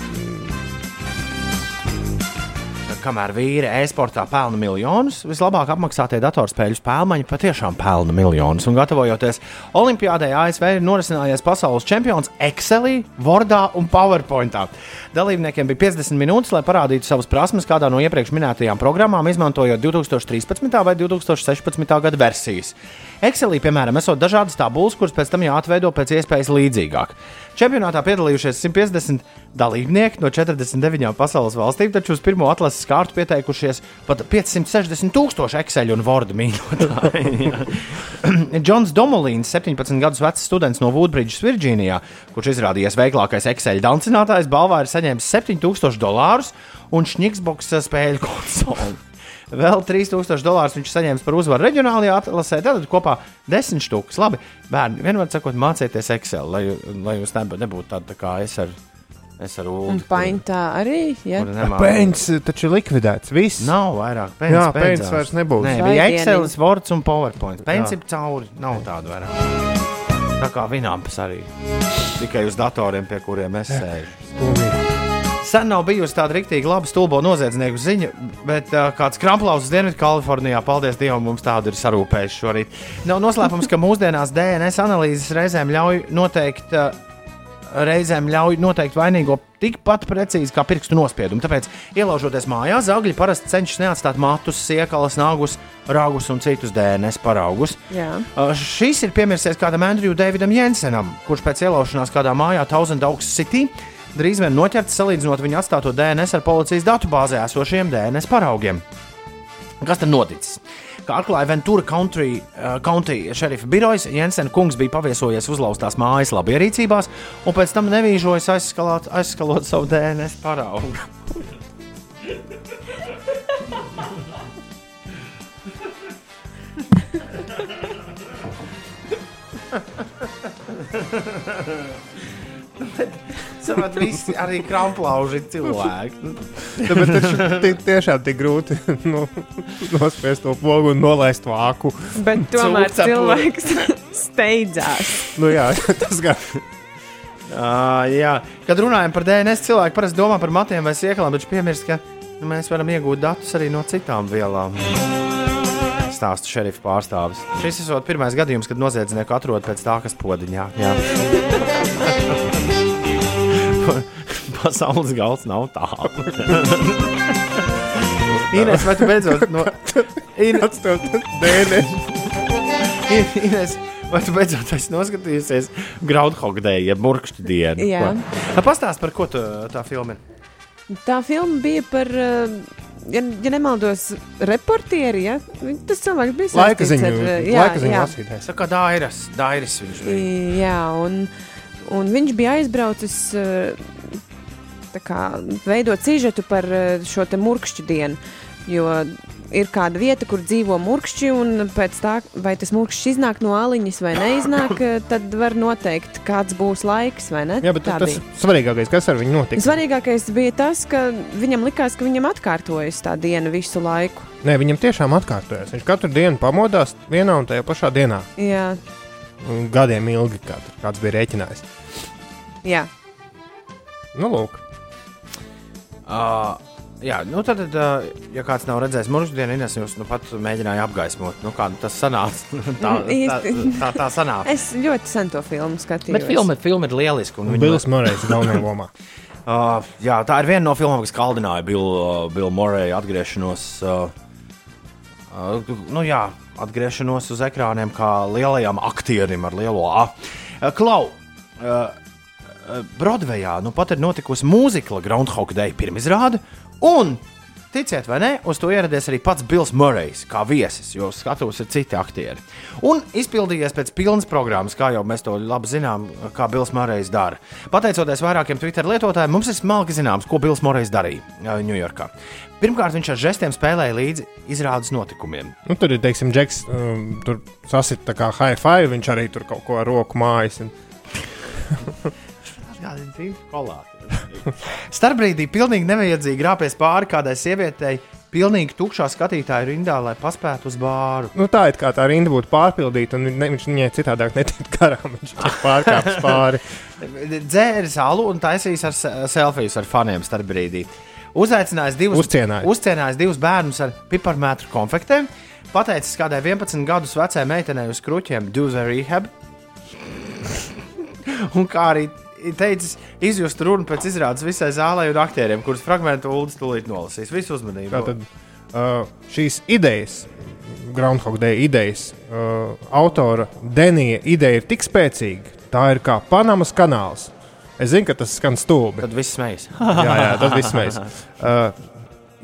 kamēr 3.03 3.33
vīri 3.35 3.67
e-sportā 3.81 4.23
pelna 4.29 4.57
miljonus, 4.59 5.21
vislabāk 5.27 5.73
apmaksātie 5.73 6.21
datorspēļu 6.23 6.77
spēlmaņi 6.79 7.27
patiešām 7.27 7.75
pelna 7.79 8.15
miljonus. 8.15 8.67
Un 8.69 8.77
gatavojoties 8.77 9.41
Olimpijādē, 9.77 10.31
ASV 10.39 10.65
ir 10.77 10.85
norisinājies 10.85 11.43
pasaules 11.43 11.87
čempions 11.87 12.31
Excelī, 12.41 13.01
Wordā 13.23 13.65
un 13.79 13.89
PowerPointā. 13.91 14.65
Dalībniekiem 15.15 15.69
bija 15.69 15.81
50 15.85 16.19
minūtes, 16.19 16.53
lai 16.55 16.63
parādītu 16.65 17.07
savas 17.07 17.27
prasmes 17.29 17.67
kādā 17.69 17.91
no 17.91 17.99
iepriekš 18.03 18.31
minētajām 18.35 18.79
programmām, 18.81 19.27
izmantojot 19.31 19.83
2013. 19.83 20.79
vai 20.87 20.95
2016. 20.99 21.95
gada 22.07 22.19
versijas. 22.19 22.73
Excelī, 23.23 23.61
piemēram, 23.63 23.95
esot 23.99 24.19
dažādas 24.19 24.57
tabulas, 24.59 24.97
kuras 24.99 25.15
pēc 25.15 25.29
tam 25.31 25.45
jāatveido 25.45 25.91
pēc 25.95 26.17
iespējas 26.17 26.51
līdzīgāk. 26.51 27.13
Čempionātā 27.59 28.01
piedalījušies 28.03 28.59
150 28.65 29.21
dalībnieki 29.55 30.19
no 30.23 30.31
49 30.33 31.13
pasaules 31.15 31.55
valstīm, 31.55 31.93
taču 31.93 32.15
uz 32.17 32.23
pirmo 32.25 32.49
atlases 32.51 32.87
kārtu 32.93 33.17
pieteikušies 33.17 33.81
pat 34.07 34.23
560 34.29 35.13
tūkstoši 35.15 35.59
Excel 35.63 35.93
un 35.95 36.03
Word 36.05 36.33
mīļotāji. 36.37 37.51
Džons 38.65 38.93
Domolīns, 38.95 39.51
17 39.53 40.01
gadus 40.03 40.21
vecs 40.23 40.45
students 40.47 40.83
no 40.83 40.91
Woodbridges, 40.93 41.41
Virģīnijā, 41.43 41.99
kurš 42.35 42.53
izrādījies 42.55 42.99
veiklākais 42.99 43.49
Excel 43.53 43.81
dancinātājs, 43.83 44.51
balvā 44.51 44.83
ir 44.83 44.91
saņēmis 44.91 45.31
7000 45.37 45.99
dolārus 46.01 46.53
un 46.93 47.09
Šņiksboks 47.09 47.73
spēļu 47.87 48.21
konsoli. 48.23 48.93
Vēl 49.63 49.83
3000 49.85 50.45
dolārus 50.45 50.77
viņš 50.77 50.93
saņēma 50.93 51.21
par 51.25 51.37
uzvaru 51.37 51.67
reģionālajā 51.67 52.15
atlasē. 52.21 52.61
Tad 52.65 52.87
kopā 52.89 53.17
10 53.51 53.83
stūkus. 53.83 54.17
Labi, 54.21 54.39
bērni, 54.71 55.03
vienmēr 55.05 55.29
sakot, 55.33 55.57
mācieties 55.59 56.09
Excel, 56.15 56.49
lai, 56.49 56.63
lai 57.05 57.19
jūs 57.19 57.35
nebūtu, 57.37 57.89
tādi 57.91 58.13
tā 58.13 58.17
kā 58.17 58.37
es 58.45 58.55
ar, 58.63 58.71
es 59.45 59.57
ar 59.61 59.67
Un 59.69 59.73
ulu. 59.95 60.05
paintā 60.09 60.61
arī. 60.79 61.15
Ja? 61.27 61.43
Pēns 61.77 62.25
taču 62.45 62.69
ir 62.69 62.77
likvidēts. 62.77 63.33
Viss. 63.35 63.63
Nav 63.67 63.99
vairāk 63.99 64.37
pēdas. 64.39 64.57
Jā, 64.57 64.67
pēns 64.75 65.11
vairs 65.13 65.33
nebūs. 65.37 65.67
Nē, 65.67 65.75
bija. 65.83 66.07
Excel, 66.11 66.47
Word 66.63 66.91
un 66.95 67.03
PowerPoint. 67.05 67.63
Pēns 67.67 67.95
ir 67.95 68.03
cauri. 68.09 68.49
Nav 68.63 68.81
tādu 68.87 69.13
vairāk. 69.13 69.81
Tā 70.43 70.49
kā 70.51 70.65
vinamps 70.71 71.19
arī. 71.23 71.39
Tikai 72.19 72.43
uz 72.49 72.57
datoriem, 72.59 73.05
pie 73.07 73.21
kuriem 73.23 73.61
es 73.61 73.71
sēžu. 73.71 74.91
Sen 75.53 75.67
nav 75.69 75.83
bijusi 75.85 76.15
tāda 76.17 76.33
rīktīgi 76.33 76.65
laba 76.65 76.87
stulbo 76.89 77.19
noziedznieku 77.21 77.77
ziņa, 77.77 78.07
bet 78.47 78.71
uh, 78.73 78.87
kāds 78.97 79.19
kramplaus 79.21 79.67
Dienvidu 79.69 79.99
Kalifornijā, 79.99 80.63
paldies 80.65 80.97
Dievam, 80.97 81.21
mums 81.27 81.43
tādu 81.45 81.69
ir 81.69 81.77
sarūpējuši 81.77 82.39
šorīt. 82.41 82.77
Nav 83.05 83.19
noslēpums, 83.21 83.69
ka 83.69 83.77
mūsdienās 83.77 84.33
DNS 84.33 84.79
analīzes 84.81 85.29
reizēm 85.37 85.69
ļauj 85.75 86.05
noteikt. 86.15 86.73
Uh, 86.73 87.12
Reizēm 87.73 88.27
ļauj 88.29 88.59
noteikt 88.61 88.97
vainīgo 88.97 89.39
tikpat 89.63 90.05
precīzi 90.09 90.53
kā 90.53 90.65
pirkstu 90.67 90.97
nospiedumu. 90.97 91.41
Tāpēc, 91.43 91.69
ielaužoties 91.97 92.45
mājās, 92.51 92.89
zagļi 92.89 93.15
parasti 93.17 93.49
cenšas 93.49 93.81
neatstāt 93.81 94.19
matus, 94.21 94.59
siekalas, 94.61 95.17
nāgus, 95.17 95.57
rāgus 95.89 96.29
un 96.33 96.41
citus 96.43 96.73
DNS 96.75 97.17
paraugus. 97.23 97.77
Jā. 97.93 98.11
Šis 98.59 99.05
ir 99.07 99.15
piemirsies 99.15 99.57
kādam 99.61 99.85
Andriju 99.87 100.13
Davidam 100.17 100.53
Jensenam, 100.53 101.09
kurš 101.27 101.45
pēc 101.47 101.65
ielaušanās 101.65 102.13
kādā 102.13 102.35
mājā 102.37 102.67
Thousand 102.69 103.05
Oaks 103.07 103.33
City 103.39 103.65
drīz 104.17 104.43
vien 104.43 104.53
noķerts 104.53 104.99
salīdzinot 104.99 105.41
viņa 105.41 105.63
atstāto 105.63 105.93
DNS 105.95 106.37
ar 106.37 106.45
policijas 106.45 106.85
datubāzē 106.85 107.41
esošiem 107.47 107.89
DNS 107.93 108.29
paraugiem. 108.29 108.81
Kas 109.83 109.99
tad 109.99 110.11
noticis? 110.11 110.59
Kā 111.03 111.17
atklāja 111.19 111.49
Ventura 111.49 111.83
Country, 111.83 112.37
uh, 112.39 112.77
County 112.83 113.33
šerifa 113.35 113.67
birojas, 113.67 114.05
Jensen 114.07 114.47
kungs 114.53 114.77
bija 114.79 114.93
paviesojies 114.93 115.49
uzlauztās 115.51 115.97
mājas 115.99 116.31
labierīcībās 116.35 117.09
un 117.43 117.57
pēc 117.57 117.75
tam 117.75 117.91
nevīžojas 117.91 118.47
aizskalot, 118.55 119.11
aizskalot 119.11 119.67
savu 119.67 119.89
DNS 119.91 120.39
paraugu. 120.43 120.93
Saprāt, 133.63 133.95
visi 134.01 134.33
arī 134.39 134.59
kramplauži 134.65 135.39
ir 135.39 135.43
cilvēki. 135.53 136.31
Tāpēc 136.89 137.11
taču 137.13 137.59
ti- 137.63 137.73
tiešām 137.85 138.23
tik 138.25 138.39
grūti 138.39 138.77
nu, 139.13 139.23
nospiest 139.93 140.43
to 140.43 140.55
pogu 140.59 140.91
un 140.91 141.01
nolaist 141.03 141.45
vāku. 141.47 141.93
Bet 142.25 142.47
tomēr 142.53 142.91
cilvēks 142.93 143.69
steidzās. 144.25 145.13
Nu, 145.39 145.51
jā, 145.53 145.69
tas 146.01 146.19
gan. 146.23 146.39
Uh, 147.53 148.09
jā, 148.09 148.39
kad 148.65 148.79
runājam 148.81 149.13
par 149.13 149.27
DNS, 149.27 149.61
cilvēki 149.67 149.93
parasti 149.95 150.17
domā 150.17 150.39
par 150.41 150.51
matiem 150.53 150.83
vai 150.89 150.95
sieklām, 150.97 151.35
bet 151.35 151.45
piemirst, 151.51 151.85
ka 151.85 151.99
nu, 152.41 152.49
mēs 152.49 152.71
varam 152.73 152.89
iegūt 152.89 153.21
datus 153.21 153.53
arī 153.59 153.69
no 153.71 153.83
citām 153.85 154.25
vielām. 154.31 154.73
Stāsta 156.13 156.49
šerifa 156.49 156.81
pārstāvis. 156.83 157.41
Šis 157.61 157.83
ir 157.85 158.01
pirmais 158.07 158.35
gadījums, 158.37 158.69
kad 158.69 158.81
noziedznieku 158.81 159.37
atrod 159.37 159.65
pēc 159.65 159.85
tā, 159.85 159.99
kas 160.05 160.17
podiņā. 160.17 160.67
Jā. 160.81 162.51
Pasaules 164.59 165.11
galds 165.17 165.43
nav 165.49 165.63
tālu. 165.75 166.27
Ines, 168.53 168.85
vai 168.85 168.95
tu 168.95 169.05
beidzot 169.09 169.49
no... 169.49 169.65
Ines. 170.37 170.79
Ines, 173.43 173.77
vai 174.11 174.21
tu 174.21 174.31
beidzot 174.35 174.73
esi 174.77 174.93
noskatījusies 174.93 175.69
Groundhog 176.05 176.59
Day, 176.61 176.83
jeb 176.85 177.01
Murkšķu 177.01 177.41
dienu? 177.47 177.87
Jā. 177.89 178.13
Pastāst, 178.65 179.01
par 179.01 179.11
ko 179.15 179.27
tu, 179.31 179.41
tā 179.73 179.83
filma 179.87 180.13
ir. 180.15 180.19
Tā 181.07 181.21
filma 181.25 181.61
bija 181.63 181.81
par, 181.87 182.07
eh, 182.11 182.47
ja, 183.13 183.21
ja 183.23 183.49
nemaldos, 183.53 184.01
reportieri. 184.43 185.23
Ja? 185.29 185.39
Tas 185.87 185.99
cilvēks 186.03 186.33
bija 186.37 186.49
Laika 186.59 186.83
saistīts 186.83 186.93
ziņu, 186.93 187.09
ar, 187.09 187.13
eh, 187.31 187.47
jā, 187.47 187.57
laika 187.61 187.79
ziņu 187.81 187.95
jā. 187.95 188.03
lasītājs. 188.05 188.49
Tā 188.51 188.55
kā 188.59 188.65
Dairis, 188.69 189.17
Dairis 189.37 189.75
viņš 189.81 189.97
bija. 190.05 190.19
Jā, 190.59 190.79
un, 191.01 191.13
un 191.91 192.07
viņš 192.13 192.33
bija 192.37 192.57
aizbraucis 192.59 193.17
eh, 193.33 193.73
kā, 195.03 195.27
veidot 195.65 196.01
sižetu 196.03 196.45
par 196.47 196.65
eh, 196.69 197.03
šo 197.07 197.25
te 197.25 197.37
murkšķu 197.41 197.85
dienu. 197.89 198.17
Jo 198.71 198.87
ir 199.53 199.67
kāda 199.69 199.99
vieta, 200.01 200.25
kur 200.27 200.41
dzīvo 200.41 200.77
murkšķi, 200.81 201.29
un 201.35 201.67
pēc 201.75 201.97
tā, 202.01 202.13
vai 202.41 202.55
tas 202.59 202.71
murkšķis 202.73 203.09
iznāk 203.13 203.41
no 203.43 203.53
aliņas 203.57 203.99
vai 204.05 204.13
neiznāk, 204.17 204.73
eh, 204.81 204.95
tad 205.09 205.33
var 205.37 205.55
noteikt, 205.57 206.21
kāds 206.27 206.55
būs 206.57 206.85
laiks. 206.87 207.29
Jā, 207.33 207.73
bet 207.75 207.83
Tā 207.85 207.99
tas 208.01 208.15
bija. 208.15 208.23
svarīgākais, 208.41 208.89
kas 208.91 209.09
ar 209.11 209.19
viņu 209.21 209.35
notika. 209.37 209.61
Svarīgākais 209.65 210.29
bija 210.33 210.55
tas, 210.63 210.85
ka 210.89 211.11
viņam 211.39 211.67
likās, 211.67 211.97
ka 211.99 212.07
viņam 212.07 212.29
atkārtojas 212.33 213.03
tā 213.05 213.17
diena 213.19 213.51
visu 213.53 213.83
laiku. 213.83 214.21
Nē, 214.43 214.57
viņam 214.59 214.79
tiešām 214.81 215.13
atkārtojas. 215.19 215.71
Viņš 215.75 215.85
katru 215.87 216.09
dienu 216.11 216.39
pamodās 216.41 216.95
vienā 217.11 217.37
un 217.39 217.45
tajā 217.47 217.63
pašā 217.63 217.91
dienā. 217.95 218.19
Jā, 218.39 218.73
Gadiem 219.73 220.07
ilgi, 220.13 220.39
kā 220.45 220.55
tur 220.63 220.75
kāds 220.83 221.01
bija 221.03 221.17
rēķinājis. 221.19 221.63
jā. 222.67 222.85
Nu, 224.13 224.27
lūk. 224.29 224.59
Uh, 226.03 226.53
jā, 227.01 227.23
nu 227.25 227.41
tad, 227.41 227.57
tad, 227.63 227.73
uh, 227.73 228.27
ja 228.35 228.43
kāds 228.45 228.67
nav 228.69 228.77
redzējis 228.83 229.09
mūža 229.11 229.33
dienu, 229.33 229.55
Ines 229.57 229.73
jūs 229.79 229.95
nu 229.97 230.05
pat 230.05 230.27
mēģināja 230.31 230.83
apgaismot. 230.85 231.39
Nu, 231.41 231.49
kā 231.55 231.71
tas 231.81 231.95
sanāca? 231.97 232.61
tā, 232.83 232.91
tā, 233.09 233.15
Īsti. 233.15 233.53
tā, 233.81 233.89
tā 233.97 234.09
sanāca. 234.13 234.45
Es 234.53 234.69
ļoti 234.77 235.09
sen 235.09 235.33
to 235.33 235.41
filmu 235.45 235.81
skatījos. 235.81 236.13
Bet 236.13 236.27
filma, 236.29 236.55
filma 236.61 236.89
ir 236.89 236.93
lieliska. 237.01 237.47
Bills 237.57 237.89
Morejs 237.89 238.27
galvenajā 238.29 238.63
lomā. 238.63 238.89
Uh, 239.43 239.83
jā, 239.99 240.21
tā 240.23 240.37
ir 240.39 240.47
viena 240.47 240.63
no 240.69 240.71
filmām, 240.79 241.01
kas 241.03 241.11
kaldināja 241.11 241.65
Billu 241.67 241.87
uh, 241.99 242.11
Bill 242.31 242.47
Moreja 242.47 242.95
atgriešanos. 243.01 243.63
Uh, 243.83 244.05
uh, 245.35 245.73
nu, 245.91 245.99
jā, 246.07 246.21
atgriešanos 246.61 247.31
uz 247.33 247.41
ekrāniem 247.45 247.91
kā 247.93 248.11
lielajam 248.31 248.81
aktierim 248.83 249.45
ar 249.47 249.57
lielo 249.57 249.85
A. 249.89 250.07
Uh, 250.61 250.69
Klau! 250.75 251.09
Uh, 251.61 251.89
uh, 252.67 252.81
Broadwayā 252.99 253.59
nu 253.63 253.73
pat 253.75 253.95
ir 253.95 254.01
notikusi 254.03 254.47
mūzikla 254.49 255.01
Groundhog 255.05 255.55
Day 255.57 255.73
pirmizrāde, 255.77 256.41
un, 256.83 257.15
ticiet 257.73 258.07
vai 258.07 258.19
nē, 258.21 258.31
uz 258.49 258.59
to 258.61 258.69
ieradies 258.73 259.09
arī 259.09 259.19
pats 259.23 259.45
Bills 259.49 259.73
Murrays 259.75 260.23
kā 260.29 260.43
viesis, 260.47 260.93
jo 260.95 261.09
skatos 261.15 261.61
ir 261.63 261.69
citi 261.73 261.97
aktieri. 261.97 262.41
Un 262.85 263.01
izpildījies 263.17 263.75
pēc 263.75 263.91
pilnas 263.97 264.27
programmas, 264.29 264.77
kā 264.77 264.91
jau 264.95 265.03
mēs 265.07 265.25
to 265.25 265.35
labi 265.41 265.71
zinām, 265.71 266.07
kā 266.35 266.47
Bills 266.51 266.73
Murrays 266.75 267.11
dara. 267.13 267.39
Pateicoties 267.73 268.23
vairākiem 268.23 268.61
Twitter 268.61 268.87
lietotājiem, 268.89 269.33
mums 269.33 269.49
ir 269.49 269.57
smalki 269.57 269.95
zināms, 269.97 270.27
ko 270.29 270.39
Bills 270.43 270.63
Murrays 270.65 270.93
darīja 270.93 271.21
Ņujorkā. 271.63 272.09
Pirmkārt, 272.63 272.95
viņš 272.95 273.09
ar 273.11 273.19
žestiem 273.19 273.53
spēlēja 273.55 273.95
līdzi 273.97 274.27
izrādes 274.53 274.93
notikumiem. 274.95 275.49
Nu, 275.67 275.75
tur 275.79 275.91
ir, 275.91 275.99
teiksim, 276.03 276.31
Džeks, 276.31 276.63
um, 276.71 277.07
tur 277.25 277.41
sasit 277.67 278.05
tā 278.07 278.15
kā 278.15 278.31
high 278.37 278.59
five, 278.59 278.91
viņš 278.93 279.09
arī 279.11 279.27
tur 279.33 279.43
kaut 279.49 279.65
ko 279.67 279.81
ar 279.81 279.89
roku 279.89 280.21
mājas. 280.21 280.61
Un... 280.63 280.71
Starpbrīdī 284.97 285.47
pilnīgi 285.51 285.87
nevajadzīgi 285.87 286.43
rāpties 286.45 286.75
pāri 286.79 287.07
kādai 287.11 287.33
sievietei, 287.39 287.99
pilnīgi 288.33 288.73
tukšā 288.75 289.05
skatītāju 289.13 289.69
rindā, 289.69 289.99
lai 290.03 290.15
paspētu 290.19 290.67
uz 290.71 290.75
bāru. 290.81 291.29
Nu, 291.37 291.45
tā 291.51 291.67
it 291.69 291.77
kā 291.79 291.91
tā 291.95 292.07
rinda 292.09 292.31
būtu 292.33 292.49
pārpildīta, 292.51 293.19
un 293.19 293.29
ne, 293.29 293.49
viņš 293.53 293.67
viņai 293.69 293.89
citādāk 293.93 294.35
netiek 294.35 294.69
garām. 294.73 295.15
Viņš 295.21 295.35
tiek 295.37 295.57
pārkāpis 295.61 296.17
pāri. 296.23 296.61
Dzēris 297.53 297.97
alu 298.01 298.27
un 298.31 298.41
taisīs 298.43 298.83
ar 298.89 298.97
se- 298.97 299.13
selfijas 299.31 299.77
ar 299.81 299.87
faniem 299.87 300.25
starpbrīdī. 300.25 300.83
Uzaicinājis 301.33 301.95
divus, 301.97 302.19
Uzcienājis. 302.25 302.67
uzcienājis 302.69 303.17
divus 303.17 303.39
bērnus 303.41 303.79
ar 303.85 303.93
piparmētru 304.11 304.69
konfektēm. 304.73 305.29
Pateicis 305.73 306.17
kādai 306.19 306.41
11 306.45 306.83
gadus 306.85 307.15
vecai 307.17 307.45
meitenei 307.49 307.87
uz 307.89 308.01
kruķiem, 308.05 308.51
do 308.53 308.67
the 308.69 308.83
rehab. 308.85 309.29
Un 311.57 311.65
kā 311.69 311.87
arī 311.93 312.07
teicis, 312.57 312.97
izjust 313.23 313.61
runu 313.63 313.87
pēc 313.87 314.07
izrādes 314.09 314.45
visai 314.45 314.71
zālē 314.75 315.09
un 315.11 315.19
aktieriem, 315.23 315.63
kurus 315.65 315.83
fragmentu 315.85 316.31
Ulas 316.33 316.57
tūlīt 316.59 316.89
nolasīs. 316.91 317.31
Visu 317.33 317.55
uzmanību. 317.57 317.91
Tātad 317.93 318.23
uh, 318.23 319.07
šīs 319.33 319.61
idejas, 319.71 320.23
Groundhog 320.93 321.39
Day 321.41 321.63
idejas, 321.65 322.11
uh, 322.27 322.73
autora 322.91 323.47
Denija 323.63 324.19
ideja 324.29 324.61
ir 324.61 324.67
tik 324.69 324.85
spēcīga, 324.85 325.55
tā 325.73 325.87
ir 325.95 326.03
kā 326.03 326.19
Panamas 326.29 326.73
kanāls. 326.75 327.29
Es 327.81 327.89
zinu, 327.89 328.05
ka 328.07 328.15
tas 328.17 328.35
skan 328.37 328.55
stulbi. 328.59 329.01
Tad 329.01 329.15
viss 329.17 329.33
smējas. 329.37 329.69
jā, 330.07 330.17
jā, 330.21 330.31
tad 330.41 330.53
viss 330.59 330.75
mēs. 330.77 330.99
Uh, 331.41 331.93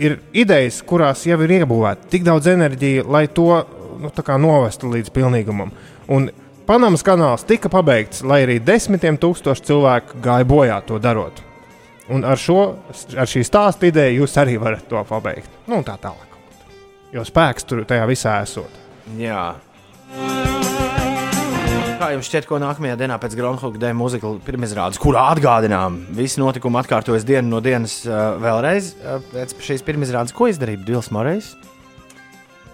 ir 0.01 0.17
idejas, 0.33 0.81
kurās 0.87 1.25
jau 1.27 1.37
ir 1.45 1.59
iebūvēta 1.59 2.09
tik 2.11 2.25
daudz 2.27 2.49
enerģijas, 2.49 3.07
lai 3.11 3.27
to 3.31 3.51
nu, 3.99 4.11
novestu 4.41 4.89
līdz 4.93 5.13
pilnīgumam. 5.15 5.73
Un 6.09 6.29
Panamas 6.69 7.01
kanāls 7.01 7.41
tika 7.49 7.65
pabeigts, 7.65 8.19
lai 8.21 8.43
arī 8.43 8.59
desmitiem 8.61 9.15
tūkstoši 9.17 9.63
cilvēku 9.65 10.19
gāja 10.21 10.45
bojā 10.45 10.75
to 10.85 10.99
darot. 11.01 11.39
Un 12.13 12.21
ar, 12.21 12.37
šo, 12.37 12.59
ar 13.17 13.29
šī 13.31 13.41
stāsta 13.47 13.87
ideju 13.89 14.19
jūs 14.19 14.35
arī 14.37 14.53
varat 14.61 14.83
to 14.91 15.01
pabeigt. 15.09 15.49
Nu, 15.65 15.79
tā 15.81 15.95
tālāk. 15.97 16.35
Jo 17.09 17.23
spēks 17.25 17.65
tur 17.65 17.81
tajā 17.89 18.05
visā 18.05 18.35
esot. 18.43 18.75
Jā. 19.17 19.47
Kā 21.97 22.11
jums 22.13 22.29
šķiet, 22.29 22.45
ko 22.45 22.61
nākamajā 22.61 22.99
dienā 23.01 23.17
pēc 23.17 23.33
Groundhog 23.39 23.81
Day 23.81 23.97
mūzikla 23.97 24.37
pirmizrādes, 24.45 25.01
kurā 25.01 25.25
atgādinām, 25.33 26.03
visi 26.21 26.37
notikumi 26.37 26.83
atkārtojas 26.83 27.25
dienu 27.25 27.49
no 27.55 27.63
dienas 27.65 28.03
uh, 28.05 28.37
vēlreiz 28.45 28.93
uh, 28.93 29.17
pēc 29.33 29.57
šīs 29.57 29.87
pirmizrādes, 29.89 30.37
ko 30.37 30.51
izdarīja 30.53 30.85
Dils 30.85 31.09
Morejs? 31.17 31.55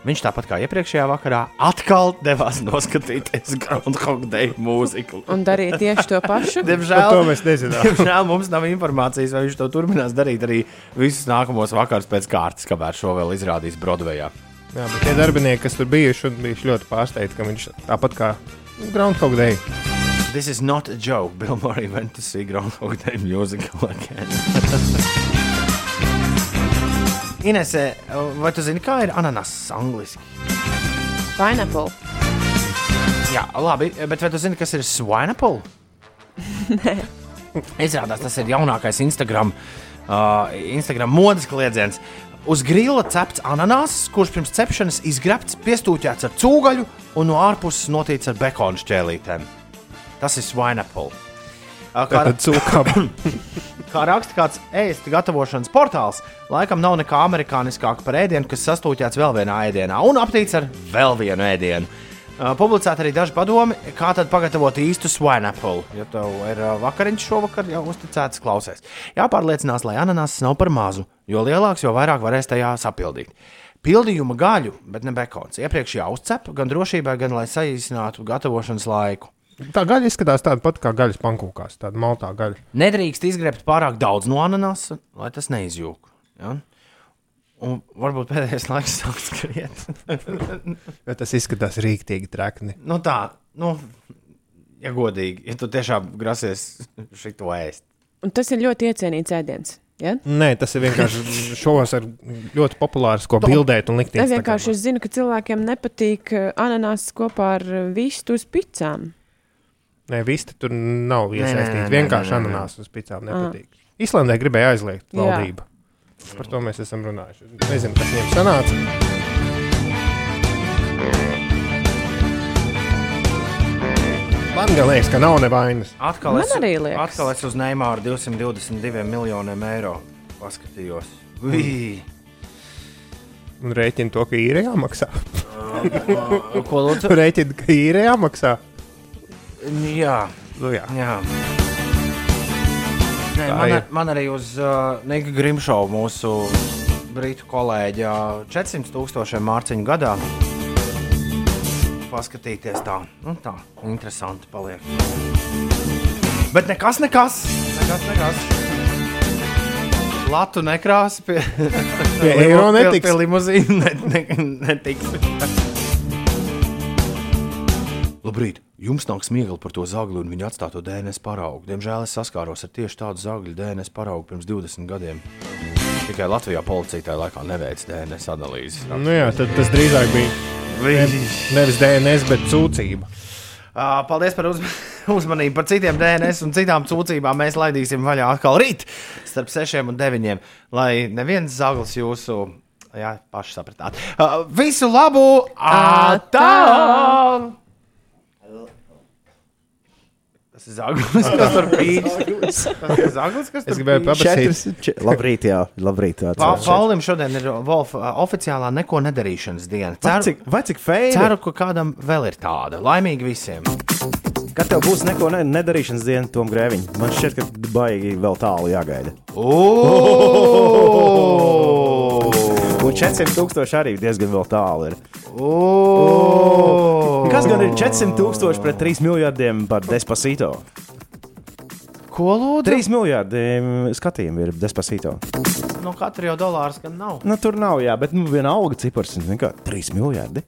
Viņš 0.05 0.21
tāpat 0.21 0.45
kā 0.45 0.57
iepriekšējā 0.61 1.03
vakarā 1.09 1.39
atkal 1.65 2.11
devās 2.21 2.59
noskatīties 2.61 3.55
Groundhog 3.63 4.27
Day 4.29 4.51
mūziku. 4.61 5.23
Un 5.33 5.41
darīja 5.47 5.79
tieši 5.81 6.05
to 6.11 6.19
pašu. 6.21 6.61
Diemžēl, 6.67 7.07
to 7.09 7.23
mēs 7.25 7.41
nezinām. 7.45 7.81
diemžēl 7.87 8.27
mums 8.29 8.51
nav 8.53 8.67
informācijas, 8.69 9.33
vai 9.33 9.47
viņš 9.47 9.57
to 9.57 9.69
turpinās 9.73 10.13
darīt 10.13 10.45
arī 10.45 10.59
visus 10.93 11.25
nākamos 11.29 11.73
vakarus 11.73 12.05
pēc 12.11 12.29
kārtas, 12.29 12.69
kamēr 12.69 12.97
šo 12.97 13.15
vēl 13.17 13.33
izrādīs 13.33 13.79
Broadwayā. 13.81 14.29
Jā, 14.75 14.85
bet 14.91 15.01
tie 15.07 15.15
darbinieki, 15.17 15.63
kas 15.65 15.79
tur 15.79 15.89
bijuši, 15.89 16.35
bijuši 16.37 16.69
ļoti 16.69 16.89
pārsteigti, 16.91 17.39
ka 17.39 17.49
viņš 17.49 17.67
tāpat 17.87 18.17
kā 18.19 18.33
Groundhog 18.93 19.33
Day. 19.39 19.57
This 20.35 20.47
is 20.51 20.61
not 20.61 20.89
a 20.89 20.97
joke. 20.99 21.39
Bill 21.39 21.57
Murray 21.63 21.87
went 21.87 22.13
to 22.13 22.21
see 22.21 22.43
Groundhog 22.43 23.01
Day 23.01 23.17
musical 23.17 23.89
again. 23.89 25.31
Inesē, 27.45 27.81
vai 28.41 28.49
tu 28.57 28.63
zini, 28.65 28.81
kā 28.81 29.03
ir 29.05 29.11
ananas 29.13 29.49
angliski? 29.69 30.17
Pineapple. 31.37 31.91
Jā, 33.29 33.43
labi, 33.61 33.91
bet 34.09 34.23
vai 34.23 34.29
tu 34.33 34.39
zini, 34.41 34.57
kas 34.57 34.73
ir 34.73 34.81
swineapple? 34.81 35.59
Nē. 36.79 36.95
Izrādās, 37.85 38.23
tas 38.23 38.39
ir 38.41 38.49
jaunākais 38.49 38.97
Instagram, 39.05 39.53
uh, 40.07 40.55
Instagram 40.73 41.13
modes 41.13 41.45
kliedziens. 41.51 42.01
Uz 42.49 42.65
grila 42.65 43.05
cepts 43.13 43.45
ananāss, 43.45 44.07
kurš 44.13 44.33
pirms 44.33 44.55
cepšanas 44.57 44.99
izgrebts, 45.05 45.59
piestūķēts 45.65 46.25
ar 46.25 46.33
cūgaļu 46.41 46.89
un 47.21 47.29
no 47.29 47.37
ārpuses 47.45 47.93
notīts 47.93 48.33
ar 48.33 48.41
bekona 48.41 48.81
šķēlītēm. 48.81 49.45
Tas 50.17 50.41
ir 50.41 50.49
swineapple. 50.49 51.11
Uh, 51.93 52.09
Tad 52.09 52.41
cūkam. 52.41 53.09
Kā 53.95 54.01
raksta 54.03 54.35
kāds 54.35 54.57
ēst 54.75 55.05
gatavošanas 55.07 55.69
portāls, 55.71 56.17
laikam 56.51 56.81
nav 56.83 56.97
nekā 56.99 57.15
amerikāniskāka 57.29 58.03
par 58.03 58.17
ēdienu, 58.19 58.43
kas 58.51 58.65
sastūķēts 58.67 59.15
vēl 59.15 59.37
vienā 59.37 59.59
ēdienā 59.69 60.01
un 60.03 60.17
aptīts 60.19 60.57
ar 60.59 60.65
vēl 60.91 61.13
vienu 61.21 61.45
ēdienu. 61.45 61.87
Uh, 62.35 62.49
Publicēta 62.59 63.05
arī 63.05 63.13
daži 63.15 63.31
padomi, 63.31 63.77
kā 63.95 64.09
tad 64.17 64.27
pagatavot 64.27 64.75
īstu 64.83 65.07
swineapple. 65.07 65.85
Ja 65.95 66.03
tev 66.11 66.27
ir 66.43 66.59
uh, 66.59 66.73
vakariņš 66.81 67.27
šovakar, 67.29 67.69
jau 67.71 67.85
uzticēts 67.93 68.43
klausies. 68.43 68.83
Jāpārliecinās, 69.15 69.87
lai 69.87 69.95
ananās 70.01 70.41
nav 70.43 70.57
par 70.59 70.73
mazu, 70.75 71.05
jo 71.31 71.45
lielāks, 71.47 71.85
jo 71.87 71.95
vairāk 71.95 72.19
varēs 72.25 72.51
tajā 72.51 72.73
sapildīt. 72.83 73.31
Pildījuma 73.85 74.35
gaļu, 74.35 74.75
bet 74.91 75.07
ne 75.07 75.15
bekons. 75.15 75.61
Iepriekš 75.63 75.95
jāuzcep 76.01 76.51
gan 76.57 76.67
drošībai, 76.67 77.15
gan 77.23 77.39
lai 77.39 77.47
saīsinātu 77.47 78.27
gatavošanas 78.27 78.89
laiku. 78.91 79.31
Tā 79.55 79.85
gaļa 79.87 80.09
izskatās 80.09 80.43
tāda 80.43 80.59
pati 80.63 80.81
kā 80.83 80.91
gaļas 80.95 81.19
pankūkās, 81.21 81.77
tāda 81.79 81.99
maltā 82.01 82.31
gaļa. 82.35 82.59
Nedrīkst 82.75 83.27
izgrebt 83.29 83.63
pārāk 83.67 83.99
daudz 84.01 84.27
no 84.27 84.41
ananasa, 84.43 84.99
lai 85.15 85.29
tas 85.35 85.47
neizjūg. 85.53 86.11
Ja? 86.43 86.57
Un 87.63 87.79
varbūt 87.95 88.33
pēdējais 88.33 88.67
laiks 88.67 88.97
sākt 89.01 89.23
skriet. 89.29 89.85
Ja 91.07 91.15
tas 91.15 91.35
izskatās 91.37 91.79
rīktīgi 91.83 92.27
trekni. 92.31 92.75
nu 92.83 92.99
tā, 93.03 93.19
nu, 93.61 93.77
ja 94.83 94.91
godīgi, 94.95 95.47
ja 95.47 95.55
tu 95.59 95.71
tiešām 95.71 96.13
grasies 96.19 96.85
šito 97.15 97.55
ēst. 97.55 97.85
Un 98.25 98.33
tas 98.35 98.51
ir 98.51 98.63
ļoti 98.65 98.91
iecienīts 98.91 99.35
ēdiens. 99.37 99.77
Ja? 100.01 100.17
Nē, 100.27 100.49
tas 100.59 100.73
ir 100.75 100.83
vienkārši 100.83 101.55
šovas 101.55 101.93
ar 101.95 102.03
ļoti 102.57 102.79
populārs, 102.81 103.27
ko 103.31 103.39
bildēt 103.39 103.87
un 103.91 104.01
likt 104.01 104.17
Es 104.19 104.33
vienkārši 104.33 104.73
es 104.73 104.81
zinu, 104.83 104.99
ka 104.99 105.11
cilvēkiem 105.15 105.61
nepatīk 105.63 106.33
eh, 106.35 106.49
ananās 106.59 107.07
kopā 107.15 107.53
ar 107.61 107.63
eh, 107.69 107.85
vistu 107.95 108.35
uz 108.35 108.43
picām. 108.43 109.13
Nē, 110.05 110.19
visi 110.21 110.53
tur 110.61 110.69
nav 110.69 111.31
iesaistīti. 111.33 111.89
Vienkārši 111.89 112.29
nē, 112.29 112.37
nē, 112.37 112.43
nē. 112.45 112.51
ananās 112.51 112.77
uz 112.77 112.89
picām 112.93 113.23
nepatīk. 113.25 113.65
Islandē 114.05 114.35
gribēja 114.37 114.75
aizliegt 114.75 115.07
Jā. 115.09 115.17
valdību. 115.17 115.65
Par 116.37 116.49
to 116.51 116.59
mēs 116.61 116.77
esam 116.83 117.01
runājuši. 117.07 117.47
Nezinu, 117.71 117.97
kas 117.97 118.11
viņiem 118.13 118.29
sanāca. 118.35 118.73
Man 124.55 124.71
liekas, 124.91 125.09
ka 125.11 125.19
nav 125.19 125.39
nevainas. 125.41 125.95
Atkal 125.97 126.37
es, 126.43 126.53
arī 126.55 126.75
liekas. 126.85 127.09
atkal 127.09 127.33
es 127.33 127.41
uz 127.49 127.57
Neimāra 127.57 128.05
222 128.05 129.03
miljoniem 129.09 129.65
eiro 129.71 129.95
paskatījos. 130.37 131.09
Ui. 131.49 131.97
Un 133.65 133.73
rēķina 133.73 134.13
to, 134.13 134.21
ka 134.29 134.37
īre 134.37 134.61
jāmaksā. 134.69 135.09
Ko 136.69 136.85
lūdzu? 136.91 137.09
Rēķina, 137.21 137.57
ka 137.57 137.69
īre 137.73 138.05
jāmaksā. 138.05 138.55
Jā, 139.65 140.27
Nu, 140.61 140.69
jā. 140.71 140.85
jā. 140.95 141.15
Nē, 143.35 143.47
Tā 143.49 143.55
man, 143.59 143.71
ar, 143.75 143.81
man 143.91 144.11
arī 144.13 144.27
uz 144.31 144.53
uh, 144.61 145.01
Nika 145.09 145.33
Grimšovu, 145.35 145.89
mūsu 145.91 146.29
brītu 147.15 147.43
kolēģa, 147.51 148.11
400 148.53 148.93
tūkstošiem 148.93 149.43
mārciņu 149.43 149.83
gadā. 149.87 150.13
Paskatīties 152.13 152.79
tā, 152.85 153.01
nu 153.25 153.33
tā, 153.43 153.51
interesanti 153.83 154.47
paliek. 154.53 154.79
Bet 156.55 156.69
nekas, 156.71 157.01
nekas, 157.03 157.41
nekas, 157.81 158.05
nekas. 158.07 158.45
Latu 160.31 160.63
nekrāsa 160.65 161.21
pie, 161.27 161.41
Pie 162.21 162.31
eiro 162.47 162.69
pie, 162.71 162.77
netiks. 162.79 163.03
pie 163.09 163.17
limuzīna 163.19 163.75
ne, 163.81 163.91
ne, 164.13 164.23
netiks. 164.71 165.05
Labrīt! 168.25 168.63
Jums 168.75 169.05
nāk 169.07 169.23
smiekli 169.23 169.55
par 169.63 169.71
to 169.71 169.85
zagli 169.87 170.19
un 170.19 170.27
viņa 170.27 170.49
atstāto 170.49 170.81
DNS 170.83 171.21
paraugu. 171.23 171.63
Diemžēl 171.69 172.03
es 172.03 172.11
saskāros 172.17 172.65
ar 172.67 172.71
tieši 172.75 172.97
tādu 172.99 173.21
zagļu 173.23 173.53
DNS 173.55 173.93
paraugu 173.95 174.27
pirms 174.33 174.43
20 174.49 174.89
gadiem. 174.89 175.21
Tikai 176.09 176.27
Latvijā 176.27 176.59
policija 176.65 177.05
tajā 177.05 177.15
laikā 177.21 177.45
neveica 177.47 177.87
DNS 177.93 178.27
analīzi. 178.35 178.83
Nu, 178.91 179.15
jā, 179.15 179.31
tad 179.37 179.55
tas 179.55 179.71
drīzāk 179.71 180.11
bija 180.11 181.07
ne, 181.07 181.23
nevis 181.55 181.79
DNS, 181.79 182.27
bet 182.27 182.45
sūdzība. 182.51 183.07
Paldies 184.11 184.35
par 184.35 184.51
uz, 184.51 184.59
uzmanību. 185.21 185.55
Par 185.55 185.71
citiem 185.71 185.95
DNS 186.03 186.43
un 186.43 186.51
citām 186.59 186.91
sūdzībām 186.91 187.43
mēs 187.45 187.55
laidīsim 187.55 188.03
vaļā 188.03 188.27
atkal 188.35 188.59
rīt 188.59 188.83
starp 189.23 189.55
6 189.55 189.87
un 189.87 189.95
9. 190.03 190.39
Lai 190.75 190.91
neviens 191.15 191.61
zaglis 191.63 191.95
jūsu. 191.95 192.43
Jā, 192.95 193.21
paši 193.31 193.55
sapratāt. 193.55 193.95
Uh, 194.19 194.41
visu 194.51 194.91
labu! 194.91 195.45
Atā! 195.55 196.49
Tas 200.65 200.73
ir 200.73 200.77
zaglis, 200.81 201.27
kas 201.29 201.51
tur 201.53 201.65
pīķis. 201.69 202.59
Tas 202.79 202.97
ir 202.97 203.09
zaglis, 203.13 203.49
kas 203.53 203.67
tur 203.67 203.81
paprasīt. 203.85 204.23
Četras, 204.25 204.61
če, 204.81 204.93
labrīt, 205.05 205.45
jā, 205.45 205.59
labrīt. 205.77 206.23
jā, 206.25 206.31
Pa- 206.39 206.55
ceru. 206.57 206.65
Paulim 206.65 207.03
šodien 207.05 207.37
ir 207.37 207.45
Wolf, 207.67 207.93
uh, 207.93 208.01
oficiālā 208.23 208.71
neko 208.73 208.97
nedarīšanas 209.05 209.67
diena. 209.69 209.93
Vai 210.01 210.15
cik, 210.25 210.41
vai 210.49 210.63
cik 210.65 210.81
feini? 210.81 211.13
ceru, 211.13 211.37
ka 211.43 211.53
kādam 211.53 211.93
vēl 212.01 212.25
ir 212.31 212.35
tāda. 212.41 212.81
Laimīgi 212.81 213.23
visiem! 213.29 213.61
Kad 214.55 214.71
tev 214.71 214.79
būs 214.87 215.03
neko 215.05 215.29
ne, 215.35 215.43
nedarīšanas 215.51 216.01
diena, 216.07 216.27
Tom 216.33 216.49
Grēviņ, 216.49 216.81
man 216.97 217.13
šķiet, 217.13 217.33
ka 217.37 217.43
baigi 217.75 218.15
vēl 218.17 218.35
tālu 218.41 218.71
jāgaida. 218.73 219.11
Un 219.35 219.45
400 222.95 223.33
tūkstoši 223.35 223.75
arī 223.75 223.91
diezgan 223.99 224.29
vēl 224.31 224.45
tālu 224.47 224.85
ir. 224.87 224.93
Kas 227.27 227.47
gan 227.49 227.63
ir 227.65 227.73
400 227.75 228.15
tūkstoši 228.15 228.61
pret 228.63 228.77
3 228.79 229.01
miljardiem 229.03 229.65
par 229.67 229.83
despacito? 229.83 230.53
Ko 232.15 232.37
lūdzu? 232.39 232.69
3 232.71 232.87
miljardi 232.93 233.41
mm, 233.59 233.89
skatījumu 233.99 234.45
ir 234.45 234.53
despacito. 234.55 235.17
No 235.83 235.91
katra 235.99 236.31
jau 236.31 236.37
dolārs 236.39 236.79
gan 236.79 236.95
nav. 236.95 237.19
Nu, 237.27 237.35
tur 237.35 237.59
nav, 237.59 237.83
jā, 237.83 237.97
bet 237.99 238.15
nu, 238.15 238.23
viena 238.31 238.55
auga 238.55 238.79
cipars 238.79 239.17
ir 239.19 239.27
3 239.27 239.91
miljardi. 239.97 240.45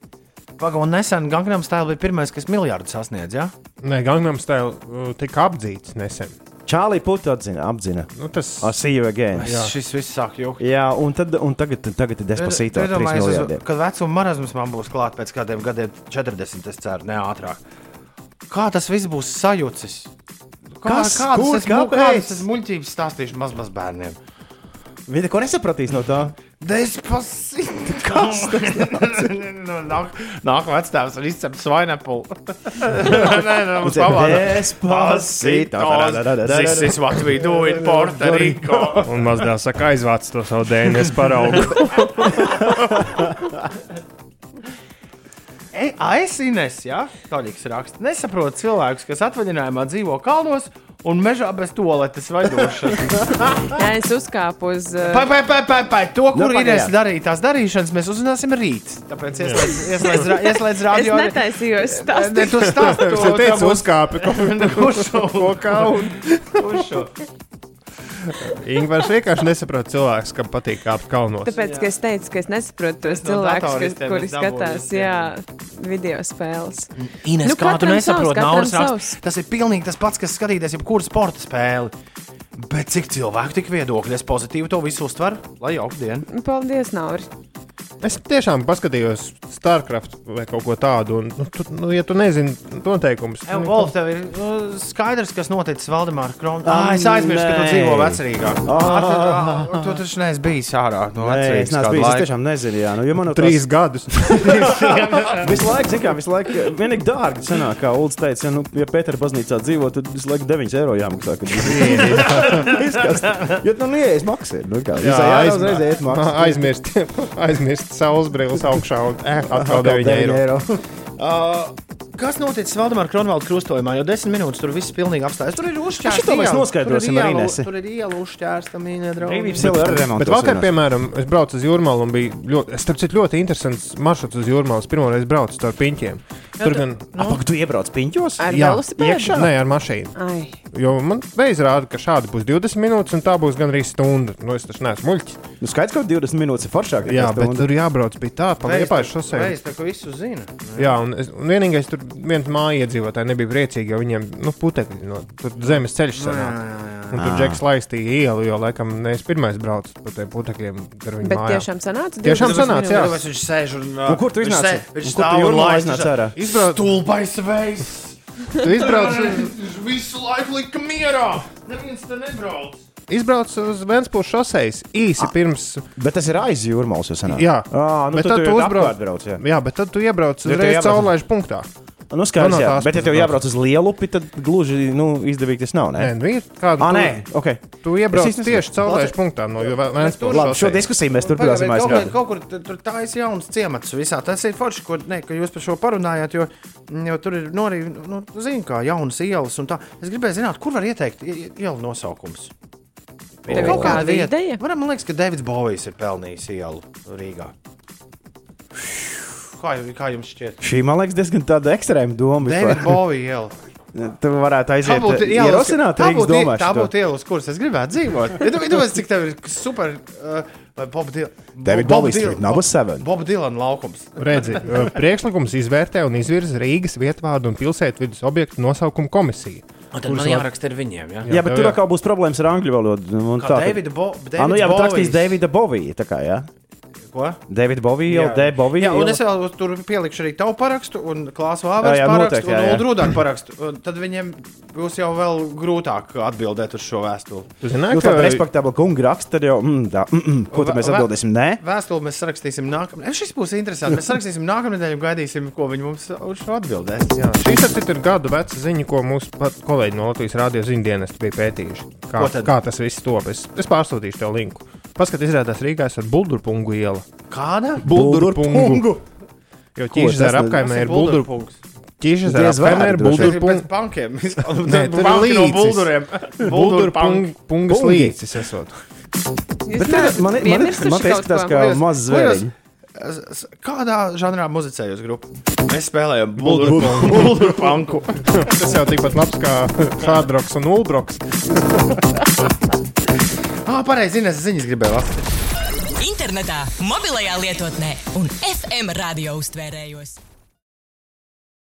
Pagaidām, 0.57 0.87
nesen 0.89 1.27
Gangnam 1.29 1.67
Style 1.67 1.91
bija 1.91 2.05
pirmais, 2.07 2.31
kas 2.33 2.47
miljardu 2.47 2.87
sasniedz. 2.89 3.35
Ja? 3.35 3.49
Nē, 3.83 3.99
Gangnam 4.07 4.39
Style 4.39 4.71
uh, 4.71 5.11
tika 5.19 5.49
apdzīts 5.49 5.99
nesen. 5.99 6.31
Čālī 6.67 6.99
putu 7.03 7.31
atzina, 7.31 7.63
apzina. 7.69 8.03
Nu, 8.19 8.27
tas 8.33 8.49
see 8.75 8.91
you 8.97 9.07
again. 9.07 9.39
Jā. 9.47 9.63
Šis 9.71 9.91
viss 9.95 10.11
sāk 10.17 10.35
jukt. 10.41 10.61
Jā, 10.65 10.89
un, 10.99 11.15
tad, 11.15 11.37
un 11.39 11.55
tagad, 11.57 11.87
tagad 11.95 12.23
ir 12.23 12.27
3 12.27 12.99
miljardi. 12.99 13.59
Kad 13.67 13.79
vecuma 13.79 14.11
marazms 14.19 14.55
man 14.57 14.73
būs 14.73 14.91
klāt 14.91 15.15
pēc 15.19 15.31
kādiem 15.35 15.63
gadiem, 15.63 15.93
40, 16.11 16.67
es 16.73 16.81
ceru, 16.83 17.07
ne 17.07 17.15
ātrāk. 17.21 17.61
Kā 18.51 18.67
tas 18.73 18.89
viss 18.91 19.07
būs 19.11 19.31
sajūcis? 19.39 19.95
Kā, 20.77 21.01
Kas? 21.01 21.15
kādas 21.17 21.39
Kur? 21.41 21.55
es, 21.57 21.67
kādas 21.67 22.31
es 22.35 22.43
muļķības 22.45 22.91
stāstīšu 22.93 23.39
maz, 23.39 23.55
maz 23.57 23.71
bērniem? 23.73 24.13
Viņa 25.07 25.29
ko 25.31 25.39
nesapratīs 25.39 25.93
no 25.95 26.01
tā? 26.03 26.17
Despacito! 26.67 27.95
Kas 28.07 28.41
nu, 28.49 29.77
nāk, 29.87 30.17
nāk 30.47 30.67
vecāks 30.67 31.15
un 31.19 31.27
izcep 31.29 31.55
svainapulu. 31.59 32.25
Nē, 32.81 33.39
nē, 33.45 33.77
mums 33.85 33.99
pavāda. 33.99 34.41
Despacito. 34.57 35.79
This 36.51 36.81
is 36.89 36.99
what 36.99 37.23
we 37.23 37.37
do 37.39 37.63
in 37.71 37.83
Puerto 37.87 38.33
Rico. 38.35 38.81
Un 39.07 39.23
mazdēls 39.27 39.69
saka, 39.69 39.93
aizvāc 39.93 40.27
to 40.33 40.43
savu 40.47 40.67
DNS 40.67 41.15
paraugu. 41.15 41.63
E, 45.77 45.91
Aizsines, 46.01 46.79
jā, 46.87 47.03
Toļiks 47.29 47.65
raksta. 47.69 48.01
Nesaprotu 48.01 48.57
cilvēkus, 48.63 49.05
kas 49.05 49.21
atvaļinājumā 49.29 49.83
dzīvo 49.91 50.17
kalnos 50.25 50.65
un 51.07 51.19
mežā 51.23 51.51
bez 51.55 51.69
toaletes 51.77 52.25
vai 52.33 52.41
dušas. 52.49 52.97
Jā, 53.77 53.91
es 53.99 54.09
uzkāpu 54.11 54.71
uz. 54.73 54.87
uh, 54.97 55.11
Pai, 55.13 55.23
pai, 55.29 55.43
pai, 55.47 55.59
pai, 55.69 55.77
pai. 55.91 56.01
To, 56.17 56.31
Nu, 56.33 56.47
kur 56.47 56.55
ir 56.55 56.63
pagaidām. 56.63 56.91
darītās 56.95 57.43
darīšanas, 57.45 57.93
mēs 57.95 58.09
uzzināsim 58.11 58.55
rīt. 58.57 58.95
Tāpēc 59.11 59.43
ieslēdz, 59.45 59.77
ieslēdz, 59.93 60.27
ieslēdz 60.51 60.81
Es 60.81 60.85
radio. 60.89 61.19
netaisījos 61.21 61.97
Ne, 62.01 62.47
tu 62.49 62.63
stāstīt. 62.65 62.71
stāsti 62.73 63.09
to. 63.13 63.35
Es 63.37 63.37
tā 63.37 63.59
būs- 63.61 63.67
uzkāpi 63.77 64.21
kaut 64.25 64.73
Kurš 64.75 65.03
šo? 65.11 65.27
ko 65.37 65.53
kaunu. 65.61 67.46
Ingūns 68.77 69.09
vienkārši 69.11 69.45
nesaprot 69.47 69.89
cilvēks, 69.93 70.33
kam 70.37 70.49
patīk 70.53 70.83
kāpt 70.83 71.07
kalnos. 71.11 71.47
Tāpēc, 71.49 71.77
ka 71.81 71.89
es 71.89 71.99
teicu, 72.03 72.31
ka 72.33 72.41
es 72.41 72.49
nesaprotu 72.51 73.01
tos 73.07 73.23
no 73.23 73.29
cilvēkus, 73.31 73.77
kas, 73.83 73.97
kuri 74.03 74.29
es 74.29 74.35
skatās, 74.35 74.87
jā, 74.95 75.17
video 75.87 76.21
spēles. 76.27 76.87
Ines, 77.25 77.51
nu, 77.51 77.57
kā 77.59 77.75
tu 77.81 77.89
nesaproti, 77.89 78.43
raksta, 78.43 78.85
savs. 78.91 79.11
tas 79.23 79.39
ir 79.41 79.47
pilnīgi 79.51 79.87
tas 79.87 79.99
pats, 79.99 80.21
kas 80.21 80.35
skatīties 80.39 80.77
jebkuru 80.77 81.05
sporta 81.05 81.43
spēli. 81.43 81.91
Bet 82.71 82.89
cik 82.89 83.11
cilvēku 83.13 83.59
tik 83.59 83.67
viedokļi, 83.69 84.17
es 84.17 84.25
pozitīvi 84.25 84.71
to 84.71 84.81
visu 84.81 85.05
uztveru, 85.05 85.37
lai 85.61 85.75
jauka 85.75 85.99
diena. 86.01 86.41
Paldies, 86.45 86.89
Nauri. 86.95 87.27
Es 88.05 88.13
tiešām 88.21 88.61
paskatījos 88.67 89.31
StarCraft 89.55 90.19
vai 90.29 90.43
kaut 90.45 90.61
ko 90.67 90.75
tādu, 90.77 91.15
un, 91.23 91.31
nu, 91.33 91.45
tu, 91.49 91.63
nu, 91.73 91.87
ja 91.95 92.03
tu 92.05 92.13
nezini 92.17 92.51
noteikumus, 92.85 93.41
Evo, 93.49 93.63
Wolf, 93.65 93.89
tev 93.95 94.09
ir 94.11 94.19
uh, 94.37 94.75
skaidrs, 94.77 95.31
kas 95.33 95.49
noticis 95.49 95.89
Valdemāra 95.89 96.35
Kronā. 96.37 96.61
Ah, 96.69 96.91
es 96.93 97.05
aizmirsu, 97.09 97.41
ka 97.41 97.55
tu 97.57 97.65
dzīvo 97.71 97.95
vecrīgā. 97.97 98.51
Ah. 98.69 98.99
Ah, 99.07 99.81
tu 99.81 99.95
taču 99.97 100.21
neesi 100.21 100.43
bijis 100.45 100.69
ārā 100.77 101.07
no 101.15 101.25
Nē, 101.31 101.39
es 101.63 101.73
neesmu 101.73 101.93
bijis. 101.95 102.07
Es 102.11 102.21
tiešām 102.21 102.45
nezinu, 102.45 102.81
jā. 102.83 102.93
Nu, 102.99 103.07
jo 103.09 103.15
man 103.17 103.31
trīs 103.37 103.65
gadus. 103.71 104.05
visu 105.51 105.65
laiku, 105.71 105.89
zin 105.95 106.03
kā, 106.05 106.13
visu 106.17 106.31
laiku 106.35 106.67
vienīgi 106.77 107.07
dārgi 107.07 107.47
sanāk, 107.49 107.81
kā 107.81 107.95
Ulds 107.97 108.19
teica, 108.19 108.45
ja, 108.47 108.53
nu, 108.53 108.61
ja 108.77 108.85
Pētera 108.93 109.17
baznīcā 109.21 109.59
dzīvo, 109.65 109.89
tad 109.97 110.11
visu 110.13 110.29
laiku 110.31 110.45
9 110.53 110.77
eiro 110.83 110.95
jāmaksā. 111.01 111.37
kad 111.41 111.49
izkast. 112.87 113.25
Jo 113.65 113.73
nu 113.81 113.99
ieies 113.99 114.25
maksā. 114.27 114.61
Nu, 114.69 114.83
kā, 114.85 115.01
Jā, 115.01 115.17
jā, 115.17 115.33
aiz- 115.41 115.55
uzreiz 115.57 115.83
iet 115.89 116.05
maksā. 116.05 116.29
aizmirst, 116.45 116.93
aizmirst 117.87 117.97
saules 117.97 118.29
brilles 118.29 118.63
augšā 118.63 118.99
un 119.09 119.15
eh, 119.25 119.43
atkal 119.49 119.83
9 119.83 120.07
eiro. 120.07 120.59
Uh, 121.17 121.71
kas 122.13 122.35
noticis 122.37 122.75
Valdemāra 122.77 123.09
Kronvalda 123.09 123.47
krustojumā? 123.47 123.95
Jau 123.97 124.03
desmit 124.05 124.35
minūtes 124.35 124.61
tur 124.61 124.69
viss 124.69 124.93
pilnīgi 124.93 125.25
apstājas. 125.25 125.55
Tur 125.57 125.65
ir 125.71 125.79
uzšķērsta. 125.81 126.21
Šito 126.21 126.35
mēs 126.37 126.51
noskaidrosim 126.53 127.17
ar 127.17 127.31
Inesi. 127.31 127.65
Tur 127.65 127.79
ir 127.79 127.87
iela 127.89 128.19
uzšķērsta, 128.21 128.77
mīļie 128.77 129.13
draugi. 129.17 129.39
Arī 129.39 129.55
remontos 129.97 130.21
Bet 130.21 130.29
vakar, 130.29 130.59
piemēram, 130.61 131.07
es 131.17 131.25
braucu 131.25 131.57
uz 131.57 131.65
jūrmālu 131.65 132.05
un 132.05 132.13
bija 132.13 132.37
ļoti, 132.53 132.77
starp 132.85 133.01
citu, 133.01 133.17
ļoti 133.17 133.41
interesants 133.41 133.87
maršruts 133.97 134.43
uz 134.43 134.51
jūrmālu. 134.53 134.85
Es 134.85 134.91
pirmo 134.93 135.09
reizi 135.09 135.31
braucu 135.33 135.57
ar 135.65 135.73
piņķiem. 135.81 136.21
Tur 136.57 136.75
gan 136.77 136.93
Apak, 137.17 137.43
tu 137.47 137.55
iebrauc 137.57 137.89
piņķos? 137.93 138.39
Ar 138.43 138.57
Jā, 138.57 138.71
iekšā? 138.77 139.37
Nē, 139.41 139.51
ar 139.61 139.69
mašīnu. 139.69 140.13
Ai. 140.25 140.39
Jo 140.77 140.97
man 141.03 141.21
veids 141.37 141.61
rāda, 141.63 141.87
ka 141.89 141.99
šādi 142.01 142.31
būs 142.31 142.45
20 142.47 142.81
minūtes, 142.81 143.15
un 143.17 143.23
tā 143.25 143.37
būs 143.41 143.57
gan 143.59 143.71
arī 143.73 143.83
stunda. 143.87 144.35
Nu, 144.43 144.57
es 144.57 144.67
taču 144.67 144.85
neesmu 144.85 145.11
muļķis. 145.11 145.39
Nu, 145.61 145.69
skaidrs, 145.71 145.95
ka 145.95 146.03
20 146.09 146.41
minūtes 146.41 146.67
ir 146.67 146.73
foršāk. 146.73 147.09
Jā, 147.15 147.29
bet 147.37 147.55
tur 147.57 147.73
jābrauc 147.73 148.17
bija 148.21 148.35
tā, 148.41 148.51
pa 148.59 148.73
liepāju 148.73 149.09
šosei. 149.13 149.41
Veids, 149.45 149.65
tā, 149.65 149.73
ka 149.77 149.87
visu 149.87 150.13
zina. 150.17 150.43
Jā, 150.81 150.97
un, 151.03 151.15
es, 151.17 151.31
un 151.33 151.49
vienīgais 151.53 151.89
tur 151.91 152.03
viens 152.17 152.49
māja 152.51 152.85
iedzīvotāji 152.85 153.31
nebija 153.33 153.53
priecīgi, 153.53 153.93
jo 153.93 154.01
viņiem 154.03 154.29
nu, 154.45 154.53
putekļi 154.61 155.09
no 155.09 155.23
tur 155.39 155.57
zemes 155.65 155.97
ceļš 155.97 156.23
sanāk. 156.27 156.96
Un 157.07 157.19
tur 157.21 157.29
Ā. 157.31 157.37
džeks 157.39 157.61
laistīja 157.63 158.15
ielu, 158.27 158.41
jo 158.49 158.57
laikam 158.59 158.89
ne 159.01 159.13
es 159.15 159.21
pirmais 159.23 159.55
braucu 159.61 159.93
pa 160.03 160.11
tiem 160.11 160.27
putekļiem. 160.33 160.79
Bet 161.05 161.29
mājām. 161.31 161.47
tiešām 161.53 161.79
sanāca? 161.83 162.19
Tiešām 162.25 162.51
20 162.51 162.59
sanāca, 162.59 162.91
jā. 162.91 163.03
Tāpēc 163.05 163.27
viņš 163.29 163.43
sēž 163.47 163.75
un. 163.79 163.85
Un 164.07 164.17
kur 164.19 164.31
tu 164.35 164.43
iznāci? 164.43 164.81
Viņš 164.97 165.13
stāv 165.13 165.45
un 165.47 165.61
iznāci 165.77 166.09
ārā? 166.11 166.27
Izbrauc- 166.35 166.75
Stulbais 166.75 167.37
veids. 167.47 167.87
Tu 168.53 168.69
izbrauc, 168.75 169.15
Viņš 169.17 169.79
visu 169.87 170.19
laiku 170.21 170.53
lika 170.59 170.79
mierā. 170.79 171.41
Neviens 171.67 172.03
te 172.07 172.15
nebrauc. 172.19 172.75
izbrauc 173.09 173.47
uz 173.57 173.81
Vēnspūšu 173.87 174.29
šoseis 174.35 174.83
īsi 174.93 175.25
pirms. 175.33 175.77
Bet 175.97 176.13
tas 176.19 176.27
ir 176.27 176.35
aiz 176.35 176.65
jūrmālas, 176.67 177.07
jau 177.11 177.15
senāk. 177.17 177.39
Jā, 177.39 177.61
à, 177.71 178.09
nu, 178.11 178.17
bet 178.19 178.27
tad 178.27 178.37
tu 178.39 178.45
tu 178.45 178.51
uzbrauc. 178.59 178.91
uzbrauc. 178.91 178.97
Brauc, 178.99 179.23
jā. 179.25 179.37
Jā, 179.41 179.63
bet 179.63 179.75
tad 179.79 179.89
tu 179.91 179.99
iebrauc 180.03 180.43
uzreiz 180.45 180.83
caurlaižu 180.83 181.23
punktā. 181.25 181.63
Nu, 182.07 182.23
skaidrs, 182.23 182.53
no 182.55 182.59
jā. 182.61 182.69
Bet, 182.85 182.95
ja 182.95 183.01
tev 183.03 183.15
jābrauc 183.17 183.43
uz 183.43 183.55
lielupi, 183.59 184.07
tad 184.07 184.23
gluži 184.39 184.93
nu, 184.95 185.17
izdevīgi 185.27 185.59
tas 185.65 185.73
nav. 185.75 185.89
Nē, 185.91 185.99
Ne? 185.99 186.13
nu 186.15 186.29
ir 186.37 186.41
kāda. 186.55 186.79
Ah, 186.79 186.93
tu- 186.93 186.97
nē, 186.97 187.35
ok. 187.35 187.47
Tu 187.83 187.95
iebrauc 187.99 188.37
tieši 188.47 188.71
caurlaižu 188.77 189.11
punktā 189.17 189.47
no 189.51 189.59
Vēnspūšu 189.59 190.33
Labi, 190.39 190.53
šo 190.55 190.69
diskusiju 190.71 191.11
mēs 191.11 191.27
turpināsim 191.27 191.67
kaut, 191.67 191.91
kur- 191.91 192.11
kaut 192.13 192.27
kur 192.27 192.61
tur 192.63 192.77
tā 192.77 193.03
ir 193.03 193.11
jauns 193.19 193.49
ciemats 193.51 193.91
visā. 193.93 194.21
Tas 194.23 194.43
ir 194.45 194.53
forši, 194.53 194.83
ko, 194.87 194.97
ne, 195.05 195.21
ka 195.21 195.33
jūs 195.35 195.51
par 195.51 195.61
šo 195.67 195.75
parunājāt, 195.75 196.33
jo, 196.39 196.47
jo 197.11 197.17
tur 197.17 197.33
ir 197.33 197.49
nu, 197.51 197.67
arī, 197.67 197.83
nu, 198.07 198.21
zinu, 198.39 198.63
kā 198.63 198.79
jaunas 198.87 199.19
ielas 199.19 199.59
un 199.59 199.67
tā. 199.67 199.79
Es 200.01 200.07
gribēju 200.09 200.39
zināt, 200.39 200.59
kur 200.59 200.71
var 200.71 200.83
ieteikt 200.83 201.23
ie- 201.27 201.51
ielu 201.59 201.77
nosaukums. 201.81 202.49
Ir 203.47 203.63
Kaut 203.67 203.83
kāda 203.83 204.03
vieta. 204.07 204.27
ideja? 204.31 204.57
Varam, 204.59 204.79
man 204.79 204.89
liekas, 204.89 205.05
ka 205.07 205.13
Davids 205.13 205.41
Bovijs 205.41 205.87
ir 205.87 205.93
pelnījis 205.93 206.49
ielu 206.55 206.81
Rīgā. 207.15 207.51
Kā, 209.61 209.77
ju- 209.79 209.95
kā 209.97 210.11
jums 210.13 210.29
šķiet? 210.33 210.59
Šī, 210.61 210.83
man 210.85 210.99
liekas, 211.01 211.15
diezgan 211.17 211.41
tāda 211.47 211.73
ekstrēma 211.77 212.15
doma. 212.17 212.51
Davids 212.53 212.83
Bovijs 212.85 213.25
iela. 213.31 213.49
Tu 213.97 214.29
varētu 214.29 214.67
Tā 214.69 214.75
aiziet 214.77 214.97
eh, 214.99 215.29
iela, 215.31 215.47
uz- 215.47 215.71
ierosināt 215.71 215.95
tā 215.97 216.09
Rīgas 216.11 216.19
būtu, 216.27 216.33
domā. 216.35 216.57
tā 216.61 216.67
būtu 216.75 216.99
iela, 216.99 217.13
uz 217.17 217.23
kuras 217.25 217.47
es 217.49 217.57
gribētu 217.57 217.95
dzīvot. 217.95 218.35
Ja 218.45 218.51
tu 218.53 218.59
domā, 218.69 218.85
cik 218.93 219.07
tev 219.09 219.23
ir 219.25 219.31
super. 219.49 219.95
Uh, 220.21 220.43
vai 220.77 220.85
Bob. 220.93 221.09
David 221.55 221.87
Bowie 221.89 222.13
Dylan 223.25 223.57
laukums. 223.57 224.03
Redzi, 224.13 224.53
uh, 224.59 224.91
priekšlikums 224.99 225.55
izvērtē 225.57 226.03
un 226.05 226.19
izvirza 226.19 226.59
Rīgas 226.61 226.99
vietvārdu 227.01 227.49
un 227.49 227.57
pilsētvidus 227.57 228.21
objektu 228.27 228.61
nosaukumu 228.61 229.09
komisiju. 229.09 229.63
Un 229.87 230.03
tad 230.03 230.13
man 230.13 230.27
jāraksta 230.29 230.67
ar 230.69 230.75
viņiem. 230.77 231.15
Ja? 231.15 231.23
Jā, 231.39 231.41
bet 231.47 231.55
tev 231.55 231.61
tur 231.63 231.65
jā. 231.65 231.71
atkal 231.71 231.87
būs 231.89 232.03
problēmas 232.05 232.43
ar 232.43 232.51
angļu 232.51 232.73
valodu. 232.75 233.17
un 233.17 233.39
Kā 233.41 233.47
tā 233.47 233.55
tad- 233.55 233.67
Davida 233.71 233.93
Bo- 233.97 234.13
Ah, 234.37 234.45
nu 234.51 234.59
jā, 234.59 234.67
bet 234.69 234.83
rakstīs. 234.83 235.09
Davida 235.15 235.47
Bovija. 235.49 235.95
Tā 235.97 236.05
kā, 236.05 236.19
jā. 236.27 236.41
Ko? 237.13 237.31
David 237.49 237.81
Bovija, 237.85 238.21
jau 238.21 238.35
D. 238.35 238.47
Bovija. 238.57 238.91
Jā, 238.91 238.93
un 238.99 239.11
es 239.11 239.21
vēl 239.21 239.47
tur 239.57 239.75
pielikšu 239.87 240.25
arī 240.25 240.33
tavu 240.37 240.55
parakstu, 240.59 241.01
un 241.01 241.27
klāstu 241.35 241.67
Jā, 241.67 241.73
Vāveres 241.75 242.01
parakstu, 242.03 242.23
noteikti, 242.23 242.51
jā, 242.51 242.59
un 242.59 242.67
jā. 242.67 242.75
Ulu 242.75 242.87
Rudāku 242.89 243.17
parakstu. 243.17 243.57
Un 243.67 243.79
Tad 243.87 243.99
viņiem 244.01 244.31
būs 244.75 244.97
jau 244.99 245.09
vēl 245.17 245.43
grūtāk 245.57 246.13
atbildēt 246.27 246.75
uz 246.77 246.83
šo 246.85 247.01
vēstuli. 247.05 247.43
Tu 247.61 247.71
zināji, 247.73 247.97
Nu, 247.97 248.03
ka 248.03 248.13
respektabla 248.19 248.73
kunga 248.77 249.05
raksta, 249.07 249.37
tad 249.37 249.47
jau, 249.47 249.57
mm, 249.63 249.87
tā, 249.93 250.03
mm, 250.11 250.23
mm, 250.23 250.43
ko 250.53 250.65
tad 250.67 250.77
mēs 250.77 250.91
atbildēsim? 250.91 251.33
Nē, 251.33 251.47
Vēstuli 251.65 252.07
mēs 252.07 252.21
sarakstīsim 252.21 252.69
nākamā. 252.71 253.13
Šis 253.17 253.33
būs 253.37 253.55
interesanti. 253.57 253.99
Mēs 253.99 254.09
sarakstīsim 254.11 254.45
nākamā 254.47 254.75
nedēļa 254.75 254.99
un 254.99 255.03
gaidīsim, 255.03 255.49
ko 255.55 255.69
viņi 255.71 255.87
mums 255.87 256.09
uz 256.17 256.43
šo 256.43 256.57
atbildēs. 256.59 257.07
Jā, 257.17 257.31
šī 257.45 257.55
ir 257.95 258.01
gadu 258.03 258.31
veca 258.33 258.61
ziņa, 258.63 258.87
ko 258.89 259.01
mūsu 259.05 259.31
kolēģi 259.67 259.97
no 259.97 260.11
Latvijas 260.11 260.37
Rādio 260.39 260.63
ziņdienas 260.67 261.15
bija 261.21 261.37
pētījuši. 261.37 261.87
Kā, 262.11 262.25
kā 262.45 262.59
tas 262.67 262.81
viss 262.81 263.03
top? 263.03 263.27
Es, 263.31 263.45
es 263.57 263.69
pārsūtīšu 263.69 264.21
tev 264.21 264.35
linku. 264.37 264.67
Paskatās, 264.97 265.29
izrādās 265.29 265.59
Rīgā 265.61 265.85
ar 266.01 266.05
Buldurpungu 266.09 266.73
ielu. 266.77 267.01
Kāda? 267.33 267.75
Buldurpungu. 267.85 268.95
Jo 269.77 269.85
ar 270.25 270.33
ne- 270.33 270.41
apkaimē 270.47 270.77
ir 270.81 270.81
ir 270.81 270.87
Buldur. 270.89 271.21
buldurpunkts. 271.23 271.55
Ķīšas 272.01 272.33
ar 272.37 272.43
Diez 272.45 272.59
apkaimē 272.59 272.85
vārdi 272.85 272.93
ir 272.93 272.97
ir 273.35 273.39
Buldurpungu. 273.39 273.67
bankiem. 273.69 274.17
Nē, 274.17 274.83
ir 274.85 275.03
Banki 275.05 275.33
no 275.37 275.45
līcis. 277.89 278.33
Jūs 279.67 279.79
Bet 279.81 279.89
neesat 279.93 280.19
man, 280.21 280.33
man, 280.33 280.43
man, 280.49 280.61
man 280.61 280.71
izskatās, 280.71 281.43
ka 281.49 281.65
jūs- 281.69 281.77
maz 281.81 281.97
ko 282.09 282.17
jūs- 282.21 282.41
zvēriņš. 282.41 282.51
s- 282.97 283.21
s- 283.37 283.47
kādā 283.65 283.97
žanrā 284.17 284.45
muzicējos 284.49 285.01
grupā? 285.05 285.29
Mēs 285.71 285.89
spēlējam 285.91 286.33
Buldur- 286.37 286.81
buldur 287.09 287.53
punku. 287.57 288.01
Tas 288.59 288.73
jau 288.73 288.85
tikpat 288.89 289.13
labs 289.17 289.37
kā 289.41 289.55
Hardroks 290.05 290.55
un 290.57 290.63
Ulbroks. 290.73 291.19
Ah, 293.67 293.81
pareizi, 293.83 294.21
Ines, 294.21 294.37
ziņas 294.45 294.67
gribēju 294.69 294.95
lasīt. 294.95 295.31
Internetā, 296.07 296.61
mobilajā 296.87 297.35
lietotnē 297.41 297.91
un 298.15 298.29
FM 298.47 298.93
radio 298.95 299.35
uztvērējos. 299.41 300.15